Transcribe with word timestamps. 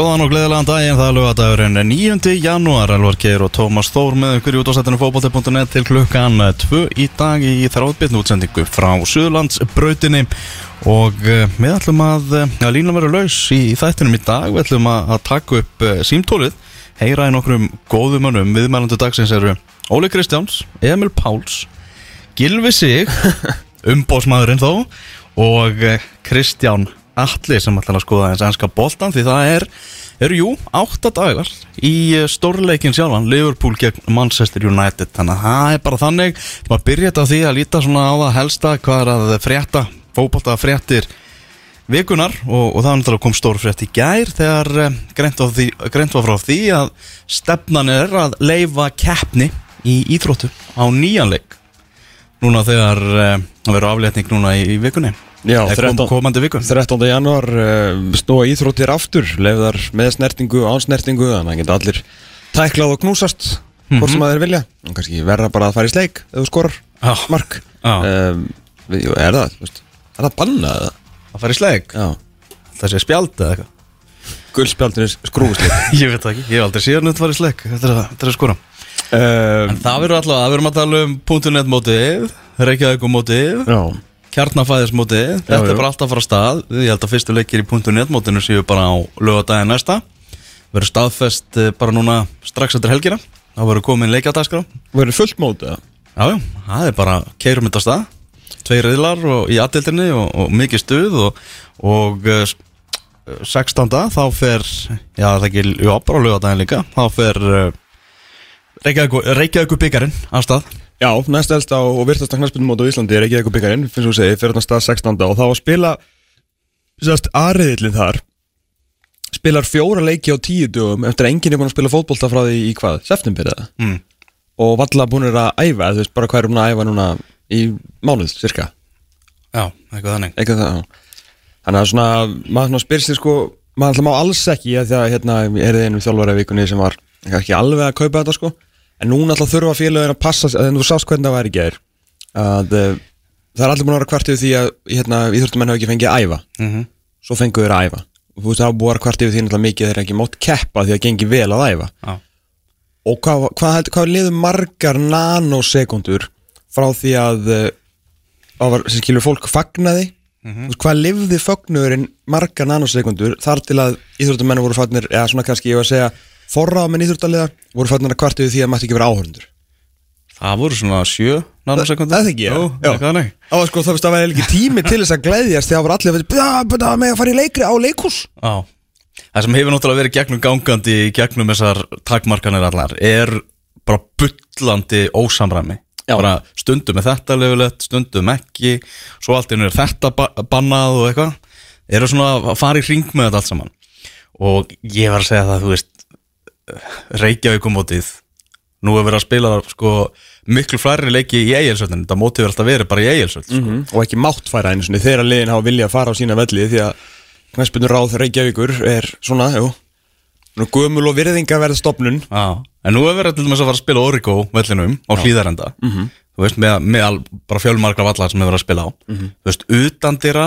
Góðan 0.00 0.22
og 0.24 0.30
gleðilegan 0.32 0.64
daginn, 0.64 0.96
það 0.96 1.08
er 1.10 1.14
lögadagurinn 1.18 1.78
9. 1.90 2.30
janúar, 2.40 2.88
Elvar 2.94 3.18
Geir 3.20 3.42
og 3.44 3.50
Tómas 3.52 3.90
Þór 3.92 4.14
með 4.16 4.38
ykkur 4.38 4.56
í 4.56 4.60
útváðsættinu 4.62 4.96
fókbalti.net 4.96 5.72
til 5.74 5.82
klukkan 5.84 6.38
2 6.62 6.78
í 7.04 7.08
dag 7.18 7.42
í 7.44 7.66
þráðbyrnu 7.68 8.22
útsendingu 8.22 8.62
frá 8.64 8.94
Suðlandsbrautinni 9.10 10.22
og 10.88 11.20
eh, 11.28 11.44
við 11.58 11.74
ætlum 11.74 12.00
að, 12.00 12.32
eh, 12.38 12.54
að 12.64 12.72
lína 12.78 12.94
vera 12.96 13.10
laus 13.12 13.36
í, 13.52 13.58
í 13.74 13.76
þættinum 13.76 14.16
í 14.16 14.22
dag, 14.24 14.46
við 14.48 14.62
ætlum 14.62 14.88
að, 14.88 15.12
að 15.12 15.20
taka 15.28 15.60
upp 15.60 15.84
símtólið, 16.08 16.56
heyra 17.02 17.26
í 17.28 17.34
nokkrum 17.34 17.66
góðum 17.92 18.30
önum, 18.30 18.54
viðmælandu 18.56 18.96
dagsins 19.02 19.34
eru 19.36 19.52
Óli 19.92 20.08
Kristjáns, 20.08 20.62
Emil 20.80 21.12
Páls, 21.12 21.66
Gilvi 22.40 22.72
Sig, 22.72 23.12
umbósmaðurinn 23.92 24.64
þó 24.64 24.86
og 25.36 25.84
Kristján 26.24 26.88
Alli 27.22 27.60
sem 27.62 27.80
ætlar 27.80 28.00
að 28.00 28.04
skoða 28.06 28.30
eins 28.32 28.44
ennska 28.44 28.70
boltan 28.74 29.14
því 29.14 29.24
það 29.28 29.52
er, 29.54 29.66
eru 30.26 30.40
jú, 30.40 30.50
átta 30.76 31.12
dagar 31.14 31.50
í 31.76 31.94
eh, 32.18 32.28
stórleikin 32.30 32.96
sjálfan 32.96 33.30
Liverpool 33.30 33.78
gegn 33.80 34.04
Manchester 34.12 34.66
United. 34.66 35.12
Þannig 35.16 35.38
að 35.38 35.46
það 35.46 35.76
er 35.76 35.82
bara 35.86 36.02
þannig 36.04 36.44
maður 36.68 36.86
byrja 36.90 37.10
þetta 37.12 37.26
því 37.32 37.40
að 37.46 37.58
líta 37.60 37.82
svona 37.86 38.06
á 38.08 38.14
það 38.24 38.36
helsta 38.40 38.76
hvað 38.84 39.02
er 39.02 39.12
að 39.14 39.34
frétta, 39.46 39.84
fókbalta 40.16 40.60
fréttir 40.60 41.10
vikunar 41.90 42.34
og, 42.46 42.76
og 42.76 42.84
það 42.84 43.08
er 43.12 43.18
kom 43.22 43.34
stór 43.34 43.58
frétt 43.60 43.82
í 43.84 43.88
gær 43.94 44.30
þegar 44.30 44.70
eh, 44.84 44.98
greint 45.16 45.40
var, 45.42 45.54
því, 45.56 45.66
greint 45.90 46.14
var 46.14 46.26
frá 46.26 46.36
því 46.44 46.58
að 46.76 46.92
stefnan 47.40 47.90
er 47.92 48.14
að 48.26 48.36
leifa 48.42 48.90
keppni 48.94 49.50
í 49.88 50.02
íþróttu 50.14 50.50
á 50.78 50.84
nýjanleik 50.94 51.56
núna 52.44 52.62
þegar 52.66 53.02
eh, 53.24 53.34
það 53.64 53.74
verður 53.74 53.90
aflétning 53.90 54.30
núna 54.30 54.54
í, 54.58 54.64
í 54.76 54.78
vikunni 54.82 55.12
Já, 55.40 55.62
Eða 55.64 55.72
kom, 55.72 55.96
13. 55.96 56.08
komandi 56.10 56.40
viku 56.44 56.60
13. 56.60 57.00
januar 57.08 57.46
uh, 57.48 58.00
snúa 58.20 58.44
íþróttir 58.50 58.90
aftur 58.92 59.24
lefðar 59.40 59.78
með 59.96 60.10
snertingu, 60.18 60.66
án 60.68 60.82
snertingu 60.84 61.30
þannig 61.30 61.54
að 61.54 61.60
geta 61.62 61.76
allir 61.78 62.00
tæklað 62.52 62.92
og 62.96 63.00
knúsast 63.00 63.46
hvort 63.88 64.12
sem 64.12 64.22
að 64.22 64.34
þeir 64.34 64.42
vilja 64.44 64.60
og 64.84 64.96
kannski 64.98 65.22
verða 65.26 65.50
bara 65.54 65.70
að 65.70 65.78
fara 65.78 65.88
í 65.88 65.92
sleik 65.94 66.20
þú 66.28 66.44
skorar 66.50 66.76
Já. 66.76 67.12
mark 67.32 67.56
Já. 67.80 67.94
um, 67.96 68.42
jú, 68.92 69.14
er 69.16 69.38
það, 69.38 69.56
veist, 69.62 69.80
er 70.18 70.26
það 70.26 70.36
bannað 70.42 70.82
eða? 70.82 70.90
að 71.30 71.44
fara 71.44 71.56
í 71.56 71.60
sleik 71.60 71.96
Já, 71.96 72.06
það 72.82 72.92
sé 72.92 73.02
spjald 73.06 73.40
eða 73.40 73.54
eitthvað 73.54 73.76
gullspjaldinir 74.50 75.16
skrúfusleik 75.30 75.74
ég 76.02 76.12
veit 76.12 76.28
ekki, 76.34 76.44
ég 76.50 76.58
hef 76.58 76.66
aldrei 76.68 76.84
síðan 76.84 77.10
þetta 77.10 77.24
var 77.24 77.32
í 77.32 77.38
sleik 77.40 77.64
þetta 77.64 77.88
er 77.88 77.94
að, 77.96 78.04
þetta 78.12 78.26
er 78.28 78.32
að 78.34 78.36
skora 78.36 78.58
um, 78.58 79.72
en 79.72 79.82
það 79.86 80.04
verður 80.04 80.18
alltaf, 80.20 80.36
það 80.36 80.54
verðum 80.54 80.70
að 80.70 80.78
tala 80.82 81.02
um 81.06 81.18
.net 81.56 81.74
mótið, 81.78 82.30
Reykjavík 82.60 83.08
mótið 83.16 83.74
Já, 84.30 84.36
kjarnafæðis 84.36 84.92
mótið, 84.94 85.40
þetta 85.42 85.58
jú. 85.66 85.70
er 85.72 85.78
bara 85.78 85.88
alltaf 85.90 86.06
að 86.06 86.12
fara 86.14 86.22
stað. 86.24 86.60
Ég 86.70 86.90
held 86.92 87.04
að 87.06 87.10
fyrstu 87.10 87.34
leikir 87.34 87.62
í 87.64 87.92
.net 87.92 88.10
mótinu 88.14 88.40
séu 88.44 88.62
bara 88.66 88.86
á 88.86 88.94
lögadaginn 89.18 89.68
næsta. 89.72 90.00
Verður 90.70 90.86
staðfest 90.86 91.56
eh, 91.58 91.70
bara 91.74 91.92
núna 91.92 92.16
strax 92.46 92.76
eftir 92.78 92.90
helgina, 92.92 93.18
þá 93.56 93.62
verður 93.66 93.82
komin 93.82 94.12
leikjadagskrá 94.14 94.60
verður 94.94 95.16
fullt 95.16 95.38
mótið 95.42 95.76
jájú, 96.14 96.36
það 96.68 96.86
er 96.86 96.94
bara 96.94 97.14
keirum 97.42 97.66
þetta 97.66 97.82
stað. 97.82 98.04
Tveir 98.66 98.86
reyðlar 98.86 99.22
í 99.50 99.58
aðdildinni 99.58 100.10
og, 100.14 100.28
og 100.44 100.50
mikið 100.54 100.82
stuð 100.84 101.16
og, 101.26 101.40
og 101.82 102.26
eh, 102.30 102.44
s- 102.46 102.54
16. 103.50 103.90
þá 104.14 104.22
fer 104.34 104.62
já 105.18 105.26
það 105.38 105.48
ekki, 105.50 105.64
já 105.86 105.92
bara 106.06 106.18
á 106.22 106.24
lögadaginn 106.26 106.62
líka. 106.62 106.80
Þá 106.94 107.02
fer 107.14 107.38
uh, 107.40 107.72
Reykjavík, 108.84 109.74
byggarinn 109.78 110.14
af 110.30 110.46
stað 110.46 110.70
Já, 111.00 111.16
næst 111.32 111.48
elsta 111.54 111.78
og 111.80 112.02
virtasta 112.04 112.36
knarspindumót 112.36 112.82
á 112.84 112.84
Íslandi 112.84 113.16
er 113.16 113.24
ekki 113.24 113.38
eitthvað 113.38 113.54
byggarinn, 113.54 113.86
finnst 113.88 114.04
þú 114.04 114.10
að 114.10 114.18
segja, 114.18 114.36
fyrir 114.36 114.52
þarna 114.52 114.64
stað 114.66 114.82
16. 114.84 115.22
og 115.24 115.36
þá 115.38 115.44
að 115.46 115.54
spila 115.56 115.92
sérst 117.00 117.30
aðriðillin 117.40 117.94
þar 117.94 118.18
spilar 119.32 119.64
fjóra 119.64 120.02
leiki 120.04 120.34
á 120.34 120.36
tíu 120.36 120.68
dögum 120.68 121.06
eftir 121.08 121.24
að 121.24 121.32
enginn 121.32 121.54
er 121.56 121.60
búin 121.62 121.70
að 121.70 121.76
spila 121.76 121.92
fótbolta 121.94 122.28
frá 122.28 122.42
því 122.44 122.58
í 122.66 122.74
hvað, 122.76 123.00
september 123.08 123.48
eða 123.48 123.64
mm. 123.80 123.96
og 124.60 124.76
valla 124.82 125.08
búin 125.08 125.24
að 125.30 125.38
æfa, 125.56 125.88
þú 125.88 126.02
veist 126.02 126.12
bara 126.18 126.28
hvað 126.28 126.40
er 126.42 126.48
búin 126.50 126.60
að 126.60 126.72
æfa 126.74 126.84
núna 126.90 127.06
í 127.48 127.60
mánuð, 128.04 128.36
cirka 128.36 128.68
Já, 129.56 129.72
eitthvað 129.94 130.12
þannig 130.18 130.36
eitthvað 130.36 130.60
það, 130.60 130.76
já. 130.76 130.84
þannig 131.64 131.80
að 131.80 131.90
svona 131.94 132.06
maður 132.44 132.68
svona 132.74 132.84
spyr 132.84 133.02
sér 133.06 133.16
sko, 133.16 133.32
maður 133.72 133.90
alltaf 133.94 134.04
má 134.04 134.12
alls 134.18 134.44
ekki 134.52 134.76
því 134.76 135.00
að 135.00 135.10
hérna 135.16 135.34
er 135.48 135.80
var 139.00 139.06
en 139.06 139.14
núna 139.14 139.34
alltaf 139.34 139.52
þurfa 139.54 139.76
félagir 139.78 140.14
að 140.14 140.20
passa 140.20 140.50
að 140.52 140.74
þú 140.76 140.86
sást 140.86 141.08
hvernig 141.08 141.28
það 141.28 141.36
væri 141.38 141.52
í 141.52 141.56
gær 141.56 141.80
að 142.40 142.76
uh, 142.76 142.98
það 143.56 143.66
er 143.66 143.72
allir 143.74 143.86
búin 143.86 143.96
að 143.96 144.00
vera 144.00 144.10
kvartið 144.12 144.40
því 144.40 144.52
að 144.60 144.70
hérna, 144.94 145.20
íþróttumenn 145.34 145.72
hafa 145.72 145.80
ekki 145.80 145.90
fengið 145.90 146.10
að 146.10 146.24
æfa. 146.24 146.40
Mm 146.60 146.88
svo 147.20 147.36
fengu 147.36 147.60
þeir 147.60 147.72
að 147.76 147.86
æfa. 147.86 147.98
Og 148.32 148.42
þú 148.42 148.48
veist 148.48 148.60
það 148.60 148.66
hafa 148.66 148.76
búin 148.80 148.88
að 148.88 148.94
vera 148.94 149.04
kvartið 149.04 149.32
því 149.32 149.40
náttúrulega 149.44 149.64
mikið 149.66 149.90
þeir 149.90 149.98
ekki 150.00 150.14
mátt 150.16 150.36
keppa 150.46 150.84
því 150.86 150.94
að 150.94 151.02
gengi 151.04 151.26
vel 151.28 151.52
að 151.52 151.64
æfa. 151.66 151.88
Já, 152.06 152.14
og 153.10 153.18
hvað, 153.26 153.44
hvað, 153.60 153.90
hvað, 153.94 154.12
liður 154.14 154.38
margar 154.44 155.00
nanosekundur 155.00 156.24
frá 156.72 156.86
því 156.96 157.12
að 157.20 157.50
uh, 157.50 157.66
að 158.60 158.74
var, 158.74 158.86
sem 158.88 159.04
skilur 159.04 159.24
fólk 159.24 159.50
fagnaði? 159.52 160.10
Mm 160.40 160.54
veist, 160.56 160.78
hvað 160.80 161.02
lifði 161.04 161.38
fögnurinn 161.44 162.08
margar 162.24 162.68
nanosekundur 162.70 163.36
þar 163.44 163.60
til 163.68 163.78
að 163.82 163.98
íþróttumenn 164.16 164.62
voru 164.64 164.78
fagnir 164.78 165.10
eða 165.10 165.26
svona 165.28 165.44
kannski 165.44 165.74
ég 165.74 165.76
var 165.76 165.84
að 165.84 165.92
segja 165.92 166.10
forráðamenn 166.50 167.06
íþróttaliða 167.06 167.48
voru 167.74 167.92
fagnir 167.92 168.16
að 168.16 168.20
kvartu 168.24 168.50
því 168.50 168.64
að 168.64 168.72
mætti 168.74 168.88
ekki 168.88 168.98
vera 168.98 169.10
áhörundur 169.10 169.48
það 170.40 170.60
voru 170.62 170.78
svona 170.78 171.00
sjö 171.08 171.40
nanosekundur 171.68 172.16
Það 172.16 172.26
er 172.26 172.32
ekki, 172.32 172.46
já. 172.48 172.92
Það 173.50 173.60
var 173.60 173.70
sko 173.70 173.84
það 173.84 173.96
veist 173.96 174.08
að 174.08 174.14
vera 174.16 174.30
ekki 174.30 174.46
tími 174.50 174.84
til 174.86 175.00
þess 175.02 175.14
að 175.14 175.24
gleðjast 175.26 175.70
þegar 175.70 175.84
voru 175.84 175.96
allir 175.96 176.10
að 176.10 176.18
veist 176.18 177.00
með 177.02 177.10
að 177.10 177.18
fara 177.20 177.32
í 177.32 177.36
leikri 177.36 177.66
á 177.68 177.74
leikhús. 177.84 178.18
Já. 178.40 178.54
Það 179.20 179.46
sem 179.46 179.58
hefur 179.58 179.74
náttúrulega 179.74 180.00
verið 180.00 180.16
gegnum 180.16 180.42
gangandi 180.42 180.96
gegnum 181.14 181.52
þessar 181.52 181.82
takmarkanir 182.08 182.66
allar 182.70 182.94
er 182.96 183.34
bara 183.86 184.02
bullandi 184.20 185.04
ósamræmi. 185.12 185.76
Já. 186.06 186.16
bara 186.16 186.32
stundum 186.58 186.98
er 186.98 187.06
þetta 187.06 187.36
lefulegt, 187.38 187.84
stundum 187.86 188.32
ekki 188.32 188.78
svo 189.20 189.36
allt 189.36 189.52
einu 189.52 189.68
er 189.68 189.76
þetta 189.76 190.10
ba 190.16 190.30
bannað 190.40 190.96
og 191.02 191.10
eitthvað. 191.10 191.36
Eru 191.90 192.08
svona 192.10 192.32
að 192.40 192.58
fara 192.58 192.80
í 192.80 192.86
ring 192.86 193.12
með 193.12 193.28
þetta 193.28 193.42
allt 193.42 193.50
saman. 193.50 193.72
Og 194.40 194.72
ég 194.82 195.12
var 195.12 195.20
að 195.20 195.28
segja 195.28 195.46
það, 195.46 195.64
þú 195.66 195.72
veist 195.74 195.99
Reykjavíkumótið 197.20 198.08
nú 198.86 198.94
er 198.96 199.04
verið 199.04 199.18
að 199.20 199.24
spila 199.26 199.50
sko 199.68 199.90
miklu 200.48 200.78
flæri 200.80 201.10
leiki 201.12 201.42
í 201.44 201.52
eigilsöldin 201.58 202.04
þetta 202.06 202.16
mótið 202.16 202.44
er 202.46 202.48
alltaf 202.52 202.66
verið 202.70 202.88
bara 202.88 203.02
í 203.04 203.08
eigilsöld 203.12 203.44
sko. 203.44 203.58
-hmm. 203.60 203.82
og 203.92 204.04
ekki 204.04 204.16
mátt 204.16 204.48
færa 204.48 204.72
einu 204.72 204.82
sinni 204.82 204.98
þegar 205.02 205.24
liðin 205.28 205.52
hafa 205.52 205.66
vilja 205.68 205.86
að 205.86 205.94
fara 205.96 206.10
á 206.10 206.14
sína 206.16 206.36
velli 206.38 206.68
því 206.68 206.80
að 206.86 206.92
knæspunur 207.54 207.90
ráð 207.92 208.16
Reykjavíkur 208.22 208.72
er 208.88 209.04
svona, 209.20 209.50
jú 209.56 209.72
gömul 210.72 211.06
og 211.08 211.16
virðinga 211.16 211.58
verða 211.60 211.76
stopnun 211.76 212.22
Já, 212.30 212.62
en 212.84 212.94
nú 212.94 213.04
er 213.08 213.14
verið 213.16 213.36
til 213.36 213.44
dæmis 213.44 213.60
að 213.60 213.68
fara 213.68 213.76
að 213.76 213.82
spila 213.84 214.00
Origo 214.00 214.48
vellinum 214.52 214.98
á 215.08 215.12
hlýðarenda 215.16 215.72
Mhm. 215.82 216.10
Þú 216.38 216.42
veist, 216.46 216.56
með, 216.56 216.74
með 216.80 217.02
al, 217.04 217.16
bara 217.48 217.60
fjölmargra 217.60 218.04
vallar 218.04 218.30
sem 218.30 218.40
hefur 218.40 218.52
verið 218.52 218.60
að 218.60 218.64
spila 218.64 218.82
á 218.86 218.88
Mhm. 219.08 219.26
Þú 219.44 219.46
veist, 219.46 219.62
utan 219.68 220.16
dýra 220.18 220.46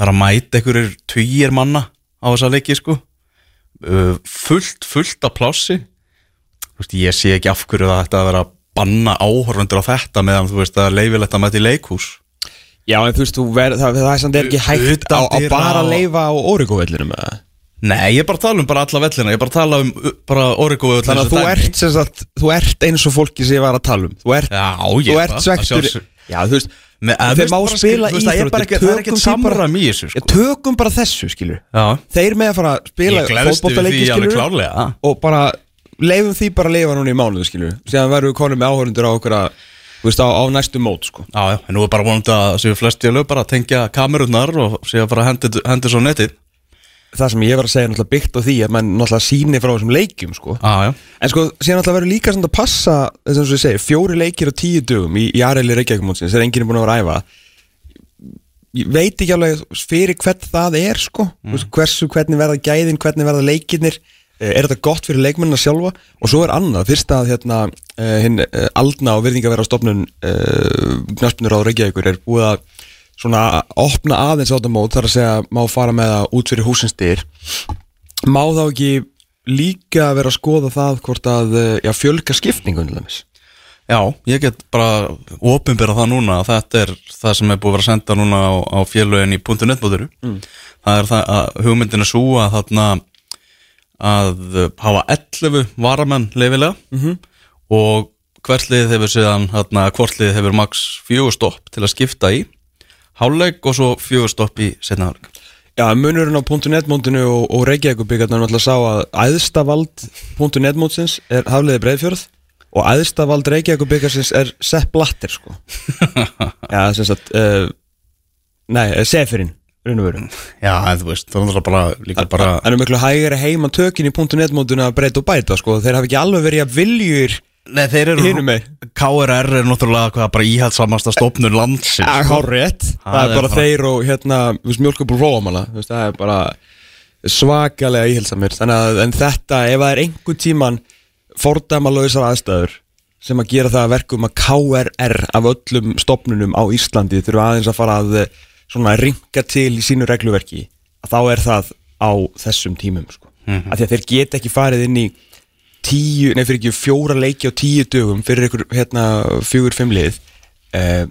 er 0.00 0.06
að 0.10 0.18
mæta 0.18 0.58
einhverjir 0.58 0.96
tugir 1.06 1.50
manna 1.52 1.86
á 2.22 2.26
þessa 2.34 2.50
leiki, 2.50 2.74
sko 2.74 2.98
Fullt, 3.82 4.86
fullt 4.86 5.26
af 5.26 5.34
plássi 5.36 5.80
Þú 6.74 6.82
veist, 6.82 6.94
ég 6.98 7.14
sé 7.14 7.32
ekki 7.36 7.50
af 7.52 7.64
hverju 7.70 7.86
það 7.86 8.00
ætti 8.02 8.18
að 8.18 8.28
vera 8.28 8.42
að 8.42 8.52
banna 8.74 9.14
áhorfundur 9.22 9.78
á 9.78 9.84
þetta 9.86 10.22
meðan 10.26 10.48
þú 10.50 10.56
veist 10.58 10.78
að 10.82 10.96
leifilegt 10.98 11.36
að 11.36 11.42
mæta 11.44 11.60
í 11.60 11.62
leikhús. 11.62 12.06
Já, 12.90 12.98
en 12.98 13.14
þú 13.14 13.22
veist, 13.22 13.36
þú 13.38 13.44
ver, 13.54 13.76
það, 13.78 13.98
það 14.00 14.10
er 14.10 14.22
samt 14.24 14.38
ekki 14.40 14.62
hægt 14.64 15.14
á, 15.14 15.20
á 15.22 15.38
bara 15.52 15.84
að 15.84 15.92
leifa 15.92 16.24
á 16.26 16.32
Origo-vellinum 16.34 17.12
eða? 17.14 17.36
Nei, 17.84 18.16
ég 18.16 18.24
er 18.24 18.26
bara 18.26 18.40
að 18.40 18.46
tala 18.48 18.64
um 18.64 18.68
bara 18.68 18.82
alla 18.86 19.00
vellina. 19.04 19.30
Ég 19.30 19.38
er 19.38 19.42
bara 19.44 19.52
að 19.52 19.58
tala 19.60 19.78
um 19.84 19.92
uh, 19.94 20.10
bara 20.26 20.44
vellina 20.58 21.06
Þannig 21.06 21.22
að 21.22 21.32
þú 21.36 21.44
ert, 21.52 21.80
sagt, 21.94 22.26
þú 22.40 22.52
ert 22.56 22.86
eins 22.88 23.06
og 23.06 23.14
fólki 23.14 23.46
sem 23.46 23.58
ég 23.58 23.64
var 23.64 23.78
að 23.78 23.86
tala 23.86 24.08
um. 24.08 24.18
Þú 24.24 24.34
ert, 24.40 24.50
Já, 24.50 24.68
ég 25.04 25.10
þú 25.12 25.20
er 25.20 25.24
ert 25.24 25.46
svektur. 25.46 25.88
Já, 26.24 26.38
þú 26.42 26.56
veist, 26.58 26.76
þeir 27.38 27.50
má 27.52 27.58
spila 27.74 28.10
í 28.10 28.16
þessu, 28.16 30.08
Já, 30.08 30.14
sko. 30.14 30.30
tökum 30.30 30.78
bara 30.80 30.92
þessu, 30.94 31.28
skilur 31.32 31.60
Já, 31.60 31.84
Þeir 32.16 32.38
með 32.40 32.52
að 32.52 32.58
fara 32.60 32.72
að 32.74 32.90
spila 32.94 33.24
alveg 33.28 33.60
skilur 34.08 34.34
Og 35.04 35.20
bara 35.22 35.42
leifum 36.00 36.34
því 36.34 36.50
bara 36.56 36.72
að 36.72 36.76
leifa 36.78 36.96
núna 36.98 37.12
í 37.14 37.18
mánuðu, 37.20 37.46
skilur 37.50 37.76
Síðan 37.84 38.12
verðum 38.14 38.32
við 38.32 38.38
konum 38.40 38.62
með 38.62 38.74
áhörundur 38.74 39.08
á 39.08 39.12
okkur 39.14 39.38
að 39.42 39.62
Þú 40.04 40.10
veist, 40.10 40.20
á, 40.20 40.28
á 40.36 40.44
næstu 40.52 40.80
mót, 40.84 41.06
sko. 41.08 41.22
Já, 41.32 41.42
já, 41.54 41.58
en 41.64 41.78
nú 41.78 41.84
er 41.86 41.88
bara 41.88 42.04
vonandi 42.04 42.28
að 42.28 42.58
séu 42.60 42.76
flest 42.76 43.06
í 43.08 43.12
lög 43.14 43.24
bara 43.30 43.40
að 43.40 43.54
tengja 43.54 43.86
kamerunnar 43.88 44.50
og 44.60 44.74
séu 44.84 45.00
að 45.00 45.14
fara 45.14 45.22
að 45.22 45.30
hendi, 45.30 45.62
hendi 45.64 45.92
svo 45.94 46.02
netið 46.04 46.34
það 47.14 47.32
sem 47.34 47.44
ég 47.46 47.58
var 47.58 47.68
að 47.68 47.72
segja 47.74 47.90
náttúrulega 47.90 48.12
byggt 48.14 48.38
á 48.38 48.40
því 48.46 48.56
að 48.66 48.74
mann 48.76 48.90
náttúrulega 48.94 49.26
síni 49.26 49.60
frá 49.62 49.72
þessum 49.72 49.94
leikjum 49.94 50.34
sko. 50.36 50.56
ah, 50.60 50.90
en 50.90 51.32
sko 51.32 51.46
síðan 51.58 51.80
náttúrulega 51.80 51.98
verður 51.98 52.12
líka 52.12 52.34
svona 52.34 52.50
að 52.50 52.56
passa 52.58 52.96
þess 53.22 53.42
að 53.44 53.54
ég 53.54 53.62
segi, 53.64 53.82
fjóri 53.84 54.18
leikir 54.18 54.50
á 54.50 54.54
tíu 54.64 54.82
dögum 54.82 55.20
í, 55.20 55.28
í 55.30 55.44
aðræli 55.46 55.78
Reykjavík-mótsins 55.80 56.34
þegar 56.34 56.46
enginn 56.48 56.66
er 56.66 56.70
búin 56.70 56.80
að 56.80 56.86
vera 56.86 56.98
að 56.98 57.04
æfa 57.04 57.16
ég 58.74 58.90
veit 58.90 59.14
ekki 59.14 59.36
alveg 59.36 59.64
fyrir 59.78 60.18
hvern 60.18 60.50
það 60.50 60.80
er 60.80 61.00
sko, 61.00 61.28
mm. 61.46 61.70
hversu, 61.74 62.10
hvernig 62.10 62.40
verða 62.40 62.60
gæðin 62.70 63.00
hvernig 63.00 63.30
verða 63.30 63.48
leikirnir 63.52 64.00
Eh, 64.42 64.50
er 64.50 64.66
þetta 64.66 64.82
gott 64.82 65.06
fyrir 65.06 65.22
leikmennina 65.22 65.58
sjálfa 65.60 65.92
og 65.94 66.30
svo 66.30 66.40
er 66.42 66.50
annað, 66.50 66.88
fyrst 66.88 67.12
að 67.14 67.28
hérna, 67.30 67.58
uh, 67.70 68.16
hinn 68.18 68.42
uh, 68.42 68.64
aldna 68.80 69.14
og 69.14 69.22
virðinga 69.28 69.52
vera 69.52 69.62
á 69.62 69.68
stopnun 69.68 70.00
svona 73.14 73.62
opna 73.80 74.20
aðeins 74.32 74.52
á 74.52 74.56
þetta 74.56 74.72
mót 74.72 74.96
þar 74.96 75.08
að 75.08 75.14
segja 75.16 75.34
má 75.54 75.62
fara 75.70 75.94
með 75.96 76.14
það 76.14 76.38
út 76.38 76.52
fyrir 76.52 76.68
húsinstyr 76.68 77.24
má 78.26 78.42
þá 78.56 78.64
ekki 78.66 78.90
líka 79.50 80.10
vera 80.16 80.32
að 80.32 80.38
skoða 80.38 80.72
það 80.72 81.00
hvort 81.04 81.30
að 81.30 81.56
já, 81.84 81.92
fjölga 81.92 82.36
skipningun 82.36 82.92
Já, 83.84 84.00
ég 84.24 84.40
get 84.40 84.62
bara 84.72 85.10
ofinbyrða 85.44 85.98
það 85.98 86.06
núna 86.14 86.38
að 86.40 86.46
þetta 86.48 86.78
er 86.80 86.92
það 87.12 87.34
sem 87.36 87.50
er 87.52 87.58
búið 87.60 87.68
að 87.68 87.74
vera 87.76 87.86
senda 87.90 88.14
núna 88.16 88.38
á, 88.40 88.52
á 88.64 88.78
fjöluðin 88.88 89.36
í 89.36 89.40
.netbúðuru 89.44 90.06
mm. 90.24 90.38
það 90.86 91.00
er 91.00 91.10
það 91.10 91.28
að 91.34 91.66
hugmyndin 91.66 92.04
er 92.06 92.08
svo 92.08 92.22
að 92.40 92.56
þarna 92.56 92.86
að 94.04 94.56
hafa 94.80 95.04
11 95.12 95.76
varamenn 95.76 96.30
leifilega 96.32 96.72
mm 96.90 97.00
-hmm. 97.02 97.18
og 97.76 98.10
hvert 98.44 98.70
lið 98.72 98.90
hefur 98.92 99.12
síðan 99.12 99.48
hérna, 99.52 99.90
hvort 99.92 100.18
lið 100.18 100.34
hefur 100.34 100.56
maks 100.56 100.80
fjögur 101.04 101.32
stopp 101.32 101.70
til 101.70 101.84
að 101.84 101.92
skipta 101.92 102.32
í 102.32 102.44
háluleik 103.20 103.64
og 103.66 103.76
svo 103.78 103.90
fjögur 104.00 104.32
stopp 104.32 104.60
í 104.62 104.74
setna 104.84 105.10
hálug 105.10 105.30
Já, 105.74 105.88
munurinn 105.98 106.38
á 106.38 106.42
.net 106.70 106.86
mótinu 106.86 107.24
og, 107.26 107.48
og 107.50 107.64
Reykjavík-byggarnar 107.66 108.38
er 108.38 108.44
náttúrulega 108.44 108.62
sá 108.62 108.76
að 108.78 109.00
æðstavald 109.24 110.04
.net 110.62 110.78
mótsins 110.78 111.18
er 111.26 111.42
hafliði 111.50 111.82
breyðfjörð 111.82 112.22
og 112.78 112.86
æðstavald 112.92 113.50
Reykjavík-byggarsins 113.50 114.30
er 114.38 114.52
Sepp 114.62 114.92
Blatter 114.94 115.34
sko. 115.34 115.56
Já, 116.74 116.94
sem 116.94 117.08
sagt 117.10 117.34
uh, 117.34 117.66
Nei, 118.70 118.86
Sefirinn 119.02 119.50
Já, 120.62 120.78
en 120.88 121.00
þú 121.02 121.10
veist, 121.10 121.26
það 121.28 121.58
er 121.58 121.64
bara 121.66 121.82
líka 122.06 122.24
bara 122.32 122.52
Það 122.62 122.70
er 122.70 122.78
miklu 122.80 123.00
hægari 123.02 123.40
heima 123.42 123.68
tökin 123.68 124.08
í 124.08 124.14
.net 124.38 124.54
mótuna 124.56 124.86
að 124.88 124.94
breyta 124.96 125.20
og 125.20 125.26
bæta, 125.28 125.58
sko. 125.60 125.76
Þeir 125.84 125.98
hafa 125.98 126.08
ekki 126.08 126.20
alveg 126.22 126.46
verið 126.46 126.62
að 126.64 126.78
viljur 126.78 127.34
Nei, 127.64 127.86
þeir 127.88 128.10
eru, 128.12 128.22
KRR 128.92 129.54
er 129.60 129.64
náttúrulega 129.64 130.12
hvað, 130.12 130.30
bara 130.34 130.44
íhaldsamasta 130.44 131.14
stofnun 131.16 131.54
landsins 131.56 132.02
Já, 132.02 132.20
sko. 132.26 132.42
það 133.06 133.20
er 133.22 133.36
bara 133.38 133.50
þeir 133.54 133.84
og 133.88 134.04
hérna, 134.04 134.40
þú 134.58 134.68
veist, 134.68 134.82
mjölkabúr 134.84 135.22
róamanna 135.22 135.62
það 135.72 136.02
er 136.10 136.18
bara 136.18 136.38
svakalega 137.24 138.10
íhaldsamir, 138.12 138.52
þannig 138.52 138.82
að 138.82 139.00
en 139.06 139.16
þetta 139.16 139.62
ef 139.70 139.80
það 139.80 139.94
er 139.94 140.02
einhver 140.02 140.40
tíman 140.44 140.80
fordæmalauðsar 141.40 142.28
aðstæður 142.28 142.76
sem 143.24 143.40
að 143.40 143.50
gera 143.54 143.72
það 143.72 143.86
að 143.86 143.94
verkum 143.94 144.26
að 144.28 144.34
KRR 144.42 145.16
af 145.32 145.48
öllum 145.54 145.94
stofnunum 146.02 146.52
á 146.52 146.62
Íslandi 146.76 147.22
þurfa 147.24 147.46
aðeins 147.48 147.70
að 147.72 147.78
fara 147.78 147.98
að 148.02 148.16
svona 148.68 148.96
ringa 149.00 149.44
til 149.48 149.70
í 149.78 149.84
sínu 149.84 150.08
regluverki 150.08 150.66
að 151.04 151.14
þá 151.14 151.20
er 151.32 151.44
það 151.44 151.70
á 152.04 152.12
þessum 152.44 152.76
tímum 152.76 153.06
sko. 153.08 153.30
mm 153.46 153.54
-hmm. 153.54 153.72
af 153.72 153.78
því 153.78 153.84
að 153.84 153.92
þeir 153.94 154.04
get 154.12 154.34
ekki 154.34 154.52
farið 154.52 154.84
inn 154.84 154.96
í 154.96 155.06
tíu, 155.84 156.32
nefnir 156.32 156.48
fyrir 156.48 156.60
ekki 156.60 156.74
fjóra 156.76 157.16
leiki 157.18 157.50
á 157.50 157.52
tíu 157.54 157.84
dögum 157.90 158.22
fyrir 158.26 158.48
einhver 158.48 158.64
hérna, 158.74 159.04
fjögur 159.46 159.76
fimmlið 159.76 160.18
eh, 160.76 161.04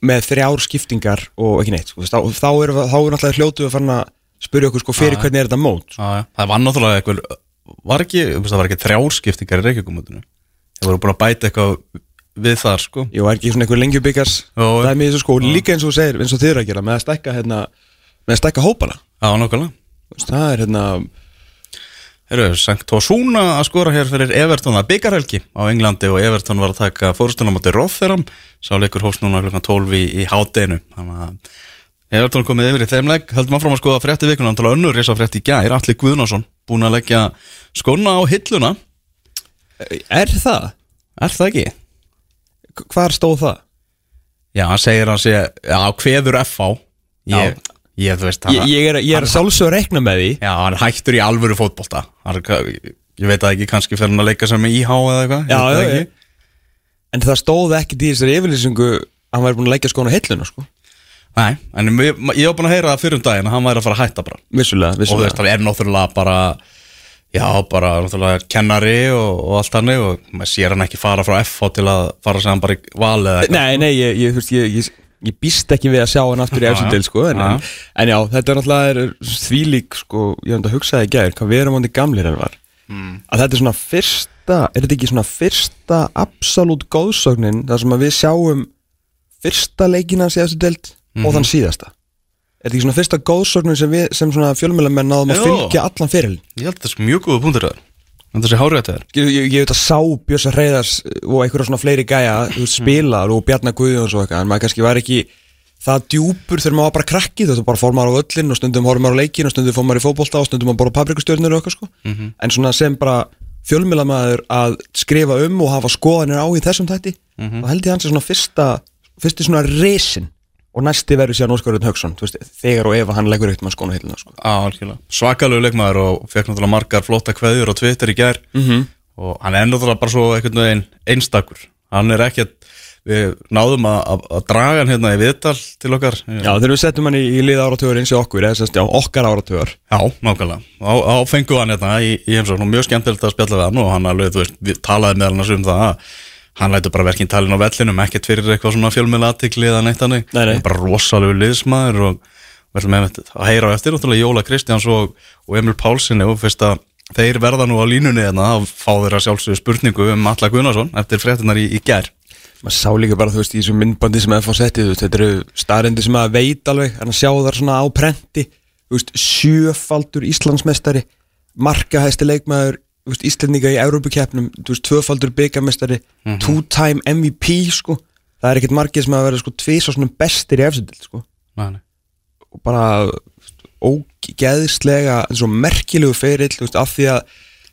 með 0.00 0.26
þrjár 0.28 0.64
skiptingar 0.64 1.26
og 1.40 1.60
ekki 1.62 1.74
neitt 1.74 1.92
sko. 1.92 2.06
þá, 2.06 2.18
þá 2.32 2.50
er 2.50 2.74
það 2.76 3.10
náttúrulega 3.14 3.38
hljótuð 3.38 3.68
að 3.68 3.74
fara 3.76 3.96
að 3.98 4.12
spyrja 4.40 4.70
okkur 4.70 4.84
sko, 4.84 4.96
fyrir 4.96 5.18
ah, 5.18 5.24
hvernig 5.24 5.42
er 5.42 5.50
þetta 5.50 5.60
mót 5.60 5.96
sko. 5.96 6.04
ah, 6.04 6.28
það 6.36 6.52
var 6.52 6.62
náttúrulega 6.64 7.00
eitthvað 7.00 7.24
var 7.86 8.04
ekki, 8.04 8.22
það 8.44 8.60
var 8.60 8.70
ekki 8.70 8.84
þrjár 8.84 9.16
skiptingar 9.16 9.62
í 9.62 9.66
reykjökumotinu 9.68 10.22
það 10.80 10.88
voru 10.88 11.02
búin 11.02 11.14
að 11.14 11.20
bæta 11.20 11.50
eitthvað 11.50 11.76
við 12.40 12.60
þar 12.60 12.82
sko. 12.82 13.06
Jú, 13.12 13.26
er 13.26 13.38
ekki 13.38 13.52
svona 13.52 13.66
einhver 13.66 13.80
lengjubikars 13.80 14.36
Það 14.54 14.88
er 14.90 14.98
mjög 15.00 15.18
sko, 15.22 15.38
líka 15.42 15.74
eins 15.74 15.86
og 15.86 15.94
segir, 15.96 16.20
eins 16.22 16.34
og 16.34 16.40
þið 16.42 16.52
eru 16.52 16.62
að 16.62 16.70
gera 16.70 16.84
með 16.86 16.96
að 16.96 17.02
stekka 17.04 17.34
hérna, 17.36 17.58
með 18.24 18.36
að 18.36 18.40
stekka 18.40 18.64
hópana. 18.64 18.96
Já, 19.20 19.28
nokkulega 19.40 20.24
Það 20.26 20.46
er 20.46 20.62
hérna 20.64 20.84
Herru, 22.30 22.52
Sankt 22.54 22.92
Osuna 22.94 23.42
að 23.56 23.64
skora 23.66 23.92
hér 23.94 24.06
fyrir 24.06 24.30
Everton 24.38 24.78
að 24.78 24.86
byggarhelgi 24.92 25.40
á 25.50 25.66
Englandi 25.66 26.10
og 26.12 26.20
Everton 26.22 26.62
var 26.62 26.70
að 26.70 26.84
taka 26.84 27.10
fórstunum 27.18 27.58
átti 27.58 27.72
Rotherham. 27.74 28.22
Sá 28.62 28.76
leikur 28.78 29.02
hóst 29.02 29.24
núna 29.24 29.42
klukkan 29.42 29.64
12 29.66 29.96
í, 29.98 30.04
í 30.22 30.28
hátdeinu 30.30 30.78
þannig 30.94 31.24
að 31.26 31.58
Everton 32.20 32.46
komið 32.46 32.72
yfir 32.72 32.84
í 32.86 32.90
þeimleg 32.90 33.34
höldum 33.34 33.58
að 33.58 33.64
fram 33.64 33.74
að 33.74 33.82
skoða 33.82 34.02
frétti 34.02 34.30
vikuna 34.30 34.50
antala 34.54 34.72
önnur 34.74 34.94
reysa 34.94 35.14
frétti 35.18 35.42
í 35.42 35.44
gær, 35.46 35.74
Alli 35.74 35.94
Guðnarsson 35.98 36.46
búin 36.70 36.86
að 36.86 36.96
leggja 36.96 37.26
skona 37.74 38.16
á 38.18 38.22
hilluna. 38.30 38.72
Er 40.10 40.30
það? 40.30 40.72
Er 41.20 41.34
það 41.34 41.50
ekki? 41.50 41.68
hvar 42.90 43.14
stóð 43.14 43.42
það? 43.44 43.60
Já, 44.56 44.64
hann 44.66 44.82
segir 44.82 45.10
hann 45.10 45.20
sé 45.22 45.34
á 45.70 45.90
hveður 45.94 46.40
FH 46.42 46.70
ég, 47.30 47.58
ég, 48.00 48.24
veist 48.24 48.48
hann, 48.48 48.56
ég, 48.56 48.72
ég 48.72 48.88
er, 48.90 48.98
er 49.20 49.28
sjálfsögur 49.28 49.70
að 49.70 49.76
rekna 49.76 50.02
með 50.04 50.22
því. 50.22 50.30
Já, 50.40 50.50
hann 50.62 50.78
hættur 50.80 51.18
í 51.18 51.22
alvöru 51.24 51.58
fótbolta. 51.58 52.04
Hann, 52.26 52.40
ég 52.40 53.28
veit 53.30 53.44
að 53.44 53.54
ekki, 53.54 53.68
kannski 53.70 53.98
fyrir 53.98 54.12
hann 54.12 54.24
að 54.24 54.32
leika 54.32 54.48
sem 54.50 54.66
íhá 54.70 54.96
eða 54.96 55.22
eitthvað 55.22 55.54
Já, 55.54 55.60
já, 55.60 55.94
já. 55.94 56.04
En 57.10 57.24
það 57.24 57.40
stóð 57.40 57.78
ekki 57.80 57.98
í 57.98 58.10
þessari 58.12 58.36
yfirlýsingu 58.38 58.90
hann 59.34 59.46
væri 59.46 59.58
búin 59.58 59.70
að 59.70 59.74
leika 59.76 59.90
skona 59.90 60.12
hilluna 60.14 60.46
sko. 60.46 60.66
Nei, 61.38 61.54
en 61.78 61.90
ég 62.00 62.18
hef 62.42 62.58
búin 62.58 62.68
að 62.68 62.74
heyra 62.74 62.92
það 62.92 63.02
fyrir 63.04 63.18
um 63.20 63.24
daginn 63.26 63.48
að 63.50 63.56
hann 63.56 63.66
væri 63.66 63.80
að 63.80 63.86
fara 63.86 63.96
að 63.98 64.04
hætta 64.04 64.26
bara. 64.26 64.38
Vissulega, 64.60 64.98
vissulega 64.98 65.14
Og 65.14 65.20
þú 65.20 65.26
veist, 65.26 65.40
það 65.40 65.50
er 65.52 65.66
náttúrulega 65.66 66.14
bara 66.16 66.36
Já, 67.30 67.46
bara 67.70 67.92
náttúrulega 68.02 68.42
kennari 68.50 69.10
og, 69.14 69.38
og 69.44 69.58
allt 69.60 69.76
hannig 69.78 70.00
og 70.02 70.32
maður 70.34 70.50
sér 70.50 70.72
hann 70.74 70.82
ekki 70.82 70.98
fara 70.98 71.22
frá 71.22 71.36
FH 71.44 71.68
til 71.76 71.84
að 71.86 72.08
fara 72.26 72.40
sem 72.42 72.50
hann 72.50 72.62
bara 72.64 72.74
í 72.74 72.80
eitthvað. 72.80 73.44
Nei, 73.54 73.76
nei, 73.78 73.90
ég, 73.94 74.18
ég, 74.18 74.88
ég, 75.26 75.36
býst 75.42 75.72
ekki 75.74 75.92
við 75.92 76.04
að 76.04 76.10
sjá 76.14 76.22
hann 76.22 76.42
aftur 76.44 76.64
í 76.64 76.68
eftir 76.70 77.04
sko, 77.06 77.26
en, 77.30 77.42
en, 77.44 77.62
en 78.02 78.12
já, 78.12 78.16
þetta 78.34 78.52
er 78.52 78.60
náttúrulega 78.60 79.06
þvílík, 79.44 80.00
sko, 80.02 80.26
ég 80.46 80.54
hef 80.54 80.60
þetta 80.60 80.74
hugsaði 80.74 81.08
í 81.08 81.12
gæðir, 81.14 81.36
hvað 81.38 81.54
verðum 81.54 81.78
hann 81.78 81.88
í 81.88 81.92
gamlir 82.00 82.30
en 82.30 82.40
var, 82.40 82.58
mm. 82.88 83.14
að 83.28 83.44
þetta 83.44 83.58
er 83.58 83.62
svona 83.64 83.76
fyrsta, 83.76 84.58
er 84.70 84.84
þetta 84.84 84.98
ekki 84.98 85.12
svona 85.12 85.26
fyrsta 85.28 86.02
absolutt 86.24 86.88
góðsögnin 86.92 87.64
þar 87.68 87.84
sem 87.84 87.96
að 87.96 88.04
við 88.06 88.16
sjáum 88.18 88.66
fyrsta 89.40 89.88
leikina 89.90 90.30
síðastu 90.32 90.60
delt 90.60 90.94
mm. 91.16 91.26
og 91.26 91.36
þann 91.36 91.48
síðasta. 91.48 91.92
Er 92.60 92.68
þetta 92.68 92.76
ekki 92.76 92.84
svona 92.84 92.98
fyrsta 92.98 93.18
góðsögnum 93.30 93.76
sem 93.80 93.92
við 93.94 94.10
sem 94.16 94.32
svona 94.34 94.50
fjölmjölamenn 94.52 95.08
náðum 95.08 95.30
að 95.32 95.46
fylgja 95.46 95.84
allan 95.88 96.10
fyrir? 96.12 96.34
Ég 96.60 96.68
held 96.68 96.76
að 96.76 96.84
það 96.84 96.98
er 96.98 97.06
mjög 97.08 97.22
góða 97.24 97.44
punktur 97.46 97.70
það 98.30 98.38
en 98.38 98.44
það 98.44 98.50
sé 98.52 98.60
hárið 98.60 98.78
að 98.80 98.88
það 98.88 98.96
er 98.96 99.04
Ég, 99.18 99.28
ég, 99.34 99.46
ég 99.50 99.64
veit 99.64 99.74
að 99.74 99.80
sá 99.80 99.98
Björsa 100.30 100.54
Reyðars 100.54 100.94
og 101.26 101.42
einhverja 101.44 101.68
svona 101.68 101.80
fleiri 101.82 102.06
gæja 102.06 102.34
spilaðar 102.66 103.34
og 103.34 103.44
Bjarnar 103.44 103.74
Guðjóns 103.74 104.14
og 104.14 104.24
eitthvað 104.24 104.44
en 104.44 104.50
maður 104.50 104.64
kannski 104.66 104.86
var 104.86 105.00
ekki 105.00 105.20
það 105.80 106.06
djúpur 106.12 106.60
þegar 106.60 106.76
maður 106.76 106.88
var 106.88 106.96
bara 106.98 107.08
krakki 107.08 107.46
þetta 107.48 107.66
bara 107.66 107.80
fór 107.80 107.94
maður 107.96 108.16
á 108.16 108.20
öllin 108.20 108.52
og 108.52 108.58
stundum 108.58 108.86
fór 108.86 109.00
maður 109.00 109.16
á 109.16 109.20
leikin 109.22 109.48
og 109.48 109.54
stundum 109.54 109.76
fór 109.76 109.86
maður 109.88 110.02
í 110.02 110.04
fókbólta 110.04 110.42
og 110.42 110.48
stundum 110.48 110.70
maður 110.70 110.80
bara 110.82 110.92
á 110.92 110.98
paprikustjörnur 110.98 111.54
og 111.54 111.60
eitthvað 111.60 111.76
sko 111.76 111.88
mm 111.88 112.12
-hmm. 112.14 112.32
en 112.42 112.50
svona 112.50 112.72
sem 112.76 112.96
bara 113.00 113.16
fjölmjölamæður 113.68 114.44
að 114.48 114.76
skrifa 114.94 115.40
um 115.46 115.60
og 115.64 115.72
hafa 115.72 115.88
skoðanir 115.88 116.40
á 116.40 116.46
í 116.52 116.60
þessum 116.60 116.86
tætti 116.86 117.14
mm 117.38 117.48
-hmm. 117.48 117.62
og 117.62 117.68
held 117.68 117.86
ég 117.86 117.90
hans 117.90 118.04
er 118.04 118.10
svona 118.12 118.28
fyrsta 118.28 118.66
fyrsti 119.20 119.44
svona 119.44 119.62
resin 119.62 120.28
og 120.70 120.86
næsti 120.86 121.18
verður 121.18 121.38
síðan 121.38 121.54
Óskarurinn 121.56 121.88
Haugsson 121.88 122.14
þegar 122.60 122.90
og 122.90 122.96
ef 122.98 123.12
hann 123.16 123.30
leggur 123.30 123.50
eitt 123.50 123.62
mann 123.64 123.74
skónu 123.74 123.96
heilina 123.96 124.18
sko. 124.20 124.34
Svakalög 125.10 125.64
leikmaður 125.66 126.02
og 126.04 126.30
fekk 126.30 126.50
náttúrulega 126.50 126.74
margar 126.76 127.06
flotta 127.06 127.34
kveður 127.36 127.72
og 127.72 127.80
tvittir 127.80 128.12
í 128.12 128.18
gær. 128.18 128.38
Mm 128.54 128.62
-hmm. 128.62 128.86
og 129.18 129.38
hann 129.42 129.54
er 129.54 129.66
náttúrulega 129.66 130.00
bara 130.00 130.10
svo 130.10 130.34
einhvern 130.34 130.62
veginn 130.62 130.84
einstakur. 131.06 131.58
Hann 131.90 132.10
er 132.10 132.22
ekkert, 132.22 132.54
við 133.04 133.34
náðum 133.50 133.86
að, 133.88 134.22
að 134.30 134.46
draga 134.46 134.78
hann 134.78 134.88
hérna 134.88 135.14
í 135.14 135.18
viðtal 135.18 135.58
til 135.80 135.94
okkar. 135.94 136.14
Já 136.28 136.52
þegar 136.54 136.70
við 136.70 136.80
setjum 136.80 137.06
hann 137.06 137.18
í, 137.18 137.24
í 137.26 137.42
lið 137.42 137.62
áratöður 137.64 137.98
eins 137.98 138.12
og 138.12 138.22
okkur, 138.22 138.44
eða 138.44 138.54
sérst 138.60 138.76
já 138.76 138.84
okkar 138.84 139.26
áratöður 139.26 139.74
Já, 139.90 140.00
nákvæmlega, 140.22 140.60
á 140.78 141.16
fengu 141.26 141.58
hann 141.58 141.70
hérna 141.70 141.98
í, 141.98 142.20
í 142.28 142.36
heimsókn 142.36 142.62
og 142.62 142.70
mjög 142.70 142.86
skemmtilegt 142.86 143.24
að 143.24 143.32
spjalla 143.34 143.56
við 143.56 143.64
hann 143.64 143.82
og 143.82 143.90
hann 143.90 144.06
alveg, 144.06 144.30
þú 144.30 144.44
veist, 144.44 144.54
við 144.60 144.82
talaði 144.84 145.18
með 145.18 145.26
hann 145.26 145.56
um 145.56 145.64
það 145.64 145.82
að 145.88 145.96
hann 146.60 146.74
lætu 146.74 146.92
bara 146.92 147.08
verkinn 147.08 147.30
talin 147.30 147.56
á 147.56 147.58
vellinum 147.60 148.02
ekkert 148.04 148.28
fyrir 148.28 148.52
eitthvað 148.52 148.76
svona 148.76 148.92
fjölmjöla 148.92 149.32
aðtikli 149.32 149.70
eða 149.70 149.80
neitt 149.86 150.02
hannig, 150.04 150.28
bara 150.34 150.76
rosalega 150.76 151.38
liðsmaður 151.40 152.04
og 152.10 152.20
við 152.70 152.82
ætlum 152.82 152.96
að 153.00 153.48
heyra 153.48 153.72
á 153.72 153.74
eftir 153.74 153.96
náttúrulega 153.96 154.22
Jóla 154.22 154.44
Kristjáns 154.46 154.86
og, 154.90 155.16
og 155.48 155.58
Emil 155.58 155.74
Pálssoni 155.78 156.26
og 156.28 156.38
fyrst 156.42 156.62
að 156.66 156.82
þeir 157.16 157.40
verða 157.42 157.66
nú 157.66 157.80
á 157.82 157.84
línunni 157.88 158.22
en 158.28 158.38
það 158.38 158.68
fá 158.70 158.92
þeirra 158.92 159.22
sjálfsögur 159.24 159.58
spurningu 159.58 160.10
um 160.12 160.28
Alla 160.30 160.50
Gunnarsson 160.52 160.92
eftir 161.00 161.22
fréttunar 161.22 161.58
í, 161.58 161.66
í 161.74 161.80
gerð 161.82 162.12
maður 162.60 162.76
sá 162.76 162.90
líka 163.00 163.16
bara 163.18 163.32
þú 163.32 163.40
veist 163.40 163.56
í 163.56 163.62
þessum 163.62 163.80
myndbandi 163.80 164.20
sem 164.22 164.36
FH 164.36 164.56
setti 164.58 164.86
þetta 164.92 165.18
eru 165.18 165.30
staðrendi 165.58 166.04
sem 166.04 166.14
maður 166.14 166.34
veit 166.36 166.70
alveg 166.70 167.00
en 167.00 167.10
að 167.10 167.16
sjá 167.16 167.30
þar 167.32 167.58
svona 167.58 167.78
á 167.80 167.84
prenti 167.96 168.44
veist, 168.92 169.12
sjöfaldur 169.16 170.26
Íslandsmestari 170.28 171.02
markahæsti 171.56 172.28
leikmaður 172.28 172.78
Íslandíka 173.26 173.72
í 173.72 173.80
Európa-kjapnum 173.82 174.50
tvöfaldur 174.66 175.32
byggamestari 175.34 175.98
mm 176.00 176.32
-hmm. 176.32 176.40
two-time 176.40 177.00
MVP 177.04 177.70
sko. 177.70 177.98
það 178.42 178.50
er 178.50 178.56
ekkert 178.56 178.78
margir 178.78 179.04
sem 179.04 179.14
að 179.14 179.24
vera 179.24 179.38
sko, 179.38 179.50
tvís 179.50 179.88
og 179.88 179.94
svona 179.94 180.10
bestir 180.18 180.60
í 180.60 180.66
efsendil 180.66 181.02
sko. 181.02 181.24
og 182.50 182.60
bara 182.62 183.10
ó, 183.80 183.90
geðslega 184.20 185.26
svo 185.32 185.46
merkilegu 185.46 186.14
ferill 186.14 186.56
veist, 186.60 186.76
af 186.76 186.96
því 186.96 187.04
að 187.14 187.20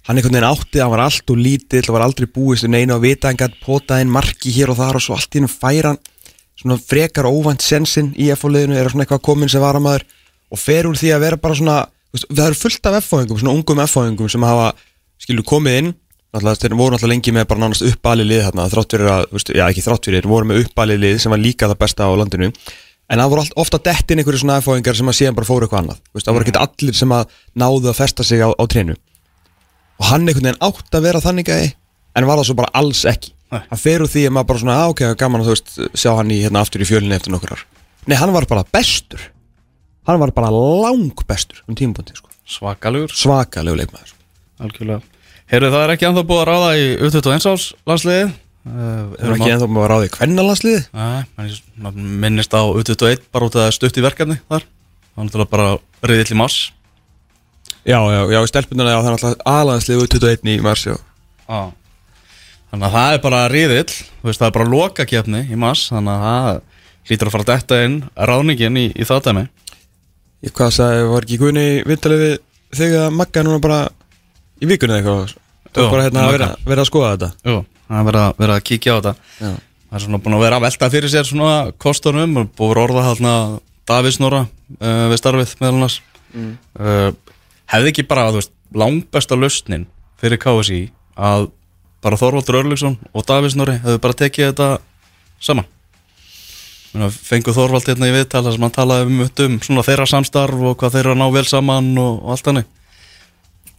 hann 0.08 0.17
einhvern 0.17 0.34
veginn 0.34 0.51
átti 0.51 0.79
hann 0.79 0.91
var 0.91 1.03
allt 1.03 1.29
og 1.29 1.38
lítill, 1.38 1.84
það 1.84 1.96
var 1.98 2.06
aldrei 2.06 2.27
búist 2.27 2.63
um 2.63 2.72
neina 2.72 2.96
og 2.96 3.01
vita 3.03 3.27
hann 3.27 3.38
gætt 3.38 3.60
potaðinn 3.63 4.12
marki 4.12 4.51
hér 4.51 4.72
og 4.72 4.77
þar 4.77 4.96
og 4.96 5.03
svo 5.03 5.15
allt 5.15 5.36
í 5.36 5.39
hennum 5.39 5.51
færa 5.51 5.94
hann 5.94 6.00
svona 6.58 6.77
frekar 6.82 7.27
óvænt 7.29 7.62
sensin 7.62 8.13
í 8.17 8.32
F-liðinu 8.34 8.77
er 8.77 8.89
svona 8.89 9.06
eitthvað 9.06 9.25
komin 9.27 9.51
sem 9.51 9.62
varamæður 9.62 10.06
og 10.51 10.62
fer 10.62 10.88
úr 10.89 10.98
því 10.98 11.12
að 11.13 11.24
vera 11.25 11.41
bara 11.41 11.58
svona 11.60 11.77
veist, 12.13 12.27
það 12.32 12.46
eru 12.48 12.60
fullt 12.62 12.89
af 12.89 13.00
F-fóðingum, 13.01 13.41
svona 13.41 13.56
ungum 13.58 13.84
F-fóðingum 13.84 14.32
sem 14.32 14.48
hafa, 14.48 14.72
skilur, 15.24 15.48
komið 15.48 15.82
inn 15.82 15.96
Náttúrulega, 16.38 16.60
þeir 16.60 16.74
voru 16.76 16.94
náttúrulega 16.94 17.14
lengi 17.14 17.32
með 17.34 17.46
bara 17.48 17.62
nánast 17.64 17.86
uppalið 17.88 18.28
lið 18.28 18.42
þarna, 18.46 18.66
þrátt 18.74 18.94
fyrir 18.94 19.10
að, 19.14 19.22
veist, 19.32 19.52
já 19.56 19.64
ekki 19.64 19.84
þrátt 19.86 20.08
fyrir, 20.10 20.20
þeir 20.20 20.32
voru 20.32 20.50
með 20.50 20.60
uppalið 20.66 21.00
lið 21.04 21.22
sem 21.24 21.34
var 21.34 21.40
líka 21.40 21.70
það 21.72 21.80
besta 21.84 22.08
á 22.08 22.12
landinu. 22.20 22.50
En 23.08 23.22
það 23.22 23.32
voru 23.32 23.44
allt, 23.44 23.56
ofta 23.64 23.80
dettin 23.88 24.20
einhverju 24.20 24.42
svona 24.42 24.58
F-fóðingar 24.60 24.98
sem 25.00 25.08
að 25.08 25.16
síðan 25.22 25.38
bara 25.38 25.48
fóru 25.48 25.66
eitthvað 25.66 25.86
annað 25.86 26.02
veist, 26.12 26.28
það 26.28 26.36
voru 26.36 26.46
ekki 26.48 26.64
allir 26.66 26.98
sem 27.00 27.14
að 27.16 27.38
náðu 27.64 27.92
að 27.94 27.96
festa 28.02 28.26
sig 28.28 28.44
á, 28.44 28.50
á 28.52 28.64
trénu 28.68 28.98
og 29.98 30.10
hann 30.10 30.28
einhvern 30.28 30.50
veginn 30.50 30.68
átt 30.68 31.00
að 31.00 31.08
vera 31.08 31.24
þannig 31.24 31.54
að 31.56 31.64
en 32.20 32.28
var 32.28 32.42
það 32.42 32.50
svo 32.50 32.58
bara 32.60 32.74
alls 32.82 33.06
ekki. 33.08 33.32
Hann 33.56 33.80
fer 33.80 34.04
úr 34.04 34.12
því 34.12 34.26
að 34.28 34.36
maður 34.36 34.50
bara 34.52 34.64
svona, 34.66 34.78
á, 34.84 34.86
ok, 34.92 35.04
gaman 35.24 35.46
að 35.46 35.48
þú 35.48 35.56
veist 35.56 36.02
sjá 36.04 36.12
hann 36.20 36.36
í 36.36 36.42
hérna 36.44 36.66
aftur 36.66 36.84
í 36.84 36.90
fjölinni 36.90 37.16
eftir 37.16 37.32
nokkur 37.32 37.56
ár. 37.56 37.64
Nei, 38.12 38.18
hann 38.20 38.36
var 38.36 38.50
bara 38.50 38.68
bestur. 38.76 39.24
Hann 40.10 40.20
var 40.20 40.36
bara 40.36 40.52
lang 40.52 41.24
bestur 41.30 41.64
um 41.64 41.80
tímabúndi, 41.80 42.20
sko. 42.20 42.34
Svakalugur 42.48 43.16
svakalegu 43.16 43.80
leikmaður 43.80 44.17
Algjörlega. 44.64 45.02
Heyrðu, 45.48 45.72
það 45.72 45.84
er 45.86 45.94
ekki 45.94 46.08
ennþá 46.10 46.24
búið 46.28 46.42
að 46.42 46.48
ráða 46.50 46.70
í 46.76 46.86
U21 47.08 47.50
árs 47.52 47.66
landsliði 47.88 48.24
það 48.68 49.14
er 49.24 49.34
ekki 49.38 49.52
ennþá 49.54 49.68
með 49.72 49.84
að 49.84 49.90
ráði 49.94 50.10
kvennalansliði 50.12 50.80
Nei, 50.92 51.52
minnist 52.26 52.52
á 52.58 52.62
U21 52.68 53.22
bara 53.32 53.48
út 53.48 53.56
að 53.56 53.64
það 53.64 53.76
stutt 53.78 54.00
í 54.00 54.04
verkefni 54.04 54.40
þar. 54.50 54.66
Það 54.68 55.22
er 55.22 55.28
náttúrulega 55.30 55.54
bara 55.54 55.70
riðill 56.12 56.34
í 56.36 56.40
mars. 56.42 56.58
Já, 57.88 58.00
já, 58.12 58.22
já, 58.34 58.40
í 58.42 58.50
stelpununa, 58.52 58.92
já, 58.92 58.98
það 59.00 59.08
er 59.08 59.16
alltaf 59.16 59.46
aðlandsliði 59.54 60.10
21 60.18 60.52
í 60.52 60.58
mars, 60.66 60.88
já. 60.90 60.98
Já 61.48 61.62
Þannig 62.68 62.90
að 62.90 62.96
það 62.98 63.14
er 63.14 63.22
bara 63.24 63.44
riðill 63.52 63.94
veist, 64.26 64.42
Það 64.42 64.50
er 64.50 64.56
bara 64.58 64.72
lokakefni 64.74 65.44
í 65.48 65.60
mars 65.60 65.86
Þannig 65.94 66.18
að 66.18 66.26
það 66.28 66.58
hlýtur 67.08 67.30
að 67.30 67.36
fara 67.38 67.48
detta 67.48 67.78
inn 67.86 67.96
ráðningin 68.20 68.80
í, 68.82 68.86
í 68.92 69.06
það 69.08 69.30
dæmi. 69.30 69.44
Ég 70.44 70.54
hvað 70.58 70.74
sagði, 70.76 71.06
var 71.08 71.24
ekki 71.24 71.38
Guðni 71.40 71.68
vittalið 71.88 72.24
við 72.24 72.34
þig 72.76 72.96
að 73.00 73.14
Magga 73.16 73.44
núna 73.48 73.62
bara 73.64 73.78
í 74.62 74.70
vikunni 74.70 74.98
eitthvað? 74.98 75.36
Jú, 75.78 75.88
bara 75.92 76.08
hérna 76.08 76.26
að 76.26 76.36
vera, 76.38 76.50
vera 76.66 76.84
að 76.84 76.90
skoða 76.90 77.14
þetta. 77.14 77.30
Jú, 77.46 77.58
það 77.88 78.00
er 78.00 78.08
verið 78.10 78.24
að, 78.24 78.54
að 78.56 78.64
kíkja 78.72 78.94
á 78.94 78.98
þetta. 78.98 79.16
Já, 79.42 79.52
Það 79.88 79.98
er 79.98 80.04
svona 80.04 80.20
búin 80.20 80.36
að 80.36 80.42
vera 80.44 80.58
að 80.60 80.64
velta 80.66 80.88
fyrir 80.92 81.12
sér 81.12 81.28
svona 81.28 81.52
kostunum. 81.80 82.34
Og 82.42 82.50
búið 82.60 82.74
að 82.74 82.82
orða 82.84 83.04
hérna 83.06 83.34
Davís 83.88 84.18
Nóra 84.20 84.42
uh, 84.44 85.06
við 85.14 85.20
starfið 85.22 85.54
meðal 85.62 85.78
annars. 85.78 86.02
Uh, 86.36 87.14
hefði 87.72 87.94
ekki 87.94 88.08
bara, 88.10 88.28
þú 88.34 88.42
veist, 88.42 88.52
langbesta 88.76 89.38
lausnin 89.40 89.88
fyrir 90.20 90.42
KSI 90.42 90.82
að 91.16 91.48
bara 92.04 92.20
Þorvaldur 92.20 92.60
Örlugsson 92.60 92.98
og 93.16 93.26
Davís 93.28 93.56
Nóri 93.58 93.78
hefðu 93.80 94.02
bara 94.04 94.18
tekið 94.18 94.52
þetta 94.52 94.70
saman? 95.40 95.68
Meina, 96.92 97.10
fengu 97.12 97.54
Þorvald 97.56 97.88
hérna 97.88 98.10
í 98.10 98.16
viðtal 98.16 98.44
þar 98.46 98.58
sem 98.58 98.66
hann 98.68 98.76
talaði 98.76 99.08
um, 99.08 99.24
um 99.24 99.58
svona 99.64 99.86
þeirra 99.88 100.08
samstarf 100.10 100.68
og 100.68 100.78
hvað 100.82 100.98
þeirra 100.98 101.16
ná 101.18 101.26
vel 101.34 101.46
saman 101.48 101.90
og, 102.02 102.20
og 102.24 102.36
allt 102.36 102.52
hannig 102.52 102.68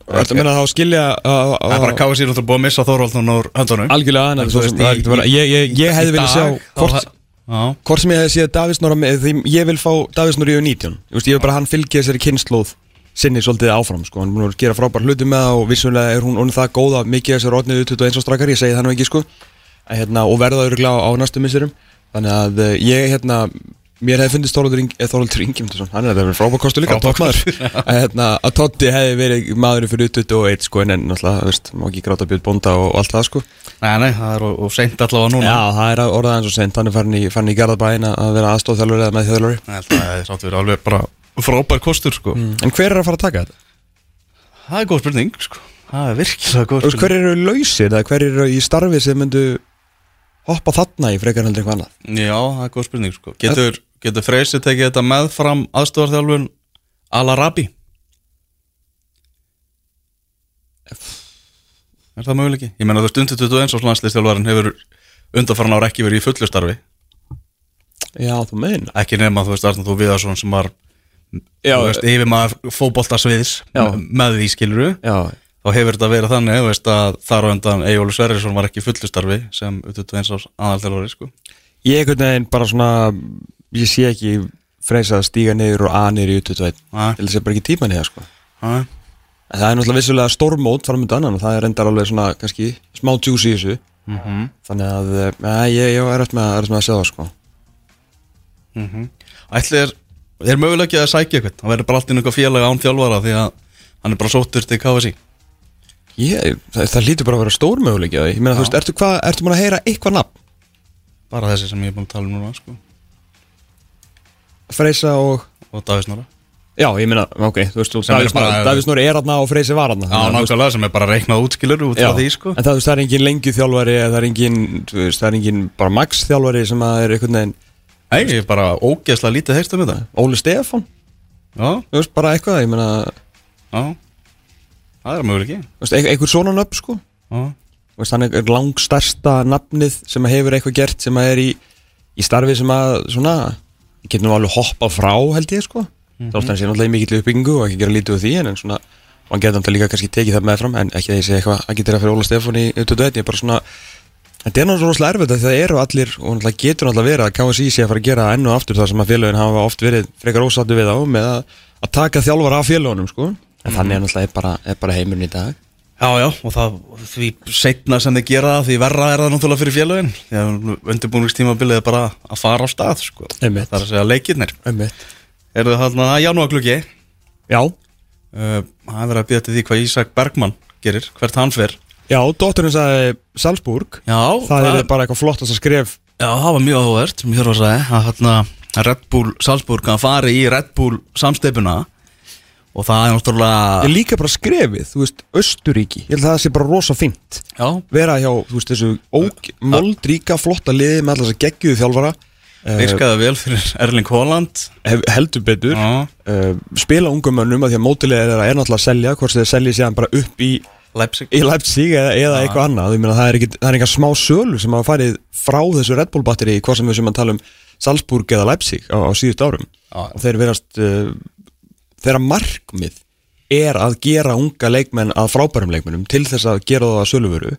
Þetta 0.09 0.35
meina 0.39 0.55
þá 0.57 0.63
að 0.65 0.71
skilja 0.73 1.03
að- 1.21 1.55
Það 1.59 1.75
er 1.77 1.83
bara 1.85 1.93
að- 1.93 1.99
KSI 2.01 2.25
náttúrulega 2.29 2.49
búið 2.49 2.59
að 2.59 2.65
missa 2.65 2.85
Þorvald 2.89 3.15
núna 3.19 3.35
úr 3.43 3.49
höndunum. 3.59 3.89
Algjörlega 3.93 4.29
það 4.29 4.39
er 4.39 5.25
í- 5.25 5.33
ég, 5.35 5.47
ég, 5.53 5.77
ég 5.79 5.93
hefði 5.99 6.09
í 6.09 6.15
viljað 6.17 6.33
sjá 6.35 6.45
hvort, 6.79 8.01
sem 8.01 8.11
ég 8.13 8.19
hefði 8.23 8.33
séð 8.37 8.49
Davís 8.57 8.81
Nóra 8.85 8.97
með 8.97 9.19
því 9.25 9.33
ég 9.53 9.67
vil 9.69 9.77
fá 9.81 9.93
Davís 10.17 10.37
Nóra 10.41 10.53
í 10.53 10.59
U19 10.61 10.97
ég, 10.97 11.15
veist, 11.17 11.27
ég 11.29 11.37
vil 11.39 11.45
bara 11.45 11.53
hann 11.57 11.67
fylgja 11.67 12.03
þessari 12.03 12.21
kynnslóð 12.21 12.75
sinni 13.19 13.41
svolítið 13.41 13.73
áfram 13.73 14.05
sko, 14.07 14.21
hann 14.21 14.29
er 14.29 14.35
búin 14.37 14.49
að 14.53 14.57
gera 14.61 14.75
frábær 14.79 15.03
hluti 15.03 15.25
með 15.27 15.41
það 15.49 15.61
og 15.63 15.69
vissulega 15.69 16.13
er 16.17 16.21
hún, 16.23 16.37
er 16.39 16.53
það 16.55 16.69
góð 16.77 16.99
að 17.01 17.09
mikið 17.15 17.35
af 17.35 17.41
þessari 17.41 17.59
orðnið 17.59 17.85
21 17.89 18.17
og 18.21 18.23
strakar, 18.23 18.49
ég 18.53 18.59
segi 18.61 18.77
það 18.77 18.85
nú 18.85 18.93
ekki 18.95 19.07
sko. 19.09 19.25
Hérna, 19.89 20.27
og 20.29 20.39
verða 20.39 20.69
öruglega 20.69 20.93
á, 20.93 21.01
á 21.09 21.11
næstu 21.17 21.41
misserum. 21.41 21.73
Þannig 22.15 22.33
að 22.37 22.59
eh, 22.61 22.77
ég 22.85 23.09
hérna 23.17 23.39
mér 24.05 24.21
hefði 24.23 24.33
fundist 24.37 24.55
Þorvaldur 24.55 24.81
Ing- 24.83 24.95
eh, 24.99 25.09
hann 25.93 26.07
er 26.07 26.15
þetta 26.15 26.35
frábær 26.39 26.61
kostu 26.63 26.83
líka, 26.85 26.99
Frábær 26.99 27.07
toppmaður 27.09 27.39
að, 27.83 27.89
hérna, 27.99 28.27
að 28.47 28.55
Totti 28.59 28.91
hefði 28.95 29.17
verið 29.19 29.49
maðurinn 29.65 29.91
fyrir 29.93 30.11
21 30.21 30.67
sko 30.69 30.83
en 30.85 30.93
náttúrulega, 31.11 31.73
má 31.75 31.87
ekki 31.91 32.03
gráta 32.07 32.29
bjöð 32.31 32.43
bónda 32.47 32.75
og, 32.79 32.89
og 32.93 32.99
allt 33.03 33.15
það 33.17 33.27
sko 33.29 33.43
nei, 33.83 33.95
nei, 34.05 34.11
það 34.19 34.35
er 34.37 34.45
og, 34.49 34.59
og 34.67 34.75
seint 34.77 35.03
allavega 35.07 35.33
núna 35.35 35.51
Já, 35.51 35.59
það 35.79 35.93
er 35.97 36.03
orðað 36.07 36.37
eins 36.39 36.51
og 36.51 36.57
sent, 36.59 36.79
hann 36.79 36.91
er 36.93 36.97
farin 36.99 37.19
í, 37.19 37.23
í 37.27 37.57
Garðabæin 37.59 38.07
að- 38.09 38.19
að 38.23 38.37
vera 38.39 38.53
aðstofþjálfur 38.59 39.03
eða 39.07 39.17
með 39.19 39.33
þjálfur 39.33 39.59
að 39.79 39.89
það 39.93 40.13
er 40.15 40.29
sátt 40.31 40.47
verið 40.47 40.61
alveg 40.63 40.85
bara 40.87 41.01
frábær 41.39 41.79
kostur 41.83 42.15
sko. 42.15 42.33
En 42.35 42.71
hver 42.75 42.91
er 42.91 42.99
að 43.03 43.07
fara 43.07 43.19
að 43.19 43.25
taka 43.27 43.43
þetta? 43.45 43.59
Það 44.69 44.81
er 44.83 44.89
góð 44.91 45.03
spurning 45.05 45.29
sko. 45.39 45.61
Það 45.89 46.09
er 46.11 46.17
virkilega 46.19 46.69
góð 46.69 46.83
veist, 46.83 46.99
hver 46.99 47.13
spurning 47.15 47.29
eru 47.31 47.45
lausir 47.47 47.95
hver 48.11 48.25
eru 48.27 48.47
hoppa 50.49 50.73
þarna 50.75 51.13
í 51.15 51.21
frekar 51.23 51.47
heldur 51.47 51.63
eitthvað 51.63 51.77
annað? 51.79 51.93
Já, 52.19 52.35
það 52.59 52.65
er 52.67 52.73
góð 52.75 52.87
spurning 52.89 53.15
sko. 53.15 53.35
Getur, 53.45 53.79
getur 54.05 54.27
Freysi 54.27 54.61
tekið 54.63 54.91
þetta 54.91 55.05
meðfram 55.07 55.67
aðstofarþjálfun 55.77 56.49
Al-Arabi? 57.19 57.69
Er 62.19 62.27
það 62.27 62.39
möguleiki? 62.41 62.69
Ég 62.81 62.89
meina 62.89 63.03
þú 63.03 63.09
veist 63.09 63.21
undir 63.23 63.41
21 63.41 63.77
árs 63.77 63.87
landslistjálfarinn 63.87 64.49
hefur 64.49 64.73
undanfaran 65.39 65.77
ára 65.77 65.91
ekki 65.91 66.07
verið 66.07 66.23
í 66.23 66.25
fullu 66.25 66.49
starfi 66.49 66.77
Já, 68.19 68.35
þú 68.49 68.59
meina 68.59 68.95
ekki 68.99 69.19
nema 69.21 69.45
þú 69.47 69.55
veist 69.55 69.85
þú 69.85 69.99
Viðarsson 70.01 70.39
sem 70.39 70.55
var 70.55 70.71
yfir 71.63 72.25
maður 72.29 72.73
fótboltasviðis 72.73 73.53
Já. 73.77 73.85
með 73.95 74.39
því 74.39 74.49
skiluru 74.55 74.89
já, 75.03 75.29
þá 75.61 75.69
hefur 75.77 75.99
þetta 75.99 76.11
verið 76.15 76.33
þannig 76.33 76.63
veist, 76.69 76.89
að 76.89 77.19
þar 77.29 77.49
á 77.49 77.53
undan 77.53 77.85
Eyjólu 77.89 78.15
Sverrisson 78.17 78.57
var 78.57 78.69
ekki 78.69 78.81
í 78.81 78.87
fullu 78.87 79.11
starfi 79.11 79.39
sem 79.55 79.81
21 79.85 80.33
árs 80.39 80.49
aðalþjálfari 80.57 81.13
sko. 81.13 81.29
ég 81.85 82.01
einhvern 82.01 82.25
veginn 82.25 82.49
bara 82.51 82.69
svona 82.71 82.91
ég 83.77 83.91
sé 83.91 84.07
ekki 84.09 84.39
freysa 84.89 85.19
að 85.19 85.29
stíga 85.29 85.57
niður 85.57 85.89
og 85.89 85.97
anir 85.99 86.31
í 86.33 86.39
U21 86.41 86.79
Nei. 86.95 87.11
til 87.19 87.27
þess 87.27 87.41
að 87.41 87.45
bara 87.45 87.57
ekki 87.57 87.67
tíma 87.69 87.91
niður 87.91 88.09
sko 88.09 88.25
það 89.49 89.69
er 89.69 89.79
náttúrulega 89.79 89.99
vissulega 89.99 90.33
stórmót 90.33 90.89
framöndan 90.89 91.29
og 91.31 91.43
það 91.43 91.59
er 91.59 91.69
endar 91.69 91.91
alveg 91.91 92.09
svona 92.11 92.33
kannski 92.39 92.73
smá 92.97 93.15
juice 93.17 93.49
í 93.49 93.55
þessu 93.55 93.77
mhm, 94.09 94.49
þannig 94.69 94.91
að 94.97 95.15
eh, 95.21 95.63
ég, 95.75 95.95
ég 95.99 96.11
er 96.15 96.25
eftir 96.25 96.41
með, 96.41 96.69
með 96.73 96.81
að 96.81 96.85
segja 96.89 96.99
það 96.99 97.09
sko 97.13 97.29
mhm. 98.79 99.09
Ætli 99.59 99.81
er, 99.81 99.95
er 100.53 100.61
mögulega 100.61 100.89
ekki 100.89 101.01
að 101.01 101.13
sækja 101.15 101.41
eitthvað 101.41 101.63
það 101.63 101.73
verður 101.73 101.89
bara 101.89 102.03
allt 102.03 102.11
inn 102.13 102.21
eitthvað 102.21 102.37
félag 102.37 102.69
án 102.69 102.83
þjálfara 102.83 103.23
því 103.25 103.39
að 103.39 103.49
hann 104.05 104.15
er 104.15 104.21
bara 104.21 104.33
sóttur 104.33 104.69
til 104.69 104.81
KSI 104.83 105.15
ég, 106.19 106.59
það, 106.75 106.91
það 106.95 107.07
lítur 107.07 107.29
bara 107.29 107.39
að 107.39 107.45
vera 107.45 107.55
stór 107.55 107.81
því. 107.85 108.11
ég 108.11 108.43
meina 108.43 108.57
þú 108.59 108.65
veist, 108.65 108.77
ertu, 108.81 108.95
hva, 108.99 109.15
ertu 109.25 109.47
búin 109.47 109.57
að 109.57 109.63
heyra 109.63 109.81
eitthvað 109.85 110.19
nafn? 110.19 110.45
bara 111.33 111.51
þessi 111.53 111.73
sem 111.73 111.83
ég 111.85 111.93
er 111.93 111.97
búin 111.97 112.09
að 112.09 112.15
tala 112.15 112.29
um 112.29 112.37
núna 112.37 112.53
sko. 112.57 112.75
Freysa 114.75 115.15
og 115.21 115.47
og 115.73 115.85
Davís 115.85 116.09
Nóra 116.11 116.25
Já, 116.79 116.93
ég 116.95 117.09
meina, 117.11 117.25
ok, 117.35 117.57
þú 117.75 117.81
veist, 117.81 117.95
Sem 118.07 118.15
er 118.15 119.17
aðna 119.19 119.41
og 119.43 119.49
Freysi 119.51 119.75
var 119.75 119.91
aðna 119.97 120.07
Já, 120.07 120.29
nákvæmlega 120.31 120.75
sem 120.77 120.85
er 120.87 120.93
bara 120.95 121.09
reiknað 121.11 121.47
útskilur 121.49 121.81
út 121.89 121.99
frá 121.99 122.13
því 122.15 122.27
sko. 122.31 122.53
En 122.55 122.63
það, 122.63 122.69
þú 122.69 122.79
veist, 122.79 122.87
það 122.89 122.95
er 122.95 123.03
engin 123.03 123.25
lengju 123.27 123.55
þjálfari 123.57 123.97
eða 123.99 124.13
það 124.13 124.19
er 124.21 124.27
engin, 124.29 124.59
þú 124.87 125.01
veist, 125.01 125.23
það 125.23 125.29
er 125.29 125.39
engin 125.41 125.65
bara 125.81 125.95
max 125.97 126.21
þjálfari 126.29 126.63
sem 126.71 126.85
að 126.87 127.01
er 127.03 127.15
einhvern 127.17 127.39
veginn 127.41 127.55
Nei, 128.09 128.21
ég 128.25 128.39
er 128.41 128.47
bara 128.49 128.69
ógeðslega 128.79 129.35
lítið 129.35 129.59
heyrst 129.59 129.75
um 129.75 129.83
þetta. 129.83 129.97
Óli 130.23 130.39
Stefán, 130.39 130.85
Já, 131.59 131.71
þú 131.83 131.99
veist, 131.99 132.15
bara 132.15 132.35
eitthvað, 132.37 132.63
ég 132.63 132.71
meina 132.71 132.89
já. 133.75 133.83
Það 135.03 135.19
er 135.19 135.27
veist, 135.83 135.93
ein- 135.99 136.07
einhver 136.13 136.31
svona 136.31 136.55
nöfn, 136.55 136.79
sko. 136.79 137.01
Já, 137.29 137.43
hann 138.15 138.23
er 138.23 138.43
langstærsta 138.55 139.43
nafnið 139.45 139.99
sem 140.07 140.25
hefur 140.31 140.55
eitthvað 140.55 140.79
gert 140.79 141.03
sem 141.03 141.19
að 141.19 141.33
er 141.35 141.43
í, 141.43 141.49
í 142.17 142.23
starfi 142.23 142.55
sem 142.57 142.71
að, 142.71 143.11
svona, 143.11 143.35
getur 144.09 144.27
nú 144.29 144.35
alveg 144.37 144.55
hoppað 144.57 144.95
frá, 144.99 145.13
held 145.39 145.55
ég, 145.57 145.63
sko 145.69 145.87
Mhm. 146.19 146.33
þá 146.35 146.37
er 146.51 146.57
sé 146.59 146.67
náttúrulega 146.67 146.91
mikill 146.91 147.19
uppbyggingu 147.21 147.53
og 147.61 147.69
ekki 147.69 147.79
gera 147.79 147.93
lítið 147.95 148.15
úr 148.17 148.23
því 148.25 148.33
en, 148.41 148.47
en 148.51 148.57
svona, 148.59 148.79
hann 149.31 149.41
getur 149.41 149.61
náttúrulega 149.61 149.77
líka 149.79 149.89
kannski 149.93 150.09
tekið 150.11 150.35
það 150.35 150.47
meðfram 150.49 150.75
en 150.81 150.89
ekki 150.99 151.15
segi 151.23 151.37
eitthvað 151.39 151.61
að 151.69 151.77
geta 151.79 152.01
fyrir 152.03 152.15
Óla 152.17 152.25
Stefán 152.27 152.59
í 152.59 152.65
21, 152.75 153.13
ég 153.15 153.23
er 153.23 153.29
bara 153.29 153.39
svona 153.39 153.61
Þetta 154.39 154.61
er 154.63 154.67
náttúrulega 154.67 154.89
rosalega 154.89 155.13
erfitt 155.15 155.33
að 155.35 155.41
það 155.45 155.57
eru 155.63 155.79
allir 155.83 156.11
og 156.19 156.35
náttúrulega 156.39 156.59
getur 156.63 156.87
náttúrulega 156.89 157.11
verið 157.11 157.25
að 157.27 157.33
KSI 157.39 157.71
sé 157.75 157.83
að 157.83 157.89
fara 157.91 158.01
að 158.03 158.07
gera 158.09 158.27
enn 158.35 158.47
og 158.47 158.55
aftur 158.55 158.77
það 158.79 158.89
sem 158.89 159.01
að 159.03 159.09
félögin 159.13 159.39
hafa 159.39 159.65
oft 159.67 159.81
verið 159.83 160.07
frekar 160.23 160.45
ósattu 160.47 160.77
við 160.79 160.91
á 160.91 160.97
með 161.07 161.27
að, 161.27 161.57
að 161.83 161.91
taka 161.99 162.23
þjálfara 162.23 162.59
af 162.63 162.69
félögunum 162.71 163.09
sko. 163.11 163.27
en 163.65 163.73
þannig 163.75 163.95
er 163.95 164.01
náttúrulega 164.05 164.29
er 164.29 164.35
bara, 164.35 164.53
er 164.65 164.75
bara 164.79 164.93
heimurinn 164.95 165.27
í 165.27 165.31
dag 165.33 165.55
já, 165.99 166.09
já 166.23 166.29
og 166.29 166.55
það, 166.55 166.77
því 167.13 167.29
setna 167.59 167.99
sem 168.03 168.19
þið 168.19 168.27
gera 168.31 168.55
það 168.57 168.69
því 168.69 168.79
verra 168.85 169.09
er 169.13 169.23
það 169.25 169.33
náttúrulega 169.35 169.63
fyrir 169.63 169.77
félögin. 169.77 170.13
Því 170.29 170.39
að 170.43 170.71
undirbúningstímabilið 170.95 171.81
er 171.81 171.87
bara 171.89 172.05
að 172.29 172.43
fara 172.43 172.69
á 172.69 172.69
stað 172.71 173.05
sko. 173.07 173.29
Einmitt. 173.43 173.71
Það 173.71 173.79
er 173.79 173.85
að 173.85 173.93
segja 173.93 174.07
leikirnir. 174.07 174.55
Einmitt. 174.69 175.05
Er 175.59 175.69
það 175.69 175.83
þarna 175.85 176.09
að 176.13 176.23
janúarklukki 176.27 176.79
Já, 177.49 177.61
uh, 177.65 178.59
Það 178.85 178.99
er 179.03 179.09
verið 179.11 179.23
að 179.23 179.29
býja 179.31 179.45
til 179.45 179.55
því 179.55 179.63
hvað 179.65 179.85
Ísak 179.87 180.11
Bergmann 180.15 180.53
gerir 180.85 181.09
Hvert 181.17 181.39
hann 181.41 181.55
fer. 181.55 181.75
Já, 182.09 182.21
dótturinn 182.41 182.73
sagði 182.73 183.17
Salzburg. 183.37 183.99
Já, 184.09 184.21
það 184.49 184.69
er 184.71 184.87
bara 184.89 185.05
eitthvað 185.05 185.21
flottast 185.21 185.53
að 185.53 185.59
skref. 185.61 185.97
Já, 186.19 186.29
það 186.29 186.55
var 186.57 186.65
mjög 186.65 186.79
áhugavert 186.83 187.25
þarf 187.25 187.51
að 187.53 187.59
segja 187.59 187.99
að 187.99 188.07
hérna 188.09 188.37
Red 188.89 189.05
Bull 189.13 189.33
Salzburg 189.45 189.91
að 189.93 190.01
fari 190.03 190.35
í 190.39 190.47
Red 190.51 190.73
Bull 190.79 190.99
samsteipuna 191.19 191.77
og 192.79 192.87
það 192.87 193.05
er 193.09 193.17
náttúrulega 193.17 193.83
Ég 193.89 193.93
líka 193.95 194.19
bara 194.21 194.31
skrefið, 194.31 194.87
þú 194.93 195.03
veist, 195.03 195.25
Östuríki 195.43 196.05
Ég 196.05 196.15
held 196.15 196.23
að 196.25 196.31
það 196.31 196.41
sé 196.45 196.53
bara 196.55 196.69
rosa 196.69 196.95
fínt. 196.99 197.41
Já, 197.59 197.69
Vera 197.95 198.17
hjá, 198.23 198.31
þú 198.49 198.59
veist, 198.61 198.73
þessu 198.73 198.91
óg, 199.19 199.53
moldríka, 199.75 200.39
flotta 200.41 200.75
liði 200.75 201.03
með 201.03 201.15
alltaf 201.17 201.27
þess 201.27 201.37
að 201.37 201.45
geggjuðu 201.47 201.81
þjálfara. 201.83 202.15
Eh, 202.67 202.81
virkaði 202.81 203.19
vel 203.21 203.37
fyrir 203.39 203.69
Erling 203.85 204.09
Haaland? 204.11 204.65
Hef, 204.87 205.05
Heldur 205.15 205.45
betur. 205.47 205.77
Já, 205.79 206.09
uh, 206.31 206.51
Spila 206.79 207.13
ungum 207.15 207.39
mönnum 207.39 207.63
að 207.67 207.75
því 207.75 207.79
að 207.79 207.85
mótilega 207.85 208.27
er, 208.27 208.43
er 208.49 208.59
náttúrulega 208.59 208.81
að 208.81 208.89
selja 208.89 209.15
Hvort 209.19 209.35
sem 209.35 209.45
þeir 209.45 209.51
selja 209.53 209.77
síðan 209.79 209.99
bara 209.99 210.11
upp 210.19 210.43
í, 210.43 210.51
Leipzig. 210.99 211.31
í 211.31 211.43
Leipzig 211.45 211.95
eða, 211.95 212.13
eða 212.19 212.43
eitthvað 212.43 212.67
annað. 212.67 212.97
Ég 212.97 213.03
meina, 213.05 213.17
það 213.19 213.31
er, 213.31 213.39
ekki, 213.39 213.51
það 213.55 213.69
er 213.71 213.79
eitthvað 213.79 213.93
smá 213.95 214.09
sölu 214.19 214.59
sem 214.59 214.75
hafa 214.75 214.89
farið 214.91 215.17
frá 215.45 215.61
þessu 215.79 215.99
Red 215.99 216.13
Bull 216.15 216.27
batteri 216.27 216.59
Hvort 216.59 216.81
sem 216.81 216.91
við 216.91 216.99
sem 216.99 217.11
að 217.13 217.19
tala 217.21 217.37
um 217.37 217.43
Salzburg 217.79 218.35
eða 218.35 218.49
Leipzig 218.51 218.89
á, 218.91 218.99
á 219.07 219.13
síðust 219.15 219.45
árum. 219.47 219.67
Og 219.95 220.19
þeir 220.21 220.41
verast 220.43 220.83
uh, 220.83 221.13
þeirra 222.05 222.23
markmið 222.25 223.05
er 223.49 223.79
að 223.81 223.95
gera 224.05 224.35
unga 224.37 224.69
leikmenn 224.69 225.15
að 225.17 225.31
frábærum 225.33 225.71
leikmennum 225.73 226.03
til 226.11 226.27
þess 226.29 226.45
að 226.51 226.59
gera 226.69 226.91
það 226.91 226.99
að 227.01 227.07
söluvöru 227.13 227.53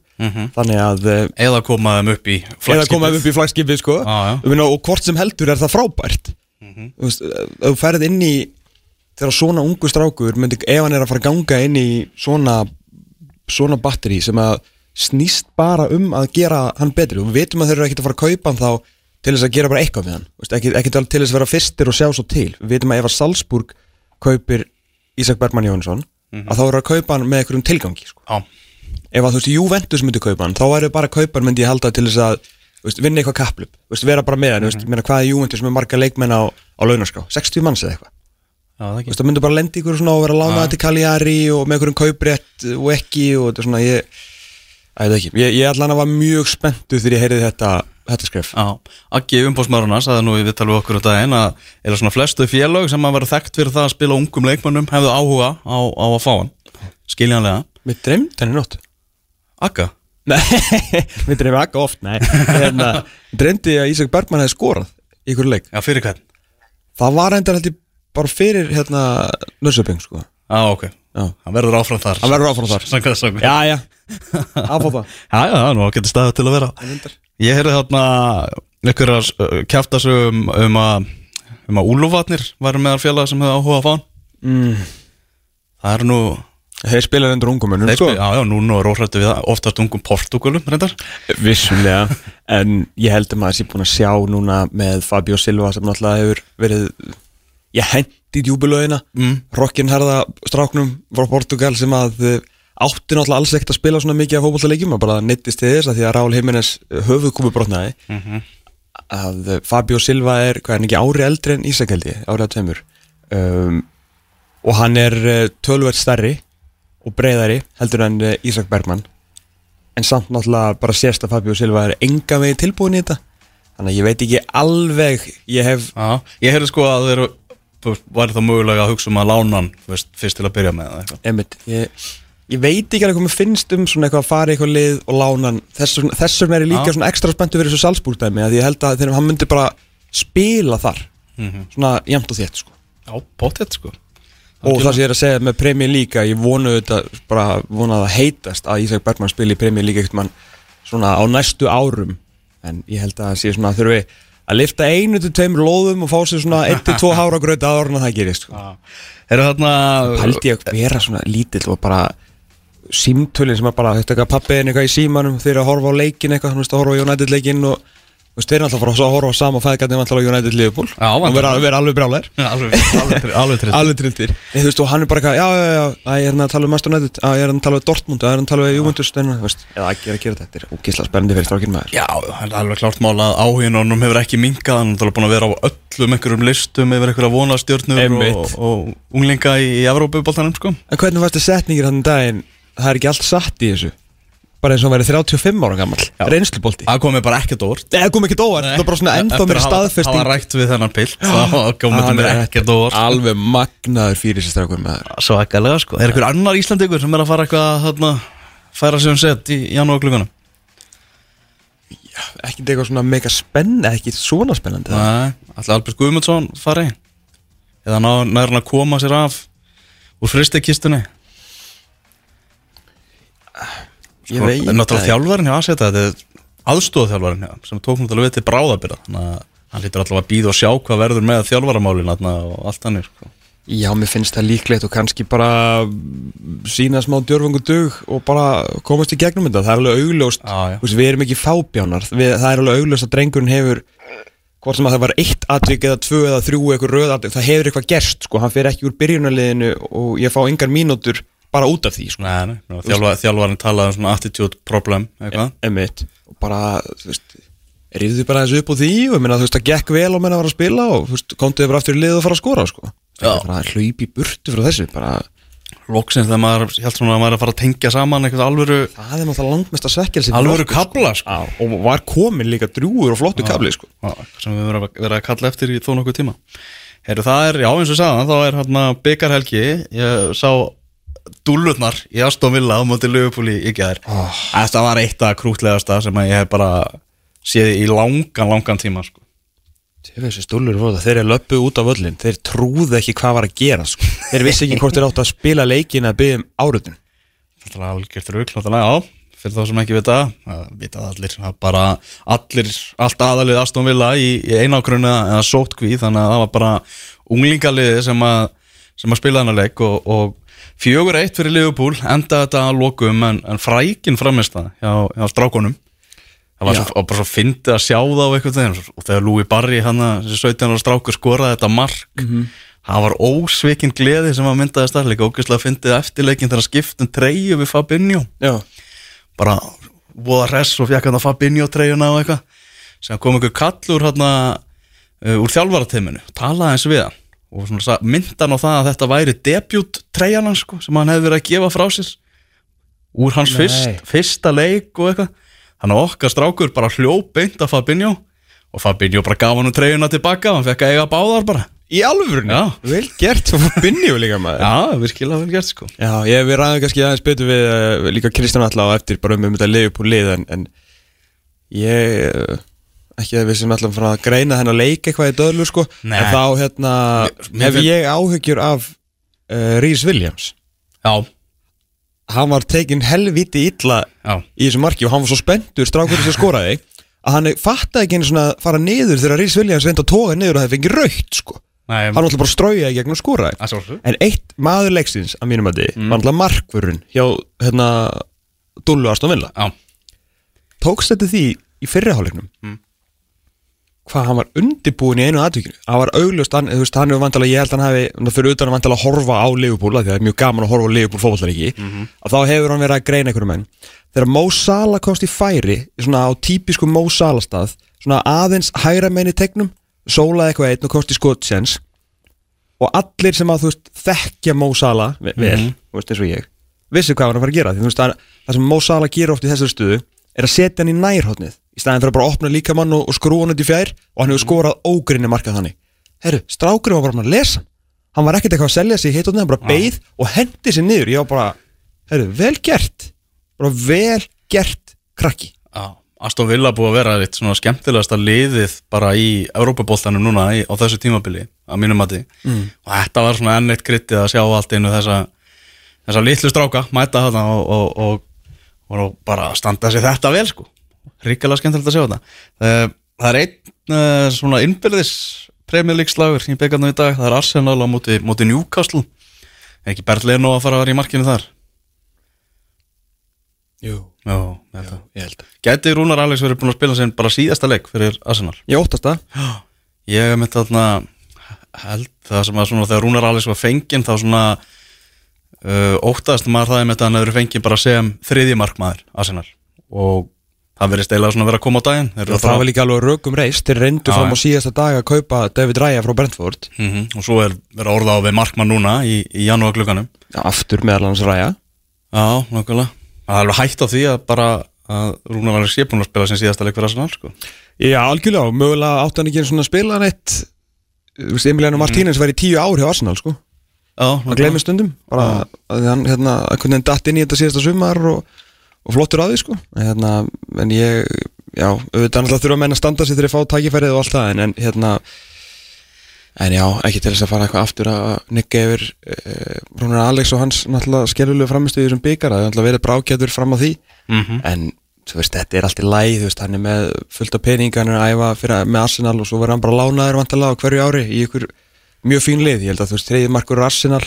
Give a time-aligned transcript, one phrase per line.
[0.53, 2.37] þannig að uh, Eða koma þeim upp í
[2.75, 3.95] eða koma upp í flagskipið sko.
[4.03, 4.37] Já.
[4.43, 6.33] Ég meina, og hvort sem heldur er það frábært.
[6.59, 8.33] Þú veist, ef þú ferð inn í
[9.19, 12.61] þegar svona ungu strákur myndi, ef hann er að fara að ganga inn í svona
[13.49, 14.59] svona batteri sem að
[14.99, 17.19] snýst bara um að gera hann betri.
[17.21, 19.45] Og við vitum að þeir eru ekkert að fara að kaupa hann þá til þess
[19.47, 20.25] að gera bara eitthvað við hann.
[20.49, 22.49] Ekki, ekki til þess að vera fyrstir og sjá svo til.
[22.59, 23.73] Við vitum að ef að Salzburg
[24.23, 24.67] kaupir
[25.19, 28.21] Ísak Bergman Jónsson að þá eru að kaupa hann með einhverjum tilgangi sko.
[28.29, 28.43] Já,
[29.09, 31.91] ef að þú veist Juventus myndi kaupa hann þá væri bara kaupar myndi ég halda
[31.91, 32.37] til þess að
[32.85, 33.73] veist, vinna eitthvað kaplup,
[34.05, 34.89] vera bara með hann mm -hmm.
[34.93, 38.13] meina, hvað er Juventus með marga leikmenn á, á launaskrá 60 manns eða eitthvað?
[38.79, 41.99] Já það myndi bara lendi ykkur svona og vera lánað til Cagliari og með einhverjum
[41.99, 44.01] kauprétt og ekki og þetta er svona ég,
[44.95, 47.71] að ég, ég allan að var mjög spenntu þegar ég heyrði þetta,
[48.13, 48.49] þetta skref.
[48.55, 48.65] Já,
[49.19, 52.89] Aggi umbóðsmaðurna sagði nú í viðtalið við okkur á daginn að eða svona flestu félög
[52.91, 56.19] sem að vera þekkt fyrir það að spila ungum leikmönnum hefðu áhuga á, á að
[56.25, 56.51] fá hann.
[57.09, 57.63] Skiljanlega.
[57.89, 58.79] Mér dreymd henni nótt.
[59.61, 59.89] Agga?
[60.29, 60.39] Nei,
[61.27, 62.17] mér dreymdi ekki oft, nei.
[62.21, 62.89] Hérna,
[63.33, 64.91] dreymdi að Ísak Bergman hefði skorað
[65.25, 65.69] í ykkur leik.
[65.73, 66.21] Já, fyrir hvern?
[66.99, 67.77] Það var held ég
[68.19, 69.03] bara fyrir hérna
[69.63, 70.21] Nörsöping sko.
[70.49, 71.23] Já, ok, Já.
[71.45, 72.21] hann verður áfram þar.
[72.23, 72.85] Hann verður áfram þar.
[72.89, 73.77] Sannkvæða sangu Já, já,
[74.81, 76.71] fá það Já, já, það er nú getur staðið til að vera
[77.39, 78.03] Ég heyrði þarna
[78.83, 81.07] einhverjar uh, kjaftasögum um að
[81.69, 83.93] um að úlufatnir væri meðal félag sem hefði áhuga að fá
[84.45, 84.85] mm.
[85.79, 86.21] Það er nú
[86.79, 89.81] Þeir spilaði endur ungum mönnum þeir sko Já, já, núna er óhrættu við það oftast
[89.83, 90.93] ungum portugalum, reyndar
[91.43, 92.05] Vissulega,
[92.47, 96.21] en ég held að maður sé búin að sjá núna með Fabio Silva sem náttúrulega
[96.23, 96.85] hefur verið
[97.75, 99.41] ég hendi djúbulöðina Mm.
[99.59, 102.39] Rokkin herða stráknum frá Portugal sem að eh,
[102.79, 105.91] átti náttúrulega alls ekkert að spila svona mikið af fótbollaleikjum að bara neittist til þess
[105.91, 106.71] að því að Rál Jiménez
[107.09, 107.93] höfuð komið brotnaði.
[108.07, 108.41] Mhm.
[109.09, 112.43] að eh, Fabio Silva er, hvað er ekki ári eldri en Ísak held ég, árið
[112.45, 112.81] að tveimur.
[113.31, 113.77] Um,
[114.67, 116.33] og hann er uh, tölvert stærri
[117.07, 119.05] og breyðari heldur en Ísak Bergman
[119.97, 123.19] en samt náttúrulega bara sérst að Fabio Silva er enga vegi tilbúin í þetta.
[123.79, 127.23] Þannig að ég veit ekki alveg ég hef, Já, ég heyrði sko að þeir
[128.11, 131.29] væri það mögulega að hugsa um að lána hann fyrst til að byrja með það
[131.31, 132.07] einmitt ég,
[132.49, 134.99] ég veit ekki alveg hvað mér finnst um svona eitthvað að fara í eitthvað lið
[135.05, 135.61] og lána hann.
[135.77, 138.79] Þess vegna- þess er ég líka svona ekstra spenntu fyrir þessu Salzburg-dæmi að ég held
[138.83, 139.69] að þegar hann myndi bara
[140.11, 141.01] spila þar.
[141.73, 142.71] Svona jæmt og þétt sko.
[143.07, 143.91] Já, bóttið sko.
[144.61, 146.97] Og það sem ég er að segja með Premier League ég vonu þetta
[147.29, 150.29] bara vona að það heitast að Ísak Bergman spili í Premier League eitthvað
[150.89, 152.17] svona á næstu árum.
[152.63, 154.01] En ég held að það sé svona að þurfi
[154.49, 158.15] að lifta einu til tveimur lóðum og fá sér svona 1-2 hára gröta að það
[158.17, 158.75] gerist sko.
[160.19, 162.09] Haldi ég að vera svona lítill og bara
[162.89, 165.99] símtölin sem er bara þetta eitthvað pappiðin eitthvað í símanum þeir eru að horfa á
[166.01, 167.79] leikin eitthvað, þú veist að horfa á United leikin og
[168.29, 170.53] þú veist þeir eru alltaf að fara að horfa á sama fæðgatni alltaf á United
[170.55, 170.87] Liverpool.
[171.09, 174.79] Og vera, vera alveg brjálæðir Alveg, alveg, tri- alveg tritt alveg triltir Nei, þú veist,
[174.79, 176.73] og hann er bara eitthvað, já, já, já, já, ég er hann að tala um
[176.75, 178.69] Master United, já, ég er hann að tala um Dortmund, ég er hann að tala
[178.69, 181.35] um Juventus, þannig, þú veist, eða ekki er að gera þetta, þetta er ógislega spennandi
[181.39, 181.91] fyrir strákinn maður.
[181.97, 185.27] Já, það er alveg klárt mál að áhugin honum hefur ekki minkað hann er búin
[185.27, 188.39] að vera á öllum einhverjum listum yfir einhverja vonastjörnur Einmitt.
[188.39, 190.71] og, og unglinga í, í Evrópuboltanum sko.
[190.87, 192.43] En hvernig varstu setningir hann daginn,
[192.79, 193.91] það er ekki allt satt í þessu,
[194.63, 195.99] bara eins og hann væri 35 ára gammal,
[196.33, 196.87] reynslubolti.
[196.89, 199.59] Það komið bara ekkert óvart það kom ekki dóvar, það var bara svona ennþá mér
[199.59, 200.17] Það staðfesting.
[200.19, 204.43] var rætt við þennan pilt Það komið Hann mér er ekkert óvart Alveg magnaður fyrir
[204.43, 205.13] þessi strákur maður.
[205.23, 208.11] Svo ekkalega sko Er einhver annar Íslandingur sem er að fara eitthvað þarna,
[208.81, 210.27] færa sig um set í janúar klukkanum?
[212.43, 214.91] Ekki eitthvað svona mega spennandi, ekki svona spennandi.
[214.91, 215.37] það.
[215.55, 216.89] Alltaf Albert Guðmundsson fari
[217.87, 219.37] Eða ná, nær hann að koma sér af
[220.19, 220.99] úr fristekistunni
[224.29, 228.37] Sko, Náttúrulega það þjálfarinn hjá Aseta Þetta er aðstóð þjálfarinn hjá sem tók náttúrulega við
[228.37, 232.09] til bráðabyrða Þannig að hann lítur allavega að býða og sjá hvað verður með þjálfaramálin
[232.09, 233.29] þarna og allt hann sko.
[233.69, 235.49] Já, mér finnst það líklegt og kannski bara
[236.65, 240.45] sína smá djörfungu dug og bara komast í gegnum þetta, það er alveg augljóst.
[240.81, 242.07] Veist, við erum ekki fábjánar.
[242.09, 243.83] Við, það er alveg augljóst að drengurinn hefur
[244.59, 247.45] hvort sem að það var eitt atvik eða tvö eða þrjú eitthvað röð atvik, það
[247.51, 249.69] hefur eitthvað gerst sko, hann fer ekki úr byrjunarliðinu
[250.01, 251.21] og ég fá engar mínútur
[251.53, 255.07] bara út af því sko, Nei, nei, þjálfa, þjálfarinn talaði um svona attitude problem
[255.65, 257.39] emitt og bara, þú veist
[257.99, 260.21] ríðu bara þessu upp á því og ég meina, þú veist, það gekk vel og
[260.21, 262.65] menna að vera að spila og komdu yfir aftur í lið og fara að skora
[262.69, 262.93] sko.
[263.19, 265.13] Að í burtu frá þessu bara,
[265.89, 268.77] Loksins þegar maður held svona að maður er að fara að tengja saman eitthvað alvöru
[268.93, 271.37] Það er náttúrulega langmest að svekkelsi alvöru kabla sko.
[271.65, 273.89] Og var komin líka drúur og flottu kabli sko.
[274.41, 276.35] Sem við verðum að að kalla eftir í þó nokkuð tíma.
[277.09, 279.63] Heru, það er, já eins og sagðan, þá er hérna byggarhelgi,
[279.97, 280.49] ég sá
[281.47, 284.41] dúllurnar í Aston Villa á móti Liverpool í, gæðir oh.
[284.53, 286.69] Þetta var eitt af krútlegasta sem að ég hef bara
[287.45, 289.21] séð í langan, langan tíma sko.
[290.09, 294.07] Þeir eru löpu út á völlin Þeir trúðu ekki hvað var að gera sko.
[294.31, 296.99] Þeir vissi ekki hvort þeir átt að spila leikin að byggja um árutin
[297.59, 300.17] Þetta er algjört náttúrulega, já, fyrir þá sem ekki vita,
[300.79, 301.83] vita allir, bara
[302.27, 306.71] allir, allt aðalið Aston Villa í, í einákrunna eða sótkví, þannig að það var bara
[307.35, 308.49] unglingaliði sem að,
[308.99, 310.33] sem að spila þennan leik og, og
[310.79, 315.29] fjögur eitt fyrir Liverpool, enda þetta að lokum en, en frækin framist það hjá, hjá
[315.33, 315.75] strákonum.
[316.59, 319.23] Það var, svo, var bara svo fyndið að sjá það á eitthvað þegar og þegar
[319.23, 322.01] Louis Barry, hann að 17 ára strákur skoraði þetta mark,
[322.89, 327.71] það var ósvikinn gleði sem að myndaði starfleika ógeðslega fyndið eftirleikin þegar skiptum treyju við
[327.71, 328.25] Fabinho.
[328.43, 328.57] Já,
[329.39, 329.55] bara
[330.19, 332.43] voða hress og fekk hann að Fabinho treyjuna og eitthvað.
[332.99, 338.57] Sem kom einhver kallur hann uh, úr þjálfarateiminu, talaði eins við hann og hann á
[338.61, 341.85] það að þetta væri debut treyjan hans sko, sem hann hefði verið að gefa frá
[341.95, 342.11] sér
[343.19, 345.33] úr hans fyrst, fyrsta leik og eitthvað.
[345.79, 348.13] Hann okkar strákur bara hljóp beint af Fabinho
[348.69, 351.65] og Fabinho bara gaf hann treyjuna tilbaka hann fekk að eiga báðar bara.
[351.89, 352.53] Í alvörunni?
[352.53, 352.75] Já.
[352.85, 353.49] Vel gert,
[353.81, 354.61] binni líka maður.
[354.61, 355.87] Já, virkilega vel gert sko.
[355.97, 359.39] Já, ég við ræðum kannski aðeins betur við uh, líka Kristján Alla á eftir bara
[359.39, 360.67] um um þetta Liverpool lið en, en
[361.73, 362.59] ég
[363.21, 365.85] ekki að við sem ætlum að að greina þennan leik eitthvað í döðlu sko.
[366.03, 366.17] Nei.
[366.19, 366.93] en þá hérna
[367.51, 370.53] Mér- hef ég áhyggjur af uh, Rhys Williams.
[371.05, 371.13] Já,
[372.35, 376.25] hann var tekin helviti illa já, í þessu marki og hann var svo spenntur strákurinn
[376.27, 376.75] sem skoraði
[377.25, 380.35] að hann fattaði ekki einu svona að fara niður þegar Rhys Williams reyndi að toga
[380.39, 381.57] niður og það fengi raukt sko.
[381.89, 383.57] Nei, hann var alltaf bara að strauja í gegn og skoraði.
[383.65, 387.23] Að En eitt maður leiksins að mínum að þið var alltaf markvörun hjá
[387.65, 387.87] hérna
[388.85, 389.49] Dullu Aston Villa.
[389.57, 389.71] Já,
[390.85, 391.43] Tókst þetta því
[391.83, 392.77] í fyrriháleiknum Mm.
[394.09, 397.23] Hvað hann var undirbúin í einu aðtökinu hann var augljóst, hann, þú veist, hann hefur
[397.23, 400.09] vantilega ég held hann hann fyrir utan að vantilega að horfa á Liverpool því að
[400.09, 401.69] það er mjög gaman að horfa á Liverpool fótballaríki
[402.25, 403.65] að þá hefur hann verið að greina einhverjum menn.
[404.09, 409.09] Þegar Mo Salah komst í færi svona á típisku Mo Salah stað svona aðeins hægra
[409.13, 409.69] menn í tegnum
[410.09, 411.75] sólaði eitthvað einn og komst í skotsjens
[412.79, 416.29] og allir sem að þú veist þekkja Mo Salah ve- vel, þú veist eins og
[416.31, 416.47] ég
[416.95, 418.13] vissi hvað hann var að fara að gera því þú veist að
[418.47, 419.97] það sem Mo Salah gerir oft í þessari stuðu
[420.39, 423.17] er að setja hann í nærhóttnið í staðin fyrir að bara opna líkamann og, og
[423.17, 425.77] skrúa hann út í fjær og hann hefur skorað ógrinni markað þannig.
[426.23, 427.67] Herru, strákurinn var bara búinn að lesa hann.
[428.17, 430.85] Hann var ekkert eitthvað að selja sig í hittóttið hann bara beið og hendi sér
[430.87, 431.11] niður.
[431.13, 431.47] Ég var bara,
[432.11, 433.09] herru, vel gert.
[433.59, 435.51] Bara vel gert krakki.
[435.75, 435.85] Já,
[436.25, 440.73] Aston Villa búið að vera eitt svona skemmtilegasta liðið bara í Európa-bóltanum núna í, á
[440.79, 442.23] þessu tímabili að mínum mati.
[442.43, 442.65] Mm.
[442.83, 445.19] og þetta var svona enn eitt kryttið að sjá allt einu þessa,
[446.09, 448.25] þessa litlu stráka mæta þarna og, og, og,
[448.89, 450.65] og bara standa sér þetta vel sko.
[451.25, 452.19] Ríkilega skemmtilegt að sjá þetta.
[452.65, 452.87] Eh,
[453.19, 455.13] það er einn uh, svona innbyrðis
[455.69, 457.17] Premier League slagur í byggarnu í dag.
[457.17, 459.03] Það er Arsenal á móti, móti Newcastle.
[459.85, 461.45] Er ekki Bernd Leno að fara að vera í markinu þar?
[463.85, 464.35] Jú, Já,
[464.75, 468.17] þetta ég held Gæti Rúnar Alex verið búin að spila sinn bara síðasta leik fyrir
[468.27, 468.57] Arsenal?
[468.67, 469.21] Ég óttast það.
[470.09, 470.83] Ég hef myndið þarna
[471.85, 474.43] held það sem að svona þegar Rúnar Alex var fenginn þá svona
[475.65, 479.45] uh, óttaðast maður það með það að hann hefur fengið bara sem þriðji markmaður Arsenal.
[479.89, 480.27] Og
[480.79, 482.09] það verið steilega svona að vera að koma á daginn.
[482.15, 483.65] Það fara- var líka alveg rökum reist.
[483.67, 486.69] Þeir reyndu fram á síðasta dag að kaupa David Raya frá Brentford.
[486.79, 490.07] Mhm, og svo er verið að orða á við markmann núna í, í janúarklukkanum
[490.45, 491.49] Aftur meðal hans Raya.
[492.13, 492.89] Já, nokkulega
[493.29, 494.45] Það er alveg hægt á því að bara
[494.89, 497.29] að Rúnar Alex sé búin að spila sin síðasta leik fyrir Arsenal sko.
[497.77, 500.37] Já, algjörlega, mögulega átti hann ekki einu svona spila neitt.
[501.19, 503.35] Emiliano Martínez var í tíu ár hjá Arsenal, sko
[503.99, 505.25] Það glemir stundum bara
[505.69, 508.37] að hann, hérna, einhvern veginn datt inn í þetta síðasta sumar og,
[508.87, 509.57] og flottur að því, sko.
[509.75, 510.13] Hérna,
[510.63, 511.09] en ég,
[511.51, 514.31] já, auðvitað náttúrulega þurfa menn að standa sig þegar ég fá tækifærið og allt það
[514.33, 514.93] en, en hérna
[516.39, 518.03] En já, ekki til þess að fara eitthvað aftur að
[518.37, 522.45] nikka yfir uh, Rúnar Alex og hans náttúrulega skellulega framistu í þessum byggar það er
[522.45, 523.71] náttúrulega verið brákjætur fram á því.
[524.13, 524.37] Mhm.
[524.45, 524.69] en
[525.09, 526.85] þú veist, þetta er allt í læg þú veist, hann er með
[527.17, 529.79] fullt af peninga hann er að æfa fyrir, með Arsenal og svo verður hann bara
[529.79, 531.47] lánaður vantilega á hverju ári í ykkur
[532.07, 534.03] mjög fín lið, ég held að þú veist, þriðið markur Arsenal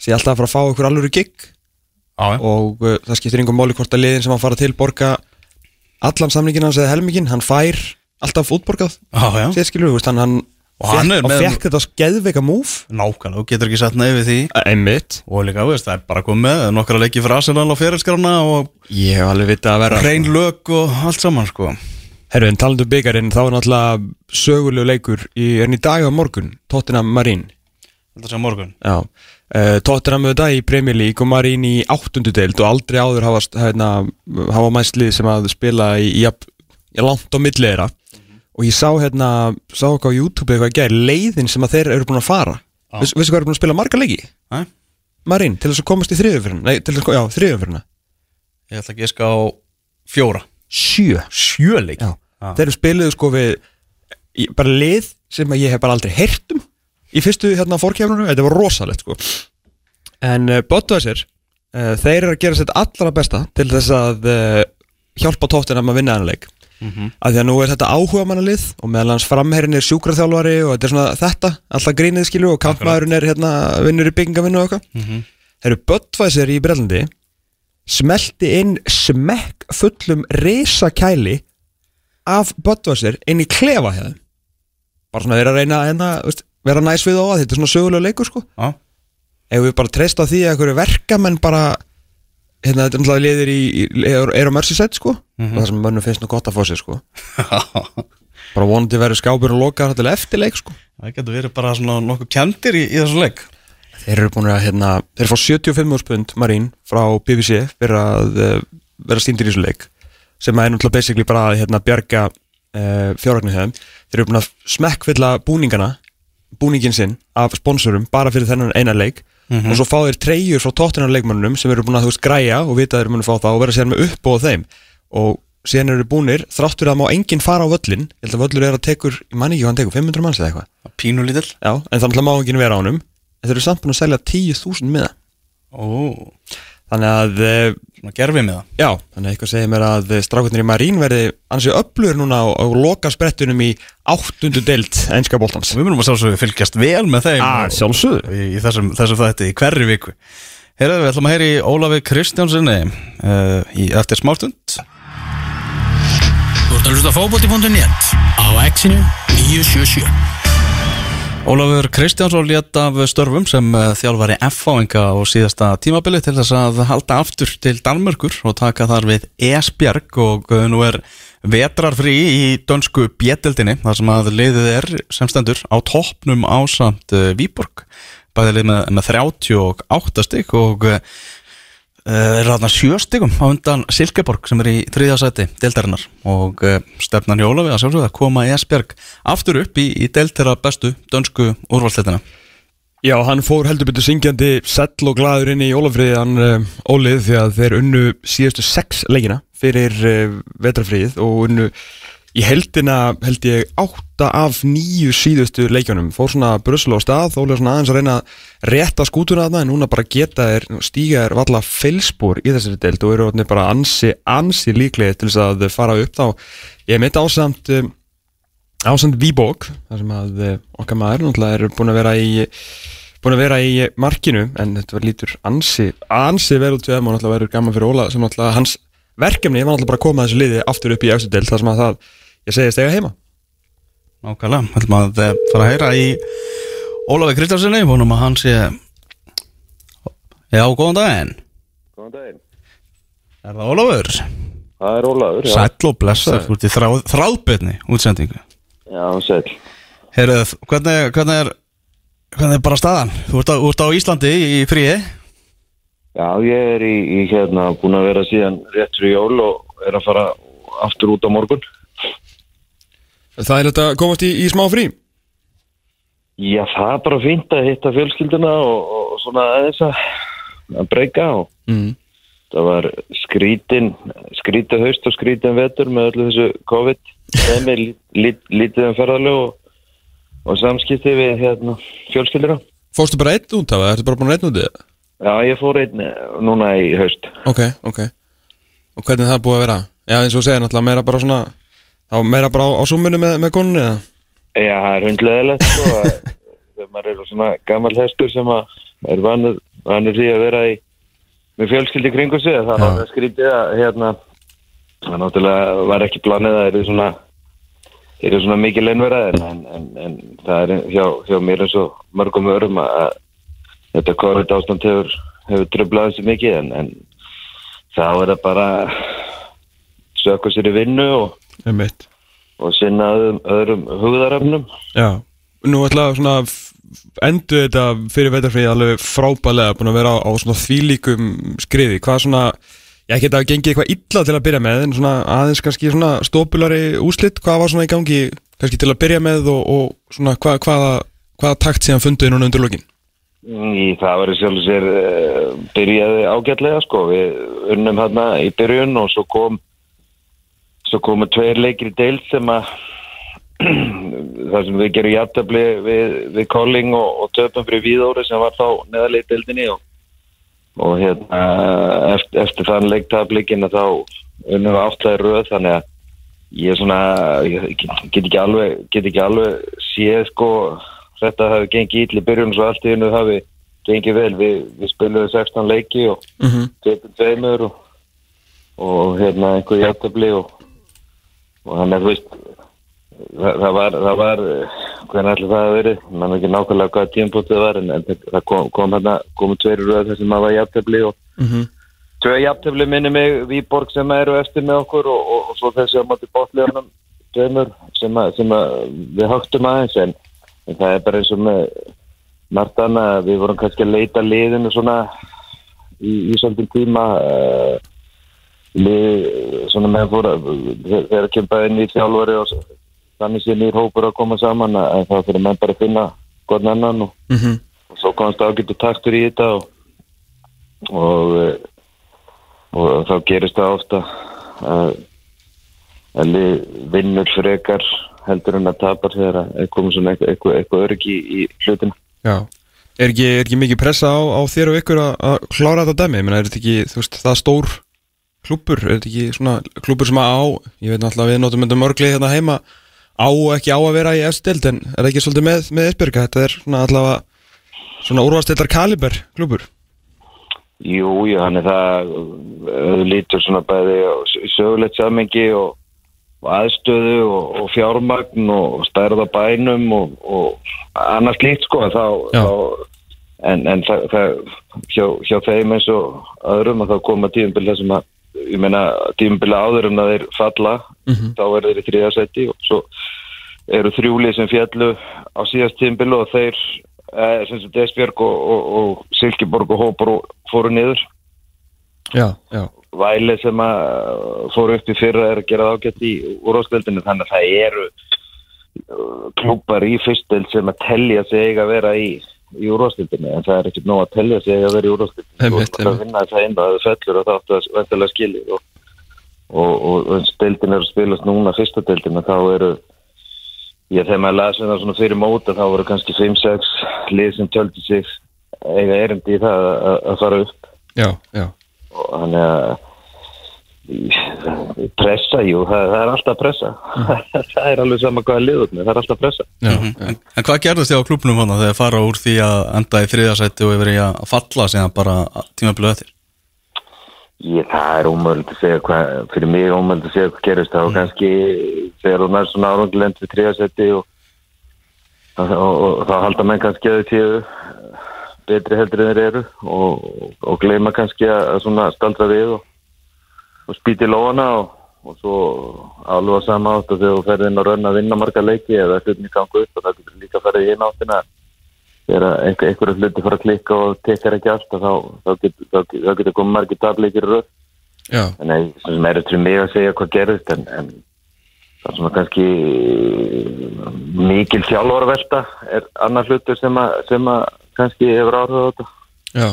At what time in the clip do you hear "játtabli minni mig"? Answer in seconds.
392.42-393.48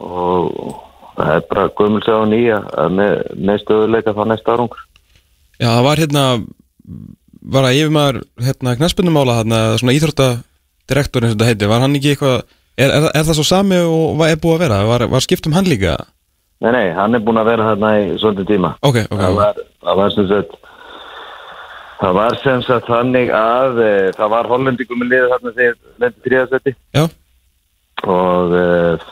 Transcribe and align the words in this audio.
og 0.00 0.89
það 1.26 1.38
er 1.38 1.48
bara 1.50 1.66
gömulsað 1.78 2.22
á 2.22 2.24
nýja 2.30 2.60
með, 2.90 3.14
með 3.36 3.60
stöðuleika 3.64 4.14
þá 4.16 4.22
næsta 4.30 4.54
árangur. 4.54 4.84
Já, 5.60 5.68
það 5.68 5.86
var 5.86 6.02
hérna 6.04 6.24
var 7.40 7.66
að 7.68 7.80
yfirmaður 7.80 8.22
hérna 8.44 8.76
knaspunumála 8.78 9.36
hérna, 9.40 9.60
svona 9.80 9.96
íþróttadirektor 9.96 11.26
eins 11.26 11.34
og 11.34 11.38
þetta 11.38 11.50
heiti, 11.50 11.68
var 11.70 11.84
hann 11.84 11.98
ekki 11.98 12.14
eitthvað 12.14 12.38
er, 12.76 12.88
er, 12.88 13.06
er 13.12 13.28
það 13.28 13.38
svo 13.38 13.46
sami 13.48 13.78
og 13.84 14.16
hvað 14.18 14.32
er 14.32 14.40
búið 14.42 14.56
að 14.56 14.64
vera? 14.64 14.80
Var, 14.90 15.06
var 15.14 15.24
skipt 15.24 15.48
um 15.48 15.56
hann 15.56 15.68
líka? 15.68 15.96
Nei, 16.60 16.72
nei, 16.76 16.86
hann 16.96 17.16
er 17.16 17.22
búin 17.24 17.40
að 17.40 17.54
vera 17.54 17.70
þarna 17.70 17.92
í 18.02 18.08
svolítið 18.20 18.50
tíma. 18.52 18.74
Ok, 18.84 18.98
ok, 19.06 19.20
það 19.22 19.38
var, 19.38 19.62
það 19.86 20.02
var 20.02 20.14
sem 20.16 20.28
sagt 20.28 20.58
það 22.00 22.16
var 22.16 22.36
sem 22.42 22.62
sagt 22.64 22.88
þannig 22.88 23.32
að 23.36 23.80
e, 23.84 23.92
það 24.16 24.32
var 24.34 24.50
hollendingum 24.50 25.00
með 25.02 25.12
liðið 25.14 25.32
þarna 25.34 25.54
þegar 25.56 25.78
lendi 26.04 26.26
þriðasetti 26.26 26.74
Já, 26.96 27.02
og 28.08 28.54
uh, 28.56 29.08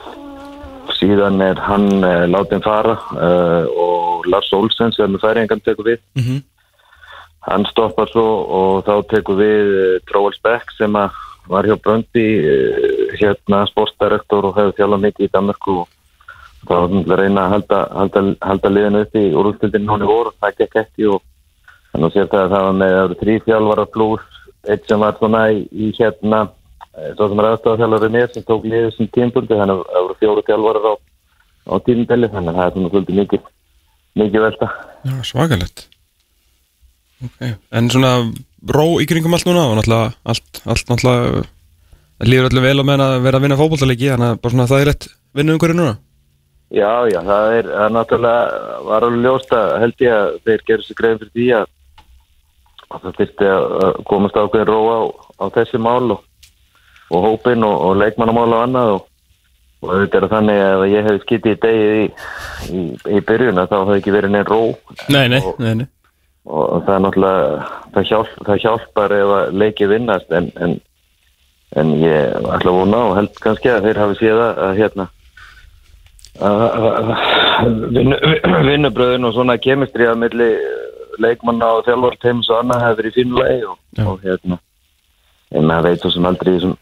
síðan 0.99 1.40
er 1.44 1.61
hann 1.62 1.88
uh, 2.03 2.26
látin 2.30 2.62
fara 2.64 2.99
uh, 3.14 3.64
og 3.70 4.28
Lars 4.30 4.51
Olsen 4.53 4.92
sem 4.94 5.14
er 5.14 5.22
færingan 5.22 5.62
tekur 5.64 5.92
við. 5.92 6.03
Mhm, 6.18 6.42
hann 7.49 7.66
stoppar 7.70 8.11
svo 8.12 8.26
og 8.61 8.84
þá 8.88 8.94
tekur 9.12 9.38
við 9.38 9.70
Tróels 10.11 10.40
Beck 10.44 10.74
sem 10.76 10.92
var 11.49 11.64
hjá 11.64 11.76
Bröndi 11.80 12.26
uh, 12.42 13.14
hérna 13.18 13.64
sportdirektor 13.70 14.51
og 14.51 14.59
hefur 14.59 14.76
þjálfað 14.76 15.07
mikið 15.07 15.28
í 15.28 15.32
Danmarku 15.32 15.78
og 15.82 15.88
þá 16.66 16.74
var 16.74 16.88
hann 16.88 17.05
að 17.05 17.20
reyna 17.22 17.44
að 17.44 17.53
halda, 17.55 17.80
halda, 17.94 18.24
halda 18.42 18.72
liðinu 18.74 19.05
upp 19.07 19.16
í 19.16 19.24
úrústildinu 19.32 19.92
hún 19.92 20.05
í 20.05 20.11
voru 20.11 20.34
það 20.42 20.59
gekk 20.62 20.80
ekki 20.82 21.09
og 21.14 21.22
þannig 21.92 22.18
að 22.18 22.32
það 22.32 22.42
að 22.42 22.53
það 22.55 22.66
var 22.66 22.78
með 22.82 23.14
þrý 23.22 23.36
þjálfara 23.46 23.86
pluss 23.94 24.38
eitt 24.68 24.88
sem 24.88 25.01
var 25.01 25.16
svona 25.18 25.42
í, 25.55 25.62
í 25.70 25.90
hérna 25.96 26.40
eh, 26.44 26.58
svo 27.16 27.28
sem 27.28 27.42
er 27.42 27.49
aðstæða 27.51 27.78
þjálfari 27.82 28.11
mér 28.14 28.32
sem 28.32 28.46
tók 28.49 28.66
liðið 28.66 28.90
sem 28.96 29.11
tímbundi 29.14 29.59
þannig 29.61 29.78
að 29.78 29.92
það 29.92 30.07
voru 30.07 30.18
fjóru 30.22 30.44
þjálfarar 30.49 30.88
á, 30.88 30.94
á 31.68 31.74
tímundeli 31.86 32.32
þannig 32.32 32.51
að 32.53 32.59
það 32.59 32.66
er 32.66 32.74
svona 32.74 32.92
svolítið 32.94 33.20
mikið 33.22 33.46
mikið 34.22 34.44
velta 34.46 34.70
Já, 35.09 35.14
svakalegt 35.30 35.84
okay. 37.24 37.55
En 37.70 37.92
svona 37.92 38.12
ró 38.74 38.86
í 39.03 39.07
kringum 39.09 39.36
allt 39.36 39.49
núna 39.49 39.68
og 39.68 39.78
náttúrulega 39.78 40.12
allt, 40.28 40.62
allt 40.66 40.90
náttúrulega 40.90 41.46
líður 42.26 42.51
öllum 42.51 42.66
vel 42.66 42.82
á 42.82 42.88
meðan 42.88 43.07
að 43.07 43.16
vera 43.28 43.38
að 43.38 43.46
vinna 43.46 43.59
fótbollaleiki 43.61 44.12
þannig 44.12 44.32
að 44.32 44.42
bara 44.42 44.55
svona 44.55 44.70
það 44.70 44.82
er 44.82 44.88
rétt 44.90 45.11
vinna 45.38 45.55
um 45.55 45.62
hverju 45.62 45.78
núna 45.78 45.96
Já, 46.68 47.09
já, 47.09 47.22
það 47.24 47.55
er, 47.57 47.68
það 47.72 47.84
er 47.86 47.92
náttúrulega 47.96 48.70
var 48.84 49.05
alveg 49.07 49.22
ljóst 49.24 49.53
að 49.57 49.70
held 49.82 50.03
ég 50.05 50.16
að 50.16 50.32
þeir 50.44 50.64
gerur 50.68 50.84
sér 50.84 50.99
grein 50.99 51.20
fyrir 51.22 51.30
því 51.38 51.46
að, 51.57 51.70
að 52.88 53.05
það 53.05 53.20
þyrfti 53.20 53.49
að 53.53 53.68
að 53.78 54.01
komast 54.11 54.36
ákveðin 54.36 54.68
róa 54.68 54.99
á, 54.99 55.03
á 55.40 55.44
þessi 55.55 55.80
mál 55.80 56.12
og, 56.12 56.26
og 57.11 57.23
hópin 57.25 57.65
og, 57.65 57.77
og 57.89 57.97
leikmannamál 58.03 58.53
og 58.57 58.63
annað 58.67 58.95
og, 58.97 59.05
og 59.83 59.93
þetta 60.03 60.19
er 60.23 60.27
þannig 60.33 60.59
að 60.65 60.83
ég 60.93 61.07
hef 61.09 61.21
skitið 61.25 61.53
í 61.55 61.61
degið 61.63 61.95
í, 62.01 62.09
í, 62.79 62.83
í 63.19 63.23
byrjun 63.29 63.61
að 63.63 63.71
þá 63.71 63.77
hafði 63.83 64.01
ekki 64.03 64.15
verið 64.17 64.35
neinn 64.35 64.49
ró. 64.51 64.61
Nei, 65.15 65.27
nei, 65.33 65.41
Og- 65.45 65.61
nei, 65.63 65.75
nei. 65.83 65.87
og 66.49 66.83
það 66.87 66.95
er 66.97 67.03
náttúrulega 67.05 67.45
það, 67.95 68.05
hjálp, 68.11 68.35
það 68.49 68.61
hjálpar 68.65 69.15
ef 69.19 69.33
að 69.39 69.57
leiki 69.63 69.89
vinnast 69.91 70.33
en, 70.33 70.47
en, 70.65 70.75
en 71.77 71.95
ég 72.01 72.37
ætla 72.57 72.73
að 72.73 72.79
vona 72.83 73.03
og 73.11 73.17
held 73.21 73.41
kannski 73.45 73.69
að 73.73 73.85
þeir 73.89 74.01
hafi 74.05 74.19
séð 74.23 74.43
að, 74.47 74.63
að 74.69 74.79
hérna 74.83 75.09
vinnubröðin 78.69 79.27
og 79.29 79.35
svona 79.37 79.57
kemistri 79.61 80.07
að 80.09 80.21
milli 80.23 80.49
leikmanna 81.23 81.67
og 81.79 81.85
þjálfarteims 81.89 82.49
og 82.53 82.61
annað 82.63 82.85
hefur 82.87 83.09
í 83.09 83.15
finnulegi 83.17 83.65
og, 83.67 83.79
og 84.05 84.21
hérna 84.25 84.59
en 85.55 85.68
maður 85.68 85.90
veit 85.90 86.05
svo 86.05 86.12
sem 86.14 86.28
aldrei 86.28 86.55
í 86.55 86.57
þessum 86.59 86.76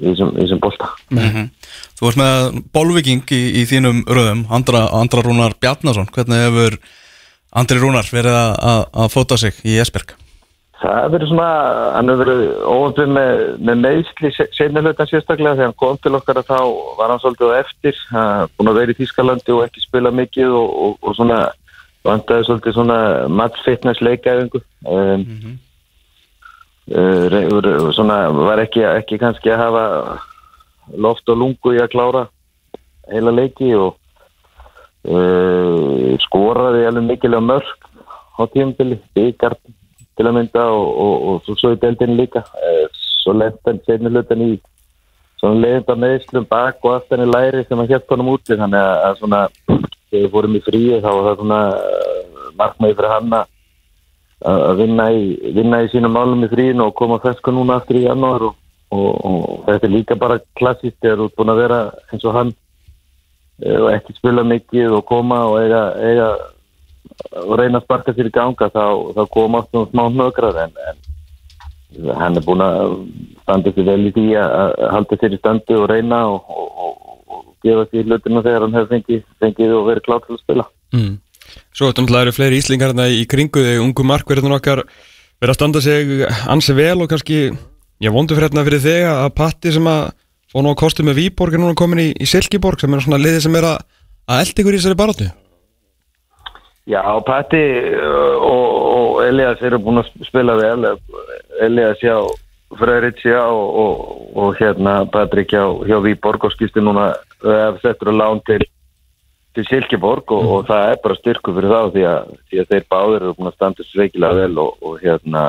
í 0.00 0.14
þessum 0.14 0.62
bolta. 0.62 0.88
Þú 2.00 2.08
ert 2.08 2.20
með 2.20 2.62
Bolviking 2.72 3.34
í, 3.36 3.42
í 3.60 3.66
þínum 3.68 4.00
röðum 4.08 4.46
Andra, 4.48 4.86
Andra 4.96 5.24
Rúnar 5.26 5.56
Bjarnason. 5.60 6.08
Hvernig 6.14 6.46
hefur 6.46 6.78
Andri 7.50 7.80
Rúnar 7.82 8.08
verið 8.08 8.36
að, 8.40 9.06
fóta 9.12 9.38
sig 9.40 9.56
í 9.66 9.76
Esberg 9.82 10.16
Það 10.80 11.10
verið 11.12 11.28
svona, 11.28 11.46
hann 11.92 12.08
hefur 12.08 12.24
verið 12.24 12.52
óvöndum 12.64 13.10
með, 13.12 13.40
með 13.68 13.80
meðsli 13.82 14.30
seinilöðan 14.56 15.10
sérstaklega 15.10 15.58
þegar 15.58 15.68
hann 15.68 15.80
kom 15.82 15.98
til 16.00 16.12
okkar 16.16 16.40
að 16.40 16.46
þá 16.48 16.60
var 16.96 17.12
hann 17.12 17.20
svolítið 17.20 17.50
á 17.52 17.60
eftir, 17.60 17.98
hann 18.14 18.54
búin 18.56 18.70
að 18.70 18.78
vera 18.80 18.94
í 18.94 18.96
Þýskalandi 18.96 19.52
og 19.56 19.64
ekki 19.66 19.82
spila 19.84 20.12
mikið 20.16 20.54
og, 20.56 20.70
og, 20.86 20.94
og 21.04 21.18
svona 21.18 21.40
vandaði 22.06 22.46
svolítið 22.48 22.76
svona 22.78 22.98
match 23.28 23.60
fitness 23.66 24.00
leikaðingu 24.00 24.62
um, 24.88 25.26
uh, 25.28 25.52
svona 26.90 28.18
var 28.34 28.64
ekki, 28.64 28.82
ekki 28.82 29.18
kannski 29.22 29.52
að 29.54 29.62
hafa 29.62 29.84
loft 30.98 31.28
og 31.30 31.38
lungu 31.38 31.74
í 31.76 31.82
að 31.82 31.92
klára 31.92 32.24
heila 33.10 33.34
leiki 33.34 33.70
og 33.78 33.94
uh, 35.06 36.16
skoraði 36.24 36.86
alveg 36.88 37.06
mikilvæg 37.06 37.46
mörg 37.46 37.70
á 38.40 38.42
tímabili, 38.50 38.98
byggar 39.14 39.56
til 40.16 40.26
að 40.26 40.36
mynda 40.36 40.64
og, 40.72 40.88
og, 41.04 41.14
og 41.28 41.44
svo, 41.44 41.56
svo 41.58 41.72
í 41.74 41.80
deildinu 41.80 42.16
líka. 42.18 42.42
Eh, 42.56 42.86
svo 43.22 43.34
hann 43.36 43.80
seinni 43.86 44.12
hlutan 44.12 44.44
í 44.44 44.50
svona 45.40 45.60
leiðinda 45.60 45.96
meðslum 45.96 46.46
bak 46.48 46.80
og 46.84 46.98
aftan 46.98 47.24
í 47.24 47.28
læri 47.28 47.64
sem 47.66 47.78
hann 47.80 47.88
hjætt 47.90 48.08
honum 48.12 48.32
úti. 48.34 48.56
Þannig 48.56 48.80
að, 48.80 48.94
að 49.06 49.18
svona 49.20 49.40
þegar 49.68 50.24
við 50.24 50.30
fórum 50.34 50.56
í 50.56 50.62
fríi 50.64 51.00
þá 51.00 51.08
var 51.10 51.26
það 51.28 51.40
svona 51.42 51.60
markmaði 52.60 52.96
fyrir 52.98 53.14
hann 53.14 53.36
að 53.40 53.56
að 54.46 54.78
vinna 54.80 55.10
í, 55.12 55.24
vinna 55.56 55.82
í 55.84 55.90
sínum 55.92 56.14
málum 56.16 56.44
í 56.46 56.48
fríinu 56.52 56.86
og 56.86 56.96
koma 56.96 57.20
fersku 57.20 57.52
núna 57.52 57.80
aftur 57.80 57.98
í 58.00 58.06
janúar 58.06 58.46
og, 58.48 58.54
og, 58.90 59.10
og 59.26 59.66
þetta 59.66 59.88
er 59.88 59.94
líka 59.94 60.16
bara 60.20 60.40
klassist 60.56 60.96
þegar 61.02 61.20
þú 61.20 61.26
ert 61.28 61.36
búin 61.36 61.52
að 61.52 61.60
vera 61.60 61.80
eins 62.12 62.24
og 62.24 62.36
hann 62.38 62.54
eh, 63.64 63.76
og 63.76 63.90
ekki 63.92 64.16
spila 64.16 64.46
mikið 64.46 64.96
og 64.96 65.04
koma 65.10 65.42
og 65.50 65.60
eiga, 65.60 65.82
eiga 66.00 66.30
og 67.44 67.54
reyna 67.60 67.80
að 67.80 67.84
sparka 67.84 68.16
sér 68.16 68.30
í 68.30 68.34
ganga 68.34 68.70
þá, 68.72 68.84
þá 69.16 69.22
koma 69.34 69.60
aftur 69.60 69.88
smá 69.90 70.06
hnökrar 70.08 70.64
en, 70.64 70.74
en 70.88 72.14
hann 72.16 72.38
er 72.38 72.46
búin 72.46 72.64
að 72.64 72.96
standa 73.42 73.72
sér 73.74 73.88
vel 73.92 74.02
í 74.08 74.14
því 74.16 74.26
að 74.40 74.84
halda 74.94 75.20
sér 75.20 75.36
í 75.36 75.40
standi 75.42 75.76
og 75.76 75.88
reyna 75.90 76.24
og, 76.32 76.48
og, 76.48 76.70
gefa 77.64 77.86
sér 77.90 78.06
hlutina 78.08 78.42
þegar 78.44 78.64
hann 78.64 78.76
hefur 78.78 78.94
fengið, 78.94 79.24
fengið 79.42 79.74
og 79.76 79.88
verið 79.90 80.06
klátt 80.06 80.26
til 80.26 80.36
að 80.36 80.44
spila 80.44 80.64
mm. 80.96 81.16
Svo 81.74 81.88
þetta 81.90 82.04
náttúrulega 82.04 82.26
eru 82.26 82.36
fleiri 82.36 82.60
íslingar 82.60 82.92
þarna 82.92 83.08
í 83.12 83.26
kringu 83.30 83.64
þig, 83.64 83.82
ungu 83.84 84.06
markverðin 84.06 84.56
okkar 84.56 84.84
verið 85.40 85.52
að 85.52 85.58
standa 85.58 85.82
sig 85.84 86.24
ansi 86.52 86.76
vel 86.76 86.98
og 87.00 87.10
kannski, 87.12 87.40
ég 88.04 88.14
vondu 88.14 88.36
fyrir 88.36 88.50
hérna 88.50 88.66
fyrir 88.66 88.84
þig 88.84 89.06
að 89.10 89.30
Patti 89.38 89.74
sem 89.76 89.88
að 89.90 90.10
fór 90.50 90.66
nú 90.66 90.74
að 90.74 90.80
kostu 90.82 91.06
með 91.06 91.20
Víborg 91.20 91.54
er 91.54 91.62
núna 91.62 91.78
komin 91.78 92.02
í, 92.02 92.08
í 92.12 92.26
Silkeborg 92.28 92.82
sem 92.82 92.94
er 92.94 93.04
svona 93.04 93.22
liði 93.22 93.44
sem 93.46 93.56
er 93.60 93.68
að, 93.70 93.86
að 94.30 94.44
elda 94.44 94.64
ykkur 94.64 94.76
í 94.76 94.80
þessari 94.82 95.00
baróttu 95.00 95.30
Já, 96.90 97.02
Patti 97.22 97.60
uh, 97.94 98.36
og, 98.42 98.68
og 98.90 99.18
Elias 99.22 99.60
eru 99.62 99.78
búin 99.78 100.00
að 100.00 100.08
spila 100.26 100.56
vel. 100.58 100.88
Elias 101.62 102.00
hjá 102.02 102.16
Freyrit 102.80 103.18
hjá 103.22 103.44
og, 103.44 103.68
og, 103.82 104.00
og 104.38 104.58
hérna 104.58 105.00
Patrik 105.10 105.52
hjá, 105.54 105.64
hjá 105.86 105.98
Víborg 106.02 106.46
og 106.46 106.54
skýrstu 106.54 106.82
núna 106.82 107.12
ef 107.42 107.80
settur 107.82 108.12
að 108.12 108.20
lán 108.20 108.42
til 108.46 108.62
til 109.56 109.66
Silkeborg 109.66 110.30
og, 110.36 110.44
og 110.54 110.68
það 110.68 110.92
er 110.92 111.02
bara 111.02 111.18
styrku 111.18 111.54
fyrir 111.56 111.72
þá 111.72 111.80
því 111.94 112.06
að, 112.10 112.30
því 112.50 112.62
að 112.62 112.70
þeir 112.70 112.86
báðir 112.94 113.24
eru 113.24 113.34
búin 113.38 113.50
að 113.50 113.58
standa 113.58 113.86
sveikilega 113.88 114.38
vel 114.38 114.62
og, 114.62 114.78
og 114.86 115.02
hérna 115.02 115.44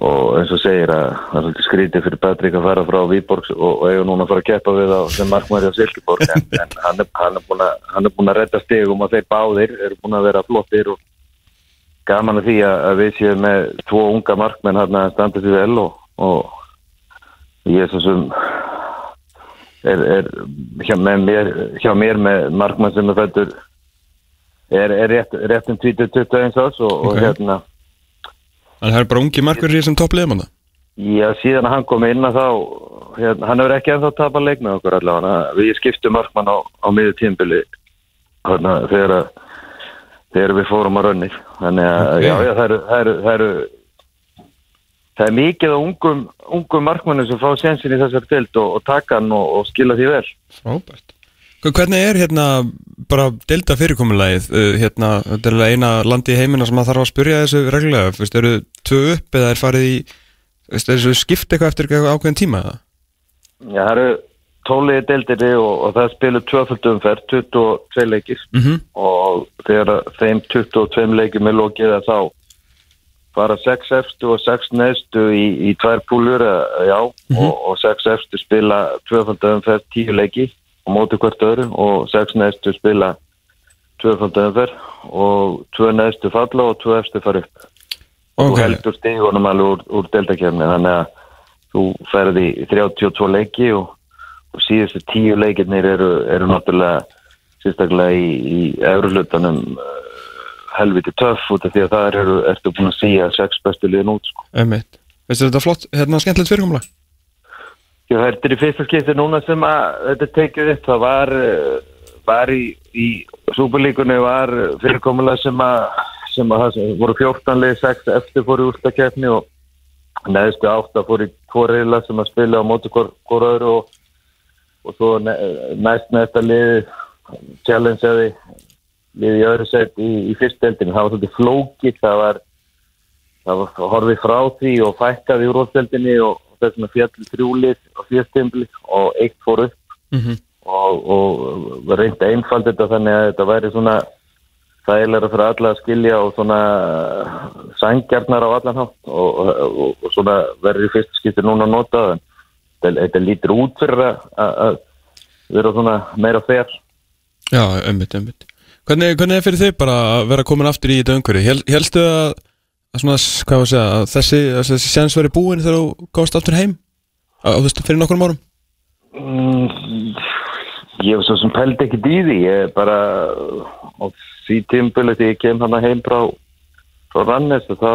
og 0.00 0.38
eins 0.38 0.52
og 0.54 0.60
segir 0.62 0.92
að 0.94 1.08
það 1.32 1.48
er 1.50 1.64
skrítið 1.66 2.04
fyrir 2.06 2.20
Patrik 2.22 2.54
að 2.56 2.66
fara 2.68 2.84
frá 2.86 2.98
Víborg 3.10 3.50
og, 3.56 3.82
eiga 3.90 4.06
núna 4.06 4.24
að 4.24 4.30
fara 4.30 4.44
að 4.44 4.48
keppa 4.52 4.74
við 4.76 4.94
á 4.94 5.00
sem 5.12 5.32
markmæri 5.32 5.70
á 5.70 5.72
Silkeborg 5.76 6.22
en, 6.28 6.46
en 6.62 6.76
hann, 6.86 7.02
er, 7.02 7.10
hann, 7.18 7.40
er 7.40 7.46
búin 7.48 7.64
að, 7.66 7.74
hann 7.90 8.06
er 8.06 8.14
búin 8.14 8.32
að 8.32 8.40
redda 8.40 8.62
stegum 8.64 9.02
og 9.02 9.12
þeir 9.12 9.26
báðir 9.34 9.74
eru 9.76 9.98
búin 9.98 10.18
að 10.20 10.28
vera 10.30 10.46
flottir 10.46 10.92
og 10.94 11.02
gaman 12.08 12.40
að 12.40 12.48
því 12.48 12.56
að, 12.70 12.78
að 12.86 13.02
við 13.02 13.12
séum 13.18 13.44
með 13.44 13.68
tvo 13.90 14.06
unga 14.14 14.38
markmenn 14.38 14.80
hann 14.80 15.00
að 15.02 15.12
standa 15.16 15.42
sér 15.42 15.58
vel 15.58 15.82
og, 15.82 16.00
og 16.22 17.70
ég 17.74 17.84
er 17.84 17.90
svo 17.90 18.02
sem 18.06 18.24
er, 19.84 20.04
er 20.18 20.30
hjá, 20.84 20.96
mér, 21.00 21.50
hjá 21.80 21.92
mér 21.96 22.20
með 22.20 22.50
markmann 22.60 22.94
sem 22.94 23.10
er 23.12 23.18
fættur 23.18 23.50
er, 24.70 24.92
er 24.92 25.08
rétt, 25.10 25.34
rétt 25.50 25.70
um 25.72 25.78
20-21 25.80 26.60
árs 26.60 26.80
og, 26.80 26.92
og 26.92 27.12
Ok. 27.14 27.20
hérna 27.24 27.60
Þannig 28.80 28.94
að 28.94 28.94
það 28.94 29.02
er 29.02 29.10
bara 29.10 29.20
ungi 29.24 29.44
markverðir 29.44 29.86
sem 29.88 29.98
toppliðum 29.98 30.36
hann 30.36 30.48
Já, 31.00 31.30
síðan 31.40 31.64
að 31.68 31.74
hann 31.74 31.84
kom 31.88 32.04
inn 32.04 32.26
að 32.28 32.36
þá 32.36 32.46
hérna, 33.16 33.46
hann 33.48 33.60
hefur 33.62 33.74
ekki 33.76 33.92
ennþá 33.94 34.10
tapað 34.18 34.46
leik 34.46 34.64
með 34.64 34.78
okkur 34.78 34.96
allavega, 34.98 35.34
við 35.56 35.70
skiptum 35.78 36.12
markmann 36.16 36.50
á, 36.50 36.56
á 36.60 36.88
miður 36.92 37.14
tímbili 37.16 37.60
hérna, 38.48 38.74
þegar, 38.90 39.14
þegar 40.34 40.56
við 40.58 40.68
fórum 40.68 41.00
að 41.00 41.06
rönni 41.08 41.30
þannig 41.60 41.88
að 41.88 42.10
Ok. 42.10 42.24
já, 42.26 42.34
já, 42.44 42.52
það 42.58 42.64
eru, 42.66 42.80
það 42.90 43.00
eru, 43.04 43.14
það 43.24 43.34
eru 43.38 43.50
það 45.20 45.28
er 45.28 45.36
mikið 45.36 45.76
á 45.76 45.78
ungum, 45.78 46.20
ungum 46.48 46.86
markmannum 46.88 47.28
sem 47.28 47.40
fá 47.40 47.50
sensin 47.60 47.92
í 47.92 48.00
þessar 48.00 48.24
tild 48.30 48.56
og, 48.56 48.78
og 48.78 48.84
taka 48.88 49.18
hann 49.20 49.32
og, 49.36 49.56
og 49.60 49.66
skila 49.68 49.96
því 49.98 50.12
vel 50.14 50.26
Frábært 50.60 51.16
Hvernig 51.60 52.00
er 52.00 52.16
hérna 52.16 52.44
bara 53.10 53.26
delta 53.50 53.74
fyrirkomulagið 53.76 54.46
uh, 54.48 54.78
hérna, 54.80 55.10
þetta 55.26 55.50
er 55.52 55.74
eina 55.74 55.90
landi 56.08 56.32
í 56.32 56.38
heimina 56.38 56.64
sem 56.64 56.78
maður 56.78 56.94
þarf 56.94 57.04
að 57.04 57.10
spyrja 57.10 57.42
þessu 57.42 57.60
reglulega 57.74 58.14
Fyrst, 58.16 58.38
eru 58.40 58.52
tvö 58.88 59.00
upp 59.18 59.36
eða 59.36 59.50
er 59.52 59.60
farið 59.60 59.84
í 59.90 59.94
Fyrst, 60.08 60.88
er 60.88 60.96
þessu 60.96 61.14
skipt 61.20 61.52
eitthvað 61.52 61.74
eftir 61.74 61.90
eitthvað 61.90 62.14
ákveðin 62.14 62.40
tíma 62.40 62.62
eða? 62.64 62.74
Já, 63.60 63.82
það 63.84 63.92
eru 63.92 64.08
tóliði 64.70 65.04
deildinni 65.08 65.50
og, 65.60 65.70
og 65.84 65.94
það 65.98 66.10
spilu 66.14 66.40
tvöföld 66.48 66.90
umferð, 66.94 67.22
22 67.32 68.08
leikir 68.08 68.42
Mhm. 68.56 68.80
og 68.94 69.46
þegar 69.66 69.92
þeim 70.20 70.40
22 70.48 71.16
leikjum 71.20 71.50
er 71.50 71.58
lokið 71.60 71.96
þá 72.08 72.16
fara 73.34 73.56
6 73.62 73.92
efstu 74.00 74.32
og 74.34 74.40
6 74.42 74.72
neðstu 74.74 75.26
í, 75.34 75.44
í 75.70 75.74
tvær 75.80 76.02
púlur, 76.10 76.42
eh, 76.42 76.86
já, 76.90 76.98
og, 77.00 77.52
og 77.70 77.78
6 77.78 78.08
efstu 78.14 78.40
spila 78.40 78.80
tvöföld 79.10 79.44
umferð 79.52 79.86
10 79.94 80.16
leiki 80.18 80.48
á 80.86 80.88
móti 80.90 81.18
hvert 81.20 81.42
öðru 81.46 81.68
og 81.70 82.08
6 82.10 82.34
neðstu 82.40 82.74
spila 82.76 83.14
tvöföld 84.02 84.40
umferð 84.46 84.74
og 85.10 85.62
2 85.78 85.92
neðstu 86.00 86.32
falla 86.34 86.70
og 86.72 86.82
2 86.82 86.98
efstu 86.98 87.22
fara 87.22 87.44
upp. 87.44 87.70
Þú 88.40 88.50
Ok, 88.50 88.58
heldur 88.62 88.94
stígunum 88.96 89.46
alveg 89.46 89.72
úr, 89.74 89.80
úr 89.92 90.06
deltakefni 90.12 90.64
þannig 90.64 90.94
að 90.96 91.16
þú 91.70 91.82
ferði 92.10 92.44
í 92.56 92.66
32 92.70 93.28
leiki 93.30 93.72
og, 93.76 93.90
og 94.56 94.62
síðustu 94.64 95.02
10 95.12 95.36
leikirnir 95.42 95.86
eru, 95.94 96.10
eru 96.26 96.48
náttúrulega 96.50 97.04
sérstaklega 97.60 98.16
í, 98.16 98.30
í 98.40 98.60
eurulutanum 98.80 99.60
helviti 100.78 101.12
töff 101.18 101.50
út 101.54 101.66
af 101.66 101.74
því 101.74 101.84
að 101.84 101.92
það 101.94 102.08
eru, 102.22 102.38
ertu 102.52 102.72
búin 102.76 102.90
að 102.90 102.98
síja 102.98 103.28
sex 103.36 103.60
bestu 103.64 103.90
liðin 103.90 104.14
út 104.14 104.30
sko. 104.30 104.46
einmitt 104.54 104.98
Veistu 105.30 105.46
þetta 105.46 105.62
flott, 105.62 105.86
hérna 105.94 106.18
skemmtilegt 106.22 106.50
fyrirkomulag? 106.50 106.86
Já, 108.10 108.16
þetta 108.18 108.48
er 108.48 108.54
í 108.54 108.58
fyrsta 108.58 108.86
skipti 108.88 109.14
núna 109.14 109.38
sem 109.46 109.62
að 109.62 110.00
þetta 110.08 110.28
tekið 110.38 110.70
upp, 110.72 110.86
það 110.88 111.02
var 111.04 111.34
uh, 111.36 111.76
var 112.26 112.50
í, 112.50 112.64
í 112.94 113.08
súperlíkunni 113.56 114.16
var 114.22 114.52
fyrirkomulega 114.82 115.42
sem 115.44 115.62
að 115.64 115.84
sem 116.30 116.52
að 116.54 116.64
það 116.64 116.90
voru 117.00 117.16
14 117.18 117.62
lið 117.62 117.78
6 117.80 118.10
eftir 118.14 118.44
fóru 118.46 118.68
úrstakefni 118.70 119.30
og 119.30 120.30
neðstu 120.30 120.68
átta 120.70 121.02
fór 121.06 121.24
í 121.24 121.30
tvo 121.50 121.64
reyla 121.70 122.02
sem 122.06 122.20
að 122.22 122.30
spila 122.30 122.60
á 122.62 122.64
móti 122.66 122.90
hvort 122.92 123.14
hvor 123.28 123.46
öðru 123.46 123.72
og, 123.80 123.94
og 124.86 124.96
svo 124.98 125.10
næst 125.22 126.12
næsta 126.14 126.42
liði 126.44 126.84
challengeaði 127.66 128.28
liði 129.18 129.40
í 129.40 129.48
öðru 129.48 129.66
set 129.70 129.98
í, 129.98 130.10
í 130.30 130.36
fyrsteldinu 130.38 130.94
það 130.94 131.02
var 131.02 131.10
svolítið 131.14 131.34
flókitt 131.38 131.98
það 132.02 132.20
var, 132.20 132.38
það 133.48 133.62
var 133.62 133.90
horfið 133.94 134.22
frá 134.22 134.38
því 134.60 134.76
og 134.86 134.94
fækkaði 135.00 135.50
úr 135.50 135.60
úrsteldinni 135.64 136.14
og, 136.26 136.38
og 136.38 136.62
þess 136.62 136.86
að 136.86 136.94
fjall 136.94 137.28
þrjúlið 137.32 137.82
á 137.96 138.00
fyrstembli 138.10 138.68
og 139.00 139.20
eitt 139.20 139.36
fór 139.44 139.66
upp. 139.66 139.76
Og, 140.70 140.96
og 141.10 141.84
var 141.88 142.02
reynd 142.02 142.20
að 142.20 142.34
einfalda 142.34 142.70
þetta 142.70 142.88
þannig 142.90 143.14
að 143.16 143.26
þetta 143.30 143.44
væri 143.48 143.70
svona 143.72 143.94
þægilega 144.86 145.30
fyrir 145.32 145.44
alla 145.46 145.70
að 145.70 145.80
skilja 145.80 146.18
og 146.20 146.34
svona 146.36 146.58
sangjarnar 147.80 148.46
á 148.46 148.50
allan 148.56 148.80
hátt 148.80 149.08
og, 149.08 149.40
og, 149.40 149.96
og 150.04 150.14
svona 150.14 150.36
verður 150.64 150.88
í 150.88 150.92
fyrst 150.94 151.18
skipti 151.18 151.44
núna 151.44 151.66
að 151.66 151.74
nota 151.74 152.04
það 152.04 152.20
þetta, 152.80 152.94
þetta 153.00 153.24
lítur 153.24 153.56
út 153.56 153.82
fyrir 153.82 154.04
að, 154.04 154.78
vera 155.50 155.74
svona 155.76 155.96
meira 156.16 156.44
fer 156.46 156.78
Já, 157.50 157.64
ömmit, 157.90 158.14
ömmit 158.14 158.49
hvernig, 158.88 159.16
hvernig 159.16 159.36
er 159.40 159.46
fyrir 159.46 159.62
þig 159.64 159.74
bara 159.80 159.96
að 160.18 160.28
vera 160.32 160.46
komin 160.46 160.70
aftur 160.70 160.92
í 160.94 161.00
þetta 161.00 161.18
umhverju? 161.18 161.46
Hel, 161.46 161.58
helstu 161.68 162.04
að, 162.04 162.36
að 162.94 163.02
svona, 163.04 163.16
að 163.16 163.66
segja, 163.72 163.88
að 163.96 164.06
þessi, 164.14 164.44
að 164.54 164.70
þessi 164.70 164.92
séns 164.92 165.18
verið 165.18 165.36
búin 165.36 165.64
þegar 165.64 165.80
þú 165.80 166.08
gáðst 166.16 166.38
aftur 166.40 166.58
heim? 166.58 166.78
Þú 167.40 167.60
veist, 167.64 167.84
fyrir 167.86 168.00
nokkur 168.00 168.24
árum? 168.24 168.40
mm, 169.16 170.14
ég 171.04 171.16
hef 171.16 171.26
svo 171.26 171.36
sem 171.40 171.52
pældi 171.54 171.86
ekki 171.86 172.00
í 172.00 172.22
því 172.26 172.38
ég 172.44 172.64
er 172.66 172.72
bara 172.74 172.98
á 174.00 174.04
því 174.46 174.58
tímbili 174.70 175.16
þegar 175.16 175.32
ég 175.32 175.40
kem 175.42 175.62
hana 175.62 175.82
heim 175.82 176.02
frá 176.04 176.20
frá 177.10 177.24
Rannes 177.26 177.66
og 177.72 177.80
þá 177.80 177.92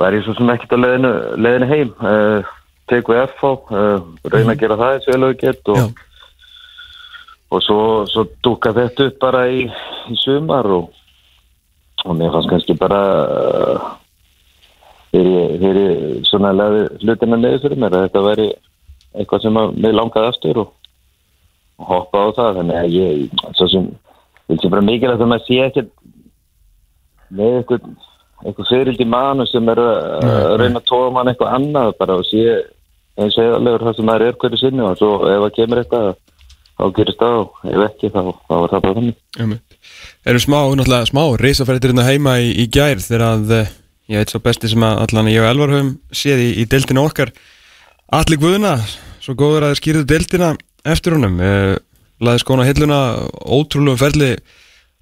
var 0.00 0.16
ég 0.16 0.24
svo 0.26 0.34
sem 0.34 0.50
ekkert 0.50 0.74
leiðinu, 0.80 1.12
leiðinu 1.38 1.70
heim 1.70 1.92
uh, 2.02 2.54
tek 2.90 3.08
við 3.10 3.22
FH 3.28 3.52
uh, 3.70 4.00
reyna 4.32 4.56
að 4.56 4.64
gera 4.64 4.80
það 4.80 4.96
eins 4.96 5.08
og 5.08 5.26
ég 5.28 5.42
get 5.44 5.70
og, 5.70 6.02
og 7.54 7.62
svo, 7.62 7.80
svo 8.10 8.26
dúka 8.44 8.74
þetta 8.74 9.08
upp 9.08 9.18
bara 9.22 9.44
í, 9.50 9.66
í 10.10 10.16
sumar 10.20 10.68
og, 10.74 10.88
og 12.04 12.16
mér 12.18 12.32
fannst 12.34 12.50
kannski 12.50 12.76
bara 12.78 13.00
uh, 13.24 13.90
ég, 15.14 15.58
þegar 15.60 15.80
ég 15.82 16.24
svona 16.28 16.54
hlutina 17.02 17.38
neður 17.38 17.66
fyrir 17.66 17.82
mér 17.82 17.98
að 17.98 18.08
þetta 18.08 18.24
væri 18.28 18.48
eitthvað 19.14 19.44
sem 19.44 19.60
að 19.60 19.76
mig 19.84 19.94
langaði 19.94 20.32
aftur 20.32 20.64
og, 20.64 20.72
og 21.78 21.92
hoppa 21.92 22.24
á 22.26 22.28
það. 22.38 22.56
Þannig 22.58 22.80
að 22.80 22.96
ég 22.98 23.44
svo 23.54 23.68
sem 23.70 23.92
vil 24.48 24.58
sem 24.60 24.74
bara 24.74 24.84
mikilvægt 24.84 25.22
að 25.22 25.30
maður 25.30 25.46
sé 25.46 25.60
ekkert 25.68 25.92
með 27.34 27.60
eitthvað 27.60 27.86
eitthvað 28.44 28.70
fyririldi 28.70 29.06
manu 29.08 29.46
sem 29.48 29.68
er 29.72 29.80
að 29.80 29.94
að 30.28 30.56
reyna 30.60 30.80
að 30.80 30.88
tóa 30.90 31.12
mann 31.14 31.30
eitthvað 31.30 31.54
annað 31.56 31.94
bara 32.00 32.18
og 32.20 32.26
sé 32.28 32.42
eins 33.14 33.38
og 33.38 33.46
eðalegur 33.46 33.86
það 33.86 33.96
sem 33.96 34.08
maður 34.10 34.26
er 34.26 34.38
hverju 34.42 34.60
sinni 34.60 34.84
og 34.84 34.98
svo 35.00 35.12
ef 35.30 35.44
það 35.44 35.54
kemur 35.58 35.80
eitthvað 35.80 36.10
þá 36.74 36.84
gerist 36.96 37.22
það 37.22 37.38
og 37.40 37.64
ef 37.70 37.86
ekki 37.88 38.10
þá, 38.10 38.20
þá 38.34 38.54
var 38.54 38.74
það 38.74 38.84
bara 38.84 38.98
þannig. 38.98 39.16
Erum 40.24 40.44
smá, 40.44 40.58
náttúrulega 40.74 41.10
smá, 41.10 41.22
reysafæriðir 41.40 41.92
hérna 41.92 42.06
heima 42.08 42.36
í, 42.42 42.52
í 42.64 42.68
gær 42.72 43.02
þegar 43.04 43.26
að, 43.28 43.56
eh, 43.60 43.72
ég 44.12 44.22
veit 44.22 44.34
svo 44.34 44.42
besti 44.44 44.70
sem 44.72 44.86
að 44.86 45.02
allan 45.06 45.32
ég 45.32 45.44
og 45.44 45.50
Elvar 45.50 45.74
höfum 45.74 45.94
séð 46.14 46.44
í, 46.44 46.50
í 46.62 46.68
deildinu 46.70 47.04
okkar. 47.04 47.34
Alli 48.14 48.38
Guðuna, 48.40 48.76
svo 49.24 49.36
góður 49.38 49.70
að 49.70 49.78
skýrðu 49.80 50.06
deildina 50.08 50.54
eftir 50.84 51.16
honum. 51.16 51.40
Uh, 51.40 51.76
Laði 52.22 52.44
skóna 52.44 52.64
hilluna, 52.64 52.98
ótrúlega 53.42 53.98
ferli 53.98 54.28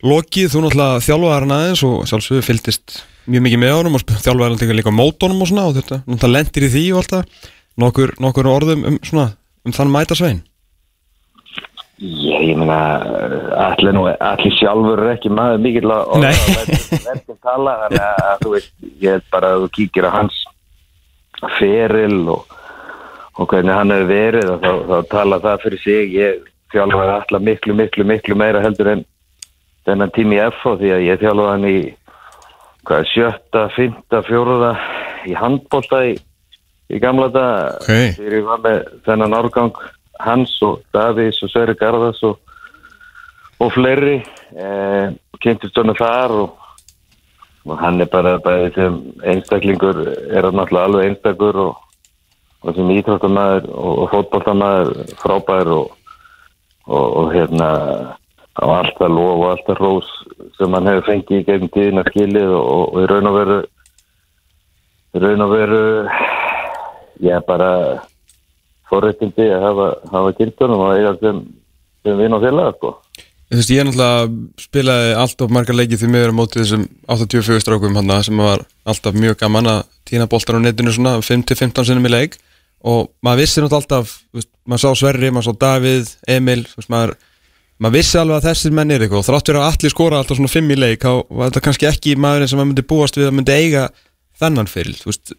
lokið, 0.03 0.49
þú 0.51 0.62
náttúrulega 0.64 1.03
þjálfaði 1.05 1.35
hann 1.37 1.57
aðeins 1.57 1.83
og 1.87 2.07
sjálfsögðu 2.09 2.45
fylgdist 2.47 3.03
mjög 3.31 3.45
mikið 3.45 3.61
með 3.62 3.75
honum 3.77 3.99
og 3.99 4.07
þjálfaði 4.09 4.66
hann 4.66 4.79
líka 4.79 4.95
mótónum 4.95 5.45
og 5.45 5.51
svona 5.51 5.66
og 5.68 5.77
þetta, 5.77 6.01
náttúrulega 6.07 6.39
lendir 6.39 6.66
í 6.66 6.70
því 6.73 6.85
og 6.95 7.03
alltaf 7.03 7.51
nokkur, 7.83 8.14
nokkur 8.23 8.49
orðum 8.51 8.89
um, 8.89 8.99
svona, 9.05 9.29
um 9.68 9.77
þann 9.77 9.93
mæta 9.93 10.18
Já, 12.01 12.38
ég 12.43 12.57
meina 12.59 12.78
allir 13.68 13.93
nú, 13.95 14.07
allir 14.09 14.55
sjálfur 14.57 15.03
er 15.05 15.12
ekki 15.12 15.30
maður 15.30 15.61
mikill 15.62 15.93
að 15.93 16.14
verðum 16.24 17.36
tala 17.45 17.74
þannig 17.82 18.07
að 18.07 18.40
þú 18.43 18.55
veist, 18.57 18.72
ég 19.05 19.12
held 19.16 19.28
bara 19.30 19.53
að 19.53 19.62
þú 19.66 19.68
kíkir 19.76 20.09
á 20.09 20.11
hans 20.16 20.38
feril 21.59 22.18
og, 22.32 22.57
og 23.36 23.49
hvernig 23.53 23.76
hann 23.76 23.95
hefur 23.95 24.11
verið 24.11 24.51
og 24.55 24.64
þá, 24.64 24.72
þá 24.88 24.97
tala 25.12 25.40
það 25.45 25.62
fyrir 25.66 25.82
sig. 25.84 26.12
Ég 26.16 26.51
þjálfaði 26.72 27.14
allar 27.18 27.47
miklu, 27.51 27.76
miklu, 27.78 28.09
miklu 28.09 28.38
meira 28.40 28.64
heldur 28.64 28.93
en 28.97 29.05
þennan 29.86 30.12
tími 30.16 30.38
FH 30.49 30.76
því 30.80 30.93
að 30.97 31.07
ég 31.07 31.22
þjálfaði 31.22 31.53
hann 31.53 31.70
í 31.70 31.78
hvað, 32.88 33.09
sjötta, 33.12 33.64
fymta, 33.76 34.22
fjóruða 34.26 34.74
í 35.28 35.36
handbólta 35.38 36.03
í, 36.09 36.16
í 36.90 37.03
gamla 37.03 37.28
dag 37.34 37.82
Ok. 37.82 37.90
þegar 38.18 38.38
ég 38.40 38.47
var 38.49 38.62
með 38.64 38.80
þennan 39.07 39.36
árgang 39.38 39.76
Hans 40.21 40.55
og 40.63 40.83
Davís 40.95 41.41
og 41.43 41.51
Sverri 41.51 41.75
Garðars 41.79 42.23
og, 42.27 42.39
og 43.63 43.73
fleiri 43.73 44.19
eh, 44.57 45.15
kynntist 45.43 45.79
honum 45.79 45.97
þar 45.99 46.35
og, 46.37 46.59
og 47.67 47.79
hann 47.81 48.01
er 48.03 48.11
bara 48.11 48.37
sem 48.75 49.01
einstaklingur 49.25 50.03
er 50.05 50.47
hann 50.47 50.59
náttúrulega 50.59 50.85
alveg 50.91 51.09
einstakur 51.09 51.61
og, 51.67 51.75
og 52.63 52.77
sem 52.77 52.93
íþróttamæður 52.99 53.69
og, 53.73 54.05
fótboltamæður 54.13 54.93
frábær 55.23 55.73
og, 55.79 55.99
hérna 57.33 57.71
á 58.61 58.65
alltaf 58.69 59.09
lof 59.09 59.39
og 59.39 59.51
alltaf 59.51 59.79
rós 59.81 60.09
sem 60.59 60.75
hann 60.75 60.91
hefur 60.91 61.09
fengið 61.09 61.41
í 61.41 61.45
gegnum 61.49 61.73
tíðina 61.73 62.05
skilið 62.11 62.55
og, 62.59 62.99
í 63.01 63.07
raun 63.11 63.31
og 63.31 63.39
veru 63.39 63.61
raun 65.23 65.47
og 65.47 65.55
veru 65.55 65.85
ég 67.23 67.39
er 67.39 67.47
bara 67.47 67.73
forréttindi 68.93 69.49
að 69.49 69.66
hafa, 69.66 69.88
hafa 70.12 70.32
kynntunum 70.38 70.84
og 70.84 70.95
eiga 70.97 71.14
sem, 71.20 71.43
sem 72.05 72.20
vinn 72.20 72.36
og 72.36 72.45
félaga 72.45 72.76
sko. 72.76 72.93
Þú 73.53 73.59
veist, 73.59 73.72
ég 73.74 73.84
náttúrulega 73.84 74.62
spilaði 74.64 75.09
alltaf 75.20 75.51
margar 75.53 75.76
leikið 75.76 76.01
því 76.01 76.09
miður 76.09 76.30
á 76.32 76.38
móti 76.38 76.61
þessum 76.62 76.86
84 77.12 77.61
strákum 77.61 77.99
hann 77.99 78.14
sem 78.24 78.38
var 78.40 78.62
alltaf 78.88 79.18
mjög 79.18 79.36
gaman 79.43 79.68
að 79.74 79.82
týna 80.09 80.28
boltar 80.30 80.57
á 80.57 80.64
netinu 80.64 80.95
svona 80.95 81.18
5-15 81.20 81.90
sinnum 81.90 82.09
í 82.09 82.12
leik. 82.14 82.38
Og 82.88 83.11
maður 83.22 83.43
vissi 83.43 83.61
náttúrulega 83.61 83.82
alltaf, 83.82 84.14
þú 84.32 84.40
veist, 84.40 84.51
maður 84.64 84.82
sá 84.82 85.03
Sverri, 85.03 85.30
maður 85.30 85.51
sá 85.51 85.61
Davíð, 85.66 86.14
Emil, 86.32 86.62
þú 86.64 86.80
veist, 86.80 86.93
maður 86.95 87.12
maður 87.82 87.99
vissi 87.99 88.18
alveg 88.22 88.38
að 88.38 88.49
þessir 88.49 88.74
menn 88.78 88.95
er 88.95 89.05
eitthvað. 89.05 89.20
Og 89.20 89.28
þrátt 89.28 89.51
fyrir 89.51 89.61
að 89.61 89.68
allir 89.68 89.93
skora 89.93 90.22
alltaf 90.22 90.38
svona 90.40 90.55
5 90.55 90.72
í 90.72 90.78
leik 90.78 91.05
þá 91.05 91.12
var 91.28 91.51
þetta 91.51 91.62
kannski 91.66 91.88
ekki 91.90 92.16
maðurinn 92.24 92.51
sem 92.51 92.61
maður 92.61 92.70
myndi 92.72 92.86
búast 92.88 93.20
við 93.20 93.28
að 93.28 93.36
myndi 93.36 93.59
eiga 93.59 93.84
þennan 94.43 94.70
fyrir, 94.70 94.97
þú 94.97 95.11
veist, 95.11 95.34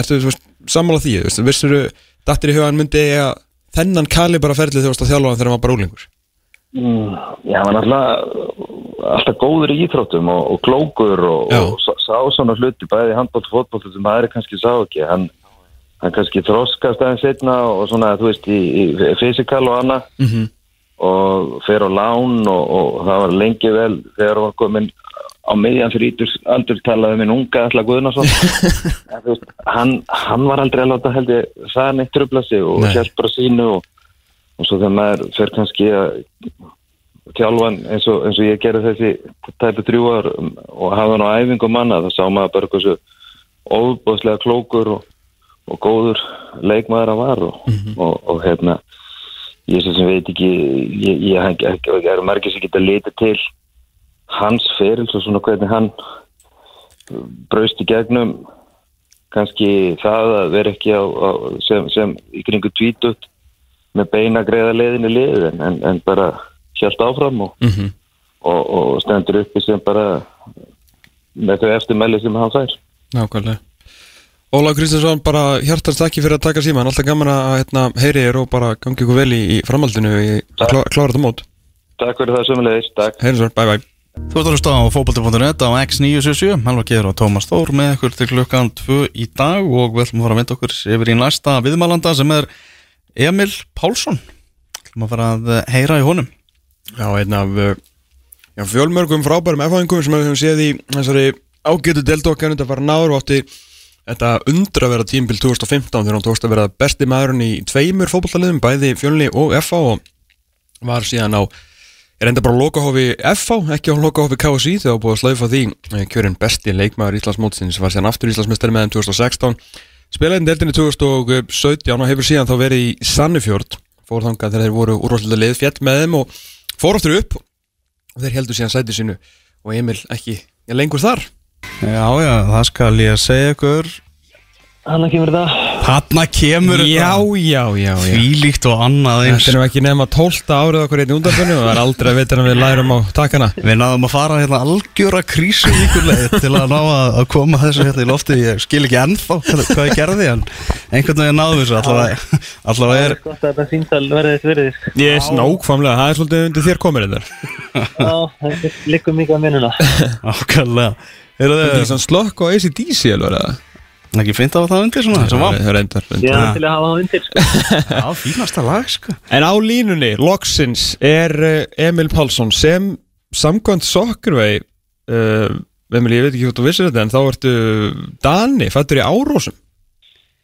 ertu 0.00 0.18
þú 0.22 0.30
veist, 0.30 0.42
sammála 0.72 1.02
því, 1.04 1.14
þú 1.20 1.28
veist, 1.28 1.42
vissur 1.50 1.76
dattir 2.28 2.52
í 2.52 2.56
hugan 2.58 2.78
myndi 2.78 3.06
eiga 3.12 3.30
þennan 3.76 4.10
kalibara 4.10 4.56
ferlið 4.56 4.84
þú 4.84 4.92
veist 4.92 5.04
að 5.06 5.14
þjálfa 5.14 5.38
þegar 5.38 5.54
var 5.56 5.64
bara 5.66 5.78
úlingur 5.78 6.10
Mm, 6.72 7.12
já, 7.44 7.60
hann 7.60 7.74
var 7.74 7.84
alltaf 7.84 8.72
alltaf 9.02 9.36
góður 9.42 9.72
í 9.74 9.82
íþróttum 9.84 10.28
og, 10.32 10.54
og 10.54 10.60
klókur 10.64 11.20
og, 11.28 11.52
og 11.52 11.74
sá, 11.82 12.16
svona 12.32 12.56
hluti 12.56 12.88
bæði 12.88 13.16
handbótt 13.18 13.48
og 13.50 13.52
fótbótt 13.52 13.90
sem 13.92 14.08
aðri 14.08 14.30
kannski 14.32 14.56
sá 14.60 14.70
ekki. 14.78 15.02
Hann, 15.04 15.26
hann 16.00 16.14
kannski 16.16 16.40
þroskast 16.46 17.02
aðeins 17.02 17.24
setna 17.24 17.58
og 17.68 17.84
svona, 17.90 18.14
þú 18.20 18.30
veist, 18.30 18.48
í, 18.48 18.60
í 18.84 19.12
fysikal 19.20 19.64
og 19.66 19.78
annað. 19.82 20.10
Mhm. 20.22 20.50
og 21.02 21.56
fer 21.66 21.82
á 21.82 21.90
lán 21.90 22.44
og, 22.46 22.64
og 22.70 22.98
það 23.08 23.20
var 23.24 23.32
lengi 23.34 23.70
vel 23.74 23.94
þegar 24.14 24.38
hann 24.38 24.44
var 24.44 24.52
komin 24.60 24.84
á 25.42 25.52
miðjan 25.58 25.90
fyrir 25.90 26.12
ítur 26.12 26.34
aldur 26.54 26.80
talaði 26.86 27.18
minn 27.18 27.32
unga 27.34 27.64
þú 29.22 29.32
veist, 29.32 29.48
hann, 29.66 29.96
hann 30.06 30.44
var 30.46 30.62
aldrei 30.62 30.84
að 30.84 30.92
láta 30.92 31.14
held 31.16 31.32
ég 31.34 31.70
það 31.72 31.96
neitt 31.98 32.12
trubla 32.14 32.42
sig 32.46 32.62
og 32.62 32.86
hjálp 32.94 33.16
bara 33.18 33.32
sínu 33.32 33.66
og, 33.76 33.88
og 34.58 34.68
svo 34.68 34.78
þegar 34.78 34.94
maður 34.98 35.24
fer 35.38 35.54
kannski 35.56 35.88
að 35.98 36.20
tjálfan 37.38 37.80
eins 37.90 38.06
og, 38.10 38.26
eins 38.26 38.38
og 38.38 38.46
ég 38.46 38.60
gerði 38.62 38.84
þessi 38.90 39.10
tæpu 39.62 39.84
þrjú 39.88 40.12
ár 40.12 40.28
og 40.32 40.94
hafa 40.94 41.16
hann 41.16 41.26
á 41.26 41.34
æfingu 41.42 41.70
manna 41.70 42.02
þá 42.06 42.10
sá 42.14 42.22
maður 42.28 42.54
bara 42.58 42.70
hversu 42.74 42.96
óbúðslega 43.66 44.42
klókur 44.42 44.92
og, 44.96 45.08
og 45.70 45.80
góður 45.82 46.22
leikmaður 46.62 47.14
hann 47.14 47.22
var 47.22 47.42
og, 47.48 47.58
og, 47.96 48.14
og 48.30 48.44
hérna 48.46 48.78
ég 49.70 49.82
sem 49.82 50.06
veit 50.06 50.30
ekki 50.30 50.46
ég, 50.46 51.18
ég, 51.18 51.26
ég, 51.34 51.66
ég, 51.66 51.90
ég 51.98 52.08
er 52.14 52.22
margir 52.26 52.54
sem 52.54 52.62
geta 52.62 52.82
litið 52.82 53.18
til 53.18 53.36
hans 54.40 54.64
ferils 54.78 55.14
og 55.14 55.22
svona 55.24 55.40
hvernig 55.44 55.68
hann 55.70 55.90
braust 57.52 57.80
í 57.82 57.86
gegnum 57.88 58.34
kannski 59.32 59.96
það 60.02 60.30
að 60.42 60.50
vera 60.54 60.72
ekki 60.74 60.92
á, 60.92 61.02
á 61.02 61.30
sem, 61.64 61.86
sem 61.92 62.12
í 62.36 62.42
kringu 62.46 62.70
tvítut 62.76 63.28
með 63.96 64.10
beina 64.12 64.42
greiða 64.44 64.74
leiðinni 64.76 65.10
lið 65.12 65.46
en, 65.50 65.60
en, 65.68 65.78
en 65.88 66.00
bara 66.04 66.30
hjælt 66.80 67.00
áfram 67.04 67.40
og, 67.46 67.52
Mhm. 67.60 67.90
og, 68.44 68.62
og 68.76 69.02
stendur 69.04 69.40
uppi 69.42 69.60
sem 69.64 69.80
bara 69.84 70.22
með 71.36 71.62
þau 71.62 71.70
eftirmæli 71.76 72.20
sem 72.20 72.34
hann 72.36 72.50
fær. 72.52 72.72
Nákvæmlega. 73.16 73.60
Óla 74.52 74.74
Kristinsson, 74.76 75.22
bara 75.24 75.60
hjartast 75.64 76.00
takki 76.02 76.20
fyrir 76.20 76.36
að 76.36 76.42
taka 76.48 76.60
síma 76.60 76.82
alltaf 76.84 77.06
gaman 77.08 77.30
að 77.32 77.54
hérna, 77.62 77.84
heyri 78.02 78.26
þér 78.26 78.40
og 78.42 78.50
bara 78.52 78.74
gangi 78.76 79.00
ykkur 79.00 79.16
vel 79.16 79.32
í, 79.32 79.40
í 79.56 79.60
framhaldinu 79.64 80.10
í 80.20 80.34
klá, 80.60 80.82
klára 80.92 81.08
þetta 81.12 81.22
mót. 81.24 81.40
Takk 82.02 82.20
fyrir 82.20 82.36
það 82.36 82.48
sömulegis, 82.50 82.90
takk. 82.98 83.16
Heyri 83.24 83.40
svo, 83.40 83.48
bye 83.56 83.70
bye 83.70 83.80
Þú 84.12 84.40
ert 84.40 84.46
að 84.46 84.52
hlusta 84.52 84.72
á 84.76 84.80
fókbalti.net 84.92 85.62
á 85.64 85.68
X977 85.86 86.66
Helva 86.66 86.82
Geir 86.88 87.06
og 87.08 87.14
Tómas 87.16 87.46
Þór 87.48 87.70
með 87.76 87.94
ykkur 87.94 88.16
til 88.16 88.26
klukkan 88.28 88.68
2 88.76 88.98
í 89.16 89.24
dag 89.32 89.64
og 89.64 89.94
við 89.94 90.04
ætlum 90.04 90.20
að 90.20 90.26
fara 90.26 90.36
að 90.36 90.40
vinda 90.40 90.56
okkur 90.56 90.74
yfir 90.96 91.10
í 91.12 91.16
næsta 91.16 91.54
viðmælanda 91.64 92.12
sem 92.18 92.34
er 92.36 92.48
Emil 93.28 93.48
Pálsson. 93.78 94.20
Við 94.20 94.90
ætlum 94.90 95.06
að 95.06 95.14
fara 95.14 95.30
að 95.32 95.50
eh, 95.56 95.72
heyra 95.72 95.98
í 96.00 96.04
honum. 96.04 96.28
Já, 96.92 97.06
einn 97.08 97.38
af 97.38 97.56
uh, 97.56 97.72
já, 98.52 98.64
fjölmörgum 98.74 99.24
frábærum 99.24 99.64
erfæðingum 99.64 100.04
sem 100.04 100.16
við 100.16 100.24
höfum 100.26 100.40
séð 100.42 100.62
í 100.64 100.70
þessari 100.92 101.26
ágætu 101.64 102.04
deltokkan 102.04 102.52
þetta 102.52 102.68
var 102.68 102.84
náður 102.84 103.16
og 103.16 103.22
átti 103.22 103.42
þetta 104.02 104.36
undra 104.50 104.88
að 104.88 104.96
vera 104.96 105.08
tímbil 105.08 105.40
2015 105.40 105.92
þegar 106.02 106.18
hann 106.18 106.24
tókst 106.26 106.44
að 106.44 106.56
vera 106.56 106.70
besti 106.84 107.08
maðurinn 107.08 107.44
í 107.46 107.52
tveimur 107.70 108.10
fótballaliðum, 108.12 108.60
bæði 108.60 108.94
fjölni 108.98 109.28
og 109.32 109.54
FA 109.62 109.82
og 109.94 110.08
var 110.82 111.06
síðan 111.06 111.38
á 111.38 111.42
er 112.22 112.30
enda 112.30 112.42
bara 112.44 112.54
lokahófi 112.54 113.06
FA, 113.34 113.56
ekki 113.74 113.90
á 113.90 113.96
lokahófi 113.98 114.38
KSI 114.38 114.76
þegar 114.84 115.00
búið 115.02 115.16
að 115.16 115.22
slaufa 115.22 115.48
því. 115.50 115.62
Eh, 115.92 116.04
kjörinn 116.06 116.38
besti 116.38 116.74
leikmaður 116.74 117.18
Íslandsmótsins 117.18 117.80
var 117.82 117.90
síðan 117.90 118.10
aftur 118.12 118.30
Íslandsmestari 118.30 118.74
með 118.74 118.86
þeim 118.86 118.94
2016 119.00 119.56
spilaði 120.12 120.46
deildinni 120.46 120.74
2017 120.76 121.96
og 121.96 122.10
hefur 122.10 122.28
síðan 122.28 122.48
þá 122.50 122.54
verið 122.60 122.84
í 122.84 122.90
Sannifjörd 123.06 123.78
fór 124.08 124.26
þangað 124.26 124.54
þegar 124.54 124.66
þeir 124.66 124.76
voru 124.76 124.98
úrvallega 125.00 125.40
leið 125.40 125.58
fjall 125.60 125.74
með 125.88 126.00
þeim 126.02 126.16
og 126.20 126.40
fór 126.80 126.98
aftur 126.98 127.18
upp. 127.18 127.38
Og 128.12 128.24
þeir 128.24 128.36
heldur 128.38 128.58
síðan 128.58 128.74
sæti 128.74 128.96
sínu 128.96 129.18
og 129.62 129.76
Emil 129.76 129.98
ekki 130.12 130.36
ja, 130.36 130.76
lengur 130.76 131.02
þar. 131.02 131.24
Já, 131.80 132.06
já, 132.22 132.34
það 132.52 132.64
skal 132.68 132.94
ég 133.00 133.22
segja 133.22 133.54
ykkur. 133.56 133.92
Hanna 134.86 135.12
kemur 135.12 135.32
þetta 135.32 135.71
Hanna 135.82 136.26
kemur 136.30 136.78
Já, 136.86 137.18
já, 137.36 137.64
já, 137.76 137.94
já. 137.96 137.96
Fýlíkt 137.98 138.66
og 138.70 138.82
annað 138.86 139.24
eins. 139.26 139.42
Þetta 139.42 139.50
er 139.50 139.56
nú 139.56 139.62
ekki 139.66 139.80
nefn 139.82 140.02
að 140.04 140.10
tólta 140.14 140.58
árið 140.62 140.84
okkur 140.86 141.02
einn 141.02 141.14
undanfunni 141.16 141.56
og 141.56 141.62
það 141.64 141.70
er 141.72 141.80
aldrei 141.82 142.10
að 142.12 142.18
veitir 142.20 142.42
að 142.42 142.46
við 142.48 142.60
lærum 142.60 142.92
á 142.94 142.98
takana 143.16 143.48
Við 143.56 143.78
náðum 143.80 144.06
að 144.06 144.12
fara 144.12 144.36
hérna 144.38 144.60
algjöra 144.62 145.22
krísu 145.26 145.72
í 145.72 145.80
ykkur 145.88 146.06
leið 146.06 146.36
til 146.36 146.52
að 146.52 146.68
ná 146.70 146.76
að, 146.78 147.08
að 147.22 147.26
koma 147.34 147.60
þessu 147.64 147.86
hérna 147.88 148.04
í 148.04 148.08
lofti 148.12 148.38
Ég 148.38 148.62
skil 148.62 148.82
ekki 148.86 149.00
ennþá 149.02 149.38
hvað, 149.48 149.82
ég 149.88 149.98
gerði 149.98 150.30
en 150.32 150.44
einhvern 150.92 151.24
veginn 151.24 151.40
náðum 151.40 151.64
þessu. 151.64 151.80
Allavega, 151.82 152.40
allavega 152.74 153.08
er 153.08 153.16
Gott 153.26 153.42
að 153.42 153.48
þetta 153.50 153.66
síntal 153.72 154.02
verði 154.12 154.36
þess 154.36 154.48
verið 154.52 155.02
Ég 155.02 155.18
er 155.18 155.34
nákvæmlega, 155.40 155.98
það 155.98 156.12
er 156.12 156.20
svolítið 156.20 156.46
undir 156.46 156.66
þér 156.68 156.82
komin 156.86 157.08
þetta 157.08 157.22
Já, 157.72 158.14
það 158.38 158.70
liggur 158.92 159.18
mikið 159.18 159.36
að 159.38 159.44
minnuna. 159.48 159.74
Ákvæmlega 160.22 160.94
er 161.42 161.86
svona 161.88 162.06
slökk 162.06 162.44
og 162.44 162.54
ACDC 162.54 163.16
alveg 163.16 163.71
eða? 164.12 164.22
ekki 164.24 164.36
fint 164.36 164.58
af 164.58 164.68
það 164.70 164.84
undir 164.86 165.06
svona 165.06 165.28
sem 165.30 165.42
var? 165.42 165.56
Það 165.58 165.70
er 165.70 165.78
reyndar, 165.78 166.06
Ég 166.18 166.36
er 166.36 166.52
til 166.56 166.66
að 166.66 166.74
hafa 166.74 166.90
það 166.90 167.02
undir 167.02 167.26
sko. 167.26 167.46
Já, 167.98 168.06
fínasta 168.22 168.66
lag 168.66 168.92
sko 168.92 169.16
En 169.32 169.46
á 169.48 169.52
línunni, 169.64 170.12
loksins, 170.20 170.86
er 171.00 171.36
eh, 171.48 171.88
Emil 171.88 172.12
Pálsson 172.12 172.52
sem 172.54 172.92
samkvæmt 173.32 173.86
Sokkervei 173.88 174.60
uh, 174.60 175.50
Emil, 175.92 176.16
ég 176.16 176.26
veit 176.26 176.34
ekki 176.34 176.46
hvort 176.48 176.60
þú 176.60 176.68
vissir 176.68 176.88
þetta 176.88 177.04
en 177.06 177.12
þá 177.12 177.20
ertu 177.22 177.52
Dani, 178.24 178.68
fættur 178.72 179.00
í 179.00 179.04
Árósum 179.04 179.56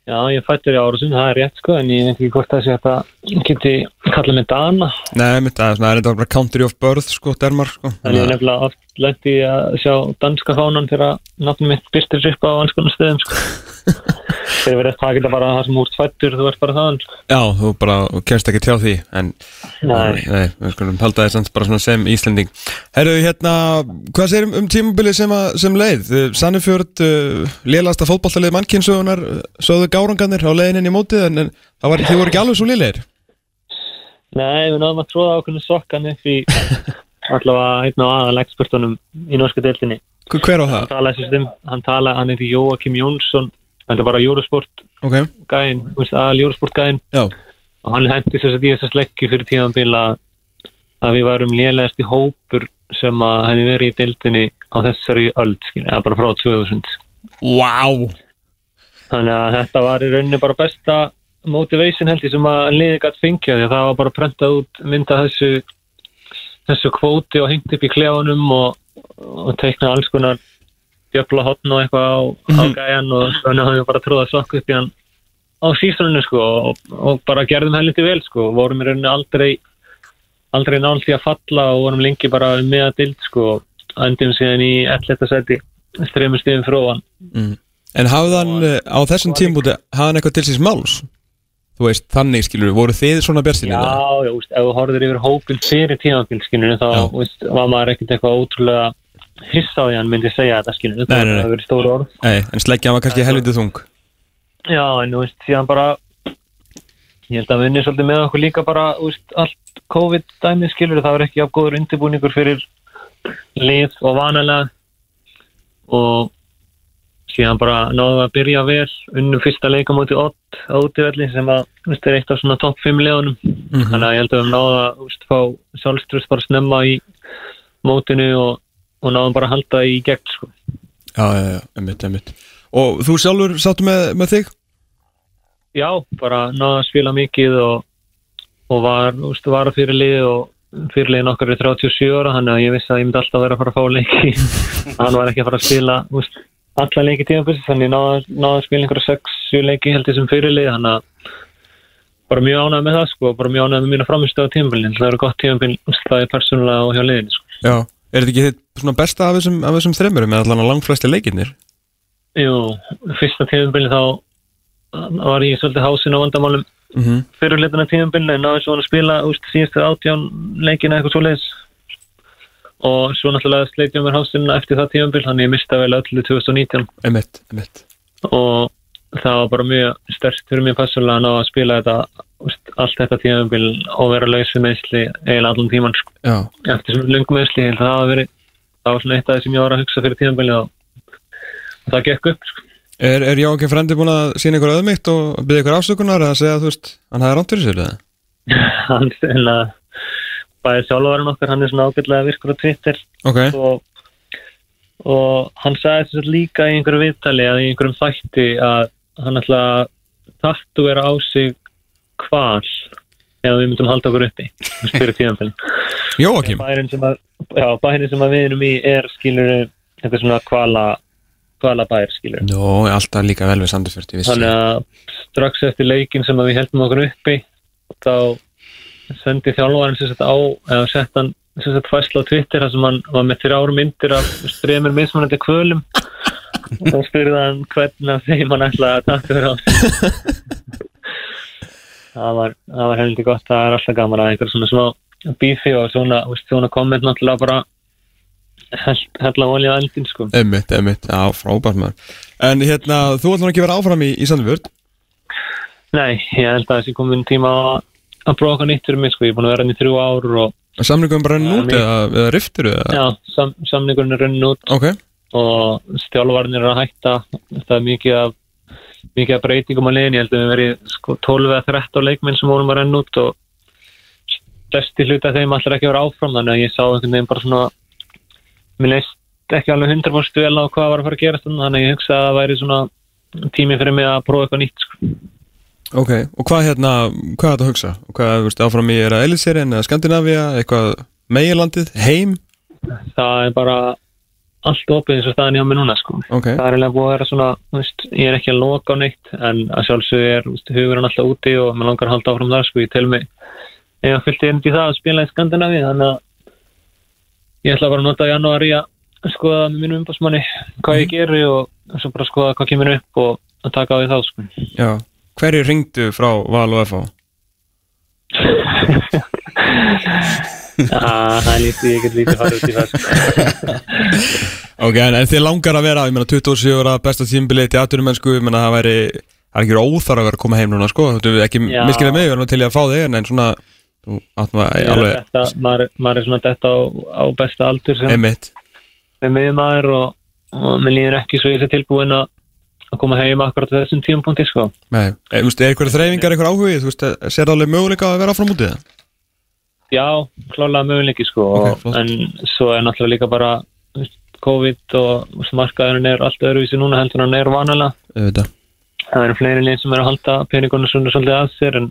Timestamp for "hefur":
101.39-101.55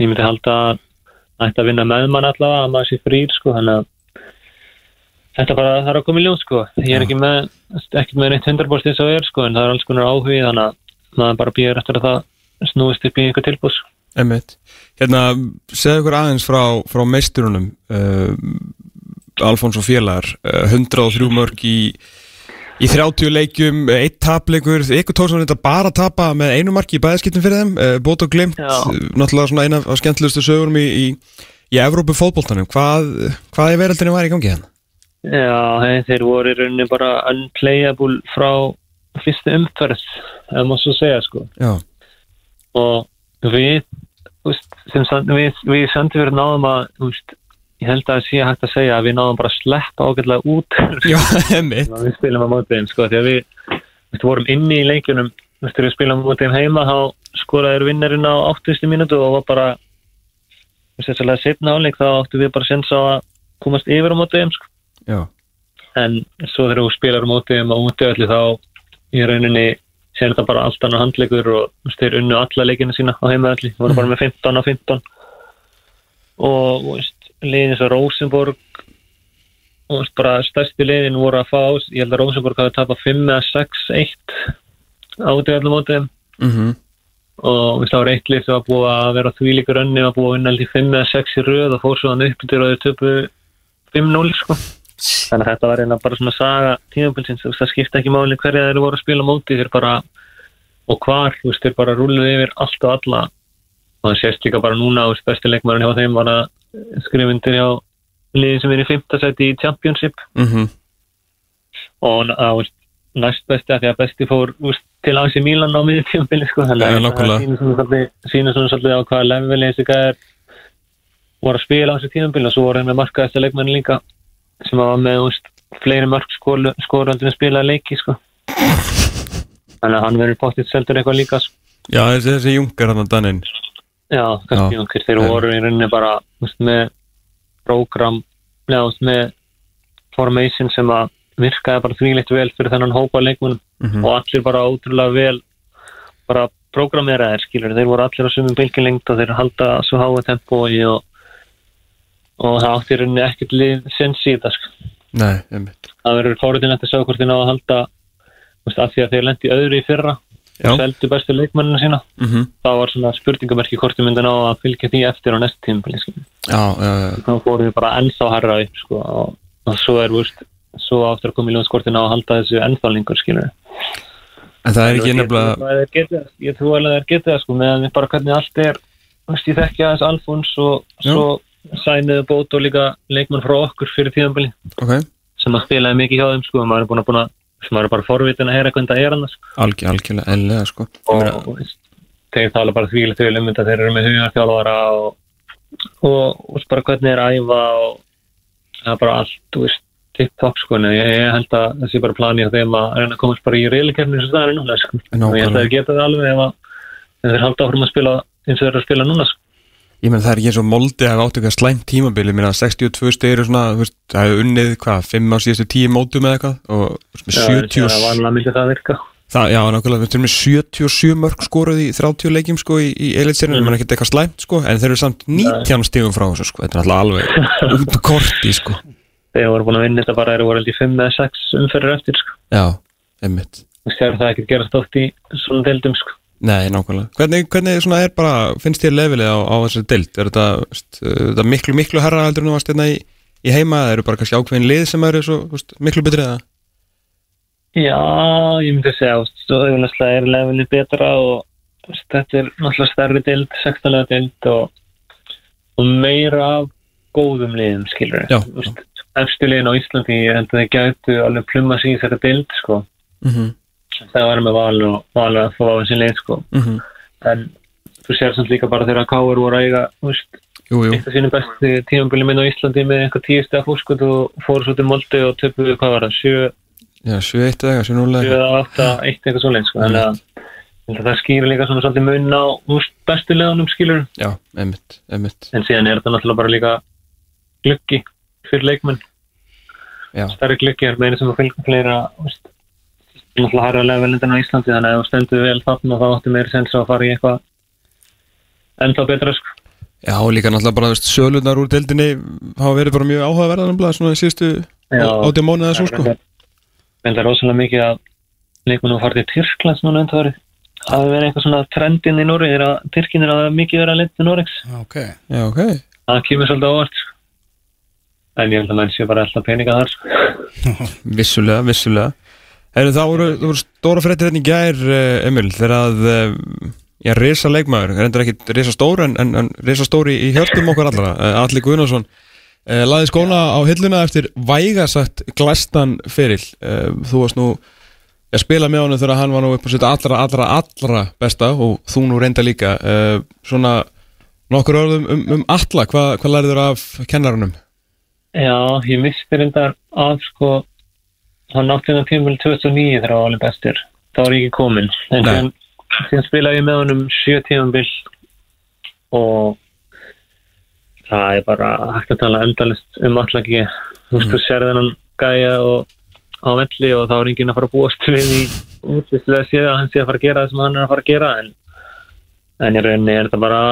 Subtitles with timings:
[0.00, 0.82] ég myndi halda að
[1.42, 3.90] ætti að vinna með mann allavega að maður sé frýr sko þannig að
[5.34, 6.62] þetta bara er að koma í ljós sko.
[6.78, 7.48] Ég er ekki með,
[7.98, 10.68] ekki með neitt 100% þess að er sko en það er alls konar áhugi þannig
[10.68, 13.80] að maður bara býður eftir að það snúist upp í einhver tilbús
[14.14, 14.56] Emitt.
[15.00, 15.32] Hérna,
[15.74, 18.34] segðu ykkur aðeins frá, frá meisturunum uh,
[19.42, 20.28] Alfons og Félagar.
[20.46, 21.78] Uh, 103 mörg í
[22.82, 26.74] í 30 leikjum, uh, eitt tapleikur ykkur tók svo þetta bara að tapa með einu
[26.74, 28.68] marki í bæðaskiptum fyrir þeim, uh, bót og glimt Já.
[28.70, 31.06] uh, náttúrulega svona eina af skemmtilegustu sögurum í, í,
[31.74, 33.10] í Evrópu fótboltanum hvað,
[33.54, 34.70] hvað er veröldinni var í gangi hérna?
[35.24, 38.50] Já, hei, þeir voru í rauninni bara unplayable frá
[39.24, 40.02] fyrstu umferð,
[40.50, 41.76] það má svo segja sko Já,
[42.80, 43.06] og
[43.54, 43.84] við
[44.44, 47.36] veist, sem, við, við sendum fyrir náðum að veist,
[47.84, 50.52] ég held að það sé hægt að segja að við náðum bara að sleppa ágætlega
[50.54, 50.78] út.
[51.12, 51.18] Já,
[51.68, 55.30] við spilum á mótið þeim sko, því að við veist, vorum inni í leikjunum.
[55.64, 56.96] Við spilum á mótið þeim heima þá
[57.44, 58.90] skoraður vinnarinn á 80.
[58.90, 59.68] mínútu og var bara
[61.04, 63.24] að setna áleik þá áttu við bara sens á að
[63.64, 64.68] komast yfir á mótið þeim sko.
[66.00, 66.20] En
[66.50, 68.40] svo þegar þú spilar á mótið þeim á útöðli þá
[69.14, 69.66] í rauninni
[70.14, 73.96] sér þetta bara allt annar handleikur og þeir unnu alla leikina sína á heimaðalli, voru
[73.98, 75.02] bara með 15 á 15
[76.44, 76.86] og
[77.48, 78.82] liðin Rosenborg
[79.84, 83.02] og þú veist, bara stærsti liðin voru að fá ég held að Rosenborg hafi tapað
[83.04, 84.38] 5 eða 6-1
[85.24, 86.08] á útöðli mótið þeim
[86.40, 86.72] mhm.
[87.44, 90.34] Og það var eitt lið sem var búið að vera þvílíkur önni, var búið að
[90.36, 92.68] vinna held í 5 eða 6 í röð og fór svo hann upp til og
[92.70, 93.14] þau töpu
[93.96, 94.56] 5-0 sko.
[94.94, 98.80] Þannig að þetta var einnig bara svona saga tímabilsins, það skipta ekki máli hverja þeir
[98.84, 99.96] voru að spila móti, þeir bara
[100.86, 103.22] og hvar, þú veist, þeir bara rúluðu yfir allt og alla.
[104.04, 106.42] Og það sést líka bara núna, þú veist, besti leikmærin hjá þeim var að
[107.06, 107.66] skrifa undir hjá
[108.34, 109.20] liðin sem er í 5.
[109.22, 110.70] seti í Championship mhm
[112.04, 112.74] og að, þú veist,
[113.24, 114.52] næst besti að því að besti fór
[115.04, 119.28] til AC Milan á miður tímabili sko, þannig að það sýnir svona svolítið- á hvaða
[119.30, 120.16] leveli þessi gæðar
[121.44, 124.00] voru að spila á þessu tímabili og svo voru henni að leikmenni líka
[124.68, 125.46] sem var með veist,
[125.82, 128.16] fleiri mörg skóraldin að spila leiki sko.
[129.80, 131.54] þannig að hann verður pottitt seldur eitthvað líka sko.
[131.92, 133.42] Já, þessi, þessi jungar hann að Danin
[134.10, 134.80] já, kannski Já.
[134.80, 135.28] nokkur þeir Já.
[135.28, 136.90] voru í rauninni bara veist, með
[137.64, 138.22] prógram
[138.68, 139.32] neðast með
[140.16, 143.60] formation sem að virkaði bara þvílitt vel fyrir þennan hópa leikmunum
[144.04, 145.40] og allir bara ótrúlega vel
[146.28, 150.78] bara prógrameraðir skilur, þeir voru allir á sumum bylgjulengd og þeir halda svo háa tempói
[150.88, 151.02] og,
[152.38, 154.72] og það átti í rauninni ekkert lið sens í þetta sko.
[155.14, 157.78] Nei, einmitt það verður fórhundin eftir þeir ná að halda
[158.66, 160.23] veist, af því að þeir lendi öðru í fyrra Já.
[160.60, 162.00] Seldu bestu leikmennina sína.
[162.20, 165.58] Mm þá var svona spurningamerki hvort þið mynda ná að fylgja því eftir á næst
[165.64, 166.62] tímpil já,
[167.26, 169.36] þá fórum við bara ennþá herra upp sko, og,
[169.68, 170.44] og svo er vúst
[170.80, 173.50] svo aftur að koma í ljónskortin á að halda þessu ennþá lengur skilur
[174.64, 178.10] en það er ekki nefnilega ég trú alveg að þeir geta það sko meðan bara
[178.14, 178.80] hvernig allt er
[179.28, 181.26] veist, ég þekki aðeins Alfons og svo
[181.84, 184.50] sæniðu bót og líka leikmann frá okkur fyrir tíðanbili
[184.80, 184.96] Ok,
[185.40, 187.32] sem að spilaði mikið hjá þeim sko og maður er búin að
[187.66, 189.50] sem maður er bara forvitin að heyra hvernig það er hann sko.
[189.64, 191.78] algjör, algjörlega, eðlilega sko og veist,
[192.34, 195.08] þeir tala bara til um þeir eru með hugarþjálfara og,
[196.02, 197.98] og, og bara hvernig er æfa og
[198.82, 199.84] það er bara allt, þú veist
[200.14, 203.20] tipp-topp sko, en ég, held að það sé bara plani á þeim að reyna að
[203.22, 205.00] komast bara í reylikefni eins og það er núna sko.
[205.00, 206.76] Og ég held að þeir geta það alveg ef, að,
[207.24, 208.12] ef þeir halda áfram að spila
[208.44, 209.43] eins og þeir eru að spila núna sko.
[210.04, 213.12] Ég meina það er ekki eins og moldi að áttu eitthvað slæmt tímabili, meina 62
[213.14, 216.56] stegir og svona, veist, það hefur unnið hvað, 5 á síðustu 10 mótum eða eitthvað?
[216.68, 216.82] Og
[217.24, 218.96] með Já, 70 það var alveg myndi það virka.
[219.34, 223.08] Það, já, nákvæmlega, við erum með 77 mörg skoruð í 30 leikjum sko í, í
[223.22, 223.64] elitserinu, mm.
[223.64, 226.76] Menn ekki eitthvað slæmt sko, en þeir eru samt 19 stegum frá þessu sko, þetta
[226.76, 227.24] er alltaf alveg
[227.78, 228.76] út korti sko,
[229.32, 232.20] þeir voru búin að vinna þetta bara þeir voru í 5 eða 6 umferðir eftir
[232.20, 232.36] sko.
[232.52, 232.66] já,
[233.96, 234.28] þegar það
[236.40, 240.46] nei, nákvæmlega, hvernig, hvernig er bara, finnst þér levelið á, á þessari deild, er þetta,
[241.04, 242.98] er þetta miklu, miklu herra heldur en þú varst hérna í,
[243.44, 246.44] í heima, eða eru bara kannski ákveðin lið sem eru svo, veist, miklu betrið það?
[247.74, 247.98] Já,
[248.62, 251.34] ég myndi segja, þú veist, svo auðvitað er levelið betra og
[251.88, 254.84] veist, þetta er náttúrulega stærri deild, 16 lega deild og,
[255.78, 256.70] og meira af
[257.14, 258.40] góðum liðum, skilur Já.
[259.22, 262.58] efstu liðin á Íslandi, ég held að þeir gætu alveg plumma sig í þetta deild,
[262.62, 262.82] sko.
[263.24, 263.36] Mm
[264.12, 266.40] það var með val og val að fá þessi lið, sko.
[266.54, 266.80] -hmm.
[267.32, 267.44] en
[268.06, 270.40] þú sér samt líka bara þegar Káur voru að eiga, þú veist,
[270.70, 274.00] Jú, jú, eitt af sínum bestu tímabili minn á Íslandi með einhver tíu steg fórskot
[274.00, 276.52] og fóru svo til Moldi og töpuðu, hvað var það, 7
[277.04, 278.54] já, 7-1 eða eitthvað, 7-0 eða 7 eitthvað.
[278.64, 279.82] 8, 1 eitthvað svoleiðis sko.
[279.82, 280.22] þannig að
[280.84, 282.44] að það skýrir líka svona svolítið mun á
[283.08, 286.72] bestu leðunum skilur Já, emmitt, emmitt en síðan er þetta náttúrulega bara líka
[287.64, 288.02] gluggi
[288.48, 289.00] fyrir leikmenn.
[290.34, 292.50] Stærri gluggi er meira sem að fylgja fleira úst,
[293.34, 296.52] náttúrulega hæra levelindin á Íslandi þannig að ef þú stendur vel þarna þá áttu meira
[296.52, 297.40] sens að fara í eitthvað
[298.86, 299.50] ennþá betra sko.
[300.04, 302.08] já og líka náttúrulega bara, veist, sölunar úr deildinni
[302.60, 304.50] hafa verið bara mjög áhugaverðan um svona í síðustu
[304.94, 305.08] Já.
[305.26, 307.98] átið mánuða svo sko það er rosalega mikið að
[308.70, 310.38] leikmennum farið til Tyrklands núna undanfarið
[310.84, 313.96] það hefur verið eitthvað svona trendin í Nóri er að Tyrkin er að mikið vera
[313.96, 315.60] að leita til Nóriks Ok Já, ok
[316.04, 317.14] það kemur svolítið ávart sko.
[318.42, 320.88] en ég held að menn sé bara alltaf peninga þar sko.
[321.18, 322.12] Vissulega, vissulega
[322.74, 326.72] Heru, það, voru, voru stóra fréttir hérna í gær, uh, Emil, þegar að uh,
[327.06, 331.12] já, risa leikmaður, reyndar ekki risa stór en, en, risa stóri í hjörtum okkar allra,
[331.14, 332.06] uh, Alli Guðnarsson
[332.64, 336.38] laði skóna á hilluna eftir vægasagt glæstan feril
[337.04, 337.50] þú varst nú
[338.32, 341.50] að spila með honum þegar hann var nú upp á sitt allra, allra, allra besta
[341.52, 342.72] og þú nú reynda líka
[343.44, 343.74] svona
[344.48, 347.52] nokkur orðum um, um alla, hvað hva lærið af kennarunum?
[348.32, 348.56] já,
[348.88, 350.64] ég misti reyndar af sko
[351.54, 353.82] hann átti þennan tímul 2009 þegar hann var alveg bestur.
[354.14, 355.52] Þá var ég ekki komin en síðan,
[356.10, 357.86] síðan spilaði ég með honum sjö tímambil
[359.14, 359.56] og
[361.08, 365.56] það er bara hægt að tala endalist um allaki þú veist, þú sér þennan gæja
[365.62, 365.94] og
[366.44, 368.42] á velli og þá er enginn að fara að búast við í
[368.94, 371.04] útvislega séð að hann sé að fara að gera það sem hann er að fara
[371.04, 371.50] að gera en,
[372.66, 373.62] en í rauninni er þetta bara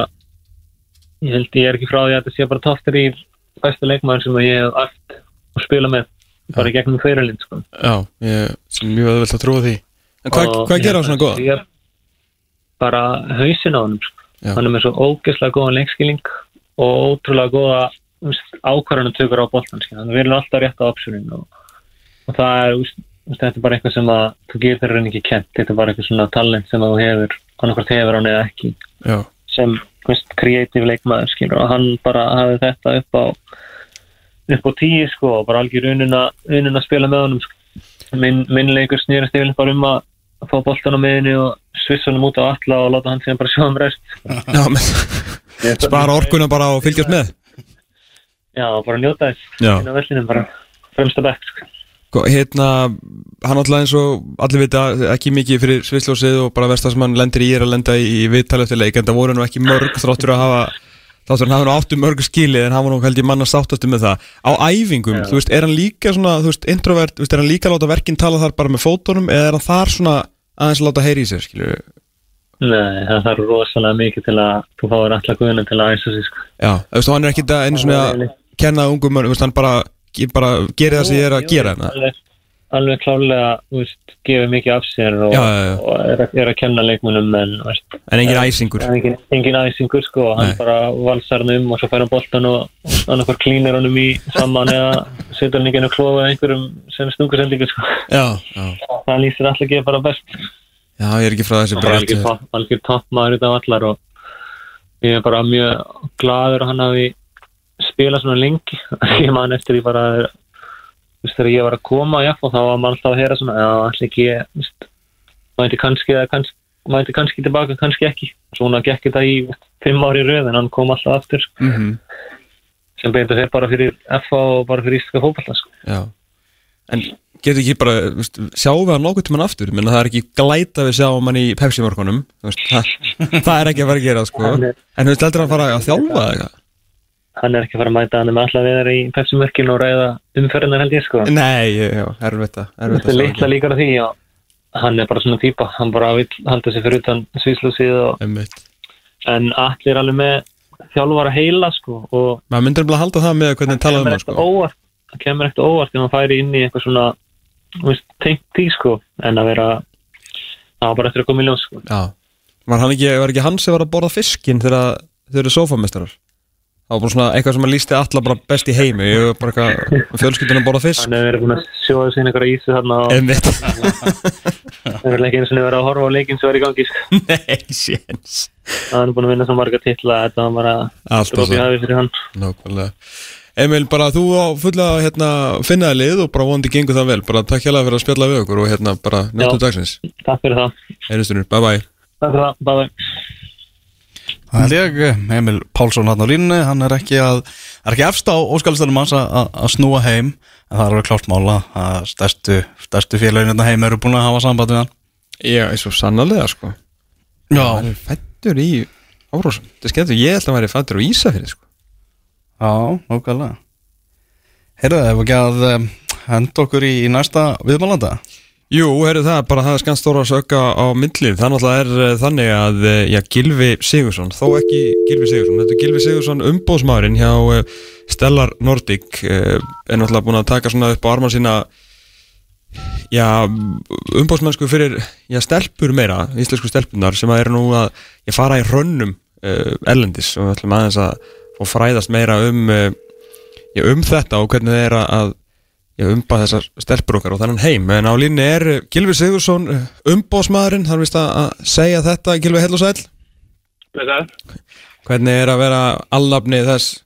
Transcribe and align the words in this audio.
ég 1.23 1.37
held 1.37 1.61
ég 1.61 1.69
er 1.69 1.79
ekki 1.79 1.91
frá 1.91 2.01
því 2.01 2.17
að 2.17 2.19
þetta 2.19 2.35
sé 2.37 2.49
bara 2.53 2.65
tóttir 2.67 2.99
í 2.99 3.05
besta 3.63 3.89
leikmaður 3.89 4.27
sem 4.27 4.41
ég 4.43 4.63
hef 4.63 4.81
allt 4.83 5.17
að 5.19 5.67
spila 5.67 5.93
með 5.93 6.09
bara 6.57 6.69
í 6.69 6.75
gegnum 6.75 7.01
fyrirlind 7.03 7.41
sko. 7.45 7.63
Já, 7.73 7.95
ég 8.27 8.57
sem 8.69 8.91
mjög 8.93 9.13
öðvöld 9.15 9.35
að 9.37 9.45
trúa 9.45 9.63
því. 9.67 9.75
En 10.23 10.35
hvað, 10.35 10.49
Og 10.53 10.69
hvað 10.71 10.83
gera 10.87 10.99
á 11.01 11.07
svona 11.07 11.23
góða? 11.23 11.39
ég 11.43 11.53
er 11.57 11.65
bara 12.83 13.03
hausin 13.39 13.79
á 13.79 13.81
honum 13.83 14.01
sko. 14.03 14.19
Hann 14.43 14.67
er 14.67 14.75
með 14.75 14.85
svo 14.85 14.93
ógeðslega 15.07 15.55
góðan 15.55 15.79
leikskilning 15.79 16.33
og 16.83 16.93
ótrúlega 17.13 17.55
góða 17.55 17.81
ákvarðanum 18.63 19.15
tökur 19.17 19.43
á 19.43 19.47
boltan 19.51 19.83
hann 19.91 20.13
verður 20.15 20.37
alltaf 20.39 20.63
rétt 20.63 20.79
á 20.83 20.87
optionin 20.87 21.31
og, 21.35 21.47
og 22.31 22.37
það 22.37 22.59
er 22.63 22.75
þetta 23.33 23.49
er 23.51 23.65
bara 23.65 23.77
eitthvað 23.79 23.95
sem 23.97 24.11
að 24.13 24.23
þú 24.53 24.61
getur 24.63 24.95
henni 24.97 25.11
ekki 25.13 25.23
kent 25.27 25.49
þetta 25.57 25.75
er 25.75 25.79
bara 25.79 25.93
eitthvað 25.93 26.09
svona 26.09 26.27
talent 26.35 26.69
sem 26.71 26.83
að 26.83 26.95
þú 26.95 27.01
hefur 27.03 27.37
annarkvært 27.63 27.93
hefur 27.95 28.19
hann 28.19 28.31
eða 28.31 28.45
ekki. 28.47 28.73
Já, 29.07 29.19
sem 29.51 29.75
kreatív 30.39 30.87
leikmaður 30.91 31.31
skilur 31.31 31.63
og 31.63 31.71
hann 31.71 31.89
bara 32.03 32.25
hafði 32.35 32.59
þetta 32.65 32.95
upp 33.03 33.19
á 33.19 33.25
upp 34.51 34.67
á 34.67 34.71
tíu 34.79 35.09
sko 35.13 35.35
og 35.41 35.47
bara 35.49 35.63
algjör 35.63 35.91
unin 35.93 36.15
að 36.15 36.85
spila 36.87 37.11
með 37.11 37.27
honum 37.27 37.43
sko. 37.43 37.55
minn, 38.19 38.45
minn 38.49 38.73
leikur 38.75 39.01
snýrast 39.01 39.35
yfirleitt 39.35 39.57
bara 39.57 39.73
um 39.73 39.85
að 39.89 40.01
fá 40.51 40.57
boltan 40.65 40.99
á 40.99 41.01
miðinni 41.01 41.37
og 41.39 41.55
svissa 41.85 42.11
honum 42.11 42.29
út 42.31 42.41
á 42.43 42.51
alla 42.51 42.81
og 42.85 42.91
láta 42.97 43.13
hann 43.13 43.23
síðan 43.25 43.41
bara 43.41 43.53
sjá 43.55 43.67
um 43.67 43.79
rest 43.81 44.03
já 44.27 44.65
men, 44.75 45.79
spara 45.79 46.19
orkuna 46.19 46.51
bara 46.51 46.73
og 46.77 46.83
fylgjast 46.85 47.13
með 47.13 47.31
já, 48.57 48.67
bara 48.87 48.99
njóta 48.99 49.31
þess 49.31 49.63
á 49.63 49.93
vellinum 49.95 50.27
bara 50.27 50.49
fremsta 50.97 51.25
bekk 51.25 51.47
sko. 51.49 51.71
Sko, 52.13 52.27
Hérna, 52.29 52.67
hann 53.41 53.59
alltaf 53.59 53.79
eins 53.79 53.93
og 53.97 54.35
allir 54.45 54.67
vita 54.67 54.83
ekki 55.15 55.31
mikið 55.33 55.63
fyrir 55.63 55.87
svisljósið 55.89 56.35
og 56.43 56.51
bara 56.53 56.69
versta 56.69 56.91
sem 56.93 57.01
hann 57.01 57.17
lendir 57.17 57.47
í 57.47 57.55
er 57.57 57.65
að 57.65 57.73
lenda 57.73 57.95
í, 57.97 58.05
í 58.05 58.27
viðtal 58.29 58.61
eftir 58.67 58.77
leik 58.77 58.99
en 59.01 59.07
það 59.09 59.17
voru 59.17 59.37
nú 59.39 59.45
ekki 59.47 59.63
mörg 59.65 59.97
þráttur 59.97 60.35
að 60.35 60.43
hafa 60.43 60.67
þáttur 61.29 61.47
hann 61.47 61.55
hafa 61.57 61.67
nú 61.69 61.75
áttu 61.75 61.99
mörg 62.01 62.23
skilið 62.27 62.67
en 62.67 62.77
hann 62.77 62.87
var 62.87 62.95
nú 62.95 63.01
held 63.05 63.21
ég 63.21 63.29
manna 63.29 63.47
sáttastu 63.49 63.91
með 63.91 64.07
það. 64.07 64.29
Á 64.43 64.53
æfingum, 64.71 65.23
þú 65.29 65.39
veist, 65.39 65.53
er 65.53 65.67
hann 65.67 65.75
líka 65.77 66.13
svona 66.15 66.37
þú 66.43 66.51
veist, 66.51 66.69
introvert, 66.73 67.17
þú 67.17 67.25
veist, 67.25 67.35
er 67.37 67.43
hann 67.43 67.51
líka 67.51 67.71
að 67.71 67.77
láta 67.77 67.91
verkinn 67.93 68.21
tala 68.21 68.43
þar 68.43 68.57
bara 68.59 68.75
með 68.75 68.85
fótunum 68.85 69.31
eða 69.33 69.49
er 69.51 69.59
hann 69.59 69.67
þar 69.67 69.95
svona 69.97 70.15
aðeins 70.57 70.83
að 70.83 70.89
láta 70.89 71.07
heyri 71.07 71.27
í 71.27 71.31
sér, 71.31 71.45
skilju 71.47 71.77
Nei, 72.63 73.03
það 73.09 73.25
þarf 73.27 73.47
rosalega 73.49 73.99
mikið 73.99 74.27
til 74.29 74.37
að 74.39 74.67
þú 74.79 74.91
fáir 74.93 75.15
allar 75.17 75.39
guðinu 75.41 75.65
til 75.67 75.79
að 75.83 75.95
æsa 75.97 76.13
sig 76.15 76.27
sko. 76.29 76.45
Já, 76.63 76.73
þú 76.79 77.01
veist, 77.01 77.11
hann 77.11 77.25
er 77.25 77.33
ekki 77.33 77.45
það 77.51 77.65
einu 77.67 77.81
svona 77.83 78.03
að 78.03 78.27
kenna 78.63 78.85
ungum 78.93 79.19
þú 79.19 79.33
veist, 79.33 79.43
hann 79.43 79.55
bara, 79.57 79.73
bara 80.31 80.51
gerir 80.79 81.01
það 81.01 81.09
sem 81.09 81.19
ég 81.19 81.27
er 81.27 81.35
að 81.39 81.49
gera 81.51 81.73
hérna 81.75 82.13
alveg, 82.73 83.01
klálega 83.05 83.49
veist, 83.75 83.99
gefur 84.27 84.49
mikið 84.53 84.73
af 84.77 84.85
sér 84.89 85.17
og, 85.27 85.33
Já, 85.35 85.41
já, 85.43 85.63
já. 85.67 85.75
og 85.83 86.01
er, 86.13 86.21
að- 86.25 86.35
er 86.43 86.51
að 86.53 86.57
kenna 86.61 86.83
leikmunum 86.87 87.35
en 87.39 87.53
veist, 87.67 87.97
En 88.13 88.21
engin 88.23 88.41
æsingur 88.43 88.83
er 88.87 88.95
engin, 88.97 89.17
engin 89.33 89.59
æsingur 89.61 90.03
sko, 90.07 90.35
hann 90.39 90.49
Nei. 90.53 90.57
bara 90.59 90.77
valsar 90.93 91.45
hann 91.45 91.55
um 91.57 91.73
og 91.73 91.79
svo 91.83 91.89
fær 91.93 92.01
hann 92.05 92.09
boltan 92.13 92.47
og 92.47 92.69
annarkvar 93.09 93.39
klínir 93.45 93.75
hann 93.77 93.87
um 93.91 93.97
í 94.01 94.09
saman 94.37 94.69
eða 94.73 95.07
setur 95.39 95.61
hann 95.61 95.69
ekki 95.71 95.81
inn 95.83 95.89
og 95.91 95.95
klóða 95.97 96.29
einhverjum 96.31 96.65
sem 96.97 97.11
stungusendingu 97.17 97.69
sko. 97.69 97.83
Já, 98.11 98.27
já, 98.57 98.67
Það 99.07 99.21
lýsir 99.27 99.47
alltaf 99.51 99.67
ekki 99.69 99.85
bara 99.85 100.01
best. 100.01 100.23
já, 101.01 101.09
ég 101.21 101.27
er 101.27 101.33
ekki 101.37 101.49
frá 101.49 101.59
þessi 101.63 101.75
Það 101.77 101.83
er 101.83 101.89
bara 101.89 101.99
algjör 102.01 102.81
topp- 102.83 102.87
toppmaður 102.89 103.37
út 103.39 103.43
af 103.49 103.59
allar 103.63 103.89
og 103.91 103.99
ég 105.03 105.17
er 105.19 105.21
bara 105.25 105.43
mjög 105.43 106.07
gladur 106.23 106.63
að 106.63 106.71
hann 106.73 106.79
hafi 106.87 107.09
spilað 107.83 108.23
svona 108.23 108.39
lengi. 108.39 108.77
Ég 109.25 109.33
man 109.35 109.51
eftir 109.53 109.75
því 109.75 109.83
bara 109.83 110.03
þú 110.23 110.29
veist, 111.23 111.37
þegar 111.37 111.51
ég 111.53 111.67
var 111.69 111.77
að 111.79 111.85
koma 111.89 112.23
já, 112.25 112.33
og 112.41 112.53
þá 112.53 112.59
var 112.59 112.81
maður 112.83 112.97
alltaf 112.97 113.13
að 113.13 113.21
heyra 113.23 113.39
svona 113.41 113.57
já, 113.59 113.69
allir 113.87 114.09
ekki, 114.09 114.27
veist, 114.59 114.89
mæti 115.61 115.81
kannski 115.83 116.17
eða 116.17 116.31
kannski 116.33 116.59
mæti 116.93 117.15
kannski 117.15 117.45
tilbaka, 117.47 117.77
kannski 117.79 118.09
ekki 118.09 118.33
svona 118.59 118.81
gekk 118.83 119.05
þetta 119.07 119.23
í 119.23 119.35
fimm 119.85 120.03
ári 120.03 120.25
röð 120.27 120.49
en 120.51 120.59
hann 120.59 120.71
kom 120.75 120.91
alltaf 120.91 121.21
aftur 121.21 121.43
sko. 121.45 121.63
Mhm, 121.63 121.93
sem 123.03 123.15
betur 123.15 123.39
þeir 123.39 123.53
bara 123.55 123.69
fyrir 123.71 123.95
FA 124.29 124.41
og 124.59 124.67
bara 124.67 124.83
fyrir 124.83 124.99
íslenska 124.99 125.23
fókbalta 125.23 125.55
sko. 125.59 125.71
Já 125.87 126.03
En 126.93 127.01
getur 127.43 127.63
ekki 127.63 127.77
bara, 127.79 127.93
veist, 128.19 128.41
sjáum 128.59 128.83
við 128.89 128.97
hann 128.97 129.05
nokkuð 129.07 129.25
tímann 129.29 129.45
aftur 129.45 129.71
menn 129.73 129.87
það 129.87 130.01
er 130.01 130.09
ekki 130.11 130.23
glæta 130.37 130.85
við 130.89 130.97
sjáum 130.99 131.31
hann 131.31 131.39
í 131.39 131.45
Pepsi-mörkunum 131.59 132.19
það, 132.43 132.91
það 133.47 133.61
er 133.61 133.71
ekki 133.71 133.85
að 133.85 133.93
fara 133.93 134.01
að 134.01 134.09
gera, 134.09 134.25
sko 134.27 134.51
En 134.51 135.07
þú 135.07 135.13
veist, 135.13 135.23
heldur 135.23 135.45
hann 135.45 135.47
að 135.47 135.55
fara 135.55 135.69
að 135.71 135.87
þjálfa 135.87 136.19
eða 136.19 136.33
eitthvað? 136.35 136.59
Hann 137.41 137.55
er 137.57 137.65
ekki 137.67 137.79
að 137.79 137.83
fara 137.83 137.93
að 137.93 137.97
mæta 137.97 138.21
hann 138.21 138.33
með 138.33 138.43
alltaf 138.47 138.67
viðar 138.67 138.91
í 138.93 138.99
Pepsi-mörkin 139.17 139.71
og 139.73 139.79
ræða 139.81 140.09
umferðinar 140.43 140.83
held 140.85 140.97
ég 140.97 141.07
sko. 141.07 141.23
Nei, 141.29 141.73
já, 141.79 142.07
erfitt 142.29 142.59
að 142.61 142.69
þetta 142.77 143.09
er 143.09 143.15
að 143.15 143.21
litla 143.23 143.49
líkar 143.53 143.75
af 143.75 143.81
því 143.81 143.89
og 144.05 144.83
hann 144.83 145.01
er 145.01 145.09
bara 145.09 145.23
svona 145.25 145.41
típa, 145.41 145.69
hann 145.79 145.93
bara 145.95 146.13
vill 146.17 146.29
halda 146.49 146.73
sig 146.73 146.85
fyrir 146.85 147.03
utan 147.03 147.25
svíslúsið 147.45 147.93
og 148.03 148.23
Einmitt. 148.25 148.55
en 149.29 149.51
allir 149.61 150.01
alveg 150.01 150.17
með 150.21 150.37
þjálfara 150.95 151.33
heila 151.35 151.71
sko 151.77 151.99
og 152.11 152.31
Maður 152.53 152.65
myndir 152.69 152.89
bara 152.89 152.99
að 152.99 153.05
halda 153.05 153.25
það 153.27 153.37
með 153.43 153.53
hvernig 153.61 153.83
talaðum 153.85 154.07
kemur 154.07 154.13
hann, 154.13 154.23
ekkert 154.23 154.37
sko 154.37 154.47
óvart 154.49 154.79
það 155.13 155.23
kemur 155.27 155.49
ekkert 155.49 155.65
óvart 155.67 155.93
ef 155.93 156.01
hann 156.01 156.15
færi 156.17 156.41
inn 156.41 156.57
í 156.57 156.65
eitthvað 156.65 156.87
svona 156.87 157.05
þú 157.77 157.87
veist, 157.91 158.07
tengt 158.25 158.45
því 158.57 158.67
sko 158.77 158.95
en 159.23 159.41
að 159.43 159.51
vera 159.53 159.69
það 160.81 160.89
var 160.89 160.99
bara 160.99 161.13
eftir 161.13 161.25
að 161.25 161.31
koma 161.31 161.45
í 161.45 161.49
ljós 161.49 161.69
sko 161.69 161.85
Já 161.85 162.03
Var 162.63 162.79
hann 162.79 162.93
ekki, 162.95 163.09
var 163.19 163.33
ekki 163.33 163.43
hann 163.43 163.57
sem 163.59 163.75
var 163.75 163.83
að 163.83 163.91
borða 163.91 164.09
fiskinn 164.13 164.61
þegar 164.63 165.01
þau 165.33 165.39
eru 165.43 165.51
sofamestrar? 165.51 166.13
Það 166.93 166.99
var 166.99 167.01
bara 167.07 167.13
svona 167.15 167.27
eitthvað 167.33 167.55
sem 167.57 167.65
að 167.65 167.71
lísti 167.73 167.95
alla 167.97 168.21
bara 168.27 168.35
best 168.53 168.67
í 168.69 168.73
heimi. 168.77 169.05
Ég 169.09 169.23
var 169.31 169.37
bara 169.41 169.53
eitthvað 169.73 170.19
fjölskyldunum 170.21 170.61
að 170.61 170.67
borða 170.67 170.81
fisk. 170.85 171.05
Hann 171.07 171.15
hefur 171.17 171.29
verið 171.31 171.41
búin 171.47 171.55
að 171.55 171.63
sjóða 171.87 172.11
sín 172.13 172.29
einhverja 172.29 172.57
ísu 172.59 172.75
þarna 172.75 172.99
Einmitt. 173.15 173.47
Það 174.83 175.07
er 175.15 175.25
ekki 175.29 175.39
eins 175.41 175.53
og 175.55 175.57
verið 175.63 175.79
að 175.79 175.87
horfa 175.87 176.05
á 176.05 176.11
leikinn 176.13 176.41
sem 176.43 176.51
var 176.51 176.59
í 176.59 176.63
gangi 176.67 176.85
sko. 176.91 177.05
Nei, 177.31 177.57
séns. 177.73 178.35
Hann 178.91 179.07
er 179.07 179.15
búin 179.17 179.29
að 179.31 179.33
vinna 179.33 179.47
svo 179.49 179.57
marga 179.57 179.81
titla 179.81 180.19
að 180.19 180.27
þetta 180.27 180.45
var 180.45 180.53
bara 180.59 180.75
Alltaf 181.09 181.33
drópi 181.39 181.57
svo. 181.57 181.63
hafi 181.65 181.81
fyrir 181.87 181.99
hann. 182.03 182.11
Nákvæmlega. 182.45 182.93
Emil, 183.65 183.89
bara 183.97 184.11
þú 184.13 184.27
á 184.37 184.45
fulla 184.61 184.91
hérna, 185.01 185.31
finnaði 185.65 186.01
lið 186.03 186.23
og 186.27 186.31
bara 186.37 186.49
vonandi 186.51 186.71
gengur 186.77 186.97
það 187.01 187.09
vel. 187.15 187.21
Bara 187.33 187.45
takk 187.49 187.65
hérlega 187.65 187.89
fyrir 187.89 187.97
að 188.03 188.05
spjalla 188.05 188.29
við 188.35 188.45
okkur 188.45 188.63
og 188.67 188.71
hérna 188.75 188.95
bara 189.01 189.25
njóttu 189.33 189.65
dagsins. 189.65 189.97
Takk 190.29 190.45
fyrir 190.45 190.61
það, 190.61 190.77
Heyrjustunur, 191.09 191.49
bye 191.49 191.65
bye 191.65 191.81
takk 192.23 192.37
fyrir 192.37 192.45
það, 192.45 192.55
bye 192.69 192.77
bye 192.83 192.91
Það 194.42 194.42
held 194.53 194.73
ég, 194.77 194.99
Emil 195.33 195.61
Pálsson 195.73 196.09
hann 196.11 196.21
á 196.21 196.27
línni, 196.29 196.59
hann 196.67 196.83
er 196.85 196.93
ekki 196.99 197.17
að 197.23 197.43
er 197.87 197.95
ekki 197.97 198.05
efst 198.09 198.29
á 198.29 198.37
óskalistunum 198.37 198.99
hans 199.01 199.13
að- 199.17 199.53
snúa 199.73 200.03
heim, 200.05 200.35
en 200.71 200.77
það 200.77 200.85
er 200.87 200.93
alveg 200.93 201.07
klárt 201.09 201.29
mála 201.33 201.57
að 201.75 202.07
stærstu, 202.13 202.59
stærstu 202.85 203.21
félagin 203.23 203.53
hérna 203.53 203.65
heim 203.71 203.85
eru 203.89 203.97
búin 204.03 204.15
að 204.19 204.27
hafa 204.29 204.41
samband 204.45 204.71
við 204.75 204.83
hann. 204.83 204.93
Já, 205.43 205.65
eins 205.71 205.87
og 205.89 205.97
sannarlega 205.97 206.49
sko. 206.53 206.75
Hann 207.53 207.87
er 207.93 207.95
fættur 207.99 208.61
í 208.61 208.87
Árósum 209.33 209.65
Það 209.81 209.89
er 209.89 209.93
skemmtur, 209.95 210.17
ég 210.21 210.35
held 210.37 210.49
að 210.49 210.57
væri 210.59 210.69
fættur 210.69 210.99
á 211.01 211.03
Ísafirði 211.09 211.49
sko. 211.49 211.65
Já, 212.61 212.73
nákvæmlega. 213.09 213.57
Heyrðu, 214.83 214.99
ef 215.09 215.21
ekki 215.23 215.37
að 215.39 215.63
um, 215.75 215.87
henda 216.27 216.63
okkur 216.67 216.85
í, 216.85 216.93
í 217.07 217.09
næsta 217.13 217.45
viðmálanda 217.65 218.19
Jú, 218.73 218.87
heyrðu 219.05 219.27
það, 219.27 219.41
bara 219.51 219.63
það 219.67 219.75
er 219.77 219.81
skann 219.83 219.99
stóra 220.01 220.21
að 220.23 220.31
sökka 220.31 220.59
á 220.73 220.97
myndlið, 220.97 221.35
það 221.37 221.51
náttúrulega 221.53 221.81
er 221.83 221.91
uh, 221.93 222.13
þannig 222.23 222.53
að, 222.57 222.85
já, 223.13 223.19
Gilvi 223.35 223.67
Sigursson 223.85 224.31
þó 224.33 224.47
ekki 224.63 224.79
Gilvi 225.11 225.29
Sigursson, 225.29 225.59
þetta 225.61 225.75
er 225.75 225.81
Gilvi 225.83 226.01
Sigursson 226.01 226.45
umbóðsmaðurinn 226.49 227.19
hjá 227.21 227.33
uh, 227.37 227.75
Stellar 228.09 228.55
Nordic 228.65 229.21
uh, 229.29 229.59
er 229.61 230.01
náttúrulega 230.01 230.25
búin 230.25 230.39
að 230.41 230.49
taka 230.55 230.73
svona 230.73 230.89
upp 230.95 231.05
á 231.05 231.13
arman 231.13 231.35
sína 231.35 231.53
já, 233.13 233.27
umbóðsmennsku 234.23 234.71
fyrir 234.73 234.97
já, 235.29 235.43
stelpur 235.45 235.93
meira, 235.93 236.23
íslensku 236.41 236.73
stelpunar 236.73 237.19
sem 237.19 237.29
að 237.29 237.45
eru 237.45 237.55
nú 237.59 237.67
að 237.77 237.93
ég 238.25 238.39
fara 238.39 238.57
í 238.63 238.65
rönnum 238.71 239.13
uh, 239.13 239.77
erlendis. 239.85 240.33
Og 240.39 240.49
við 240.49 240.57
ætlum 240.57 240.79
aðeins 240.79 241.01
að 241.05 241.31
fræðast 241.69 242.09
meira 242.11 242.41
um 242.49 242.73
já, 242.73 243.85
um 243.85 244.01
þetta 244.01 244.41
og 244.41 244.49
hvernig 244.51 244.73
það 244.73 244.87
er 244.89 245.01
að 245.05 245.37
já, 246.01 246.07
umbað 246.09 246.45
þessar 246.45 246.69
stelpur 246.85 247.19
okkar 247.19 247.37
og 247.37 247.43
þannig 247.43 247.65
heim. 247.65 247.91
En 247.95 248.09
á 248.09 248.15
línni 248.19 248.45
er 248.45 248.67
uh, 248.69 248.81
Gilvi 248.93 249.17
Sigursson 249.19 249.69
umbóðsmaðurinn, 250.09 250.87
þarf 250.89 251.05
vist 251.05 251.19
að 251.19 251.29
að 251.43 251.51
segja 251.75 252.05
þetta. 252.07 252.39
Gilvi 252.43 252.63
heil 252.63 252.73
og 252.73 252.83
sæl 252.83 252.97
hvernig 255.03 255.35
er 255.43 255.51
að 255.53 255.61
vera 255.61 255.81
allafni 256.15 256.63
þess, 256.65 257.03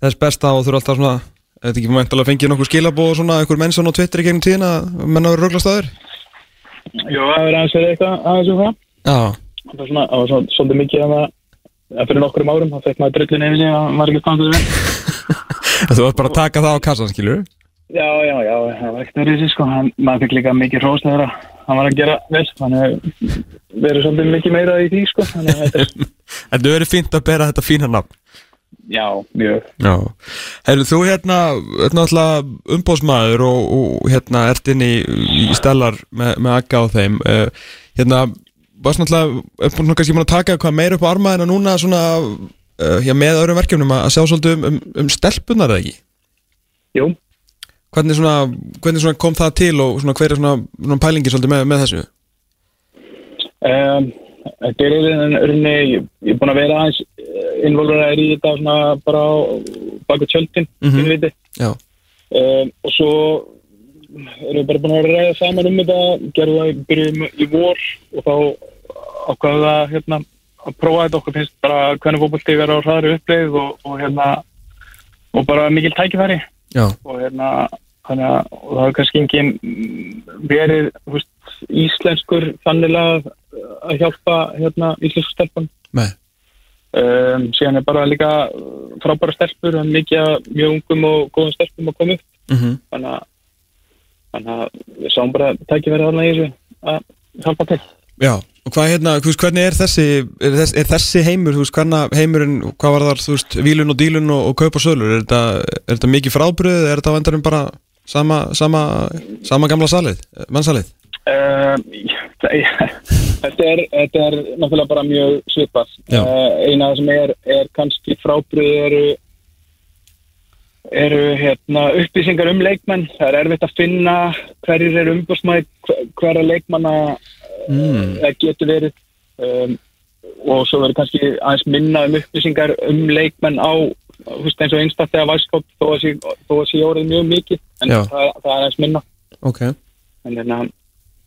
þess 0.00 0.16
besta 0.20 0.54
og 0.54 0.62
þú 0.64 0.70
eru 0.72 0.78
alltaf 0.80 0.96
svona 1.00 1.18
Þetta 1.60 1.76
ekki 1.76 1.90
mæntalega 1.92 2.24
fengið 2.24 2.48
nokkuð 2.48 2.68
skilabóð 2.70 3.10
og 3.10 3.16
svona 3.18 3.34
einhver 3.42 3.58
menn 3.60 3.74
svona 3.76 3.92
á 3.92 3.96
Twitter 3.98 4.22
í 4.22 4.24
gegnum 4.24 4.40
tíðina 4.40 4.68
að 4.78 4.84
menna 5.04 5.28
verið 5.34 5.44
röglastaður? 5.44 5.90
Jú, 6.88 7.20
það 7.20 7.36
er 7.36 7.56
aðeins 7.58 7.74
verið 7.76 7.90
eitthvað 7.90 8.14
aðeins 8.30 8.48
um 8.48 8.62
það. 8.62 8.72
Já, 9.04 9.18
Það 9.60 9.76
var 9.76 9.90
svona, 9.90 10.04
það 10.08 10.22
var 10.22 10.30
svona, 10.30 10.54
svolítið 10.56 10.78
mikið 10.80 11.02
að 11.04 11.10
það, 11.12 11.26
að 11.92 12.08
fyrir 12.08 12.22
nokkrum 12.24 12.52
árum, 12.54 12.72
það 12.72 12.84
fekk 12.88 12.98
maður 13.04 13.12
að 17.90 17.98
að 17.98 17.98
Já, 17.98 18.08
já, 18.22 18.36
já, 18.46 18.56
það 18.78 18.92
var 18.94 19.00
ekkert 19.02 19.20
verið 19.20 19.40
sig, 19.40 19.50
sko. 19.54 19.66
Hann, 19.66 19.92
maður 19.98 20.24
fekk 20.24 20.36
líka 20.36 20.54
mikið 20.54 20.84
hrós 20.84 21.02
þegar 21.02 21.24
að 21.26 21.32
hann 21.66 21.80
var 21.80 21.88
að 21.88 21.98
gera 21.98 22.16
vel. 22.30 22.44
Þannig 22.60 22.96
verið 23.86 24.04
svolítið 24.04 24.32
mikið 24.36 24.54
meira 24.54 24.78
í 24.78 24.90
því, 24.92 25.04
sko. 25.10 25.26
Að 25.34 25.90
En 26.54 26.62
þú 26.62 26.74
verið 26.76 26.90
fínt 26.92 27.16
að 27.18 27.26
bera 27.26 27.50
þetta 27.50 27.66
fína 27.66 27.90
nafn 27.90 28.18
já, 28.90 29.06
mjög. 29.34 29.62
Já, 29.78 29.94
hefur 30.66 30.86
þú 30.88 31.00
hérna, 31.06 31.38
hérna 31.78 32.04
alltaf 32.06 32.74
umbóðsmaður 32.76 33.44
og, 33.46 33.60
og 33.76 34.10
hérna 34.10 34.46
ert 34.50 34.70
inn 34.72 34.84
í, 34.84 34.92
í 35.44 35.44
stellar 35.58 35.98
með, 36.10 36.38
með 36.42 36.56
akka 36.56 36.82
á 36.82 36.84
þeim 36.94 37.18
uh, 37.22 37.46
hérna, 37.98 38.22
varst 38.82 39.02
náttúrulega 39.02 39.42
er 39.66 39.74
búin 39.76 39.94
kannski 39.94 40.16
búin 40.16 40.26
að 40.26 40.34
taka 40.34 40.58
hvað 40.60 40.78
meira 40.80 40.98
upp 40.98 41.06
á 41.06 41.12
armaðina 41.12 41.48
núna 41.50 41.76
svona, 41.80 42.02
uh, 42.18 43.10
með 43.14 43.42
öðrum 43.44 43.60
verkefnum 43.60 43.94
að, 43.94 44.06
að 44.08 44.14
sjá 44.16 44.22
svolítið 44.24 44.56
um, 44.56 44.68
um, 44.70 44.80
um 45.04 45.12
stelpunar 45.12 45.74
eða 45.74 45.82
ekki 45.84 45.98
Jú, 46.98 47.12
hvernig 47.94 48.16
svona, 48.16 48.34
hvernig 48.82 49.02
svona 49.02 49.20
kom 49.20 49.36
það 49.38 49.54
til 49.60 49.74
og 49.82 50.00
svona 50.00 50.16
hver 50.18 50.34
er 50.36 50.40
pælingi 51.02 51.34
með, 51.50 51.64
með 51.68 51.84
þessu? 51.84 52.02
Um, 53.60 54.10
þetta 54.64 54.86
er 54.86 54.96
einhvern 54.96 55.64
veginn, 55.64 55.68
ég, 55.92 56.04
er 56.32 56.40
búin 56.40 56.52
að 56.52 56.60
vera 56.62 56.80
aðeins 56.80 57.00
involveraður 57.68 58.22
í 58.22 58.26
þetta 58.32 58.56
svona 58.56 58.76
bara 59.04 59.20
á 59.20 59.34
baku 60.08 60.28
tjöldin, 60.30 60.68
mm 60.80 60.90
-hmm. 60.90 61.30
Já, 61.58 61.70
um, 62.40 62.72
og 62.84 62.92
svo 62.94 63.10
erum 64.10 64.60
við 64.60 64.66
bara 64.66 64.82
búin 64.82 64.96
að 64.98 65.08
ræða 65.10 65.38
saman 65.38 65.66
um 65.70 65.80
þetta 65.80 66.00
gerðum 66.36 66.60
það, 66.60 66.84
byrjuðum 66.88 67.26
í 67.26 67.46
vor 67.50 67.78
og 68.16 68.24
þá 68.26 68.34
ákvaðum 69.30 69.60
við 69.60 69.68
að 69.70 69.90
hérna, 69.94 70.20
að 70.66 70.78
prófa 70.82 71.02
þetta. 71.04 71.18
Okkur 71.20 71.36
finnst 71.36 71.54
bara 71.62 71.96
hvernig 71.96 72.22
fótbolti 72.22 72.56
vera 72.56 72.78
á 72.78 72.84
hraðri 72.84 73.12
uppleið 73.18 73.58
og, 73.60 73.76
og 73.84 74.00
hérna 74.00 74.30
og 75.30 75.46
bara 75.46 75.70
mikil 75.70 75.92
tækifæri 75.94 76.40
já, 76.74 76.86
og 76.86 77.20
hérna 77.20 77.50
þannig 78.08 78.26
að 78.26 78.48
það 78.50 78.80
hefur 78.80 78.96
kannski 78.98 79.20
engin 79.20 79.50
verið 80.50 80.88
veist, 81.10 81.30
íslenskur 81.68 82.48
þannilega 82.64 83.34
að 83.84 84.00
hjálpa 84.00 84.40
hérna 84.56 84.94
íslensku 85.00 85.34
stelpun 85.34 85.68
um, 86.96 87.48
síðan 87.56 87.80
er 87.80 87.86
bara 87.86 88.06
líka 88.08 88.30
frábæra 89.02 89.34
stelpur 89.36 89.78
og 89.80 89.90
mikið 89.90 90.48
mjög 90.50 90.76
ungum 90.76 91.08
og 91.10 91.30
góðum 91.34 91.54
stelpum 91.56 91.92
að 91.92 91.98
koma 91.98 92.16
upp. 92.18 92.26
Mm 92.50 92.78
þannig 92.90 93.10
að, 93.10 93.26
þannig 94.32 94.54
að 94.54 94.68
við 95.02 95.14
sáum 95.14 95.32
bara 95.34 95.54
tækifæri 95.70 96.06
þarna 96.06 96.26
í 96.26 96.30
þessu 96.30 96.48
að 96.82 97.00
hjálpa 97.44 97.66
til. 97.70 97.80
Já, 98.20 98.34
Og 98.68 98.74
hvað 98.74 98.90
hérna, 98.92 99.16
veist, 99.24 99.40
hvernig 99.40 99.64
er 99.64 99.76
þessi, 99.76 100.06
er 100.44 100.56
þessi, 100.58 100.76
er 100.82 100.88
þessi 100.90 101.22
heimur, 101.24 101.56
þú 101.56 101.62
veist, 101.64 101.74
hvernig 101.78 102.16
heimurinn, 102.18 102.56
hvað 102.76 102.96
var 102.96 103.04
þar, 103.08 103.22
þú 103.24 103.36
veist, 103.36 103.56
vílun 103.64 103.94
og 103.94 103.96
dílun 104.00 104.34
og, 104.34 104.50
og 104.50 104.56
kaup 104.60 104.76
og 104.76 104.84
sölur, 104.84 105.14
er 105.14 105.22
þetta, 105.22 105.40
er 105.80 105.94
þetta 105.94 106.10
mikið 106.14 106.34
frábriðið, 106.36 106.88
er 106.90 107.00
þetta 107.00 107.14
endanum 107.20 107.44
bara 107.46 107.62
sama, 108.04 108.42
sama, 108.58 108.82
sama 109.48 109.70
gamla 109.70 109.88
salið, 109.88 110.20
mannsalið? 110.52 110.92
Uh, 111.30 111.76
þetta, 113.42 113.64
er, 113.64 113.82
þetta 113.94 114.28
er 114.28 114.38
náttúrulega 114.58 114.90
bara 114.92 115.08
mjög 115.08 115.40
svipað 115.52 115.90
Já. 116.12 116.20
uh, 116.20 116.60
eina 116.68 116.92
sem 116.98 117.10
er, 117.16 117.34
er 117.48 117.68
kannski 117.76 118.16
frábriði 118.20 118.76
eru 118.84 119.02
eru 120.90 121.20
hérna, 121.38 121.90
upplýsingar 122.00 122.48
um 122.50 122.62
leikmenn 122.64 123.04
það 123.18 123.28
er 123.28 123.38
erfitt 123.42 123.66
að 123.66 123.76
finna 123.78 124.14
hverjir 124.66 124.96
eru 125.02 125.12
umbúrsmæði 125.18 125.68
hverja 126.18 126.46
leikmanna 126.46 126.94
mm. 127.68 128.18
getur 128.40 128.70
verið 128.70 128.92
um, 129.44 129.76
og 130.46 130.66
svo 130.68 130.82
verður 130.82 130.98
kannski 131.00 131.32
aðeins 131.38 131.66
minna 131.66 132.04
um 132.08 132.18
upplýsingar 132.20 132.74
um 132.88 133.00
leikmenn 133.10 133.60
á 133.60 133.72
veist, 134.44 134.60
eins 134.60 134.74
og 134.74 134.82
einstætt 134.82 135.16
eða 135.16 135.32
væskóp 135.32 135.64
þó 135.80 135.86
að 135.94 136.04
að 136.56 136.66
sé 136.70 136.82
orðið 136.84 137.10
mjög 137.12 137.26
mikið 137.30 137.60
en 137.82 137.94
það, 137.94 138.10
það 138.12 138.52
er 138.52 138.56
aðeins 138.58 138.78
minna 138.84 139.02
Ok. 139.40 139.60
en, 139.64 140.36
hérna, 140.36 140.62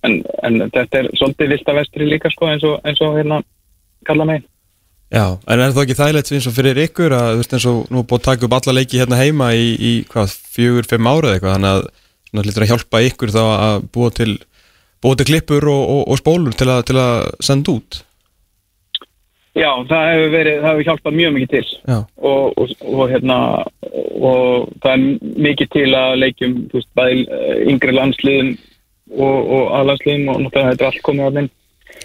en, 0.06 0.18
en 0.46 0.60
þetta 0.70 1.00
er 1.00 1.12
svolítið 1.18 1.54
vilt 1.56 1.70
að 1.72 1.80
vestri 1.82 2.10
líka 2.10 2.32
sko, 2.34 2.50
eins 2.52 2.66
og, 2.68 2.80
eins 2.86 3.02
og 3.02 3.18
hérna 3.18 3.42
kalla 4.08 4.28
megin 4.30 4.50
Já, 5.14 5.28
en 5.46 5.62
er 5.62 5.74
það 5.74 5.84
ekki 5.84 5.98
þægilegt 5.98 6.32
eins 6.34 6.46
og 6.50 6.56
fyrir 6.56 6.80
ykkur 6.88 7.14
að, 7.14 7.28
þú 7.34 7.42
veist, 7.42 7.52
eins 7.54 7.66
og 7.70 7.92
nú 7.94 8.02
búið 8.02 8.22
að 8.22 8.28
taka 8.30 8.48
upp 8.48 8.56
alla 8.58 8.74
leiki 8.80 9.02
hérna 9.02 9.20
heima 9.20 9.52
í, 9.54 9.68
í 9.78 9.92
hvað, 10.10 10.34
fjögur, 10.56 10.88
fimm 10.90 11.10
ára 11.10 11.30
eða 11.30 11.36
eitthvað, 11.38 11.54
þannig 11.54 11.74
að 11.74 11.84
svona 12.30 12.46
hlýtur 12.48 12.66
að 12.66 12.72
hjálpa 12.72 13.02
ykkur 13.10 13.34
þá 13.36 13.42
að 13.44 13.86
búa 13.94 14.14
til, 14.18 14.32
búa 15.04 15.20
til 15.20 15.30
klippur 15.30 15.70
og, 15.70 15.84
og, 15.84 16.02
og 16.14 16.20
spólur 16.22 16.58
til 16.58 16.72
til 16.88 17.00
að 17.00 17.30
senda 17.44 17.76
út. 17.76 18.02
Já, 19.54 19.70
það 19.86 20.08
hefur 20.10 20.32
verið, 20.34 20.56
það 20.64 20.72
hefur 20.72 20.88
hjálpað 20.88 21.18
mjög 21.20 21.34
mikið 21.36 21.52
til 21.52 21.98
og, 22.26 22.46
og, 22.58 22.72
og 22.90 23.04
hérna 23.12 23.36
og 23.94 24.72
það 24.82 24.94
er 24.94 25.04
mikið 25.46 25.70
til 25.76 25.90
að 25.94 26.14
leikjum, 26.24 26.56
þú 26.72 26.80
veist, 26.80 26.90
bæði 26.98 27.26
eh, 27.28 27.60
yngri 27.70 27.94
landsliðum 27.94 28.50
og, 29.14 29.68
aðlandsliðum 29.78 30.32
og 30.34 30.42
náttúrulega 30.42 30.72
þetta 30.72 30.86
er 30.86 30.90
allt 30.90 31.06
komið 31.06 31.38
minn 31.38 31.50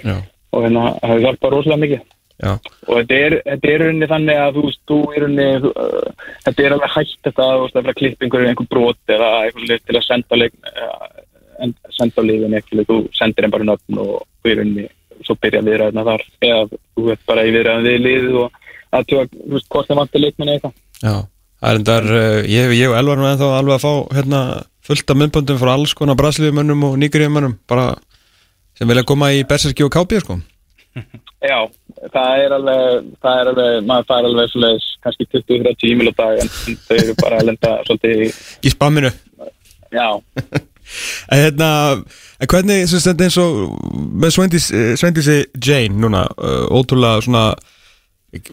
Já. 0.02 0.16
og 0.52 0.66
hérna 0.66 0.84
það 0.98 1.12
hefur 1.14 1.24
hjálpað 1.24 1.54
rosalega 1.54 1.82
mikið 1.84 2.04
Já. 2.38 2.52
og 2.52 2.92
þetta 3.00 3.22
er, 3.24 3.36
þetta 3.46 3.72
er 3.72 3.86
unni 3.86 4.10
þannig 4.12 4.42
að 4.42 4.58
þú 4.58 4.66
veist, 4.66 4.82
þú 4.92 4.98
er 5.14 5.26
unni 5.30 5.48
uh, 5.72 6.28
þetta 6.44 6.66
er 6.66 6.76
alveg 6.76 6.94
hægt 6.98 7.18
þetta 7.30 7.48
að 7.54 7.64
vera 7.78 7.96
klippingur 8.02 8.44
í 8.44 8.50
einhver 8.52 8.70
brot 8.74 9.16
eða 9.16 9.32
eitthvað 9.46 9.88
til 9.88 9.96
að 9.96 10.06
senda 10.06 10.42
leik 10.42 10.54
uh, 10.68 11.08
en, 11.64 11.74
senda 11.96 12.24
liðin 12.24 12.56
ekki, 12.58 12.84
þú 12.88 13.00
sendir 13.16 13.46
einn 13.46 13.54
bara 13.54 13.66
nöfn 13.68 14.00
og 14.02 14.48
er 14.48 14.62
unni 14.64 14.86
svo 15.26 15.34
byrja 15.42 15.64
viðræðina 15.66 16.04
þar 16.06 16.24
eða 16.46 16.60
þú 16.70 17.06
veit 17.08 17.22
bara 17.26 17.44
í 17.46 17.54
viðræðin 17.56 17.88
við 17.88 17.98
liðið 18.06 18.36
og 18.44 18.58
að 18.94 19.08
þú 19.10 19.22
veist, 19.52 19.68
hvort 19.72 19.88
það 19.90 20.00
vantir 20.02 20.24
leikmenni 20.24 20.54
eitthvað 20.56 20.74
Já, 21.02 21.14
það 21.60 21.70
er 21.70 21.80
endar, 21.80 22.10
uh, 22.10 22.40
ég, 22.48 22.74
ég 22.78 22.92
og 22.92 22.98
Elvar 23.00 23.18
nú 23.20 23.26
ennþá 23.28 23.48
alveg 23.58 23.78
að 23.78 23.84
fá 23.86 23.92
hérna 24.18 24.42
fullt 24.88 25.10
af 25.12 25.18
myndböndum 25.20 25.58
frá 25.60 25.72
alls 25.74 25.92
konar 25.98 26.16
brasilíumönnum 26.16 26.86
og 26.88 26.94
nýgriðumönnum, 27.02 27.58
bara 27.68 27.90
sem 28.78 28.88
vilja 28.88 29.04
koma 29.04 29.32
í 29.36 29.42
Berserki 29.44 29.84
og 29.84 29.90
Kápi, 29.92 30.20
sko. 30.22 30.38
Já, 31.44 31.58
það 32.14 32.42
er 32.44 32.54
alveg, 32.56 33.10
það 33.22 33.40
er 33.42 33.50
alveg, 33.52 33.74
maður 33.86 34.06
fær 34.08 34.28
alveg 34.30 34.48
svoleiðis 34.52 34.86
kannski 35.04 35.26
20-30 35.34 35.92
e-mail 35.92 36.10
á 36.10 36.14
dag 36.22 36.40
en 36.42 36.50
þau 36.86 36.96
eru 36.96 37.16
bara 37.20 37.38
að 37.42 37.50
lenda 37.50 37.74
svolítið 37.86 38.24
í, 38.24 38.30
Í 38.64 38.72
spamminu. 38.74 39.10
já, 39.94 40.08
En 41.32 41.42
hérna, 41.42 41.70
en 42.40 42.50
hvernig, 42.52 42.84
sem 42.90 43.02
stendur 43.02 43.28
eins 43.28 43.38
og 43.42 43.72
með 44.22 44.34
Svendis, 44.36 44.68
eh, 44.74 44.92
Svendisi 44.98 45.40
Jane 45.56 46.00
núna, 46.02 46.26
uh, 46.36 46.66
ótrúlega 46.74 47.24
svona, 47.24 47.44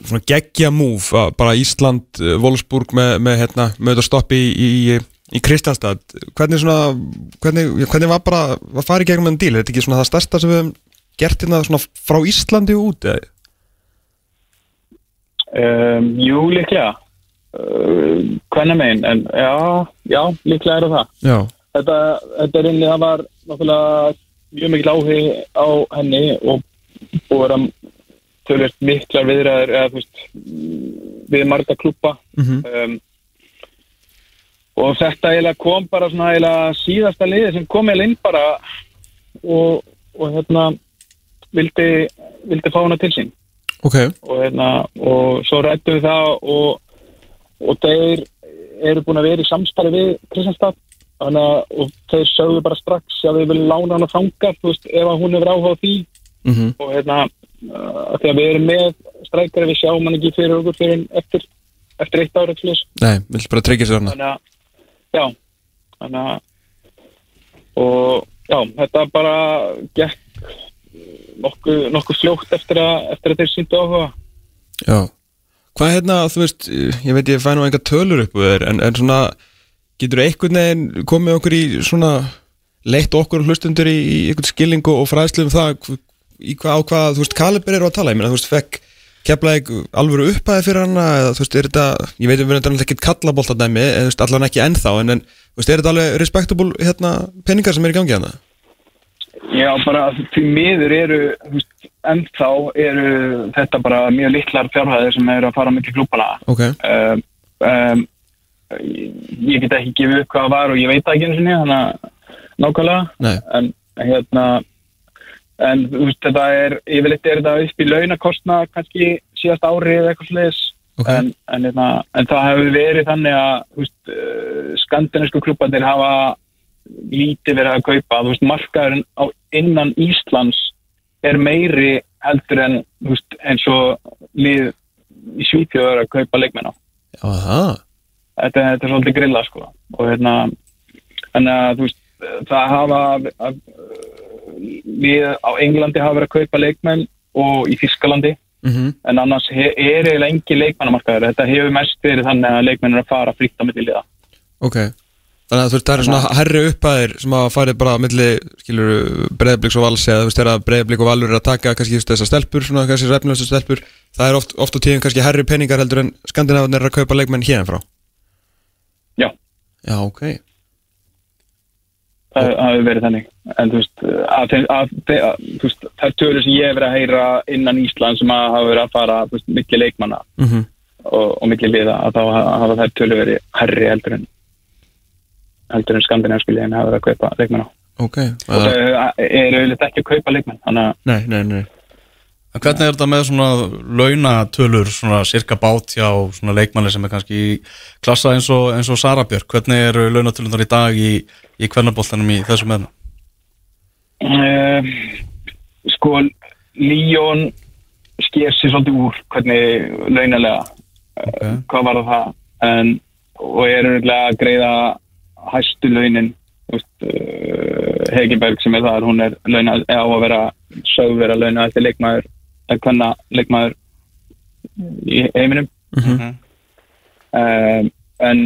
svona 0.01 0.23
geggja 0.27 0.71
múf, 0.71 1.11
bara 1.37 1.57
Ísland, 1.59 2.07
uh, 2.21 2.35
Wolfsburg 2.43 2.95
með, 2.95 3.19
með 3.25 3.43
hérna, 3.43 3.69
með 3.79 3.95
þetta 3.95 4.07
stoppi 4.09 4.41
í, 4.51 4.71
í, 4.95 4.97
í 5.35 5.43
Kristjánstad. 5.45 6.03
Hvernig 6.35 6.63
svona, 6.63 6.95
hvernig, 7.43 7.87
hvernig 7.91 8.11
var 8.11 8.25
bara, 8.25 8.59
var 8.75 8.87
farið 8.87 9.13
gegnum 9.13 9.31
enn 9.33 9.39
díl? 9.41 9.53
Er 9.53 9.63
þetta 9.63 9.75
ekki 9.75 9.87
svona 9.87 10.01
það 10.03 10.11
stærsta 10.11 10.43
sem 10.43 10.51
við 10.51 10.61
hefum 10.61 10.75
gert 11.15 11.45
hérna 11.45 11.63
svona 11.63 11.83
frá 12.07 12.19
Íslandi 12.27 12.75
og 12.75 12.91
út? 12.91 13.09
eða? 13.13 13.31
um, 15.55 16.07
jú, 16.19 16.47
líklega 16.51 16.91
uh, 16.91 18.17
hvernig 18.53 18.79
megin, 18.79 19.05
en 19.05 19.23
já, 19.31 19.85
já, 20.09 20.21
líklega 20.43 20.77
er 20.77 20.89
það 20.89 21.05
Já. 21.21 21.37
Þetta, 21.75 21.97
þetta 22.39 22.59
er 22.61 22.69
inni, 22.71 22.87
það 22.89 23.03
var 23.05 23.25
náttúrulega 23.49 24.13
mjög 24.55 24.71
mikil 24.73 24.91
áhug 24.93 25.09
á 25.55 25.67
henni 25.97 26.23
og 26.41 26.63
búið 27.29 27.55
að 27.57 27.65
tölvist 28.45 28.77
miklar 28.85 29.25
viðræður 29.27 29.73
eða 29.75 29.89
þú 29.89 29.99
veist 29.99 30.23
við 31.33 31.47
marga 31.49 31.75
klúpa 31.81 32.15
Mhm. 32.37 32.63
um, 32.65 32.99
og 34.75 34.97
þetta 34.99 35.53
kom 35.57 35.87
bara 35.87 36.09
svona 36.11 36.73
síðasta 36.75 37.25
liði 37.27 37.53
sem 37.53 37.65
kom 37.65 37.87
eiginlega 37.89 38.09
inn 38.09 38.17
bara 38.23 38.43
og, 39.43 39.83
og 40.19 40.33
hérna 40.35 40.65
vildi, 41.55 42.07
vildi 42.43 42.71
fá 42.73 42.81
hana 42.83 42.97
til 42.99 43.11
sín 43.15 43.31
Ok. 43.85 43.95
og, 44.23 44.37
hérna, 44.43 44.85
og 44.99 45.45
svo 45.47 45.61
rættum 45.61 45.95
við 45.99 46.07
það 46.07 46.27
og, 46.41 46.81
og 47.61 47.77
þeir 47.83 48.25
eru 48.83 49.01
búin 49.05 49.19
að 49.21 49.27
vera 49.29 49.41
í 49.45 49.49
samstarfi 49.49 49.91
við 49.95 50.09
Kristianstad 50.33 50.75
þannig 51.21 51.45
að 51.47 51.91
þeir 52.11 52.29
sögðu 52.33 52.61
bara 52.65 52.77
strax 52.79 53.21
að 53.23 53.39
við 53.39 53.51
viljum 53.53 53.69
lána 53.71 53.97
hana 53.97 54.11
þanga 54.11 54.51
þú 54.59 54.69
veist, 54.71 54.87
ef 54.91 55.09
að 55.11 55.21
hún 55.23 55.37
hefur 55.37 55.53
áhuga 55.53 55.73
á 55.73 55.81
því 55.81 55.95
Mhm. 56.45 56.75
og 56.77 56.91
hérna 56.93 57.23
uh, 57.25 58.17
þegar 58.21 58.35
við 58.37 58.49
erum 58.51 58.65
með 58.69 58.83
strækari 59.25 59.69
við 59.71 59.79
sjáum 59.79 60.03
hann 60.05 60.17
ekki 60.19 60.31
fyrir 60.35 60.59
okkur 60.59 60.75
fyrir 60.77 61.05
eftir, 61.17 61.45
eftir 61.97 62.21
eitt 62.21 62.37
ára 62.37 62.53
Nei, 63.01 63.15
vill 63.33 63.47
bara 63.49 63.63
tryggja 63.65 63.87
sér 63.89 64.05
að 64.05 64.37
já 65.15 65.23
þannig 65.97 66.21
að 66.21 66.39
og 67.81 68.27
já, 68.47 68.59
þetta 68.77 69.05
bara 69.11 69.33
gekk 69.97 70.21
nokkuð, 71.41 71.81
nokkuð 71.91 72.19
fljótt 72.21 72.53
eftir 72.55 72.79
að, 72.79 73.09
eftir 73.15 73.33
að 73.33 73.41
þeir 73.41 73.51
síndu 73.55 73.81
áhuga 73.81 74.05
Já. 74.85 74.99
Hvað 75.75 75.91
hérna, 75.91 76.15
þú 76.31 76.39
veist, 76.43 76.67
ég 77.03 77.15
veit 77.17 77.29
ég 77.31 77.41
fæ 77.43 77.51
nú 77.55 77.65
enga 77.65 77.79
tölur 77.83 78.21
upp 78.23 78.37
en, 78.37 78.79
en 78.83 78.95
svona, 78.95 79.17
getur 80.01 80.23
einhvern 80.23 80.59
veginn 80.59 81.05
komið 81.07 81.39
okkur 81.39 81.55
í 81.55 81.61
svona, 81.85 82.11
leitt 82.85 83.15
okkur 83.15 83.45
hlustundur 83.45 83.89
í, 83.89 83.95
í 83.95 84.17
einhvern 84.31 84.49
skilning 84.49 84.91
og 84.91 85.05
fræðslu 85.11 85.47
um 85.47 85.53
það, 85.53 85.93
í 86.39 86.57
hvað, 86.59 86.75
á 86.75 86.79
hvað, 86.91 87.07
þú 87.15 87.23
veist, 87.23 87.37
kalibur 87.37 87.77
eru 87.77 87.89
að 87.89 87.95
tala, 87.99 88.13
ég 88.13 88.19
meina, 88.19 88.31
þú 88.33 88.39
veist, 88.39 88.51
fekk 88.51 88.81
keflaði 89.25 89.79
alvöru 89.97 90.27
upphæði 90.29 90.65
fyrir 90.67 90.83
hana, 90.83 91.05
eða 91.21 91.31
þú 91.33 91.41
veist, 91.41 91.55
er 91.57 91.69
þetta, 91.69 91.85
ég 92.21 92.29
veit 92.29 92.43
um 92.43 92.51
við 92.51 92.59
erum 92.59 92.81
ekki 92.83 92.97
kallaboltadæmi, 93.07 93.85
eða 93.85 94.03
þú 94.03 94.11
veist, 94.11 94.25
allan 94.27 94.47
ekki 94.49 94.61
ennþá, 94.65 94.97
en, 95.01 95.15
en, 95.15 95.23
þú 95.25 95.61
veist, 95.61 95.71
er 95.71 95.81
þetta 95.81 95.93
alveg 95.95 96.17
respectable, 96.21 96.75
hérna, 96.83 97.13
peningar 97.47 97.77
sem 97.77 97.87
er 97.87 97.95
í 97.95 97.97
gangi 97.97 98.17
hana? 98.19 98.35
Já, 99.55 99.69
bara 99.85 100.09
því 100.33 100.43
miður 100.55 100.93
eru 100.95 101.19
þú 101.43 101.53
veist, 101.57 101.87
ennþá 102.05 102.49
eru 102.85 103.07
þetta 103.55 103.79
bara 103.83 104.01
mjög 104.13 104.33
litlar 104.35 104.69
fjárhæðir 104.73 105.15
sem 105.15 105.31
eru 105.35 105.49
að 105.49 105.57
fara 105.57 105.73
mikið 105.73 105.97
klúpana 105.97 106.27
Ok. 106.51 106.61
um, 106.69 107.23
um, 107.65 108.03
ég 108.83 109.65
get 109.65 109.75
ekki 109.79 109.95
gefið 110.01 110.21
upp 110.21 110.31
hvað 110.33 110.45
það 110.45 110.55
var 110.55 110.73
og 110.73 110.79
ég 110.81 110.91
veit 110.91 111.03
það 111.05 111.17
ekki 111.17 111.33
sinni 111.33 111.57
þannig 111.61 111.79
að 111.79 112.11
nákvæmlega. 112.65 113.35
En 113.59 113.73
hérna 113.95 114.45
en 115.65 115.83
veist 115.91 116.23
þetta 116.23 116.45
er 116.51 116.77
yfirleitt 116.83 117.27
er 117.29 117.41
þetta 117.41 117.57
upp 117.63 117.83
í 117.83 117.89
launakostna 117.89 118.57
kannski 118.73 119.11
síðast 119.39 119.67
ári 119.67 119.99
eða 119.99 120.11
eitthvað 120.11 120.31
sliðis 120.31 120.63
Ok. 120.95 121.09
en, 121.11 121.33
en, 121.51 121.65
hérna, 121.67 121.85
en 122.15 122.27
það 122.29 122.45
hefur 122.49 122.69
verið 122.71 123.07
þannig 123.09 123.33
að 123.35 123.81
uh, 123.83 124.69
skandinavísku 124.79 125.41
klubbandir 125.43 125.83
hafa 125.83 126.11
lítið 127.11 127.57
verið 127.57 127.71
að 127.73 127.85
kaupa. 127.89 128.21
Veist, 128.29 128.45
markaðurinn 128.47 129.03
á 129.19 129.23
innan 129.59 129.91
Íslands 129.99 130.59
er 131.25 131.39
meiri 131.41 131.97
heldur 132.23 132.61
en 132.63 132.77
eins 133.43 133.65
og 133.71 133.97
lið 134.39 134.69
í 135.35 135.47
Svíþjóður 135.49 136.05
að 136.05 136.11
kaupa 136.15 136.39
leikmenn 136.39 136.71
á. 136.71 136.73
Já, 137.17 137.27
það. 137.43 137.73
Þetta, 138.35 138.65
þetta 138.71 138.87
er 138.87 138.93
svolítið 138.93 139.17
grilla 139.19 139.43
sko. 139.47 139.67
Og 139.97 140.09
hérna 140.11 140.35
þannig 141.31 141.53
að 141.53 141.75
þú 141.75 141.87
veist 141.87 142.01
það 142.49 142.73
hafa 142.73 143.01
að, 143.49 143.61
við 145.05 145.27
á 145.43 145.51
Englandi 145.65 146.03
hafa 146.03 146.17
verið 146.19 146.29
að 146.29 146.35
kaupa 146.37 146.61
leikmenn 146.63 147.07
og 147.35 147.69
í 147.71 147.77
Þískalandi 147.81 148.35
Mm 148.65 148.93
en 149.05 149.19
annars 149.21 149.45
he, 149.53 149.67
er 149.77 150.07
eiginlega 150.07 150.31
engi 150.33 150.55
leikmannamarkaður. 150.57 151.27
Þetta 151.29 151.45
hefur 151.45 151.73
mest 151.75 151.99
verið 152.01 152.25
þannig 152.25 152.49
að 152.49 152.63
leikmenn 152.65 152.95
er 152.95 153.03
að 153.03 153.11
fara 153.11 153.33
fritt 153.37 153.61
á 153.61 153.63
milli 153.67 153.83
liða. 153.85 154.01
Ok. 154.65 154.77
Þannig 155.45 155.61
að 155.61 155.69
þú 155.69 155.77
veist, 155.77 155.85
það 155.85 155.99
er 155.99 156.05
svona 156.07 156.33
herri 156.39 156.61
upphæðir 156.71 157.11
sem 157.21 157.35
að 157.37 157.49
farið 157.53 157.77
bara 157.83 157.93
á 157.93 158.01
milli, 158.01 158.29
skilur, 158.63 158.93
breyðabliks 159.37 159.77
og 159.77 159.85
vals 159.85 160.07
eða 160.09 160.23
þú 160.23 160.29
veist, 160.31 160.39
þegar 160.41 160.63
breyðablik 160.65 161.03
og 161.03 161.09
valur 161.11 161.29
er 161.29 161.37
að 161.37 161.45
taka 161.45 161.75
kannski 161.77 162.01
þessar 162.01 162.31
stelpur, 162.31 162.65
svona 162.65 162.87
kannski 162.89 163.11
refnulegstur 163.11 163.51
stelpur 163.51 163.83
það 164.17 164.31
er 164.31 164.39
oft, 164.39 164.55
oft 164.57 164.73
á 164.73 164.79
tíðum 164.81 165.03
kannski 165.05 165.21
herri 165.21 165.45
peningar 165.45 165.83
heldur 165.83 166.01
en 166.01 166.15
skandinavarnir 166.31 166.81
er 166.81 166.89
að 166.89 166.97
kaupa 166.97 167.19
leikmenn 167.19 167.45
hérna 167.45 167.67
frá 167.69 167.77
Já. 169.21 169.29
Já, 169.85 169.95
ok 170.01 170.21
það, 172.35 172.49
það 172.51 172.69
hefur 172.71 172.85
verið 172.89 173.05
þannig 173.05 173.27
en 173.61 173.71
þú 173.71 173.79
veist, 173.79 174.05
að, 174.35 174.55
að, 174.75 174.93
að, 175.15 175.43
þú 175.59 175.67
veist 175.69 175.85
þær 176.01 176.15
tölur 176.21 176.43
sem 176.45 176.55
ég 176.55 176.69
hef 176.69 176.77
verið 176.79 176.87
að 176.89 176.97
heyra 176.99 177.25
innan 177.57 177.81
Ísland 177.83 178.19
sem 178.19 178.33
að 178.35 178.47
hafa 178.55 178.69
verið 178.71 178.83
að 178.85 178.95
fara 178.97 179.19
veist, 179.31 179.47
milli 179.59 179.79
leikmanna 179.81 180.19
Mhm. 180.41 180.65
og, 181.05 181.37
og 181.41 181.47
milli 181.51 181.69
liða 181.71 181.99
að 182.07 182.17
þá 182.17 182.21
hafa 182.35 182.75
þær 182.81 182.93
tölur 182.99 183.21
verið 183.23 183.39
herri 183.61 183.89
heldur 183.91 184.17
en 184.19 184.27
en 185.75 186.01
skandinavísku 186.05 186.53
liðin 186.53 186.73
hafa 186.77 186.91
verið 186.91 186.99
að 187.01 187.07
kaupa 187.09 187.31
leikmanna 187.39 187.67
Ok, 188.03 188.17
og 188.51 188.59
þau 188.59 188.73
eru 189.23 189.59
auðvitað 189.61 189.85
ekki 189.87 190.01
að 190.03 190.09
kaupa 190.09 190.31
leikmann 190.35 190.59
nei, 191.07 191.19
nei, 191.31 191.43
nei 191.47 191.63
En 192.55 192.61
hvernig 192.63 192.85
er 192.85 192.93
þetta 192.95 193.05
með 193.11 193.25
svona 193.27 193.47
launatölur, 193.99 194.87
svona 194.87 195.17
cirka 195.27 195.57
bát 195.59 195.91
hjá 195.91 196.07
svona 196.37 196.53
leikmanni 196.55 196.91
sem 196.93 197.03
er 197.03 197.11
kannski 197.11 197.35
í 197.35 197.55
klassa 197.99 198.31
eins 198.31 198.47
og, 198.53 198.69
eins 198.77 198.87
og 198.87 198.99
Sara 199.01 199.25
Björk? 199.27 199.49
Hvernig 199.51 199.89
eru 199.89 200.05
launatölunar 200.15 200.63
í 200.63 200.67
dag 200.71 200.95
í, 200.95 201.09
í 201.59 201.69
kvennaboltanum 201.71 202.31
í 202.31 202.37
þessum 202.47 202.71
meðnum? 202.71 202.93
Uh, 204.23 204.87
sko 205.97 206.21
Líón 206.79 207.49
sker 208.23 208.55
sér 208.55 208.71
svolítið 208.71 209.01
úr 209.03 209.19
hvernig 209.35 209.89
launalega 210.07 210.61
okay. 211.19 211.57
hvað 211.71 211.87
var 211.89 211.99
það 212.07 212.29
en, 212.69 212.93
og 213.43 213.65
er 213.67 213.89
auðvitað 213.89 214.21
að 214.29 214.37
greiða 214.39 214.71
hæstu 215.51 215.91
launin 215.91 216.31
uh, 216.71 218.15
Hegiberg 218.15 218.63
sem 218.63 218.79
er 218.79 218.87
þar 218.87 219.07
hún 219.07 219.19
er 219.27 219.35
launað 219.43 219.83
á 219.91 219.99
að 220.03 220.23
vera 220.23 220.41
sög 220.93 221.19
vera 221.19 221.35
launað 221.35 221.67
eftir 221.67 221.87
leikmaður 221.89 222.23
eða 222.23 222.34
hvenna 222.69 223.11
leikmaður 223.31 223.75
í 225.05 225.23
heiminum 225.35 225.67
Mhm. 225.95 226.31
um, 227.31 227.91
en 228.19 228.39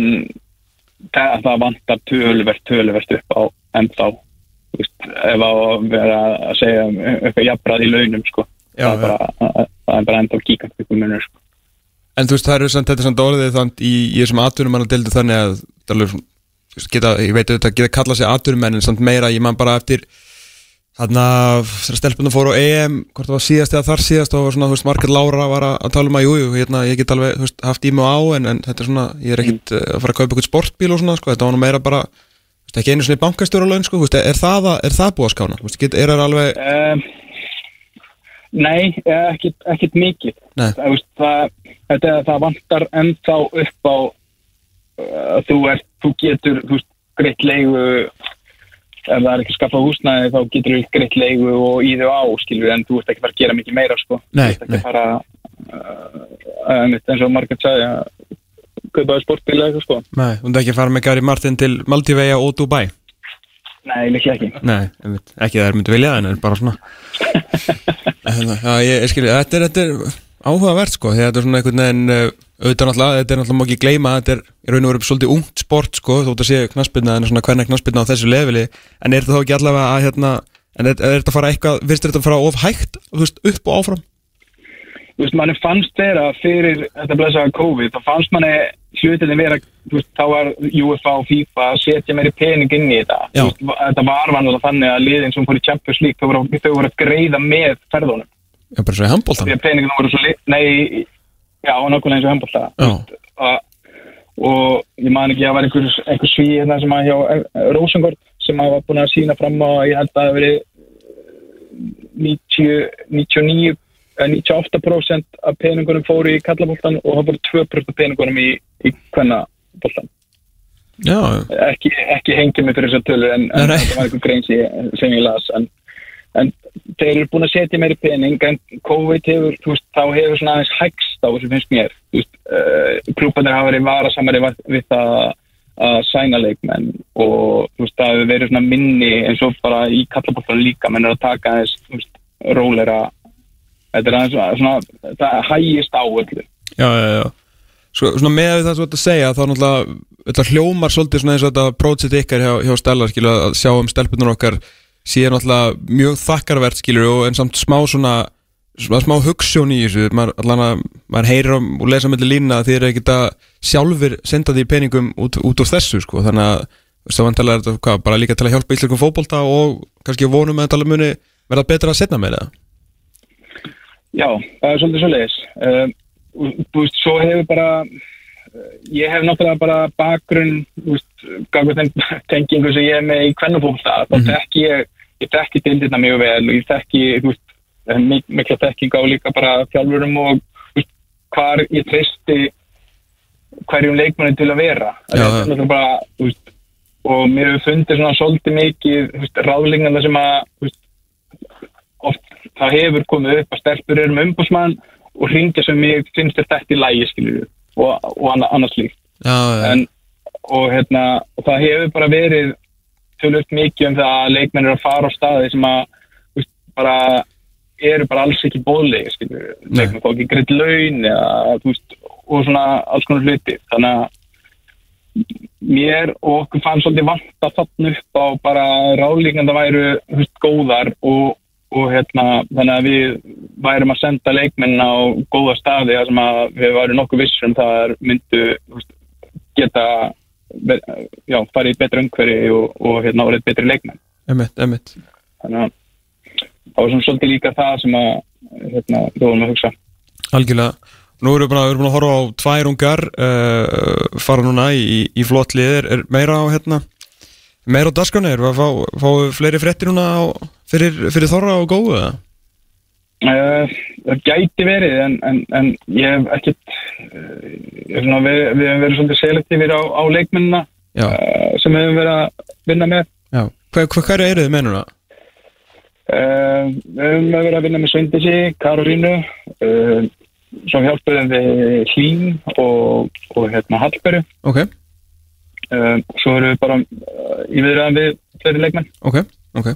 það, 1.15 1.41
það 1.45 1.59
vantar 1.63 2.01
töluvert 2.09 2.63
töluvert 2.69 3.13
upp 3.15 3.37
á 3.37 3.41
ennþá 3.79 4.07
ef 4.79 5.41
á 5.41 5.49
að 5.49 5.87
vera 5.89 6.19
að 6.51 6.59
segja 6.59 6.85
um 6.85 6.97
eitthvað 7.01 7.47
jafnbrað 7.47 7.83
í 7.85 7.89
launum 7.89 8.23
sko. 8.27 8.45
Já, 8.77 8.85
það, 8.85 8.93
er 8.93 9.01
bara, 9.01 9.29
það 9.89 9.97
er 9.97 10.05
bara 10.09 10.21
ennþá 10.23 10.41
kíkant 10.45 10.83
ykkur 10.83 10.99
munur 11.01 11.23
sko. 11.25 11.39
En 12.19 12.27
þú 12.27 12.35
veist, 12.35 12.47
það 12.47 12.57
eru 12.59 12.69
samt, 12.69 12.89
þetta 12.91 13.05
samt 13.07 13.23
orðið 13.23 13.53
þannig 13.55 13.81
í, 13.81 13.93
í 14.13 14.19
þessum 14.21 14.41
atvinnum 14.43 14.75
mann 14.75 14.85
að 14.85 14.91
delta 14.93 15.15
þannig 15.15 15.39
að 15.39 15.53
það 15.59 15.89
er 15.89 15.95
alveg 15.97 16.13
svona, 16.13 16.89
geta, 16.93 17.13
ég 17.23 17.33
veit 17.33 17.49
auðvitað 17.49 17.75
geta 17.79 17.93
kallað 17.97 18.19
sig 18.19 18.29
atvinnumenn 18.29 18.77
en 18.79 18.85
samt 18.85 19.03
meira, 19.03 19.31
ég 19.33 19.41
man 19.41 19.57
bara 19.59 19.77
eftir 19.79 20.03
þarna, 20.99 21.25
þegar 21.65 21.99
stelpunum 21.99 22.33
fóru 22.33 22.53
á 22.53 22.59
EM 22.59 22.95
hvort 23.15 23.29
það 23.29 23.35
var 23.35 23.43
síðast 23.45 23.75
eða 23.75 23.87
þar 23.87 24.03
síðast 24.03 24.33
og 24.35 24.45
var 24.45 24.55
svona, 24.55 24.67
þú 24.69 24.75
veist, 24.75 24.87
Margrét 24.89 25.13
Lára 25.15 25.45
var 25.51 25.65
að, 25.65 25.75
að 25.87 25.93
tala 25.95 26.11
um 26.11 26.17
að 26.19 26.25
jú, 26.25 26.33
jú, 26.41 26.49
hérna, 26.57 26.81
ég 26.89 26.99
get 26.99 27.13
alveg, 27.15 27.37
veist, 27.39 27.55
haft 27.65 27.87
í 27.87 27.93
mig 27.95 28.09
á 28.09 28.19
en, 28.35 28.49
en 28.51 28.59
þetta 28.65 28.83
er 28.83 28.89
svona, 28.89 29.05
ég 29.23 29.35
er 29.35 29.43
ekkit 29.45 29.73
mm. 29.75 29.85
að 29.95 30.03
fara 30.03 30.15
að 30.15 30.19
kaupa 30.19 30.27
eitthvað 30.29 30.49
sportbíl 30.49 30.91
og 30.91 31.01
svona, 31.01 31.15
sko, 31.19 31.31
þetta 31.31 31.47
var 31.47 31.55
nú 31.55 31.61
meira 31.63 31.81
bara 31.85 32.01
þú 32.09 32.67
veist, 32.67 32.81
ekki 32.81 32.95
einu 32.95 33.07
svona 33.07 33.23
bankastjóra 33.23 33.69
laun, 33.69 33.87
sko, 33.87 33.95
þú 33.97 34.05
veist, 34.07 34.19
er 34.19 34.41
það, 34.41 34.69
að- 34.73 34.83
er 34.89 34.97
það 34.99 35.15
búið 35.19 35.29
að 35.29 35.35
skána, 35.37 35.59
þú 35.61 35.69
veist, 35.69 35.79
get, 35.85 35.97
er 36.03 36.13
það 36.13 36.25
alveg 36.27 36.61
um, 36.73 37.07
Nei, 38.49 38.95
ekkit, 39.05 39.55
ekkit 39.69 39.93
mikið 39.93 40.33
Nei. 40.57 40.71
það, 40.73 40.85
veist, 40.95 41.09
það, 41.21 41.51
þetta, 41.91 42.13
það 42.25 42.39
vantar 42.43 42.85
ennþá 42.97 43.35
upp 43.45 43.89
á 43.93 43.97
uh, 43.99 45.37
þú, 45.45 45.57
er, 45.69 45.83
þú 46.01 46.13
getur 46.23 46.63
þú 46.63 46.79
veist, 46.79 46.89
greitt 47.19 47.45
leigu 47.45 47.83
ef 49.09 49.23
það 49.25 49.31
er 49.33 49.43
ekki 49.43 49.55
skaffað 49.57 49.85
húsnæði 49.87 50.31
þá 50.33 50.39
getur 50.53 50.75
þú 50.75 50.81
greitt 50.95 51.17
leigu 51.19 51.55
og 51.57 51.83
í 51.85 51.95
þau 51.99 52.09
á 52.13 52.23
skilur, 52.43 52.73
en 52.75 52.85
þú 52.87 53.01
ert 53.01 53.11
ekki 53.11 53.21
að 53.21 53.25
fara 53.25 53.35
að 53.35 53.41
gera 53.43 53.57
mikið 53.59 53.77
meira 53.79 53.97
sko. 53.99 54.21
Nei, 54.37 54.49
þú 54.53 54.53
ert 54.53 54.63
ekki 54.67 54.79
að 54.79 54.85
fara 54.87 55.05
uh, 55.15 56.95
eins 57.09 57.25
og 57.25 57.33
Margaret 57.33 57.65
sagði 57.65 57.89
að 57.89 57.99
kaupaði 58.95 59.25
sportbíl 59.25 59.57
eða 59.57 59.67
eitthvað 59.69 59.85
sko. 59.87 59.99
Nei, 60.19 60.31
þú 60.39 60.51
ert 60.51 60.61
ekki 60.63 60.73
að 60.73 60.79
fara 60.81 60.95
með 60.95 61.05
Gary 61.09 61.25
Martin 61.31 61.59
til 61.59 61.71
Maldivea 61.89 62.39
og 62.39 62.55
Dubai? 62.59 62.85
Nei, 63.89 64.09
líklega 64.13 64.35
ekki. 64.37 64.63
Nei, 64.67 64.89
ekki 65.39 65.61
það 65.61 65.67
er 65.67 65.77
myndi 65.77 65.93
vilja 65.95 66.17
en 66.19 66.29
er 66.29 66.41
bara 66.41 66.57
svona. 66.59 66.75
Hérna, 68.29 68.59
Já, 68.61 68.73
ég, 68.85 68.99
ég 69.05 69.09
skilji, 69.09 69.31
þetta 69.31 69.57
er, 69.57 69.65
þetta 69.69 69.85
er 69.85 70.17
áhugavert 70.49 70.93
sko, 70.93 71.13
að 71.13 71.23
þetta 71.23 71.41
er 71.41 71.45
svona 71.47 71.61
einhvern 71.61 71.81
veginn 71.83 72.13
uh, 72.13 72.27
auðvitað 72.59 72.89
náttúrulega, 72.89 73.19
þetta 73.21 73.33
er 73.33 73.39
náttúrulega 73.39 73.79
gleyma 73.83 74.09
að 74.11 74.19
þetta 74.19 74.33
er 74.35 74.41
í 74.43 74.73
raun 74.73 74.85
og 74.85 74.91
veru 74.91 75.07
svolítið 75.07 75.33
ungt 75.35 75.57
sport 75.63 75.93
sko, 75.99 76.13
þótt 76.27 76.43
að 76.43 76.49
sé 76.49 76.57
knaspinna 76.73 77.15
en 77.15 77.27
svona 77.29 77.43
hvernig 77.45 77.69
knaspinna 77.69 78.03
á 78.03 78.09
þessu 78.09 78.27
leveli, 78.31 78.63
en 78.99 79.11
er 79.15 79.21
þetta 79.23 79.35
þá 79.37 79.43
ekki 79.45 79.57
allavega 79.59 79.87
að 79.93 80.03
hérna, 80.07 80.31
en 80.75 80.85
er, 80.91 80.95
er 80.99 81.19
þetta 81.21 81.31
að 81.31 81.37
fara 81.37 81.51
eitthvað 81.53 81.75
virðist 81.85 82.05
þetta 82.09 82.19
að 82.19 82.27
fara 82.27 82.45
of 82.49 82.55
hægt, 82.63 82.93
þú 83.11 83.21
veist, 83.23 83.37
upp 83.51 83.63
og 83.63 83.73
áfram? 83.79 84.01
Þú 85.19 85.21
veist, 85.25 85.37
manni 85.39 85.55
fannst 85.59 85.93
þeirra 85.99 86.25
fyrir 86.39 86.77
þetta 86.87 87.19
blessaða 87.19 87.55
COVID, 87.59 87.89
þá 87.95 87.99
fannst 88.07 88.31
manni 88.35 88.53
hlutinni 88.99 89.35
vera, 89.39 89.59
þú 89.87 89.95
veist, 89.99 90.11
þá 90.15 90.25
var 90.31 90.45
UEFA 90.67 91.11
og 91.19 91.25
FIFA 91.29 91.65
setja 91.79 92.15
meiri 92.17 92.31
pening 92.35 92.71
inn 92.75 92.91
í 92.91 92.99
þetta. 93.01 93.19
Já. 93.35 93.45
Þetta 93.51 94.03
var 94.07 94.27
vanlega 94.35 94.63
þannig 94.63 94.89
að 94.93 95.05
liðin 95.05 95.35
sem 95.35 95.47
fór 95.47 95.59
í 95.59 95.63
Champions 95.67 96.01
League, 96.03 96.19
þau 96.19 96.27
voru, 96.31 96.39
þau 96.59 96.73
voru 96.75 96.91
Já, 101.65 101.75
nákvæmlega 101.75 102.15
eins 102.15 102.25
og 102.25 102.31
handbólta 102.31 103.59
og 104.39 104.83
ég 104.95 105.11
man 105.11 105.31
ekki 105.33 105.43
að 105.43 105.49
það 105.49 105.55
var 105.57 105.65
einhver, 105.67 105.87
einhver 106.07 106.31
sví 106.31 106.47
hérna 106.53 106.79
sem 106.79 106.93
að 106.95 107.07
hjá 107.09 107.15
eh, 107.33 107.69
Rosengård 107.75 108.19
sem 108.45 108.61
að 108.63 108.73
var 108.73 108.85
búin 108.87 109.01
að 109.03 109.11
sína 109.13 109.35
fram 109.35 109.59
á 109.59 109.71
ég 109.89 109.99
held 109.99 110.13
að 110.13 110.29
það 110.29 110.45
90, 112.19 112.87
99 113.09 113.73
eh, 113.73 114.29
98% 114.35 115.41
af 115.43 115.59
peningunum 115.59 116.05
fóru 116.07 116.35
í 116.35 116.43
kallaboltan 116.43 117.01
og 117.03 117.19
það 117.19 117.27
voru 117.31 117.43
2% 117.51 117.91
af 117.91 117.99
peningunum 117.99 118.39
í, 118.39 118.47
í 118.87 118.93
kvennaboltan 119.15 120.09
já, 121.07 121.19
ekki, 121.69 121.91
ekki 122.15 122.39
hengið 122.39 122.67
mig 122.67 122.79
fyrir 122.79 122.91
þessar 122.93 123.05
tölur 123.07 123.35
en, 123.35 123.47
en 123.51 123.73
þetta 123.73 123.99
var 123.99 124.07
einhver 124.07 124.23
grein 124.23 124.47
sem 124.47 125.15
ég 125.15 125.23
las 125.23 125.51
en, 125.55 125.67
en 126.39 126.51
þeir 126.99 127.11
eru 127.11 127.29
búin 127.31 127.45
að 127.47 127.53
setja 127.53 127.79
meiri 127.81 127.97
pening 127.99 128.41
en 128.47 128.57
COVID 128.87 129.29
hefur, 129.31 129.57
þú 129.63 129.73
veist, 129.73 129.85
þá 129.95 130.03
hefur 130.15 130.39
svona 130.39 130.55
aðeins 130.57 130.73
hægst 130.79 131.21
á 131.23 131.27
þessu 131.29 131.51
finnst 131.53 131.69
mér. 131.73 131.93
Þú 132.09 132.21
veist, 132.21 132.33
uh, 132.49 133.13
klúpanir 133.19 133.55
hafa 133.55 133.69
verið 133.69 133.87
varasamari 133.87 134.43
við, 134.43 134.83
það 134.89 135.13
að 135.79 136.01
sæna 136.09 136.41
leikmenn 136.43 136.89
og 137.15 137.69
þú 137.77 137.85
veist, 137.85 137.95
það 137.99 138.13
hefur 138.13 138.31
verið 138.33 138.51
svona 138.51 138.65
minni 138.67 139.13
eins 139.29 139.43
og 139.45 139.55
bara 139.63 139.85
í 139.87 140.03
kallabóttan 140.11 140.63
líka 140.63 140.91
menn 140.91 141.07
er 141.07 141.15
að 141.15 141.23
taka 141.23 141.55
aðeins, 141.55 141.75
þú 141.87 141.99
veist, 141.99 142.21
rólera 142.57 142.99
þetta 143.93 144.11
er 144.11 144.17
aðeins 144.19 144.33
svona, 144.35 144.49
svona 144.59 145.13
það 145.21 145.45
hægist 145.53 145.95
á 145.95 146.03
öllu. 146.03 146.47
Já, 146.75 146.89
já, 146.89 147.09
já. 147.19 147.29
Svo, 147.89 148.11
svona 148.19 148.35
með 148.35 148.51
við 148.59 148.67
það 148.67 148.83
ert 148.83 148.95
að 148.95 149.01
segja 149.01 149.31
þá 149.33 149.41
náttúrulega 149.49 150.49
hljómar 150.49 150.93
svolítið 150.93 151.23
svona 151.23 151.35
eins 151.35 151.45
og 151.45 151.53
þetta 151.53 151.77
prótsett 151.79 152.17
ykkar 152.19 152.43
hjá, 152.43 152.51
hjá 152.67 152.75
Stella 152.77 153.07
skilu 153.09 153.31
að 153.31 153.55
sjá 153.57 153.71
um 153.73 153.89
stelpunar 153.89 154.33
okkar 154.35 154.59
síðan 155.09 155.35
náttúrulega 155.35 155.95
mjög 156.01 156.19
þakkarvert 156.21 156.81
skilu 156.81 157.07
og 157.09 157.23
en 157.27 157.37
samt 157.37 157.57
smá 157.59 157.77
svona 157.89 158.13
smá, 158.79 158.99
smá 159.03 159.15
hugssjón 159.25 159.73
í 159.75 159.81
þessu. 159.85 160.09
Maður, 160.15 160.35
allan 160.43 160.65
að 160.65 160.83
maður 161.07 161.31
heyrir 161.33 161.55
um 161.57 161.71
og 161.79 161.91
lesa 161.91 162.11
mellir 162.11 162.31
lína 162.33 162.59
að 162.59 162.69
þið 162.69 162.77
eru 162.77 162.91
ekkert 162.91 163.13
að 163.15 163.25
sjálfur 163.71 164.15
senda 164.27 164.55
því 164.55 164.67
peningum 164.69 165.11
út, 165.17 165.41
út 165.41 165.63
úr 165.63 165.69
þessu 165.69 166.01
sko. 166.05 166.23
Þannig 166.25 166.45
að 166.45 166.63
það 167.09 167.27
vantarlega 167.29 167.59
er 167.59 167.65
þetta 167.65 167.83
hvað, 167.87 168.01
bara 168.05 168.21
líka 168.21 168.37
til 168.37 168.47
að 168.47 168.55
hjálpa 168.55 168.75
íslenskum 168.75 169.01
fótbolta 169.01 169.43
og 169.47 169.79
kannski 170.05 170.29
vonum 170.29 170.59
að 170.59 170.67
þetta 170.67 170.89
muni 170.89 171.13
verða 171.49 171.69
betra 171.71 171.93
að 171.93 172.01
setna 172.01 172.19
með 172.21 172.37
það 172.37 172.57
Já, 174.17 174.29
það 174.61 174.71
er 174.71 174.79
svolítið 174.81 175.01
svo 175.03 175.09
leiðis. 175.13 175.35
Þú 176.73 176.83
veist, 176.83 176.95
svo 176.97 177.15
hefur 177.21 177.43
bara, 177.49 177.67
uh, 177.85 178.71
ég 178.95 179.11
hef 179.13 179.25
náttúrulega 179.25 179.61
bara 179.61 179.79
bakgrunn, 180.01 180.63
þú 180.79 180.95
veist, 180.95 181.27
gafur 181.53 181.77
þeim 181.77 181.91
tengingu 182.31 182.73
sem 182.73 182.87
ég 182.87 182.97
er 182.99 183.05
með 183.05 183.27
í 183.27 183.35
kvennafólta, 183.37 183.99
þá 184.09 184.15
þekki 184.31 184.65
ég, 184.65 184.89
ég 185.23 185.31
þekki 185.33 185.61
dildirna 185.65 185.99
mjög 186.01 186.19
vel 186.23 186.43
og 186.49 186.55
ég 186.99 187.29
mik 187.97 188.25
mikla 188.27 188.57
þekking 188.61 188.95
á 188.95 189.01
líka 189.09 189.31
bara 189.33 189.65
þjálfurum 189.73 190.17
og 190.21 190.41
veist, 190.77 190.91
hvar 191.33 191.63
ég 191.65 191.87
treysti 191.89 192.37
hverjum 193.69 193.97
leikmanni 193.97 194.37
til 194.37 194.49
að 194.51 194.61
vera. 194.61 194.91
Já, 195.09 195.25
náttúrulega 195.25 195.67
bara, 195.71 195.99
veist, 196.21 196.51
og 197.09 197.23
mér 197.31 197.49
hefur 197.55 197.65
fundið 197.71 197.97
svona 197.97 198.17
svolítið 198.19 198.57
mikið, 198.59 199.09
ráðlinganda 199.47 200.03
sem 200.05 200.19
að, 200.19 200.35
veist, 200.61 200.79
oft 201.99 202.39
það 202.59 202.75
hefur 202.77 203.07
komið 203.13 203.41
upp 203.41 203.55
að 203.57 203.61
stelpur 203.63 204.03
eru 204.03 204.15
með 204.15 204.29
umbúsmann 204.29 204.75
og 205.19 205.31
ringja 205.33 205.63
sem 205.65 205.81
ég 205.87 206.07
finnst 206.15 206.37
þetta 206.39 206.61
í 206.71 206.77
lægi 206.79 207.07
skilur 207.09 207.47
og, 207.75 207.97
og 208.15 208.27
anna- 208.35 208.51
annars 208.55 208.75
líkt 208.77 208.95
Já, 209.25 209.35
já, 209.35 209.71
en, 209.73 209.81
og 210.47 210.69
hérna 210.71 211.03
og 211.35 211.43
það 211.47 211.63
hefur 211.65 211.89
bara 211.97 212.07
verið 212.13 212.53
tölvöld 213.21 213.57
mikið 213.59 213.89
um 213.89 213.97
það 213.99 214.13
að 214.19 214.31
leikmenn 214.35 214.65
eru 214.65 214.77
að 214.77 214.85
fara 214.85 215.09
á 215.09 215.15
staði 215.15 215.51
sem 215.53 215.67
að 215.69 215.81
veist, 216.37 216.51
bara 216.77 216.95
eru 217.79 218.07
bara 218.09 218.25
alls 218.27 218.43
ekki 218.43 218.61
skilur, 219.13 219.51
leikmenn 219.63 220.03
fá 220.03 220.09
ekki 220.11 220.29
greitt 220.31 220.51
laun 220.51 221.03
eða, 221.07 221.59
veist, 221.63 221.99
og 222.27 222.45
svona 222.45 222.63
alls 222.87 223.07
konar 223.07 223.27
hluti. 223.27 223.57
Þannig 223.71 223.99
að 223.99 224.07
mér 225.59 226.13
og 226.21 226.45
okkur 226.45 226.63
fann 226.63 226.81
svolítið 226.83 227.07
vant 227.09 227.45
að 227.45 227.55
þarna 227.57 227.91
upp 227.93 228.19
á 228.19 228.25
bara 228.43 228.65
ráðlíkanda 228.99 229.55
væru 229.55 229.83
veist, 230.19 230.35
góðar 230.43 230.91
og, 231.01 231.35
og 231.75 231.91
hérna, 231.93 232.43
þannig 232.51 232.75
að 232.75 232.87
við 232.87 233.17
værum 233.65 233.93
að 233.93 234.01
senda 234.03 234.35
leikmenn 234.35 234.79
á 234.79 234.91
góða 235.33 235.57
staði 235.59 235.97
þar 235.97 236.11
sem 236.11 236.23
að 236.23 236.39
við 236.61 236.77
værum 236.77 236.99
nokkuð 236.99 237.23
vissum 237.23 237.57
það 237.57 237.75
er 237.83 237.95
myndu 237.99 238.43
geta 239.59 239.85
já, 241.29 241.39
farið 241.53 241.73
í 241.75 241.79
betra 241.79 242.03
umhverfi 242.03 242.51
og, 242.55 242.75
og 242.81 243.01
hérna, 243.05 243.27
orðið 243.29 243.47
betri 243.49 243.69
leikmenn. 243.69 244.01
Emitt, 244.29 244.55
emitt 244.61 244.95
þannig 245.43 245.65
að 245.65 245.75
það 246.69 246.79
var 246.79 246.91
svona 246.93 247.05
svolítið 247.07 247.33
líka 247.33 247.51
það 247.57 247.75
sem 247.83 247.97
að 247.99 248.09
hérna, 248.75 249.03
við 249.15 249.25
vorum 249.25 249.43
að 249.45 249.53
hugsa. 249.53 249.71
Algjörlega. 250.37 250.95
Nú 251.19 251.33
erum 251.35 251.49
við 251.49 251.51
búin 251.51 251.87
að, 251.89 251.93
horfa 251.97 252.11
á 252.15 252.19
tvær 252.39 252.69
ungar 252.69 253.01
uh, 253.11 254.19
fara 254.23 254.45
núna 254.45 254.69
í, 254.71 254.79
í, 254.79 254.99
í 255.19 255.25
flott 255.27 255.55
lið. 255.57 255.73
Er, 255.81 255.89
er 255.97 256.03
meira 256.13 256.37
á 256.39 256.45
hérna 256.53 256.79
meira 257.69 257.91
á 257.91 257.97
dasgrunni, 257.97 258.31
erum 258.33 258.47
við 258.47 258.53
að 258.53 258.59
fá, 258.59 259.01
fá 259.03 259.35
fleiri 259.35 259.61
fréttir 259.61 259.91
núna 259.91 260.05
á, 260.15 260.21
fyrir, 260.69 260.95
fyrir 261.13 261.31
Þorra 261.31 261.59
og 261.59 261.69
Góðu 261.69 261.97
eða? 261.99 262.13
Uh, 263.19 263.73
það 264.05 264.21
gæti 264.29 264.63
verið 264.63 264.93
en, 265.03 265.17
en, 265.27 265.41
en 265.59 265.73
ég 265.91 266.13
hef 266.15 266.29
ekkert 266.37 266.78
svona, 266.99 268.19
við, 268.25 268.39
við 268.59 268.67
hefum 268.69 268.83
verið 268.83 268.95
svolítið 268.99 269.19
selektífir 269.23 269.73
á, 269.75 269.81
á 269.81 270.03
leikmennina 270.13 270.61
Já, 270.99 271.05
uh, 271.09 271.51
sem 271.61 271.75
við 271.75 271.83
hefum 271.85 271.99
verið 271.99 272.13
að 272.15 272.55
vinna 272.71 272.87
með. 272.89 273.09
Já. 273.29 273.43
Hver, 273.75 273.85
hver, 273.93 274.05
hver 274.09 274.23
eru 274.25 274.45
þið 274.47 274.53
með 274.55 274.65
núna? 274.67 274.81
uh, 276.09 276.63
við 276.73 277.03
hefum 277.05 277.29
verið 277.35 277.57
að 277.59 277.65
vinna 277.67 277.81
með 277.83 277.91
Sveindisi, 277.93 278.35
Karorínu 278.63 279.13
uh, 279.19 280.07
svo 280.71 280.81
hjálpuðum 280.81 281.29
við 281.29 281.91
Hlín 281.93 282.23
og, 282.57 283.19
og 283.37 283.49
hérna 283.53 283.81
Hallbergu 283.83 284.23
Ok, 284.49 284.63
uh, 285.69 285.97
svo 286.17 286.33
erum 286.39 286.55
við 286.55 286.61
bara 286.63 286.79
í 287.45 287.61
viðræðan 287.61 287.99
við 287.99 288.09
fleiri 288.41 288.63
leikmenn. 288.63 288.89
Ok, 289.05 289.21
ok. 289.59 289.69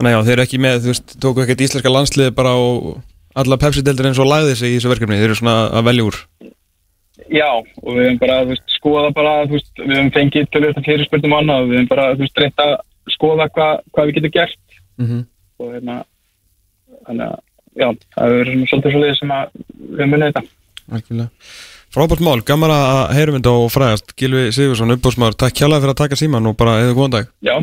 Þannig 0.00 0.16
að 0.16 0.26
þeir 0.26 0.34
eru 0.38 0.44
ekki 0.46 0.60
með, 0.64 0.78
þú 0.82 0.92
veist, 0.94 1.14
tóku 1.20 1.42
ekkert 1.44 1.62
íslenska 1.66 1.92
landsliði 1.92 2.32
bara 2.34 2.54
á 2.56 2.60
alla 3.40 3.58
Pepsi-deldir 3.60 4.10
eins 4.10 4.20
og 4.22 4.28
lagði 4.30 4.56
sig 4.58 4.74
í 4.74 4.78
þessu 4.78 4.92
verkefni, 4.92 5.18
þeir 5.20 5.30
eru 5.30 5.40
svona 5.40 5.56
að 5.80 5.90
velja 5.90 6.06
úr. 6.06 6.20
Já, 7.30 7.50
og 7.56 7.90
við 7.94 8.06
hefum 8.06 8.22
bara, 8.22 8.38
veist, 8.48 8.64
skoða 8.74 9.10
bara, 9.14 9.34
veist, 9.50 9.70
við 9.78 9.96
hefum 9.96 10.14
fengið 10.14 10.48
tölvöld 10.54 10.80
fyrir 10.86 11.06
spurtum 11.06 11.34
og 11.36 11.42
annað, 11.42 11.68
við 11.68 11.78
hefum 11.78 11.90
bara, 11.92 12.06
veist, 12.18 12.40
reynt 12.40 12.64
að 12.64 12.72
skoða 13.14 13.50
hva, 13.54 13.68
hvað 13.92 14.08
við 14.10 14.18
getum 14.18 14.34
gert. 14.38 14.80
Mm 15.00 15.26
og 15.60 15.74
hérna, 15.74 15.98
þannig 17.08 17.26
að, 17.26 17.36
já, 17.80 17.88
það 18.16 18.38
svona 18.38 18.70
svolítið 18.70 18.94
svolítið 18.94 19.18
sem 19.18 19.34
að 19.36 19.52
við 19.90 20.04
unnið 20.06 20.26
þetta. 20.30 20.44
Algjörlega. 20.90 21.52
Frábært 21.90 22.22
mál, 22.22 22.38
gaman 22.46 22.74
að 22.74 23.00
heyrum 23.18 23.38
þetta 23.40 23.54
og 23.58 23.72
fræðast 23.74 24.14
Gilvi 24.18 24.44
Sigursson, 24.54 24.94
uppbúsmaður, 24.94 25.38
takk 25.42 25.58
kjærlega 25.58 25.84
fyrir 25.84 25.96
að 25.96 26.02
taka 26.04 26.20
síman 26.20 26.50
og 26.50 26.58
bara 26.60 26.78
eða 26.84 26.96
góðan 26.98 27.16
dag. 27.16 27.32
Já, 27.46 27.56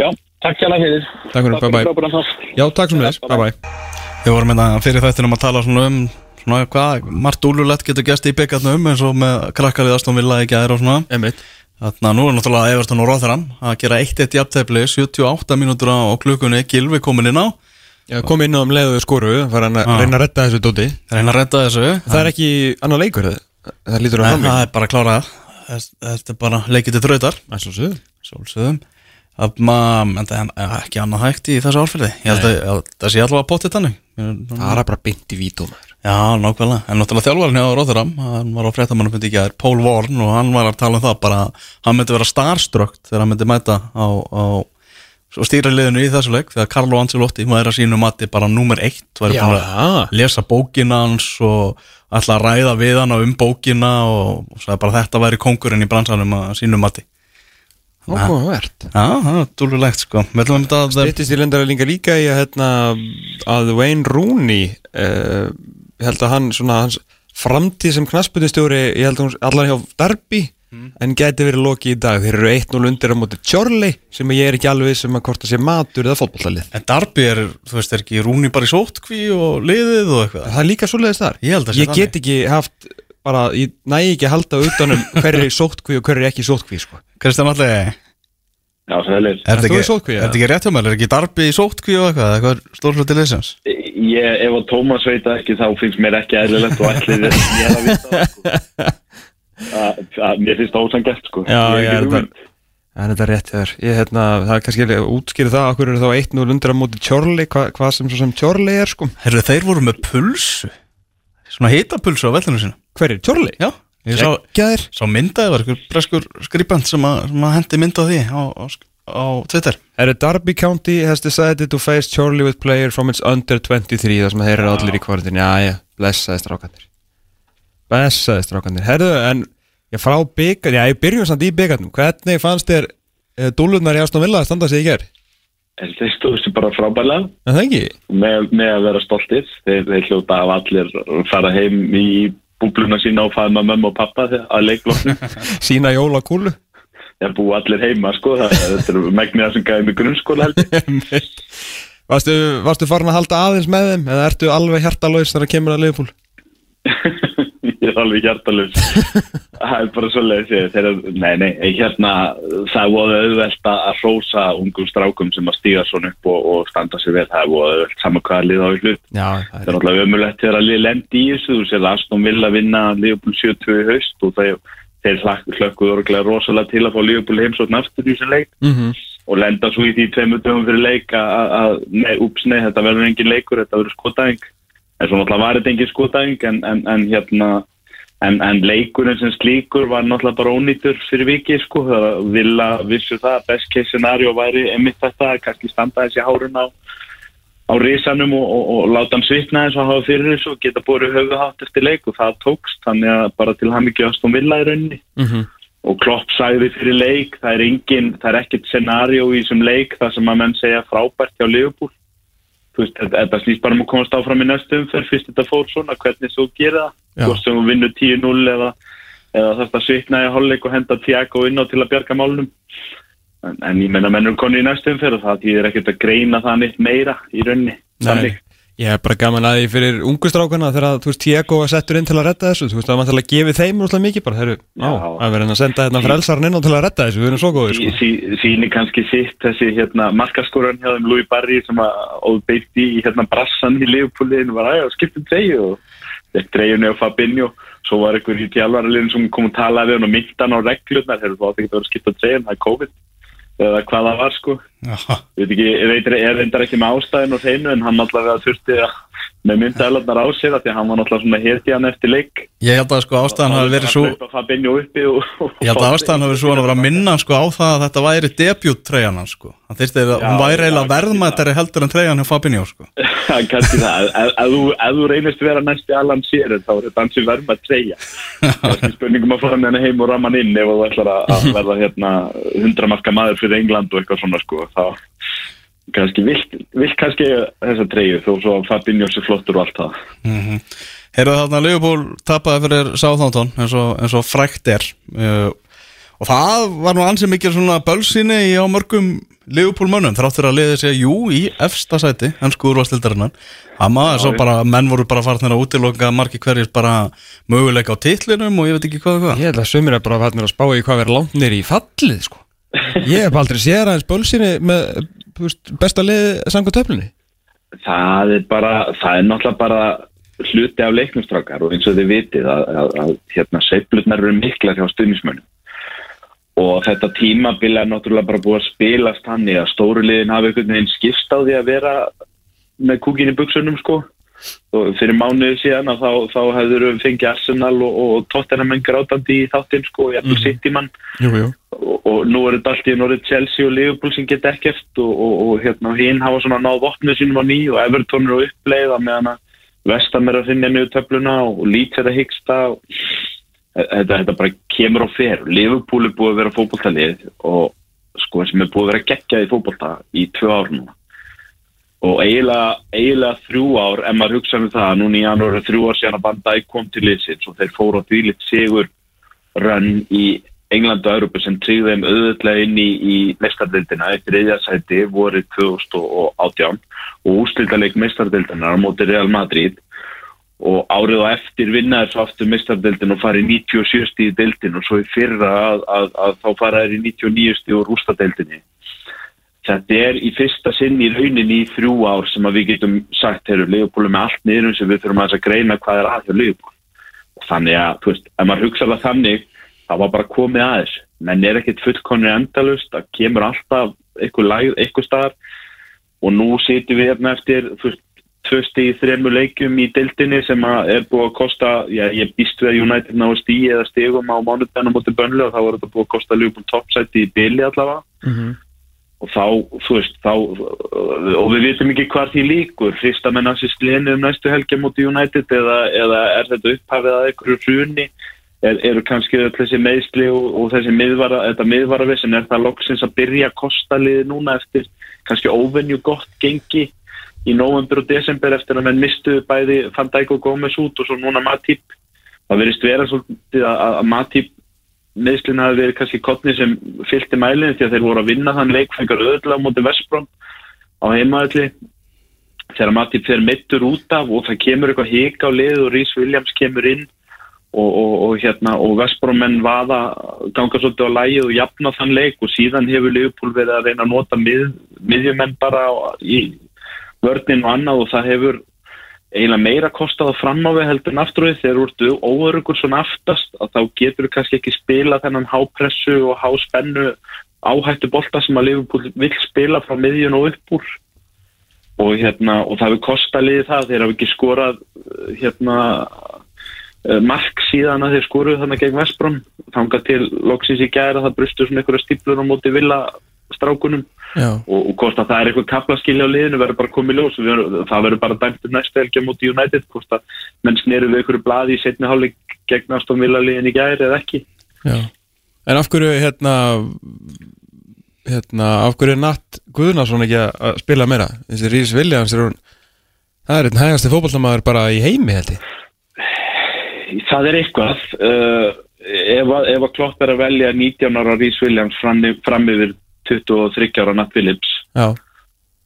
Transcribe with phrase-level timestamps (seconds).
[0.00, 0.08] já,
[0.46, 1.10] takk það fyrir.
[1.34, 2.24] Takk fyrir, bye bye.
[2.56, 5.96] Já, takk sem þess, bye bye Við vorum hérna fyrir þættinum að tala svona um
[6.40, 10.48] svona hvað, margt úlulegt getur gæst í byggarnum eins og með krakkalið Aston Villa í
[10.50, 10.98] gæðir og svona.
[11.12, 11.40] Einmitt.
[11.80, 16.12] Þannig að nú er náttúrulega Everton og Rotherham að gera 1-1 jafntefli, 78 mínútur á
[16.20, 17.48] klukkunni, Gilvi komin inn á.
[18.10, 19.98] Já, kom inn á um leiðu skoru, fara að Ah.
[20.02, 20.86] reyna að redda þessu dóti?
[21.08, 21.86] Reyna að redda þessu.
[22.04, 22.48] Það er ekki
[22.82, 25.16] annar leikur, það, lítur Nei, framvík það er bara að klára.
[25.70, 27.00] Það Þetta er bara leikið til
[27.70, 28.80] sögum Sólsöðum
[29.40, 32.10] en er ekki annað hægt í þessu árferði?
[32.24, 33.98] Ég held að að það sé allavega potið þannig.
[34.20, 38.68] Það er bara beint í vítum Já, nákvæmlega, en náttúrulega þjálfarinn hjá Róðuram hann var
[38.68, 41.40] á fréttamannafundi í gær, Paul Warren og hann var að tala um það bara
[41.84, 44.44] hann myndi vera starstrukt þegar hann myndi mæta á, á
[45.44, 49.04] stýra liðinu í þessu leik þegar Carlo Ancelotti væri að sínu mati bara nummer eitt
[49.20, 51.76] búin að lesa bókina hans og
[52.10, 56.32] ætla að ræða við hann um bókina og, og bara þetta væri kongurinn í bransanum
[56.40, 57.04] að sínu mati
[58.10, 58.86] Áhugavert.
[58.90, 60.24] Já, það er dúlulegt sko.
[60.32, 62.70] Við ætlum að þetta Stýttist í lendarælinga líka í að, hérna,
[63.56, 65.50] að Wayne Rooney uh,
[66.00, 67.00] ég held að hann svona hans
[67.40, 71.98] framtíð sem knasputistjóri ég held að hún allar hjá Darby en gæti verið loki í
[71.98, 72.22] dag.
[72.22, 75.42] Þeir eru 1-0 undir á móti Charlie sem ég er ekki alveg sem að hvort
[75.42, 78.70] það sé matur eða fótballalið En Darby er, þú veist, er ekki Rúni bara í
[78.70, 80.46] sótkví og liðið og eitthvað?
[80.46, 81.40] Það er líka svoleiðis þar.
[81.42, 82.90] Ég að ég get ekki haft
[83.26, 86.80] bara, ég næ ekki að halda utanum hver er sótkví og hver er ekki sótkví
[86.82, 87.00] sko.
[87.22, 87.92] Kristján Alli, er
[88.90, 90.88] Já, það er þetta ekki, er þetta ekki rétt hjá mér?
[90.88, 92.32] Er ekki Darby í sótkví og eitthvað?
[92.34, 93.50] Eitthvað stór hluti liðsins?
[93.70, 97.68] Ég, ef að Tómas veit það ekki þá finnst mér ekki eðlilegt og allir ég
[97.68, 98.56] er að vita sko.
[99.78, 101.44] að, að mér finnst það ósangett sko.
[101.46, 102.10] Já, Ég er.
[102.90, 106.00] Það er þetta rétt þér Ég, hérna, það er kannski að útskýra það Akkur eru
[106.02, 109.44] þá 1-0 undir á móti Charlie Hva, Hvað sem svo sem Charlie er sko Herru,
[109.46, 110.72] þeir voru með pulsu
[111.46, 113.54] Svona hitapulsu á vellinu sína Hver er Charlie?
[113.60, 113.70] Já,
[114.08, 114.30] ég sá,
[114.90, 118.64] sá myndaði var einhver breskur skriband sem að, sem að hendi mynda því á, á,
[119.10, 119.78] á Twitter.
[120.00, 124.34] Er Derby County has decided to face Charlie with player from its under 23 Það
[124.34, 126.86] sem þeir eru allir í kvartin Já, já, blessaði strákandir
[127.90, 129.44] Blessaði strákandir Herðu, en
[129.92, 134.04] ég frá byggar Já, ég byrjum samt í byggarnum Hvernig fannst þér uh, dúlunar í
[134.04, 135.04] Aston Villa að standa sig í ger?
[135.80, 136.70] En þeir stóðu sér bara
[137.62, 137.82] ekki?
[138.12, 139.46] með, með að vera stoltir.
[139.64, 140.90] Þeir, þeir hljóta af allir
[141.30, 142.08] fara heim í
[142.60, 145.16] búbluna sína og faðma mömmu og pappa að leikloknu
[145.68, 146.52] Sína jóla kúlu
[147.20, 150.62] þeir búa allir heima sko það, þetta er megnið það sem gæði mig grunnskóla held
[150.64, 151.30] ég.
[152.10, 152.32] Varstu,
[152.66, 156.08] varstu farin að halda aðeins með þeim Eða ertu alveg hjartalauðs þegar kemur að Liverpool?
[157.80, 158.74] ég er alveg hjartalus
[159.60, 162.12] það er bara svo leiðis þeir, nei, nei, hérna
[162.72, 167.00] það voru auðvelt að hrósa ungum strákum sem að stíga svona upp og, og standa
[167.02, 168.68] sér vel, það voru auðvelt saman hvaða lið á
[169.10, 172.26] Já, það er náttúrulega ömulegt þegar að lið lendi í þessu þú sér að Aston
[172.28, 174.58] Villa vinna Liverpool 70 í haust og þeir,
[175.56, 178.52] hlökkuðu orðlega rosalega til að fá Liverpool heimsókn aftur í þessum leik.
[178.60, 178.92] Mm
[179.30, 181.84] og lenda svo í því tveimur dögum fyrir leik að-
[182.24, 184.40] ups, nei, þetta verður engin leikur, þetta verður skotæðing
[185.00, 187.50] en svo náttúrulega var þetta engin skotæðing en, en, en hérna
[188.20, 192.68] en, en leikurinn sem slíkur var náttúrulega bara ónýtur fyrir vikið, sko það var vilja
[192.90, 196.66] vissu það, að best case scenario væri einmitt þetta, að kannski standa þessi hárun á
[197.70, 200.82] á risanum og, og, og láta hann svitna eins og hafa fyrir þessu og geta
[200.86, 204.34] búið höfuhátt eftir leik og það tókst, þannig að bara til hann ekki ást um
[204.34, 205.44] vilja í rauninni -hmm.
[205.86, 209.96] og Klopp sagði fyrir leik það er engin, það er ekkert scenario í þessum leik
[210.00, 211.92] það sem að menn segja frábært hjá Liverpool
[212.82, 215.96] veist, þetta- snýst bara um að komast áfram í næstu umferð fyrst þetta fór svona,
[216.00, 217.26] hvernig þú gera það.
[217.26, 218.70] Hvort sem þú vinnur 10-0 eða,
[219.34, 222.50] eða þetta svitna í hálfleik og henda Tiago inn á til að bjarga málunum
[223.44, 226.40] en, en ég menna mennur konu í næstum fyrir það því er ekkert að greina
[226.44, 227.76] það neitt meira í rauninni.
[228.04, 228.40] Þannig
[228.80, 232.06] Ég er bara gaman að því fyrir ungustrákana þegar þú veist Tiago var settur inn
[232.08, 234.38] til að redda þessu þú veist það var til að gefa þeim úrslega mikið bara
[234.38, 234.90] þeir á,
[235.20, 237.50] að vera að senda hérna frelsarinn inn á til að redda þessu, við erum svo
[237.52, 237.90] góðir sko.
[237.98, 238.08] sí,
[238.40, 241.92] síni kannski sitt þessi hérna markaskóran hjá þeim Louis Barry sem að
[242.24, 245.76] óbeitti í hérna brassan í Leopoldin var að skipta treyju og
[246.32, 247.52] þetta treyjunni á Fabinho.
[247.84, 251.20] Svo var einhver í tjálvaralinn sem kom að tala við hann og myndan á reglurnar
[251.20, 251.36] þegar
[254.48, 258.04] þú eða ég veit ekki, ég veit, reyndar ekki með ástæðin og hreinu en hann
[258.04, 258.98] alltaf þurfti að
[259.40, 262.42] með myndaðalarnar á sig því að hann var náttúrulega svona hirti hann eftir leik.
[262.60, 264.02] Ég held að sko ástæðan hafi verið svo
[265.64, 267.84] Ég held að ástæðan hafi verið svo að vera að minna sko á það að
[267.86, 269.54] þetta væri debut treyjan hans sko.
[269.70, 272.88] Hann þyrsti að hún væri eiginlega verðmættari heldur en treyjan hjá Fabinho sko.
[273.50, 274.10] Kanski það,
[274.42, 277.70] ef þú reynist vera næst í allan sér þá er þetta hansi verðmætt
[278.60, 281.78] Kanski spurningum að fara með henni heim og raman inn ef þú ætlar að verða
[281.80, 282.10] hérna
[282.50, 284.84] hundramarka maður fyrir England og eitthvað svona sko þá
[285.94, 286.54] kannski vilt,
[287.00, 287.28] kannski
[287.60, 289.96] þessa treyju þó svo að Fabinho sé flottur og allt það.
[290.26, 290.60] Mm -hmm.
[291.18, 294.84] Heyrðu þarna Leopold tapaði fyrir Sáþántón eins, eins og frækt er.
[295.10, 295.50] Uh,
[296.20, 299.18] og það var nú ansið mikil svona bölsinni á mörgum
[299.50, 303.32] Leopold mönnum þráttur að liði sig jú í efsta sæti hansku úrvastildarinnan
[303.80, 307.10] það maður svo bara, menn voru bara farnir að útiloka margi hverjir bara
[307.50, 309.40] möguleika á titlinum og ég veit ekki hvað og hvað.
[309.40, 311.66] Ég held að sömur er bara farnir að spá í hvað verður langt nýri í
[311.66, 312.44] fallið sko
[313.10, 314.84] Ég hef aldrei séð aðeins bölsinni með
[315.40, 317.08] veist, besta liði samkvæmt töflunni.
[317.84, 319.82] Það er bara það er náttúrulega bara
[320.50, 324.76] hluti af leiknumstrákar og eins og þið vitið að, að, að hérna, seiflutnar eru mikla
[324.78, 325.46] hjá stuðnismönnum
[326.60, 330.50] og þetta tímabil er náttúrulega bara búið að spilast hann í að stóru liðin hafa
[330.50, 331.92] einhvern veginn skipst á því að vera
[332.80, 334.00] með kúkin í buksunum sko
[334.70, 339.38] fyrir mánuðu síðan að þá, þá hefur við fengið Arsenal og, og Tottenham en grátandi
[339.42, 340.44] í þáttinn sko og jæfnvel mm.
[340.44, 340.90] City mann
[341.26, 345.24] og, og nú er þetta allt í norðið Chelsea og Liverpool sem geta ekkert og,
[345.46, 349.06] og hérna hinn hafa svona náð vopnið sínum á ný og Everton eru uppleið að
[349.08, 349.46] meðan að
[349.90, 352.56] Vestam er að finna niður töfluna og Leeds er að hyggsta
[353.72, 355.44] þetta, þetta bara kemur á fer.
[355.48, 357.70] Liverpool er búið að vera fókbóltalið og
[358.26, 360.96] sko sem er búið að vera geggjað í fókbólta í tvö ár núna
[362.00, 365.98] og eiginlega, eiginlega þrjú ár en maður hugsa um það, núna í janúar þrjú ár
[365.98, 368.88] síðan að bandæk kom til liðsins og þeir fóru á dvílitt sigur
[369.60, 370.24] rönn í
[370.70, 376.78] Englandu og Európa sem tryggði þeim auðvitað inn í, í mestardildina eftir eðjarsæti voru 2018
[377.26, 379.80] og úslítaleg mestardildina á móti Real Madrid.
[380.60, 385.00] Og árið og eftir vinnaður svo aftur mestardildin og farið 97 stíði dildin og svo
[385.00, 388.62] í fyrra að, að, að þá faraður í 99 stíði og rústadeildinni
[389.68, 393.50] Þetta er í fyrsta sinn í rauninni í þrjú ár sem að við getum sagt,
[393.50, 396.76] heyrðu, Leopold með allt niður sem við þurfum að greina hvað er Leopold.
[397.36, 399.48] Og þannig að, þú veist, ef maður hugsa alveg þannig,
[399.88, 400.94] það var bara komið aðeins.
[401.20, 405.36] Menn er ekkit fullkonir endalust, það kemur alltaf eitthvað, staðar
[406.20, 407.68] og nú sitjum við hérna eftir,
[408.48, 412.70] tvösti í þrejmu leikum í dildinni sem er búið að kosta, já, ég býst við
[412.72, 416.06] að United ná stíi eða stígum á mánutenum mútið bönlu og þá var þetta búið
[416.06, 418.00] að kosta Leopold toppsæti í bili allavega.
[418.24, 418.58] Mm -hmm
[419.20, 419.44] og þá,
[419.84, 422.98] þú veist, þá og við vitum ekki hvað því líkur.
[423.02, 427.16] Fyrsta menn að sýst lenu um næstu helgi múti United eða, eða er þetta upphafið
[427.16, 428.06] að einhverju hruni?
[428.60, 433.04] Er, eru kannski öll þessi meðsli og, og þessi miðvara, þetta miðvaravissin er það loksins
[433.04, 434.88] að byrja að kosta liði núna eftir
[435.28, 436.90] kannski óvenju gott gengi
[437.48, 441.08] í november og desember eftir að menn mistu bæði Van Dijk og Gómez út og
[441.08, 441.80] svo núna Matip.
[442.50, 444.52] Það verist vera svolítið að, að Matip
[445.14, 446.76] meðslun hafi verið kannski kottni sem
[447.10, 450.28] fylgti mælinn því að þeir voru að vinna þann leik fengar öðla á móti Vestbrón
[451.02, 451.70] á heimaðalli
[452.76, 456.12] þegar Matip fer mittur út af og það kemur eitthvað hík á lið og Rhys
[456.18, 457.02] Williams kemur inn
[457.70, 460.00] og, og, og, hérna, og Vestbrón menn vaða
[460.56, 464.06] ganga svolítið á lægi og jafna þann leik og síðan hefur Leopold verið að reyna
[464.06, 464.66] að nota mið,
[465.02, 465.84] miðjumenn bara
[466.22, 466.40] í
[467.22, 468.60] vörnin og annað og það hefur
[469.30, 473.70] eiginlega meira kostað að framáfi heldur en afturöði þegar þú ertu óörugur svona aftast að
[473.74, 477.12] þá getur þú kannski ekki spila þennan hápressu og háspennu
[477.60, 480.90] áhættu bolta sem að Liverpool vil spila frá miðjun og upp úr.
[482.00, 483.88] Og hérna og það hefur kostað liðið það.
[483.90, 484.78] Þeir hafa ekki skorað
[485.42, 485.76] hérna
[487.24, 489.36] mark síðan að þeir skoruð þannig gegn Vestbrón
[489.72, 492.98] þanga til loksins í gæra það brustu svona einhverja stíplur á móti villa
[493.56, 494.04] strákunum
[494.38, 497.38] og, og hvort að það er eitthvað kaplaskilja á liðinu verður bara komið ljós.
[497.42, 501.08] Verður, það verður bara dæmt um næstu helgi á móti United hvort að menn sneru
[501.10, 504.44] við einhverju bladi í setni hálfleik gegn Aston Villa liðin í gæri eða ekki.
[504.84, 504.98] Já.
[505.70, 506.54] En af hverju hérna
[508.30, 511.26] hérna af hverju er Natt Guðnarsson ekki að spila meira?
[511.50, 512.56] Þessi Rhys Williams er hún
[513.48, 515.66] það er einn hægasti fókbaltamaður bara í heimi held ég.
[517.30, 518.06] Það er eitthvað.
[518.22, 518.68] Uh,
[519.00, 522.94] ef að, klopp er að velja 19 ára Rhys Williams fram, fram yfir
[523.30, 524.72] 23 ára Nat Phillips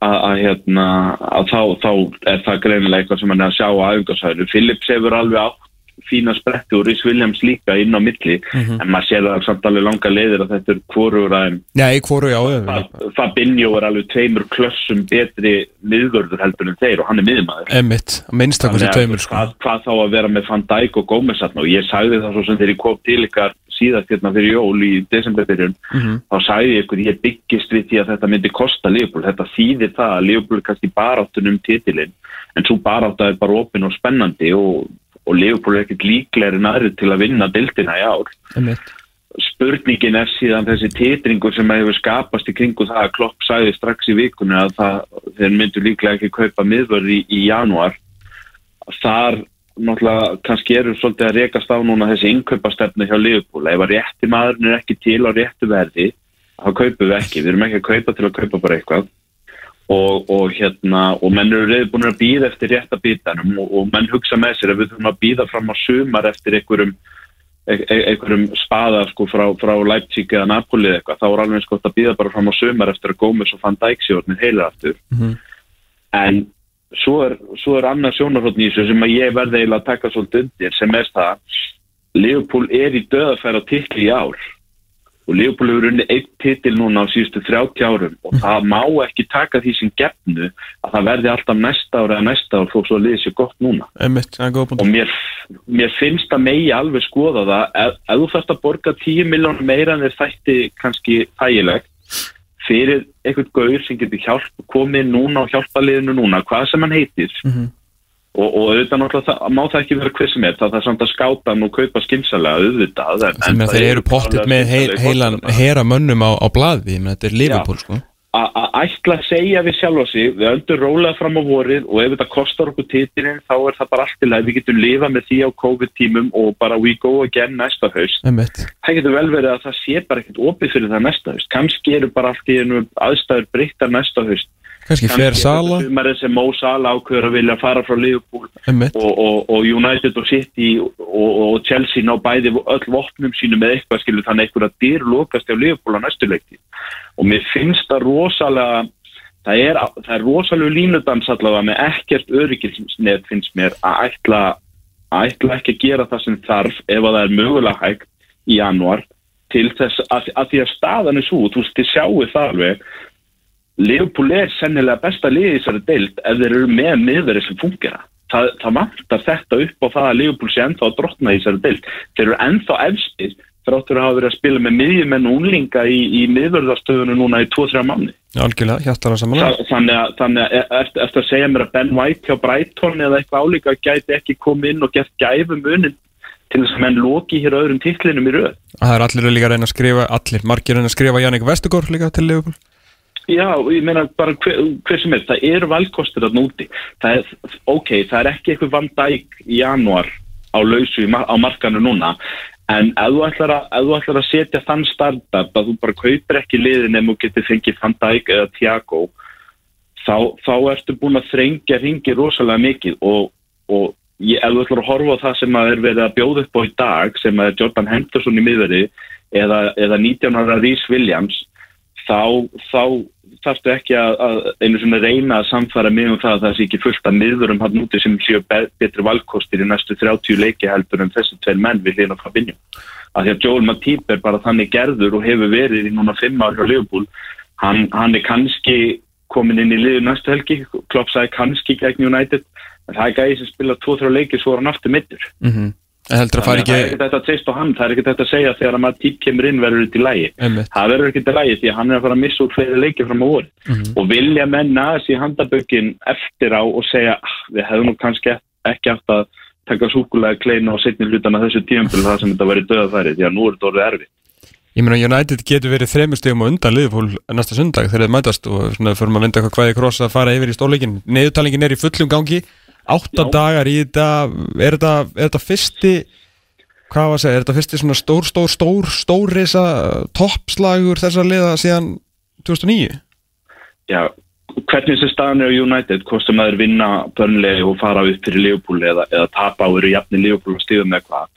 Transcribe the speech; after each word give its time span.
að, 0.04 0.34
hérna, 0.44 0.86
að 1.20 1.52
þá, 1.52 1.60
þá 1.84 1.92
er 2.32 2.42
það 2.44 2.62
greinilega 2.66 3.04
eitthvað 3.04 3.20
sem 3.22 3.30
hann 3.32 3.40
er 3.44 3.52
að 3.52 3.56
sjá 3.56 3.68
á 3.72 3.86
æfingarsæðu. 3.94 4.48
Phillips 4.52 4.90
hefur 4.92 5.16
alveg 5.16 5.40
átt 5.40 5.70
fína 6.10 6.34
spretti 6.34 6.74
og 6.76 6.88
Rhys 6.88 7.04
Williams 7.06 7.38
líka 7.46 7.76
inn 7.78 7.94
á 7.94 8.00
milli 8.02 8.40
Mhm. 8.52 8.80
en 8.82 8.88
maður 8.90 9.06
sér 9.08 9.22
það 9.22 9.44
samt 9.46 9.62
alveg 9.68 9.84
langa 9.86 10.10
leiðir 10.10 10.42
að 10.42 10.50
þetta 10.50 10.72
er 10.74 10.80
hvorur 10.92 11.30
að 11.30 11.44
í 11.94 12.00
hvoru, 12.02 12.28
já, 12.34 12.40
Fabinho 13.16 13.76
er 13.78 13.86
alveg 13.88 14.08
tveimur 14.10 14.44
klössum 14.50 15.04
betri 15.08 15.66
miðvörður 15.86 16.42
heldur 16.42 16.68
en 16.68 16.76
þeir 16.82 17.00
og 17.00 17.06
hann 17.06 17.18
er 17.22 17.28
miðmaður. 17.30 17.70
Emmitt, 17.70 18.24
í 18.32 18.88
að 18.90 18.92
tveimur 18.98 19.22
sko. 19.22 19.34
hvað, 19.62 19.84
þá 19.86 19.92
að 19.94 20.10
vera 20.10 20.28
með 20.28 20.48
Van 20.48 20.66
Dijk 20.66 20.96
og 20.96 21.06
Gómez 21.06 21.42
og 21.42 21.64
ég 21.70 21.86
sagði 21.88 22.20
það 22.20 22.32
svo 22.32 22.44
sem 22.44 22.56
þegar 22.58 22.74
ég 22.74 22.82
kom 22.84 22.98
til 23.04 23.20
ykkar 23.28 23.52
síðast 23.78 24.10
hérna 24.10 24.32
fyrir 24.34 24.52
jól 24.56 24.82
í 24.82 24.92
desemberbyrjun 25.12 25.74
Mhm. 25.92 26.20
þá 26.30 26.36
sagði 26.46 26.74
ég 26.74 26.84
ykkur 26.84 27.04
ég 27.04 27.20
byggist 27.22 27.70
við 27.72 27.86
því 27.90 28.00
að 28.00 28.10
þetta 28.14 28.30
myndi 28.32 28.50
kosta 28.50 28.88
Liverpool 28.90 29.24
þetta 29.24 29.46
þýðir 29.56 29.94
það 29.94 30.10
að 30.16 30.26
Liverpool 30.26 30.58
er 30.58 30.66
kannski 30.68 30.92
baráttunum 30.94 31.52
um 31.54 31.58
titilinn 31.58 32.12
en 32.56 32.64
svo 32.64 32.76
barátta 32.78 33.28
er 33.28 33.38
bara 33.40 33.60
opinn 33.64 33.84
og 33.84 33.92
spennandi 33.92 34.52
og, 34.54 34.90
og 35.26 35.34
Liverpool 35.34 35.76
er 35.76 35.84
ekkert 35.84 36.04
líklegri 36.04 36.56
en 36.60 36.68
aðri 36.70 36.92
til 36.96 37.10
að 37.10 37.22
vinna 37.24 37.48
dildina 37.48 37.96
í 37.98 38.04
ár. 38.06 38.30
Emmitt, 38.56 38.92
spurningin 39.40 40.14
er 40.14 40.30
síðan 40.38 40.66
þessi 40.68 40.90
titringur 40.94 41.54
sem 41.56 41.70
hefur 41.74 41.96
skapast 41.96 42.48
í 42.48 42.54
kringu 42.54 42.86
það 42.86 43.00
að 43.02 43.12
Klopp 43.16 43.42
sagði 43.42 43.72
strax 43.74 44.08
í 44.12 44.14
vikunni 44.14 44.54
að 44.54 44.74
það, 44.78 45.00
þeir 45.38 45.56
myndu 45.58 45.82
líklega 45.82 46.14
ekki 46.18 46.30
kaupa 46.30 46.62
miðvörð 46.62 47.10
í, 47.10 47.18
í 47.28 47.40
janúar. 47.48 47.96
Þar 49.02 49.40
náttúrulega 49.74 50.36
kannski 50.46 50.76
eru 50.78 50.94
svolítið 50.98 51.28
að 51.28 51.38
rekast 51.40 51.72
á 51.72 51.78
núna 51.82 52.08
þessi 52.12 52.30
innkaupastefni 52.30 53.08
hjá 53.10 53.16
Liverpool. 53.18 53.66
Ef 53.66 53.82
að 53.82 53.92
rétti 53.94 54.30
maðurinn 54.30 54.70
er 54.70 54.78
ekki 54.78 54.96
til 55.02 55.20
á 55.26 55.30
réttu 55.34 55.70
verði 55.70 56.12
þá 56.54 56.70
kaupum 56.70 57.08
við 57.08 57.16
ekki, 57.18 57.42
við 57.42 57.50
erum 57.52 57.64
ekki 57.66 57.80
að 57.80 57.88
kaupa 57.88 58.14
til 58.14 58.26
að 58.28 58.36
kaupa 58.38 58.60
bara 58.62 58.78
eitthvað. 58.78 59.08
Og, 59.94 60.30
og 60.32 60.54
hérna, 60.56 61.00
og 61.20 61.32
menn 61.34 61.50
eru 61.52 61.66
reyði 61.68 61.90
búin 61.92 62.06
að 62.08 62.20
býða 62.22 62.48
eftir 62.48 62.70
rétta 62.72 62.96
bítanum 62.96 63.58
og, 63.60 63.66
og 63.68 63.90
menn 63.92 64.08
hugsa 64.08 64.38
með 64.40 64.54
sér 64.56 64.72
að 64.72 64.78
við 64.80 64.94
þurfum 64.94 65.10
að 65.10 65.18
býða 65.20 65.44
fram 65.50 65.68
á 65.68 65.74
sumar 65.76 66.28
eftir 66.30 66.56
einhverjum 66.56 66.94
e- 67.68 67.82
e- 67.82 68.04
einhverjum 68.14 68.46
spaða 68.62 69.02
sko 69.10 69.26
frá, 69.28 69.44
frá 69.60 69.74
Leipzig 69.84 70.32
eða 70.32 70.48
Napoli 70.54 70.88
eða 70.88 71.02
eitthvað, 71.02 71.20
þá 71.20 71.26
er 71.28 71.42
alveg 71.44 71.68
gott 71.68 71.90
að 71.90 71.96
býða 71.98 72.16
bara 72.16 72.32
fram 72.32 72.48
á 72.48 72.54
sumar 72.56 72.94
eftir 72.94 73.12
að 73.12 73.20
Gómez 73.26 73.52
og 73.52 73.60
Van 73.60 73.76
Dijk 73.82 74.06
séu 74.06 74.16
orðnir 74.22 74.40
heilir 74.40 74.64
aftur. 74.70 74.96
Mhm. 75.12 75.36
en 76.14 76.44
svo 77.02 77.20
er, 77.26 77.36
svo 77.60 77.78
er 77.78 77.88
annað 77.90 78.18
sjónarhóttn 78.18 78.62
í 78.62 78.70
þessu 78.70 78.90
sem 78.90 79.06
að 79.06 79.14
ég 79.14 79.36
verði 79.36 79.60
eiginlega 79.62 79.82
að 79.82 79.88
taka 79.88 80.10
svolítið 80.14 80.44
undir 80.44 80.76
sem 80.78 80.98
er 80.98 81.08
það 81.14 81.62
Liverpool 82.14 82.68
er 82.70 82.94
í 82.94 83.06
döðafæra 83.10 83.62
titli 83.66 84.06
í 84.06 84.12
ár. 84.14 84.38
Og 85.24 85.38
Liverpool 85.38 85.70
hefur 85.72 85.86
unnið 85.88 86.10
einn 86.12 86.26
titil 86.42 86.74
núna 86.76 87.06
á 87.08 87.08
síðustu 87.08 87.40
30 87.46 87.80
árum 87.88 88.16
og 88.28 88.34
það 88.42 88.66
má 88.68 88.82
ekki 89.06 89.24
taka 89.32 89.62
því 89.64 89.72
sem 89.78 89.92
gefnu 89.96 90.50
að 90.84 90.92
það 90.92 91.06
verði 91.08 91.30
alltaf 91.32 91.58
næsta 91.62 92.02
ár 92.02 92.12
eða 92.12 92.26
næsta 92.28 92.60
ár 92.60 92.68
þó 92.68 92.76
svo 92.84 92.98
að 92.98 93.06
liði 93.06 93.20
sér 93.22 93.36
gott 93.40 93.56
núna. 93.64 93.88
Góð 94.52 94.76
og 94.76 94.84
mér, 94.90 95.14
mér 95.64 95.96
finnst 95.96 96.36
að 96.36 96.44
megi 96.44 96.68
alveg 96.76 97.06
skoða 97.08 97.46
það. 97.48 97.64
Ef, 97.86 97.96
ef 98.04 98.20
þú 98.20 98.28
þarfst 98.34 98.54
að 98.54 98.62
borga 98.68 98.94
10 99.00 99.32
miljónum 99.32 99.72
meira 99.72 99.96
en 99.96 100.04
þeir 100.04 100.18
þætti 100.20 100.58
kannski 100.82 101.18
þægilegt 101.40 101.88
fyrir 102.68 103.04
eitthvað 103.24 103.50
gaur 103.58 103.82
sem 103.86 103.98
getur 104.00 104.20
hjálp, 104.26 104.52
komið 104.72 105.08
núna 105.10 105.44
og 105.44 105.50
hjálpa 105.52 105.82
liðinu 105.84 106.14
núna, 106.20 106.42
hvað 106.48 106.70
sem 106.70 106.80
hann 106.86 106.94
heitir 106.96 107.32
Mhm. 107.44 107.66
og, 108.34 108.48
og 108.48 108.70
auðvitað 108.72 108.98
náttúrulega 109.02 109.26
það, 109.28 109.52
má 109.54 109.62
það 109.70 109.80
ekki 109.82 109.98
vera 110.00 110.10
hver 110.18 110.32
sem 110.32 110.44
er, 110.44 110.56
það 110.58 110.74
er 110.74 110.86
samt 110.88 111.04
að 111.04 111.12
skáta 111.12 111.52
hann 111.52 111.62
og 111.62 111.72
kaupa 111.76 112.00
skimsalega 112.02 112.62
auðvitað 112.64 113.20
það 113.20 113.68
þeir 113.74 113.86
eru 113.90 114.02
klárlega 114.02 114.48
með 114.54 114.64
heilan 115.04 115.38
hera 115.60 115.84
mönnum 115.84 116.24
á, 116.26 116.30
á 116.42 116.46
blaði, 116.50 116.98
menn 116.98 117.14
þetta 117.14 117.30
er 117.30 117.38
Liverpool 117.38 117.78
sko. 117.78 118.00
Að 118.34 118.56
að 118.58 118.76
ætla 118.80 119.16
að 119.18 119.26
segja 119.28 119.62
við 119.64 119.76
sjálfa 119.78 120.04
sig 120.10 120.32
við 120.38 120.48
öndur 120.50 120.80
rólega 120.82 121.18
fram 121.18 121.38
á 121.38 121.42
vorið 121.46 121.86
og 121.86 122.00
ef 122.02 122.14
þetta 122.14 122.26
kostar 122.32 122.70
okkur 122.72 122.88
titilinn 122.90 123.42
þá 123.46 123.54
er 123.56 123.78
það 123.78 123.90
bara 123.92 124.06
allt 124.06 124.26
í 124.26 124.30
lagi. 124.30 124.46
Við 124.48 124.58
getum 124.58 124.80
lifað 124.82 125.14
með 125.14 125.28
því 125.28 125.38
á 125.46 125.48
COVID-tímum 125.64 126.32
og 126.40 126.50
bara 126.62 126.80
we 126.80 126.96
go 127.04 127.14
again 127.26 127.54
næsta 127.60 127.92
haust. 127.94 128.26
Það 128.26 128.98
getur 128.98 129.16
vel 129.18 129.30
verið 129.36 129.52
að 129.52 129.64
það 129.68 129.78
sé 129.82 130.04
bara 130.08 130.24
ekkert 130.24 130.42
opið 130.50 130.74
fyrir 130.74 130.92
það 130.94 131.06
næsta 131.06 131.36
haust. 131.36 131.50
Kannski 131.54 131.96
eru 132.00 132.10
bara 132.14 132.34
allt 132.34 132.50
í 132.50 132.58
einu 132.58 132.84
aðstæður 133.06 133.50
breyttar 133.54 133.94
næsta 133.94 134.26
haust 134.26 134.50
kannski 134.88 135.10
fer 135.12 135.36
Sala. 135.38 135.78
sumarið 135.82 136.18
sem 136.20 136.34
Mo 136.34 136.46
Sala 136.58 136.94
ákveður 136.96 137.28
að 137.28 137.36
vilja 137.38 137.56
fara 137.60 137.84
frá 137.86 137.94
Liverpool 137.98 138.48
og, 138.48 139.12
og, 139.12 139.38
og 139.48 139.68
United 139.68 140.18
og 140.20 140.26
City 140.28 140.72
og, 140.80 140.90
og 141.06 141.62
Chelsea 141.68 142.04
ná 142.04 142.14
bæði 142.20 142.52
öll 142.60 142.90
vopnum 142.92 143.32
sínu 143.38 143.60
með 143.60 143.78
eitthvað 143.78 144.04
skilur 144.04 144.26
þannig 144.26 144.48
eitthvað 144.48 144.68
að 144.68 144.76
dyr 144.84 145.06
lokast 145.14 145.48
hjá 145.48 145.56
Liverpool 145.56 145.96
á 145.96 146.04
næstu 146.04 146.28
leikti 146.30 146.60
og 147.16 147.30
mér 147.30 147.46
finnst 147.52 147.88
það 147.90 148.06
rosalega 148.08 148.84
það 149.44 149.64
er, 149.68 149.80
það 150.02 150.14
er 150.18 150.26
rosalega 150.26 150.76
línudans 150.78 151.32
allavega 151.32 151.68
með 151.70 151.80
ekkert 151.88 152.36
öryggilsnef 152.42 153.26
finnst 153.30 153.56
mér 153.58 153.76
að 153.84 154.10
ætla 154.10 154.42
að 155.14 155.32
ætla 155.32 155.58
ekki 155.58 155.74
að 155.74 155.82
gera 155.82 156.08
það 156.10 156.24
sem 156.24 156.38
þarf 156.46 156.78
ef 156.88 157.00
að 157.00 157.10
það 157.10 157.22
er 157.22 157.36
mögulega 157.40 157.80
hægt 157.82 158.08
í 158.44 158.58
januar 158.58 159.04
til 159.54 159.68
þess 159.78 160.02
að, 160.10 160.30
að 160.34 160.48
því 160.50 160.62
að 160.64 160.72
staðan 160.72 161.20
er 161.20 161.26
svo, 161.26 161.42
þú 161.52 161.62
veist, 161.62 161.76
þið 161.78 161.90
sjáu 161.92 162.24
það 162.32 162.48
alveg 162.50 162.86
Liverpool 163.82 164.34
er 164.34 164.52
sennilega 164.60 165.02
besta 165.02 165.30
liðið 165.32 165.54
í 165.54 165.56
þessari 165.58 165.80
deild 165.88 166.20
ef 166.22 166.36
þeir 166.38 166.50
eru 166.50 166.68
með 166.70 167.00
miðveri 167.08 167.42
sem 167.46 167.58
fungera. 167.58 168.04
Það, 168.32 168.52
það 168.62 168.76
vantar 168.78 169.24
þetta 169.24 169.58
upp 169.64 169.84
á 169.84 169.88
það 169.94 170.06
að 170.10 170.20
Liverpool 170.20 170.52
sé 170.52 170.62
ennþá 170.64 170.86
að 170.86 170.94
drotna 171.00 171.34
í 171.34 171.40
þessari 171.40 171.64
deild. 171.64 171.90
Þeir 172.14 172.24
eru 172.26 172.38
ennþá 172.46 172.78
efstir 172.86 173.34
þráttur 173.64 173.98
að 173.98 174.04
hafa 174.04 174.16
verið 174.18 174.28
að 174.28 174.36
spila 174.36 174.62
með 174.62 174.74
miðjumenn 174.78 175.28
og 175.28 175.36
unglinga 175.38 175.84
í, 175.88 175.98
í 176.20 176.22
miðvörðastöðunum 176.34 177.20
núna 177.22 177.40
í 177.44 177.48
2-3 177.54 177.84
manni. 177.88 178.12
algjörlega, 178.36 178.84
hjartar 178.84 179.14
að 179.14 179.20
samanlega 179.22 179.54
Þa, 179.54 179.66
þannig 179.70 180.00
að, 180.00 180.10
þannig 180.18 180.44
að 180.44 180.74
eftir, 180.80 181.04
eftir 181.06 181.22
að 181.22 181.28
segja 181.30 181.50
mér 181.52 181.64
að 181.64 181.72
Ben 181.76 181.94
White 181.96 182.28
hjá 182.28 182.40
Brighton 182.42 183.04
eða 183.06 183.20
eitthvað 183.20 183.46
álíka 183.48 183.76
gæti 183.80 184.16
ekki 184.18 184.36
komið 184.36 184.74
inn 184.74 184.84
og 184.84 184.92
gert 184.92 185.12
gæfum 185.22 185.64
unin 185.64 185.96
til 186.52 186.60
þess 186.60 186.76
að 186.76 186.84
menn 186.84 187.00
loki 187.00 187.40
hér 187.40 187.56
öðrum 187.56 187.80
titlinum 187.82 188.28
í 188.28 188.36
röð. 188.36 188.52
Það 188.76 188.94
er 188.98 189.06
allir 189.06 189.32
líka 189.32 189.48
að 189.48 189.54
reyna 189.54 189.68
að 189.70 189.72
skrifa, 189.72 190.06
allir, 190.18 190.46
margir 190.52 190.76
reyna 190.76 190.90
að 190.90 190.96
skrifa 190.98 191.24
Jannik 191.24 191.48
Vestegård 191.48 191.94
líka 191.94 192.12
til 192.12 192.28
Liverpool 192.28 192.58
Já, 193.24 193.56
ég 193.72 193.84
meina 193.84 194.04
bara 194.18 194.34
hver, 194.36 194.58
hver 194.84 195.00
sem 195.00 195.14
er, 195.16 195.22
það 195.24 195.46
eru 195.48 195.68
valkostir 195.70 196.26
að 196.26 196.36
núti. 196.36 196.66
Það 197.00 197.20
er, 197.20 197.54
ok, 197.72 197.92
það 198.10 198.18
er 198.20 198.30
ekki 198.34 198.52
eitthvað 198.52 198.74
vandæk 198.74 199.38
í 199.46 199.62
janúar 199.62 200.10
á 200.54 200.58
lausu 200.60 201.06
á 201.08 201.34
markanu 201.40 201.80
núna, 201.82 202.14
en 202.70 202.92
ef 202.94 203.10
þú 203.10 203.24
ætlar 203.26 203.52
að, 203.56 203.64
þú 203.74 203.96
ætlar 203.98 204.20
að 204.20 204.28
setja 204.28 204.62
þann 204.68 204.84
standard 204.86 205.56
að 205.56 205.70
þú 205.70 205.74
bara 205.82 205.96
kaupir 205.98 206.40
ekki 206.40 206.60
liðin 206.60 207.00
ef 207.00 207.08
þú 207.08 207.16
getur 207.24 207.46
fengið 207.48 207.80
vandæk 207.80 208.30
eða 208.36 208.50
Tiago, 208.58 209.00
þá, 210.04 210.16
þá 210.44 210.54
ertu 210.74 210.96
búin 211.00 211.18
að 211.18 211.30
þrengja 211.32 211.80
ringi 211.82 212.14
rosalega 212.14 212.64
mikið 212.68 213.00
og, 213.00 213.32
og 213.72 213.88
ég, 214.20 214.38
ef 214.38 214.52
þú 214.52 214.62
ætlar 214.66 214.84
að 214.84 214.90
horfa 214.92 215.16
á 215.18 215.22
það 215.24 215.40
sem 215.40 215.58
að 215.58 215.72
er 215.72 215.82
verið 215.88 216.04
að 216.04 216.14
bjóða 216.20 216.44
upp 216.44 216.60
á 216.60 216.60
í 216.62 216.72
dag, 216.84 217.18
sem 217.24 217.40
að 217.40 217.50
er 217.50 217.58
Jordan 217.62 217.90
Henderson 217.90 218.38
í 218.38 218.46
miðveri 218.46 218.84
eða, 219.34 219.60
eða 219.80 219.98
19 219.98 220.38
ára 220.38 220.60
Rhys 220.60 220.86
Williams, 220.92 221.40
þá, 222.06 222.46
þá 222.70 222.84
þarftu 223.44 223.70
ekki 223.74 223.94
að, 223.98 224.14
að 224.26 224.38
einu 224.64 224.80
svona 224.80 225.00
reyna 225.02 225.38
að 225.40 225.48
samfara 225.50 225.90
mig 225.92 226.08
um 226.10 226.18
það 226.22 226.32
að 226.36 226.42
það 226.44 226.56
sé 226.56 226.64
ekki 226.66 226.80
fullt 226.82 227.08
að 227.10 227.18
miðurum 227.20 227.60
hann 227.62 227.78
úti 227.84 228.00
sem 228.02 228.16
séu 228.24 228.40
be- 228.48 228.70
betri 228.82 229.04
valkostir 229.06 229.62
í 229.62 229.68
næstu 229.68 229.96
30 230.00 230.40
leiki 230.40 230.70
heldur 230.70 231.04
en 231.04 231.12
þessi 231.14 231.38
tveir 231.44 231.60
menn 231.60 231.82
við 231.84 232.00
hlýna 232.00 232.16
Fabinho. 232.22 232.56
Af 233.14 233.24
því 233.24 233.34
að 233.36 233.44
Joel 233.46 233.68
Matip 233.68 234.10
er 234.10 234.20
bara 234.24 234.40
þannig 234.42 234.72
gerður 234.74 235.20
og 235.20 235.24
hefur 235.28 235.52
verið 235.52 235.86
í 235.86 235.94
núna 235.94 236.16
fimm 236.18 236.42
ár 236.42 236.56
hjá 236.58 236.66
Liverpool. 236.66 237.06
Hann, 237.62 237.86
hann 237.92 238.14
er 238.16 238.24
kannski 238.26 239.00
komin 239.30 239.60
inn 239.62 239.72
í 239.72 239.78
liðu 239.78 240.02
næstu 240.02 240.32
helgi, 240.34 240.64
Klopp 240.90 241.12
sagði 241.12 241.30
kannski 241.36 241.76
gegn 241.78 242.08
United, 242.08 242.42
en 242.88 242.96
það 242.98 243.06
er 243.06 243.16
gæði 243.20 243.38
sem 243.38 243.50
spila 243.52 243.76
2-3 243.84 244.10
leiki 244.10 244.40
svo 244.42 244.54
er 244.54 244.62
hann 244.62 244.72
aftur 244.74 244.90
mittur. 244.94 245.30
mm 245.40 245.70
En 245.70 245.83
heldur 246.10 246.40
að 246.40 246.44
fara 246.44 246.60
að 246.60 246.68
Það 246.68 246.74
er 246.74 246.80
ekki 246.84 246.84
ekki 246.84 247.00
þetta 247.02 247.18
að 247.18 247.26
treysta 247.28 247.52
á 247.52 247.58
hann, 247.58 247.74
það 247.74 247.84
er 247.84 247.94
ekki 247.94 248.06
þetta 248.08 248.24
að 248.24 248.30
segja 248.30 248.54
þegar 248.58 248.76
að 248.76 248.82
Matip 248.84 249.20
kemur 249.24 249.48
inn 249.48 249.62
verður 249.62 249.84
þetta 249.84 249.98
í 249.98 250.04
lægi. 250.04 250.28
Það 250.74 250.90
verður 250.92 251.08
ekki 251.10 251.22
til 251.24 251.36
lægi 251.38 251.54
því 251.60 251.70
að 251.70 251.78
hann 251.78 251.90
er 251.90 251.96
að 251.96 252.04
fara 252.04 252.16
að 252.18 252.22
missa 252.24 252.44
úr 252.44 252.54
fleiri 252.54 252.82
leiki 252.82 253.06
fram 253.08 253.24
á 253.24 253.26
voru. 253.28 253.48
Mhm. 253.68 253.86
Og 253.96 254.10
vilja 254.10 254.46
menn 254.46 254.82
aðeins 254.84 255.08
í 255.08 255.20
handabökin 255.22 255.88
eftir 256.14 256.50
á 256.52 256.62
og 256.62 256.84
segja 256.90 257.14
"Ah, 257.16 257.36
við 257.50 257.64
hefum 257.70 257.86
nú 257.88 257.96
kannski 257.96 258.36
ekki 258.64 258.92
átt 258.92 259.08
að 259.08 259.26
taka 259.66 259.88
súkulega 259.88 260.40
kleina 260.40 260.74
og 260.74 260.80
setni 260.80 261.08
hlutan 261.08 261.36
að 261.36 261.48
þessu 261.48 261.64
tíumfél 261.64 262.04
það 262.04 262.20
sem 262.20 262.34
þetta 262.34 262.50
verið 262.52 262.68
döðafæri 262.68 263.16
því 263.16 263.24
að 263.24 263.34
nú 263.34 263.48
er 263.48 263.56
þetta 263.56 263.70
orðið 263.70 263.88
erfið. 263.88 264.10
Ég 264.74 264.82
meina 264.82 265.06
United 265.06 265.44
getur 265.46 265.70
verið 265.70 265.92
þremur 265.92 266.18
stegum 266.18 266.42
á 266.42 266.50
undan 266.50 266.74
Liverpool 266.74 267.08
næsta 267.30 267.54
sundag 267.54 267.86
þegar 267.86 268.08
þeir 268.08 268.14
mætast 268.16 268.48
og 268.50 268.74
svona 268.74 268.96
fyrir 268.98 269.14
að 269.14 269.22
vinda 269.22 269.40
eitthvað 269.40 269.54
hvaði 269.54 269.76
kross 269.78 270.00
að 270.02 270.10
fara 270.10 270.34
yfir 270.34 270.50
í 270.50 270.56
stórleikin 270.56 270.96
Neðutalingin 271.06 271.62
er 271.62 271.74
í 271.76 271.78
fullum 271.78 272.10
gangi 272.10 272.40
átta 272.84 273.28
dagar 273.32 273.70
í 273.70 273.78
þetta 273.82 274.08
er 274.60 274.76
þetta, 274.76 274.94
er 275.14 275.28
þetta 275.28 275.42
fyrsti 275.42 275.94
hvað 276.92 277.08
var 277.10 277.16
að 277.16 277.22
segja, 277.24 277.36
er 277.36 277.44
þetta 277.44 277.56
fyrsti 277.58 277.80
svona 277.80 277.96
stór, 277.98 278.28
stór, 278.28 278.50
stór 278.52 278.90
stórrisa 278.92 279.64
toppslagur 280.16 281.00
þessar 281.02 281.28
liða 281.28 281.56
síðan 281.60 281.94
2009 282.46 283.00
Já, 283.90 284.08
hvernig 284.70 284.96
þessi 284.96 285.12
staðan 285.12 285.44
er 285.44 285.52
á 285.52 285.60
United, 285.60 286.04
hvort 286.08 286.24
sem 286.24 286.36
maður 286.38 286.60
vinna 286.62 286.88
börnlegi 287.18 287.64
og 287.66 287.78
fara 287.80 288.04
upp 288.08 288.26
fyrir 288.26 288.44
Liverpool 288.46 288.82
eða, 288.82 289.06
eða 289.10 289.30
tapa 289.34 289.68
og 289.68 289.80
eru 289.82 289.94
jafni 289.94 290.20
Liverpool 290.22 290.58
og 290.58 290.64
stíðum 290.64 290.92
með 290.94 291.08
hvað. 291.08 291.30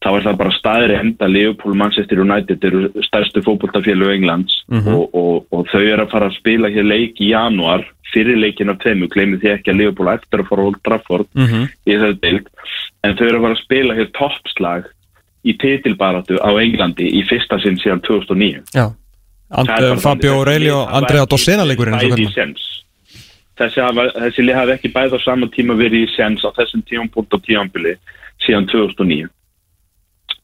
þá 0.00 0.10
er 0.10 0.26
það 0.26 0.36
bara 0.40 0.56
staðri 0.56 0.98
enda 0.98 1.28
Liverpool, 1.28 1.74
Manchester 1.76 2.22
United 2.22 2.64
eru 2.64 2.86
stærstu 3.04 3.42
fótboltafélög 3.46 4.14
Englands 4.16 4.60
og, 4.70 5.08
og, 5.12 5.34
og 5.50 5.66
þau 5.72 5.82
eru 5.82 6.04
að 6.04 6.12
fara 6.14 6.30
að 6.30 6.38
spila 6.38 6.70
hér 6.72 6.86
leik 6.88 7.20
í 7.20 7.32
januar 7.34 7.84
fyrir 8.12 8.36
leikin 8.40 8.70
af 8.70 8.78
tveimu, 8.82 9.08
gleymið 9.08 9.40
því 9.42 9.50
ekki 9.54 9.70
að 9.72 9.76
Liverpool 9.80 10.08
á 10.10 10.14
eftir 10.18 10.40
að 10.42 10.48
fara 10.48 10.62
Old 10.68 10.80
Trafford 10.84 11.26
Mhm. 11.34 11.68
í 11.86 11.92
þessu 11.96 12.20
deild, 12.20 12.46
en 13.04 13.16
þau 13.16 13.26
eru 13.28 13.38
að 13.38 13.42
fara 13.42 13.54
að 13.54 13.62
spila 13.64 13.94
hér 13.94 14.10
toppslag 14.18 14.84
í 15.44 15.52
titilbaratu 15.56 16.36
á 16.42 16.50
Englandi 16.60 17.06
í 17.16 17.22
fyrsta 17.28 17.60
sinn 17.62 17.78
síðan 17.78 18.02
2009 18.02 18.62
Já 18.74 18.92
And, 19.52 19.66
bara 19.66 19.96
Fabio. 19.96 20.34
Aurelio 20.38 20.76
og 20.84 20.92
Andrea 20.94 21.24
Dossena 21.26 21.64
leikurinn. 21.66 21.96
Þessi, 23.58 23.80
þessi 24.16 24.44
lið 24.46 24.54
hafi 24.56 24.72
ekki 24.76 24.92
bæði 24.94 25.18
á 25.18 25.24
sama 25.24 25.46
tíma 25.52 25.74
verið 25.76 26.06
í 26.06 26.16
sens 26.16 26.44
á 26.46 26.50
þessum 26.54 26.84
tímapunkt 26.86 27.34
og 27.34 27.42
tímambili 27.44 27.96
síðan 28.46 28.68
2009 28.70 29.28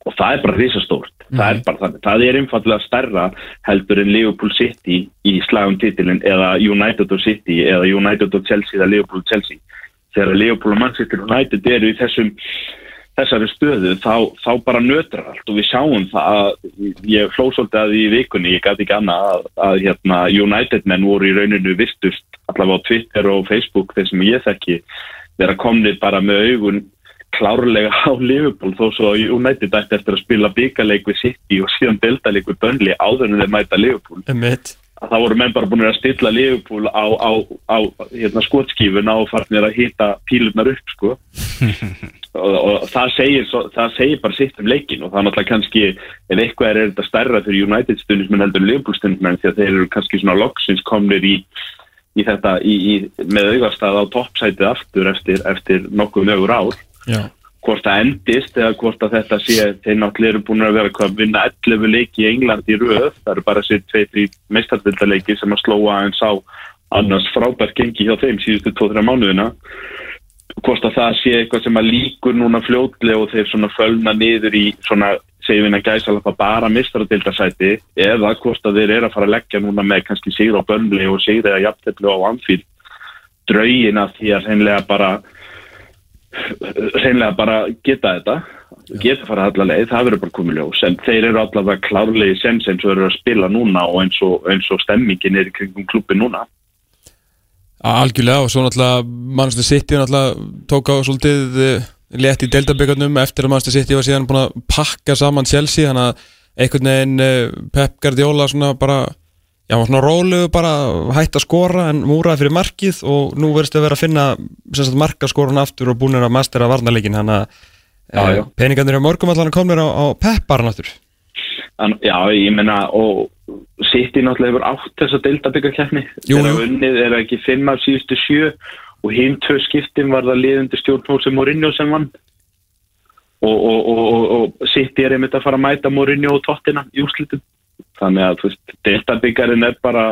og 0.04 0.12
það 0.18 0.32
er 0.34 0.42
bara 0.42 0.58
risastórt 0.58 1.15
það 1.32 1.48
er 1.48 1.60
bara 1.66 1.80
þannig, 1.82 2.00
það 2.06 2.24
er 2.26 2.38
einfallega 2.40 2.86
stærra 2.86 3.26
heldur 3.68 4.00
en 4.02 4.12
Liverpool 4.14 4.54
City 4.56 5.02
í 5.26 5.36
slagum 5.48 5.78
titilin 5.82 6.22
eða 6.26 6.54
United 6.62 7.12
og 7.12 7.22
City 7.24 7.62
eða 7.66 7.86
United 7.90 8.34
og 8.34 8.48
Chelsea 8.48 8.80
eða 8.80 8.90
Liverpool 8.94 9.22
og 9.24 9.30
Chelsea. 9.30 9.60
Þegar 10.16 10.40
Liverpool 10.40 10.76
og 10.76 10.82
Manchester 10.84 11.22
United 11.26 11.70
eru 11.70 11.92
í 11.92 11.96
þessum 11.98 12.32
þessari 13.16 13.48
stöðu 13.48 13.94
þá, 14.04 14.14
þá 14.44 14.50
bara 14.66 14.82
nötrar 14.84 15.30
allt. 15.32 15.44
Og 15.48 15.58
við 15.58 15.68
sjáum 15.70 16.06
það 16.12 16.40
að 16.40 17.06
ég 17.08 17.36
hló 17.36 17.48
svolítið 17.48 17.80
að 17.80 17.94
í 17.96 18.06
vikunni, 18.12 18.54
ég 18.56 18.64
gæti 18.64 18.84
ekki 18.84 18.96
annað 18.98 19.28
að, 19.30 19.46
að 19.68 19.76
hérna, 19.86 20.22
United 20.46 20.88
menn 20.88 21.06
voru 21.08 21.30
í 21.30 21.36
rauninu 21.36 21.76
vistust 21.78 22.40
allavega 22.52 22.78
á 22.78 22.86
Twitter 22.86 23.30
og 23.32 23.46
Facebook 23.48 23.96
þeir 23.96 24.10
sem 24.10 24.26
ég 24.26 24.44
þekki 24.44 24.80
vera 25.40 25.56
komnið 25.60 25.98
bara 26.00 26.20
með 26.24 26.52
augun 26.52 26.84
klárlega 27.36 27.92
á 27.92 28.12
Liverpool 28.18 28.74
þó 28.78 28.88
svo 28.96 29.12
United 29.14 29.76
ætti 29.76 29.98
eftir 29.98 30.16
að 30.16 30.24
spila 30.24 30.52
byggarleik 30.56 31.06
við 31.08 31.22
City 31.22 31.60
og 31.62 31.70
síðan 31.76 32.00
deltaleik 32.02 32.50
við 32.50 32.60
Burnley 32.64 32.98
áður 32.98 33.30
en 33.30 33.40
þeir 33.42 33.54
mæta 33.54 33.80
Liverpool. 33.80 34.24
Það 34.96 35.22
voru 35.22 35.36
menn 35.36 35.52
bara 35.52 35.68
búin 35.68 35.84
að 35.84 35.98
stilla 35.98 36.30
Liverpool 36.32 36.88
á, 36.88 37.04
á, 37.20 37.30
á 37.68 37.78
hérna, 38.14 38.42
skotskífuna 38.44 39.18
og 39.20 39.28
farnir 39.28 39.66
að 39.68 39.76
hita 39.76 40.14
pílunar 40.28 40.72
upp 40.72 40.94
sko. 40.94 41.16
Og, 42.36 42.52
og 42.52 42.82
það, 42.92 43.12
segir, 43.16 43.44
svo, 43.48 43.62
það 43.72 43.94
segir 43.96 44.18
bara 44.20 44.36
sitt 44.36 44.58
um 44.60 44.66
leikin 44.68 45.04
og 45.06 45.08
það 45.08 45.18
er 45.18 45.24
náttúrulega 45.24 45.48
kannski 45.48 45.84
ef 45.88 46.40
eitthvað 46.42 46.68
er, 46.68 46.80
þetta 46.90 47.04
stærra 47.06 47.40
fyrir 47.46 47.64
United 47.64 48.02
stundismenn 48.02 48.44
heldur 48.44 48.60
en 48.60 48.68
Liverpool 48.68 48.98
stundismenn 48.98 49.38
því 49.40 49.48
að 49.48 49.60
þeir 49.60 49.70
eru 49.70 49.86
kannski 49.94 50.20
svona 50.20 50.34
loksins 50.36 50.82
komnir 50.84 51.24
í, 51.24 51.32
í 52.12 52.26
þetta 52.26 52.52
í, 52.60 52.74
í, 52.76 52.96
með 53.24 53.54
augastað 53.54 53.96
á 53.96 54.04
toppsætið 54.12 54.68
aftur 54.68 55.08
eftir, 55.14 55.40
eftir 55.48 55.88
nokkuð 55.88 56.28
mögur 56.28 56.52
ár 56.52 56.76
Já. 57.06 57.26
Hvort 57.66 57.82
það 57.82 58.00
endist 58.04 58.58
eða 58.60 58.76
hvort 58.78 59.02
að 59.02 59.14
þetta 59.16 59.38
sé 59.42 59.66
þeir 59.82 59.98
náttúrulega 59.98 60.32
eru 60.34 60.42
búin 60.46 60.66
að 60.66 60.76
vera 60.78 60.92
að 61.06 61.16
vinna 61.18 61.42
11 61.48 61.90
leiki 61.90 62.22
í 62.22 62.28
England 62.30 62.70
í 62.70 62.78
röð. 62.78 63.10
Það 63.24 63.32
eru 63.32 63.44
bara 63.46 63.62
sér 63.66 63.82
2-3 63.90 64.26
meistardildaleiki 64.54 65.36
sem 65.40 65.54
að 65.56 65.62
slóa 65.64 66.00
en 66.06 66.14
sá 66.14 66.28
annars 66.94 67.26
frábært 67.34 67.74
gengi 67.78 68.06
hjá 68.06 68.14
þeim 68.20 68.38
síðustu 68.42 68.70
2-3 68.78 69.02
mánuðina. 69.06 69.48
Hvort 70.62 70.86
að 70.86 70.94
það 70.94 71.18
sé 71.20 71.32
eitthvað 71.40 71.66
sem 71.66 71.80
að 71.80 71.90
líkur 71.90 72.38
núna 72.38 72.62
fljótlega 72.64 73.24
og 73.24 73.32
þeir 73.34 73.50
svona 73.50 73.72
fölna 73.74 74.14
niður 74.14 74.54
í 74.54 74.66
svona 74.86 75.16
segjum 75.46 75.66
við 75.68 75.78
að 75.78 75.84
gæsa 75.86 76.12
alveg 76.12 76.38
bara 76.38 76.70
mistardildasæti 76.72 77.72
eða 78.06 78.32
hvort 78.40 78.66
að 78.66 78.80
þeir 78.80 78.94
eru 78.96 79.08
að 79.08 79.14
fara 79.14 79.28
að 79.28 79.34
leggja 79.36 79.60
núna 79.62 79.84
með 79.86 80.06
kannski 80.08 80.32
sigur 80.34 80.62
á 80.62 80.68
bönli 80.68 81.06
og 81.10 81.20
sigur 81.22 81.50
eða 81.50 81.62
jafntefni 81.68 82.10
á 82.10 82.18
anfíl 82.30 82.62
draugin 83.46 84.00
af 84.02 84.14
því 84.16 84.32
að 84.34 84.48
hreinlega 84.48 84.86
bara 84.88 85.10
reynlega 87.02 87.32
bara 87.36 87.58
geta 87.84 88.18
þetta 88.18 88.36
geta 89.02 89.26
fara 89.26 89.48
allar 89.50 89.68
leið, 89.70 89.88
það 89.90 90.04
verður 90.08 90.22
bara 90.22 90.36
komið 90.38 90.58
ljós. 90.60 90.82
En 90.86 90.98
þeir 91.06 91.28
eru 91.30 91.40
allavega 91.42 91.82
klárlega 91.86 92.34
í 92.34 92.38
sens 92.40 92.68
eins 92.70 92.84
og 92.86 92.92
eru 92.94 93.08
að 93.08 93.16
spila 93.16 93.48
núna 93.50 93.82
og 93.90 94.04
eins 94.04 94.18
og, 94.24 94.46
eins 94.50 94.68
og 94.74 94.82
stemmingin 94.84 95.38
er 95.40 95.50
í 95.50 95.54
kringum 95.56 95.88
klubbi 95.90 96.18
núna. 96.18 96.44
Algjörlega 97.86 98.46
og 98.46 98.52
svo 98.52 98.64
náttúrulega 98.64 99.02
Manchester 99.06 99.66
City 99.66 99.98
náttúrulega 99.98 100.46
tók 100.70 100.90
á 100.90 100.94
svolítið 101.06 101.60
eh, 101.66 101.90
létt 102.22 102.46
í 102.46 102.50
deildaböggarnum 102.50 103.20
eftir 103.22 103.46
að 103.46 103.54
Manchester 103.54 103.76
City 103.76 103.98
var 103.98 104.06
síðan 104.06 104.28
búin 104.30 104.42
að 104.44 104.56
pakka 104.70 105.18
saman 105.18 105.48
Chelsea 105.48 105.90
þannig 105.90 106.08
að 106.08 106.24
einhvern 106.56 106.90
veginn 106.90 107.22
eh, 107.26 107.54
Pep 107.74 107.98
Guardiola 108.02 108.48
svona 108.50 108.72
bara 108.78 109.02
já, 109.66 109.76
svona 109.76 110.02
róluðu 110.04 110.50
bara 110.54 110.72
hætt 111.16 111.38
að 111.38 111.46
skora 111.46 111.88
en 111.92 112.04
múraði 112.06 112.44
fyrir 112.44 112.56
markið 112.56 113.00
og 113.12 113.34
nú 113.38 113.52
verðist 113.56 113.78
að 113.78 113.86
vera 113.88 113.98
að 113.98 114.04
finna 114.04 114.26
markaskorun 115.02 115.62
aftur 115.62 115.92
og 115.92 116.00
búin 116.00 116.18
að 116.18 116.30
mastera 116.34 116.70
varnarleikin 116.70 117.18
þannig 117.18 117.58
að 118.14 118.38
eh, 118.38 118.44
peningarnir 118.58 119.00
á 119.02 119.06
morgum 119.06 119.32
allan 119.32 119.54
komnir 119.54 119.82
á, 119.82 119.86
á 119.86 120.04
Pep 120.14 120.46
bara 120.48 120.66
náttúr 120.66 120.90
en, 121.82 121.98
Já, 122.04 122.16
ég 122.32 122.54
menna 122.54 122.86
og 122.94 123.28
City 123.92 124.22
náttúrulega 124.24 124.54
hefur 124.54 124.66
átt 124.70 124.98
þess 125.00 125.18
að 125.18 125.26
delta 125.28 125.54
byggjarkeppni 125.54 126.04
Jú, 126.26 126.40
þeirra 126.40 126.66
unnið 126.66 127.00
er 127.04 127.20
ekki 127.20 127.42
fimm 127.44 127.70
af 127.70 127.82
síðustu 127.84 128.18
sjö 128.22 128.52
og 129.06 129.12
hinn 129.14 129.36
tvö 129.42 129.58
skiptin 129.66 130.10
var 130.10 130.26
það 130.26 130.40
liðundi 130.42 130.80
stjórnmól 130.80 131.20
sem 131.22 131.36
Mourinho 131.36 131.72
sem 131.76 131.92
vann. 131.92 132.08
Og, 133.44 133.52
og, 133.52 133.88
og, 133.92 134.00
og, 134.08 134.24
og 134.36 134.70
City 134.72 135.04
er 135.04 135.14
einmitt 135.14 135.36
að 135.36 135.44
fara 135.44 135.58
að 135.58 135.66
mæta 135.66 135.92
Mourinho 135.92 136.38
og 136.38 136.42
Tottina 136.46 136.86
í 136.96 137.04
úrslitum 137.04 137.42
þannig 138.00 138.26
að 138.26 138.40
þú 138.40 138.50
veist, 138.50 138.74
deltabyggjarinn 138.86 139.66
er 139.66 139.76
bara 139.84 140.06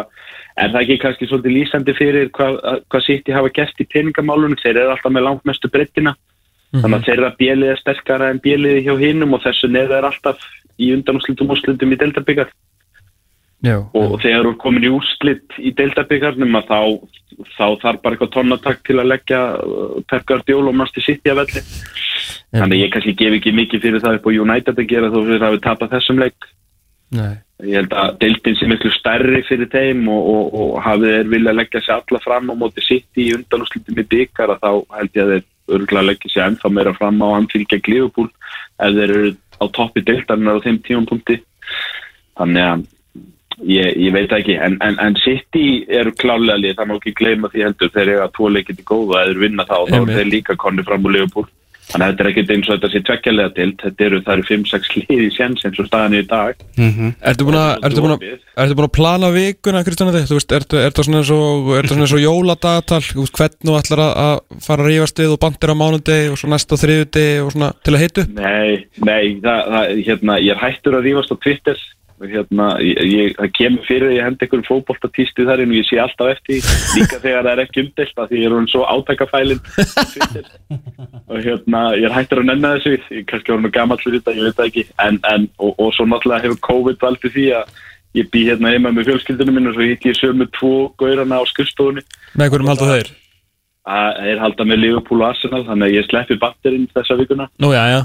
er 0.54 0.70
það 0.70 0.80
ekki 0.82 0.98
kannski 1.02 1.28
svolítið 1.28 1.56
lýsandi 1.56 1.94
fyrir 1.98 2.30
hvað, 2.34 2.60
hvað 2.92 3.06
City 3.08 3.34
hafa 3.34 3.50
gert 3.54 3.80
í 3.82 3.88
peningamálunum? 3.90 4.60
Þeir 4.62 4.76
eru 4.76 4.94
alltaf 4.94 5.14
með 5.14 5.26
langt 5.28 5.48
mestu 5.48 5.70
breyttina 5.72 6.14
þannig 6.74 6.98
að 6.98 7.08
þeirra 7.08 7.32
bjelið 7.38 7.72
er 7.72 7.80
sterkara 7.80 8.28
en 8.32 8.42
bjelið 8.42 8.80
hjá 8.86 8.94
hinnum 8.98 9.34
og 9.36 9.42
þessu 9.44 9.70
neða 9.70 9.98
er 10.00 10.08
alltaf 10.10 10.46
í 10.80 10.90
undanúslitum 10.94 11.52
úrslitum 11.54 11.94
í 11.94 11.98
deltabyggar 12.00 12.50
og 13.64 14.16
þegar 14.20 14.44
þú 14.44 14.50
er 14.50 14.58
komin 14.60 14.84
í 14.84 14.90
úrslit 14.92 15.54
í 15.58 15.72
deildabyggarnum 15.78 16.58
að 16.58 16.66
þá, 16.68 16.80
þá 17.56 17.66
þarf 17.84 18.02
bara 18.02 18.16
eitthvað 18.16 18.32
tonnatak 18.34 18.82
til 18.84 18.98
að 18.98 19.10
leggja 19.12 19.40
uh, 19.56 19.94
Pep 20.10 20.26
Guardiola 20.28 20.72
og 20.72 20.76
Master 20.82 21.04
City 21.04 21.32
að 21.32 21.40
velli. 21.44 21.64
Þannig 22.54 22.82
ég 22.82 22.92
kannski 22.92 23.16
gef 23.18 23.38
ekki 23.38 23.54
mikið 23.56 23.86
fyrir 23.86 24.04
það 24.04 24.18
upp 24.18 24.28
á 24.28 24.36
United 24.36 24.82
að 24.82 24.90
gera 24.92 25.10
þó 25.14 25.18
fyrir 25.22 25.46
að 25.46 25.56
við 25.56 25.64
tapa 25.64 25.90
þessum 25.94 26.20
leik. 26.20 26.50
Nei 27.14 27.43
ég 27.68 27.78
held 27.80 27.96
að 27.96 28.14
deildin 28.22 28.56
sé 28.58 28.68
miklu 28.70 28.92
stærri 28.94 29.42
fyrir 29.48 29.70
þeim 29.72 30.06
og, 30.12 30.30
og, 30.34 30.54
og 30.60 30.78
hafið 30.84 31.16
þeir 31.16 31.30
vilja 31.34 31.56
leggja 31.56 31.82
sér 31.84 31.96
alla 31.98 32.20
fram 32.24 32.52
á 32.52 32.54
móti 32.60 32.84
City 32.84 33.28
í 33.28 33.34
undanúrslitum 33.38 34.00
í 34.00 34.06
byggar 34.14 34.54
að 34.54 34.64
þá 34.64 34.70
held 34.98 35.18
ég 35.18 35.22
að 35.24 35.32
þeir 35.34 35.76
örgulega 35.78 36.08
leggja 36.10 36.32
sér 36.32 36.46
ennþá 36.48 36.72
meira 36.76 36.94
fram 36.96 37.22
á 37.24 37.28
anfylgja 37.38 37.80
Liverpool 37.88 38.28
ef 38.28 38.96
þeir 38.98 39.04
eru 39.04 39.30
á 39.34 39.64
toppi 39.78 40.02
deildarinnar 40.04 40.60
á 40.60 40.64
þeim 40.64 40.82
tímapunkti. 40.88 41.40
Þannig 42.34 42.68
að 42.72 42.90
Ég, 43.62 43.92
ég 44.02 44.10
veit 44.10 44.32
ekki, 44.34 44.56
en, 44.58 44.74
en, 44.82 44.96
en 44.98 45.14
City 45.22 45.84
eru 45.86 46.10
klálega 46.18 46.56
lið, 46.58 46.72
það 46.74 46.88
má 46.90 46.94
ekki 46.96 47.12
gleyma 47.20 47.50
því 47.52 47.62
heldur. 47.62 47.92
Þeir 47.94 48.08
eru 48.08 48.22
að 48.24 48.32
tvo 48.34 48.48
leikið 48.50 48.80
til 48.80 48.86
góða 48.88 49.20
að 49.20 49.28
þeir 49.28 49.42
vinna 49.44 49.66
þá 49.68 49.74
og 49.76 49.92
þá 49.92 49.94
eru 50.00 50.16
þeir 50.16 50.30
líka 50.32 50.56
konni 50.58 50.84
fram 50.88 51.06
úr 51.06 51.14
Leopold 51.14 51.52
þannig 51.90 52.04
að 52.04 52.10
þetta 52.12 52.24
er 52.24 52.30
ekkert 52.30 52.52
eins 52.54 52.68
og 52.68 52.76
þetta 52.78 52.90
sé 52.92 53.00
tveggjarlega 53.08 53.52
til 53.58 53.68
þetta 53.82 54.06
eru, 54.06 54.20
það 54.24 54.34
eru 54.34 54.46
5-6 54.50 54.92
lið 54.98 55.22
í 55.24 55.28
séns 55.34 55.64
eins 55.68 55.80
og 55.82 55.88
staðan 55.88 56.16
er 56.16 56.24
í 56.24 56.28
dag 56.30 56.62
búin 57.44 57.58
að, 57.60 57.70
ertu 57.88 58.04
búin 58.04 58.14
að, 58.14 58.24
ertu 58.64 58.76
búin 58.78 58.88
að 58.88 58.94
plana 58.98 59.30
vikuna, 59.34 59.82
Kristján, 59.86 60.12
þetta? 60.14 60.38
Ertu, 60.58 60.80
ertu 60.80 61.04
svona 61.06 61.20
eins 61.22 61.32
og, 61.34 61.72
ertu 61.78 61.92
svona 61.94 62.06
eins 62.08 62.16
og 62.16 62.24
jóladagatal, 62.24 63.02
hvernig 63.04 63.68
þú 63.68 63.76
ætlar 63.80 64.04
að- 64.06 64.60
fara 64.64 64.84
að 64.84 64.90
rífast 64.90 65.20
við 65.22 65.34
og 65.34 65.40
bandir 65.44 65.74
á 65.74 65.76
mánudegi 65.76 66.30
og 66.32 66.38
svo 66.40 66.50
næst 66.52 66.72
á 66.72 66.76
þriðudegi 66.80 67.42
og 67.44 67.52
svona 67.54 67.72
til 67.84 67.94
að 67.94 68.02
hitu? 68.04 68.26
Nei, 68.34 68.86
nei, 69.04 69.24
það, 69.44 69.60
það, 69.74 69.92
hérna, 70.08 70.38
ég 70.40 70.54
er 70.56 70.62
hættur 70.64 70.98
að 70.98 71.06
rífast 71.08 71.34
á 71.34 71.36
Twitter 71.44 71.84
hérna, 72.30 72.66
ég, 72.84 73.00
ég, 73.10 73.32
það 73.38 73.50
kemur 73.58 73.86
fyrir 73.88 74.08
að 74.08 74.14
ég 74.16 74.26
hendi 74.28 74.46
einhverjum 74.46 74.66
fótboltatístu 74.68 75.46
þar 75.48 75.62
og 75.64 75.74
ég 75.76 75.88
sé 75.88 75.98
alltaf 76.02 76.30
eftir 76.34 76.68
líka 76.98 77.20
þegar 77.22 77.46
það 77.46 77.50
er 77.52 77.62
ekki 77.64 77.84
umdelt 77.84 78.20
að 78.22 78.30
því 78.30 78.42
ég 78.42 78.46
er 78.48 78.56
hún 78.56 78.68
svo 78.72 78.84
átækafælin 78.90 79.62
og 81.30 81.40
hérna, 81.46 81.82
ég 81.98 82.06
er 82.08 82.16
hættur 82.18 82.44
að 82.44 82.48
nenna 82.52 82.74
þessu 82.76 82.94
ég 82.96 83.26
kannski 83.30 83.54
voru 83.54 83.66
nú 83.66 83.72
gamall 83.74 84.00
fyrir 84.04 84.20
þetta, 84.20 84.36
ég 84.38 84.48
veit 84.48 84.60
það 84.60 84.70
ekki 84.70 84.86
en, 85.08 85.20
en, 85.32 85.50
og, 85.58 85.74
og 85.74 85.92
svo 85.96 86.08
náttúrulega 86.08 86.46
hefur 86.48 86.62
COVID 86.68 87.02
valdið 87.04 87.36
því 87.38 87.48
að 87.58 87.74
ég 88.14 88.30
bý 88.30 88.46
hérna 88.46 88.72
heima 88.74 88.94
með 88.94 89.10
fjölskyldunum 89.10 89.58
minn 89.58 89.72
og 89.72 89.76
svo 89.76 89.90
hitt 89.90 90.08
ég 90.08 90.18
sömu 90.20 90.48
tvo 90.54 90.74
gaurana 91.00 91.42
á 91.42 91.44
skrifstofunni 91.50 92.04
Með 92.38 92.54
hverjum 92.54 92.72
halda 92.72 92.90
þeir? 92.94 93.14
að 93.84 94.20
þeir 94.24 94.38
halda 94.40 94.64
með 94.64 94.80
Liverpool 94.80 95.20
og 95.20 95.30
Arsenal 95.30 95.64
þannig 95.66 95.90
að 95.90 95.96
ég 95.98 96.06
sleppi 96.08 96.36
batterinn 96.40 96.86
þessa 96.94 97.16
vikuna 97.20 97.48
Nú, 97.60 97.72
já, 97.74 97.82
já. 97.92 98.00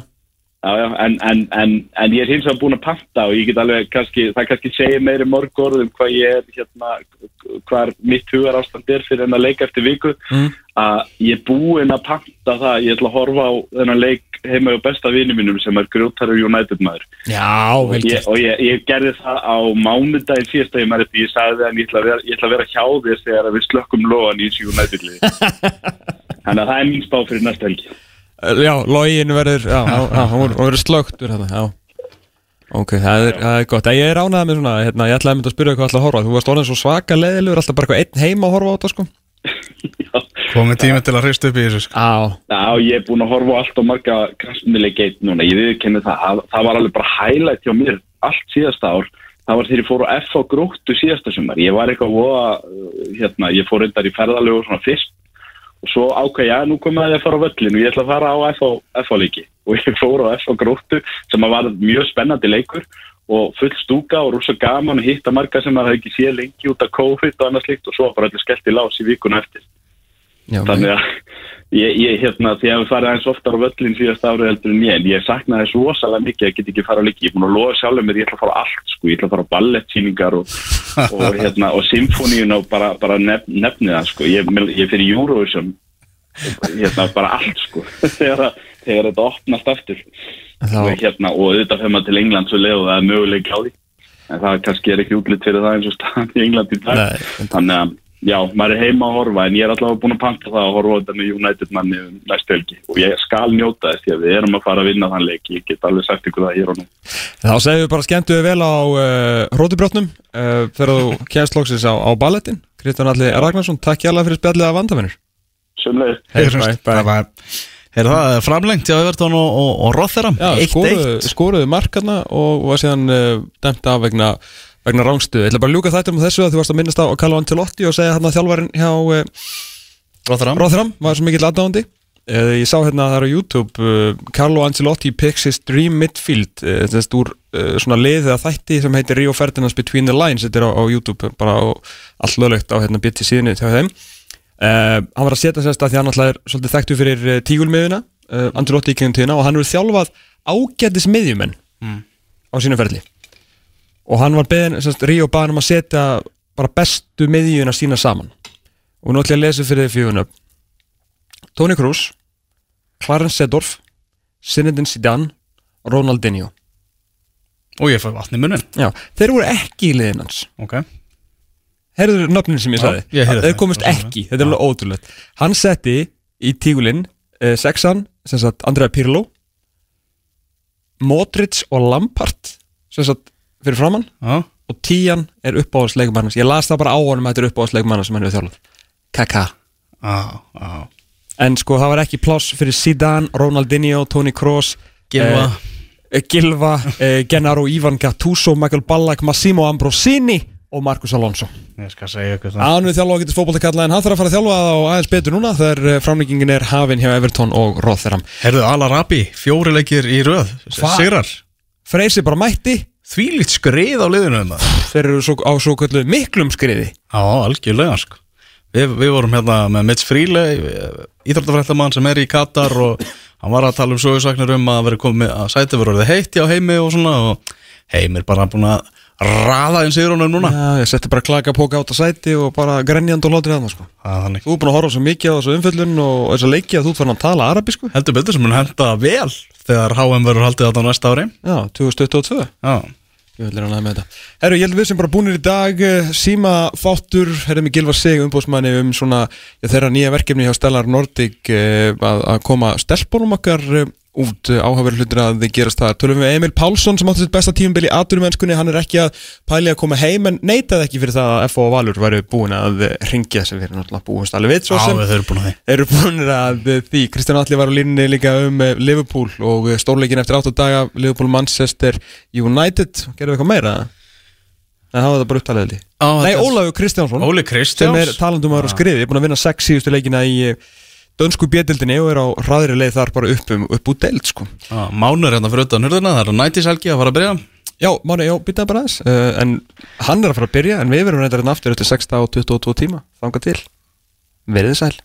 Já, 0.60 0.72
já, 0.76 0.88
en, 1.06 1.14
en, 1.24 1.42
en, 1.56 1.74
en 2.04 2.12
ég 2.12 2.26
er 2.26 2.32
hins 2.34 2.44
vegar 2.44 2.58
búin 2.60 2.74
að 2.76 2.82
panta 2.84 3.24
og 3.30 3.36
ég 3.38 3.46
get 3.48 3.60
alveg 3.62 3.86
kannski, 3.94 4.26
það 4.36 4.48
kannski 4.50 4.72
segir 4.76 5.00
meiri 5.08 5.24
mörg 5.24 5.56
orð 5.64 5.86
um 5.86 5.92
hvað 5.96 6.10
ég 6.12 6.34
er, 6.36 6.42
hérna, 6.58 6.90
hvar 7.70 7.94
mitt 8.04 8.28
hugar 8.36 8.58
ástand 8.60 8.92
er 8.92 9.06
fyrir 9.08 9.24
þennan 9.24 9.40
leik 9.46 9.62
eftir 9.64 9.86
viku, 9.88 10.12
Mm. 10.30 10.50
að 10.76 11.00
ég 11.24 11.38
er 11.38 11.46
búin 11.48 11.94
að 11.96 12.04
panta 12.10 12.58
það, 12.60 12.84
ég 12.84 12.98
ætla 12.98 13.08
að 13.08 13.16
horfa 13.16 13.46
á 13.48 13.54
þennan 13.80 14.02
leik 14.04 14.26
heima 14.44 14.76
á 14.76 14.80
besta 14.84 15.10
vini 15.16 15.34
mínum 15.36 15.62
sem 15.64 15.78
er 15.80 15.88
grjóttarur 15.96 16.44
United 16.50 16.84
maður. 16.84 17.08
Já, 17.28 17.80
vel 17.90 18.00
Og 18.04 18.10
gert. 18.10 18.28
og 18.28 18.38
ég, 18.44 18.60
ég 18.60 18.84
gerði 18.88 19.16
það 19.16 19.40
á 19.40 19.58
mánudaginn 19.88 20.52
síðasta 20.52 20.84
ég 20.84 20.92
maður 20.92 21.08
eftir, 21.08 21.24
ég 21.24 21.32
sagði 21.34 21.64
það 21.64 21.70
en 21.72 21.80
ég 21.80 21.88
ætla 21.88 22.00
að 22.04 22.08
vera, 22.12 22.20
ég 22.28 22.36
ætla 22.38 22.48
að 22.52 22.56
vera 22.58 22.70
hjá 22.76 22.84
þér 23.08 23.24
þegar 23.26 23.50
við 23.56 23.66
slökkum 23.72 24.06
loðan 24.12 24.44
í 24.44 24.52
þessu 24.52 24.70
United 24.76 25.08
liði. 25.08 25.20
Þannig 26.44 26.64
að 26.64 26.70
það 26.72 26.78
er 26.80 26.88
mín 26.92 27.04
spá 27.08 27.18
fyrir 27.32 27.44
næsta 27.48 27.68
helgi. 27.72 27.90
Já, 28.40 28.74
login 28.88 29.36
verður 29.36 29.66
Já, 29.68 29.82
já, 29.84 30.24
hún 30.32 30.56
verður 30.56 30.82
slögtur 30.82 31.34
hérna, 31.34 31.48
já. 31.52 31.64
Ok, 32.70 32.94
það 33.02 33.24
er, 33.26 33.38
það 33.42 33.56
er 33.60 33.66
gott. 33.72 33.88
Ég 33.98 34.12
er 34.12 34.20
ánægð 34.22 34.46
með 34.46 34.60
svona, 34.60 34.74
hérna, 34.86 35.08
ég 35.10 35.18
ætlaði 35.18 35.32
að 35.32 35.38
mynda 35.40 35.50
að 35.50 35.56
spyrja 35.56 35.74
hvað 35.74 35.88
ætla 35.88 36.00
að 36.00 36.06
horfa. 36.06 36.22
Þú 36.26 36.36
varst 36.36 36.52
orðin 36.54 36.68
svo 36.68 36.78
svaka 36.78 37.18
leðilegur 37.18 37.62
Alltaf 37.62 37.78
bara 37.80 37.88
eitthvað 37.98 38.04
einn 38.04 38.22
heima 38.28 38.50
að 38.50 38.54
horfa 38.56 38.70
á 38.70 38.76
þetta, 38.76 38.92
sko. 38.94 39.06
Komið 40.54 40.80
tími 40.84 41.02
til 41.06 41.16
að 41.16 41.26
hrist 41.26 41.48
upp 41.50 41.58
í 41.58 41.64
þessu 41.66 41.82
sko. 41.88 42.04
Já, 42.04 42.38
Já, 42.54 42.62
ég 42.86 43.00
er 43.00 43.08
búin 43.08 43.26
að 43.26 43.34
horfa 43.34 43.58
á 43.58 43.60
allt 43.64 43.82
og 43.82 43.88
marga 43.90 44.18
kransmiðleikeit 44.44 45.18
núna, 45.26 45.48
ég 45.48 45.58
viðkenni 45.58 46.04
það. 46.06 46.22
Það, 46.22 46.44
það 46.54 46.70
var 46.70 46.80
alveg 46.80 46.96
bara 47.00 47.12
highlight 47.16 47.66
hjá 47.66 47.74
mér 47.78 48.00
allt 48.30 48.54
síðasta 48.54 48.94
ár, 48.94 49.10
það 49.50 49.60
var 49.60 49.70
þegar 49.70 49.82
ég 49.82 49.90
fór 49.90 50.06
á 50.06 50.10
F 50.20 50.34
á 50.38 50.42
gróttu 50.54 50.98
síðasta 50.98 51.34
sumar, 51.34 51.62
ég 51.62 51.74
var 51.74 51.90
eitthvað 51.90 52.18
hérna, 53.18 53.52
ég 53.56 53.70
fór 53.70 53.86
reyndar 53.86 54.10
í 54.10 54.14
ferðalögu 54.14 54.66
svona 54.68 54.82
fyrst 54.86 55.14
og 55.80 55.92
svo 55.94 56.08
ákvað 56.12 56.50
ég 56.50 56.56
að 56.56 56.70
nú 56.70 56.78
að 56.80 57.14
ég 57.14 57.20
að 57.20 57.26
fara 57.26 57.40
á 57.40 57.44
völlin 57.46 57.76
og 57.76 57.82
ég 57.82 57.92
ætla 57.92 58.04
að 58.04 58.12
fara 58.14 58.32
á 58.36 58.38
F 58.52 58.60
á, 58.60 58.70
F 59.04 59.12
á 59.12 59.16
leiki. 59.16 59.46
Og 59.70 59.78
ég 59.78 60.00
fór 60.02 60.24
á 60.26 60.34
F 60.34 60.50
á 60.50 60.54
gróttu 60.58 60.98
sem 61.30 61.44
var 61.46 61.70
mjög 61.70 62.08
spennandi 62.10 62.50
leikur 62.50 62.84
og 63.30 63.54
full 63.60 63.76
stúka 63.78 64.18
og 64.26 64.34
rosa 64.34 64.56
gaman 64.58 64.98
að 64.98 65.12
hitta 65.12 65.32
marga 65.32 65.62
sem 65.62 65.78
að 65.78 65.92
hafa 65.92 66.00
ekki 66.00 66.14
séð 66.16 66.40
lengi 66.40 66.72
út 66.72 66.82
af 66.82 66.90
COVID 66.98 67.36
og 67.38 67.46
annað 67.46 67.68
slikt 67.68 67.92
og 67.92 67.94
svo 67.94 68.08
bara 68.16 68.26
allir 68.26 68.42
skellt 68.42 68.66
í 68.66 68.74
lás 68.74 68.98
í 68.98 69.06
vikuna 69.06 69.44
eftir 69.44 69.62
já. 70.50 70.62
Þannig 70.68 70.94
að 70.96 71.08
ég, 71.78 71.98
ég 72.02 72.24
hérna, 72.24 72.56
því 72.60 72.72
að 72.72 72.82
hef 72.82 72.92
farið 72.92 73.10
aðeins 73.10 73.28
oftar 73.30 73.58
á 73.58 73.64
völlin 73.64 73.98
síðast 73.98 74.26
árið 74.26 74.50
heldur 74.50 74.74
en 74.74 74.86
ég, 74.86 74.96
en 74.96 75.10
ég 75.10 75.26
saknaði 75.26 75.68
þess 75.68 75.78
rosalega 75.78 76.26
mikið 76.26 76.46
að 76.46 76.50
ég 76.50 76.58
get 76.58 76.72
ekki 76.74 76.86
fara 76.88 77.04
á 77.04 77.08
leiki, 77.08 77.26
ég 77.26 77.30
er 77.30 77.36
búin 77.36 77.48
að 77.50 77.58
lofa 77.58 77.76
sjálfur 77.80 78.08
mér 78.08 78.20
ég 78.20 78.26
ætla 78.28 78.40
að 78.40 78.44
fara 78.44 78.56
allt, 78.64 78.94
sko, 78.94 79.10
ég 79.10 79.20
ætla 79.20 79.30
að 79.30 79.36
fara 79.36 79.46
á 79.46 79.52
ballettsýningar 79.54 80.38
og, 80.40 80.56
og 81.10 81.38
hérna, 81.38 81.72
og 81.78 81.86
symfóníun 81.90 82.56
og 82.58 82.66
bara, 82.72 82.90
bara 83.02 83.20
nef, 83.22 83.46
nefnið 83.48 83.96
það, 83.96 84.10
sko. 84.10 84.30
Ég, 84.30 84.52
ég 84.74 84.92
fyrir 84.92 85.14
Eurovision 85.14 85.74
hérna, 86.40 87.08
bara 87.14 87.36
allt, 87.38 87.64
sko. 87.68 87.86
Þegar, 88.18 88.58
þegar 88.86 89.12
þetta 89.12 89.28
opnast 89.30 89.74
aftur. 89.74 90.04
Þá- 90.60 90.82
og 90.82 90.90
hérna, 91.00 91.32
og 91.36 91.54
auðvitað 91.54 91.84
fyrir 91.84 91.94
maður 91.94 92.10
til 92.10 92.22
England 92.24 92.52
svo 92.52 92.60
leið 92.60 92.82
og 92.82 92.90
það 92.90 92.98
er 92.98 93.08
möguleik 93.10 93.52
á 93.54 93.58
því. 93.60 93.74
En 94.30 94.42
það 94.44 94.62
kannski 94.68 94.94
er 94.94 95.02
ekki 95.04 95.18
útlitt 95.18 95.46
fyrir 95.46 95.64
það 95.64 95.76
eins 95.76 95.90
og 95.90 95.96
staðan 95.96 96.34
í 96.36 96.44
England 96.46 96.74
í 96.76 96.80
dag. 96.84 97.00
Nei. 97.00 97.48
þannig 97.54 97.76
að 97.76 97.94
já, 98.26 98.38
maður 98.58 98.76
er 98.76 98.84
heima 98.84 99.08
að 99.10 99.18
horfa 99.20 99.46
en 99.48 99.58
ég 99.58 99.66
er 99.66 99.74
allavega 99.74 100.02
búin 100.04 100.16
að 100.16 100.22
panta 100.24 100.52
það 100.52 100.60
að 100.62 100.76
horfa 100.78 100.92
á 100.92 100.98
þetta 101.00 101.16
með 101.20 101.32
United 101.36 101.74
manni 101.78 102.02
um 102.04 102.18
næstu 102.32 102.56
helgi. 102.56 102.80
Og 102.90 103.00
ég 103.02 103.24
skal 103.24 103.48
njóta 103.56 103.94
þess 103.94 104.14
að 104.16 104.26
við 104.26 104.38
erum 104.40 104.60
að 104.60 104.66
fara 104.68 104.84
að 104.84 104.92
vinna 104.92 105.12
þann 105.14 105.28
leik. 105.28 105.54
Ég 105.56 105.66
get 105.70 105.88
alveg 105.90 106.08
sagt 106.08 106.30
ykkur 106.30 106.48
það 106.48 106.60
hér 106.60 106.74
og 106.74 106.82
nú. 106.82 106.86
Þá 107.46 107.56
segjum 107.66 107.86
við 107.86 107.90
bara 107.96 108.08
skemmtu 108.10 108.38
við 108.38 108.46
vel 108.50 108.60
á 108.60 108.74
uh, 108.76 109.42
hrótubrjótnum 109.56 110.12
uh, 110.12 110.68
þegar 110.76 110.94
þú 110.94 111.32
kemst 111.32 111.58
loksins 111.58 111.88
á, 111.88 111.94
á 111.96 112.12
balletin 112.20 112.62
Kristján 112.80 113.12
Alli 113.12 113.32
Ragnarsson, 113.32 113.80
takk 113.82 114.06
hjá 114.06 114.14
fyrir 114.14 114.40
spjallið 114.40 114.68
af 114.68 114.78
vandavinnur 114.78 115.18
Sumleið, 115.80 116.18
Hey, 116.36 116.48
Það 116.84 117.04
var 117.08 117.28
Er 117.98 118.06
það 118.06 118.36
framlengt 118.46 118.86
hjá 118.86 119.00
Evertón 119.00 119.34
og, 119.34 119.56
og, 119.60 119.70
og 119.88 119.96
Rotherham? 119.96 120.36
Já, 120.38 120.62
skoruðu, 121.26 121.66
markarna 121.70 122.20
og 122.30 122.68
var 122.70 122.82
síðan 122.82 123.10
uh, 123.10 123.40
vegna, 124.86 125.04
vegna 125.04 125.06
rángstuð. 125.08 125.44
Ég 125.44 125.52
ætla 125.52 125.62
bara 125.62 125.72
að 125.72 125.78
ljúka 125.78 125.94
þættum 125.94 126.20
á 126.20 126.26
þessu 126.26 126.46
að 126.46 126.52
þú 126.54 126.60
varst 126.62 126.74
að 126.74 126.80
minnast 126.80 127.02
á 127.02 127.06
Carlo 127.20 127.40
Ancelotti 127.40 127.88
og 127.88 127.96
segja 127.96 128.16
hann 128.16 128.28
að 128.28 128.36
þjálfarinn 128.38 128.70
hjá 128.76 128.90
uh, 128.90 129.24
Rotherham. 130.30 130.60
Rotherham. 130.60 130.92
Var 131.00 131.18
svo 131.18 131.28
mikill 131.28 131.48
aðdáðandi. 131.48 131.86
Uh, 132.30 132.54
ég 132.60 132.68
sá 132.70 132.78
hérna 132.86 133.08
það 133.10 133.18
er 133.18 133.26
á 133.26 133.34
YouTube 133.34 133.82
uh, 133.82 134.12
Carlo 134.36 134.62
Ancelotti 134.62 135.10
picks 135.18 135.48
his 135.50 135.58
dream 135.66 135.98
midfield 135.98 136.62
uh, 136.62 136.84
þess 136.92 137.10
úr 137.18 137.32
uh, 137.34 137.76
svona 137.82 137.98
liðið 137.98 138.36
að 138.36 138.44
þætti 138.44 138.80
sem 138.84 138.98
heitir 139.00 139.18
Rio 139.18 139.34
Ferdinand's 139.34 139.78
Between 139.78 140.10
the 140.10 140.14
Lines. 140.14 140.46
Þetta 140.46 140.62
er 140.62 140.68
á, 140.70 140.72
á 140.78 140.84
YouTube 140.94 141.32
bara 141.40 141.58
allt 141.66 142.40
löglegt 142.42 142.70
á 142.70 142.78
hérna 142.78 143.02
BT 143.02 143.26
síðunni 143.26 143.58
hjá 143.58 143.66
þeim. 143.74 143.90
Uh, 144.60 145.00
hann 145.16 145.26
var 145.26 145.34
að 145.34 145.42
setja 145.42 145.66
sérst 145.66 145.82
að 145.86 145.94
því 145.94 146.02
hann 146.02 146.12
alltaf 146.12 146.34
er 146.34 146.42
svolítið 146.52 146.76
þekktu 146.76 147.00
fyrir 147.00 147.44
tígulmiðuna 147.48 148.02
uh, 148.04 148.50
Angelotti 148.60 148.94
í 148.94 149.00
kringum 149.00 149.16
tíðina 149.16 149.38
og 149.40 149.46
hann 149.48 149.56
hefur 149.56 149.70
þjálfað 149.72 150.12
ágætis 150.50 151.08
miðjumenn 151.08 151.56
á 152.52 152.58
sínu 152.60 152.76
ferli 152.80 153.00
og 154.10 154.22
hann 154.22 154.36
var 154.38 154.48
beðin, 154.50 154.80
sérst, 154.84 155.04
Ríó 155.06 155.28
baðin 155.32 155.54
um 155.56 155.62
að 155.62 155.68
setja 155.70 156.04
bara 156.58 156.72
bestu 156.76 157.28
miðjuna 157.32 157.74
sína 157.76 157.98
saman. 158.00 158.32
Og 159.06 159.14
nú 159.16 159.22
ætlum 159.22 159.38
ég 159.38 159.40
að 159.40 159.46
lesa 159.46 159.66
fyrir 159.68 159.88
því 159.88 159.94
fjögun 159.96 160.22
upp 160.26 160.32
Toni 161.56 161.76
Kroos 161.80 162.10
Clarence 163.00 163.38
Seedorf 163.40 163.78
Zinedine 164.44 164.90
Zidane 164.90 165.30
Ronaldinho. 165.88 166.50
Og 167.80 167.94
ég 167.94 168.02
fæ 168.04 168.10
vatn 168.12 168.36
í 168.36 168.42
munin 168.44 168.60
Já, 168.76 168.90
þeir 169.16 169.32
voru 169.38 169.48
ekki 169.48 169.94
í 169.94 169.96
liðin 169.96 170.26
hans. 170.26 170.42
Ok. 170.60 170.76
Herður 172.00 172.32
nöfnin 172.32 172.60
sem 172.60 172.76
ég 172.76 172.82
Já, 172.82 172.88
sagði? 172.90 173.06
ég 173.16 173.28
heyrði 173.30 173.46
Þeir 173.48 173.58
komist 173.60 173.84
Það 173.86 173.96
ekki, 174.04 174.26
þetta 174.30 174.44
er 174.44 174.50
alveg 174.50 174.66
ótrúlegt. 174.68 175.10
Hann 175.40 175.56
setti 175.58 175.96
í 176.40 176.54
tígulinn 176.60 177.06
uh, 177.08 177.56
Sexan, 177.60 178.06
sem 178.28 178.40
sagt 178.42 178.66
Andrea 178.68 178.92
Pirlo 178.92 179.26
Modric 181.00 181.64
og 181.72 181.88
Lampard 181.88 182.56
sem 182.92 183.06
sagt 183.08 183.32
fyrir 183.64 183.78
framann 183.80 184.06
Já. 184.22 184.44
og 184.70 184.78
tían 184.86 185.28
er 185.44 185.58
uppáhaldsleikumann 185.62 186.30
ég 186.36 186.46
las 186.48 186.70
það 186.70 186.78
bara 186.84 186.94
á 186.96 187.00
honum 187.00 187.26
að 187.26 187.34
þetta 187.34 187.44
er 187.46 187.50
uppáhaldsleikumann 187.52 188.04
sem 188.06 188.16
hann 188.16 188.24
hefur 188.28 188.38
þjálfað. 188.40 188.60
Kaka 189.14 189.46
Já, 190.04 190.40
já. 190.60 190.88
En 191.40 191.56
sko 191.58 191.78
það 191.80 191.90
var 191.94 192.02
ekki 192.04 192.18
pláss 192.20 192.54
fyrir 192.56 192.76
Zidane, 192.76 193.30
Ronaldinho, 193.34 194.06
Toni 194.12 194.32
Kroos 194.36 194.74
Gylfa. 195.12 195.52
eh, 196.12 196.22
Gilva, 196.30 196.74
eh, 197.00 197.24
Gennaro 197.30 197.66
Ivan 197.68 197.98
Gattuso, 197.98 198.56
Michael 198.56 198.82
Ballack, 198.82 199.22
Massimo 199.24 199.66
Ambrosini 199.70 200.40
og 200.72 200.84
Marcus 200.84 201.14
Alonso. 201.14 201.48
Ég 201.80 201.90
skal 201.92 202.08
segja 202.12 202.36
ykkur 202.38 202.52
það. 202.52 202.60
Án 202.62 202.84
við 202.86 202.98
þjálfa 203.00 203.16
á 203.16 203.20
getur 203.24 203.38
fótboltakalla 203.38 203.84
en 203.86 203.92
hann 203.92 204.04
þarf 204.04 204.14
að 204.14 204.18
fara 204.18 204.30
að 204.30 204.36
þjálfa 204.36 204.58
á 204.60 204.78
aðeins 204.92 205.10
betur 205.10 205.32
núna 205.34 205.54
þegar 205.58 206.02
framlýkingin 206.04 206.52
er 206.52 206.64
hafin 206.70 207.00
hjá 207.00 207.16
Everton 207.16 207.54
og 207.56 207.80
Rotherham. 207.84 208.22
Herðu, 208.44 208.64
Alarabi, 208.68 209.22
fjóri 209.34 209.72
leikir 209.74 210.04
í 210.06 210.20
röð 210.28 210.52
Hva? 210.76 210.92
Sigrar. 210.98 211.26
Freysi 211.88 212.22
bara 212.22 212.36
mætti 212.36 212.76
Þvílíkt 213.10 213.54
skrið 213.56 214.04
á 214.06 214.08
liðinu 214.12 214.44
um 214.44 214.52
það 214.54 214.66
þeir 214.92 215.08
eru 215.08 215.22
svo, 215.26 215.36
á 215.42 215.54
svo 215.58 215.74
kallu 215.80 216.04
miklum 216.06 216.52
skriði. 216.54 216.92
Já, 216.94 217.22
algjörlega 217.48 217.96
sko. 218.04 218.20
Við, 218.76 218.92
við 219.02 219.14
vorum 219.16 219.34
hérna 219.34 219.64
með 219.74 219.88
Mitch 219.90 220.06
Freele 220.06 220.44
Íþróttafrættamann 221.26 221.96
sem 221.96 222.06
er 222.06 222.22
í 222.22 222.28
Katar 222.30 222.76
og 222.78 223.02
hann 223.42 223.54
var 223.56 223.66
að 223.66 223.80
tala 223.80 223.96
um 223.98 224.02
sögursaknir 224.02 224.54
um 224.54 224.70
að 224.70 224.84
vera 224.92 225.02
komið 225.02 225.34
að 225.34 225.50
sæti 225.56 225.80
verið 225.80 225.96
orðið 225.96 226.12
heitt 226.12 226.38
hjá 226.38 226.46
heimi 226.52 226.78
og 226.78 226.92
svona 226.94 227.16
og 227.32 227.56
heimir 227.96 228.28
bara 228.30 228.46
búin 228.52 228.68
að 228.70 228.86
raða 229.20 229.82
inn 229.84 229.92
sigrónum 229.92 230.30
núna. 230.32 230.52
Já, 230.54 230.68
ég 230.80 230.88
setti 230.88 231.10
bara 231.12 231.26
klaka 231.26 231.52
póka 231.56 231.82
át 231.82 231.92
á 231.92 231.96
sæti 231.98 232.38
og 232.40 232.54
bara 232.56 232.78
grenjand 232.88 233.26
og 233.28 233.34
látir 233.34 233.56
það 233.56 233.74
sko. 233.74 233.88
Þú 234.06 234.54
er 234.54 234.62
búin 234.62 234.72
að 234.72 234.78
horfa 234.78 234.94
svo 234.94 235.02
mikið 235.04 235.34
á 235.34 235.38
þessu 235.40 235.56
umfyllun 235.58 236.00
og 236.06 236.30
þessa 236.36 236.52
leiki 236.54 236.80
að 236.80 236.88
þú 236.88 236.94
farin 237.02 237.16
að 237.18 237.22
tala 237.26 237.50
arabísku. 237.52 237.90
Heldur 237.96 238.16
betur 238.16 238.38
sem 238.38 238.46
mun 238.46 238.56
henda 238.56 238.94
vel 239.02 239.28
þegar 239.66 239.98
HM 239.98 240.30
verður 240.30 240.48
haldið 240.48 240.70
þetta 240.70 240.86
á 240.86 240.88
næsta 240.88 241.12
ári. 241.12 241.28
Já, 241.44 241.58
2022 241.82 242.40
Já, 242.48 242.76
Ég 243.40 243.48
vil 243.48 243.62
reyna 243.64 243.78
með 243.80 243.94
þetta. 244.02 244.18
Herru, 244.44 244.56
ég 244.60 244.66
held 244.68 244.76
að 244.76 244.80
við 244.82 244.88
sem 244.90 244.98
bara 245.00 245.10
búinir 245.14 245.38
í 245.38 245.40
dag 245.40 245.82
eh, 245.88 246.10
Síma 246.18 246.54
þáttur, 246.76 247.30
herru 247.48 247.62
mig 247.64 247.72
Gilvar 247.78 247.96
Sig 247.96 248.20
umbúðsmanni 248.20 248.74
um 248.82 248.90
svona 248.96 249.22
þeirra 249.64 249.88
nýja 249.96 250.12
verkefni 250.12 250.44
hjá 250.44 250.58
Stellar 250.58 250.90
Nordic 250.92 251.48
eh, 251.56 251.94
að, 251.96 252.24
að 252.34 252.42
koma 252.50 252.74
stelpunum 252.84 253.38
okkar 253.38 253.64
eh, 253.80 253.88
út 254.20 254.52
áhafur 254.52 254.98
hlutir 254.98 255.22
að 255.24 255.42
þið 255.44 255.54
gerast 255.56 255.82
það 255.82 255.96
Tölum 256.02 256.22
við 256.24 256.36
Emil 256.38 256.52
Pálsson 256.56 257.00
sem 257.00 257.12
átti 257.12 257.24
sitt 257.24 257.34
besta 257.34 257.54
tímabili 257.56 257.90
í 257.90 257.94
aturumennskunni, 257.96 258.58
hann 258.58 258.72
er 258.72 258.80
ekki 258.82 259.02
að 259.04 259.20
pæli 259.50 259.72
að 259.72 259.78
koma 259.82 260.00
heim 260.00 260.30
en 260.30 260.40
neitaði 260.46 260.88
ekki 260.88 261.02
fyrir 261.04 261.16
það 261.16 261.36
að 261.36 261.46
F.O. 261.50 261.68
og 261.68 261.76
Valur 261.76 262.02
væru 262.04 262.24
búin 262.32 262.56
að 262.56 262.84
ringja 263.12 263.46
sem 263.48 263.60
við 263.60 263.70
erum 263.70 263.82
náttúrulega 263.82 264.08
búinst 264.10 264.38
alveg 264.38 264.56
við 264.56 264.70
svo 264.70 264.80
Já 264.80 264.86
sem 264.88 265.00
við 265.00 265.14
höfum 265.16 265.30
búin 265.30 265.44
að 265.44 265.48
því 265.50 265.76
eru 265.76 265.88
búin 265.94 266.34
að 266.36 266.74
því 266.90 267.06
Kristján 267.14 267.40
Alli 267.42 267.62
var 267.62 267.72
á 267.72 267.78
línni 267.80 268.10
líka 268.10 268.36
um 268.48 268.66
eh, 268.66 268.76
Liverpool 268.80 269.30
og 269.40 269.72
eh, 269.72 269.80
stórleikin 269.82 270.22
eftir 270.22 270.40
8 270.40 270.56
daga 270.58 270.84
Liverpool 270.96 271.32
Manchester 271.32 272.00
United 272.36 273.06
gerðu 273.16 273.34
við 273.34 273.38
eitthvað 273.38 273.54
meira? 273.54 273.78
Nei, 274.90 275.04
það 275.04 275.12
var 275.12 275.20
það 275.20 275.28
bara 275.30 275.40
upptalið 275.44 275.62
held 275.62 275.74
ég. 275.76 275.82
Á, 276.02 276.10
Nei, 276.26 276.32
Ólafur 276.42 276.76
Kristjánsson 276.80 277.26
Óli 277.26 277.44
sem 277.44 277.50
Kristjáns 277.52 278.00
er 278.02 278.12
talandum 278.18 278.56
að 278.56 278.64
vera 278.64 278.72
skriði, 278.74 279.04
er 279.04 279.10
búin 279.10 279.20
að 279.20 279.28
vinna 279.28 279.38
6 279.38 279.68
síðustu 279.68 279.94
leikina 279.94 280.24
í 280.26 280.38
eh, 280.48 280.72
dönsku 281.20 281.50
bjöldildinni 281.52 282.00
og 282.02 282.12
er 282.14 282.22
á 282.24 282.28
hraðri 282.48 282.78
leið 282.80 282.96
þar 282.98 283.14
bara 283.16 283.32
upp, 283.36 283.54
um, 283.56 283.68
upp 283.70 283.92
úr 283.92 284.00
deild 284.06 284.30
sko. 284.30 284.48
Já, 284.70 284.88
Mánur 284.92 285.36
hérna 285.36 285.52
fyrir 285.52 285.68
utan 285.68 285.88
hurðina, 285.88 286.16
það 286.16 286.24
er 286.24 286.32
á 286.32 286.40
nætishelgi 286.40 286.94
að 286.94 287.02
fara 287.04 287.14
að 287.14 287.20
byrja. 287.20 287.34
Já, 287.80 287.92
mánu, 288.04 288.26
já, 288.28 288.34
byttaði 288.44 288.72
bara 288.72 288.84
aðeins. 288.84 288.98
Uh, 289.06 289.30
en 289.40 289.54
hann 290.08 290.24
er 290.24 290.34
að 290.34 290.40
fara 290.40 290.50
að 290.50 290.56
byrja 290.58 290.80
en 290.84 290.96
við 290.96 291.06
verum 291.08 291.24
reyndar 291.24 291.44
hérna 291.44 291.56
aftur 291.56 291.76
eftir 291.76 291.88
6 291.88 292.12
og 292.20 292.32
22 292.36 292.76
tíma 292.84 293.04
þanga 293.24 293.44
til, 293.46 293.56
verið 294.50 294.76
þið 294.76 294.82
sæl 294.82 294.96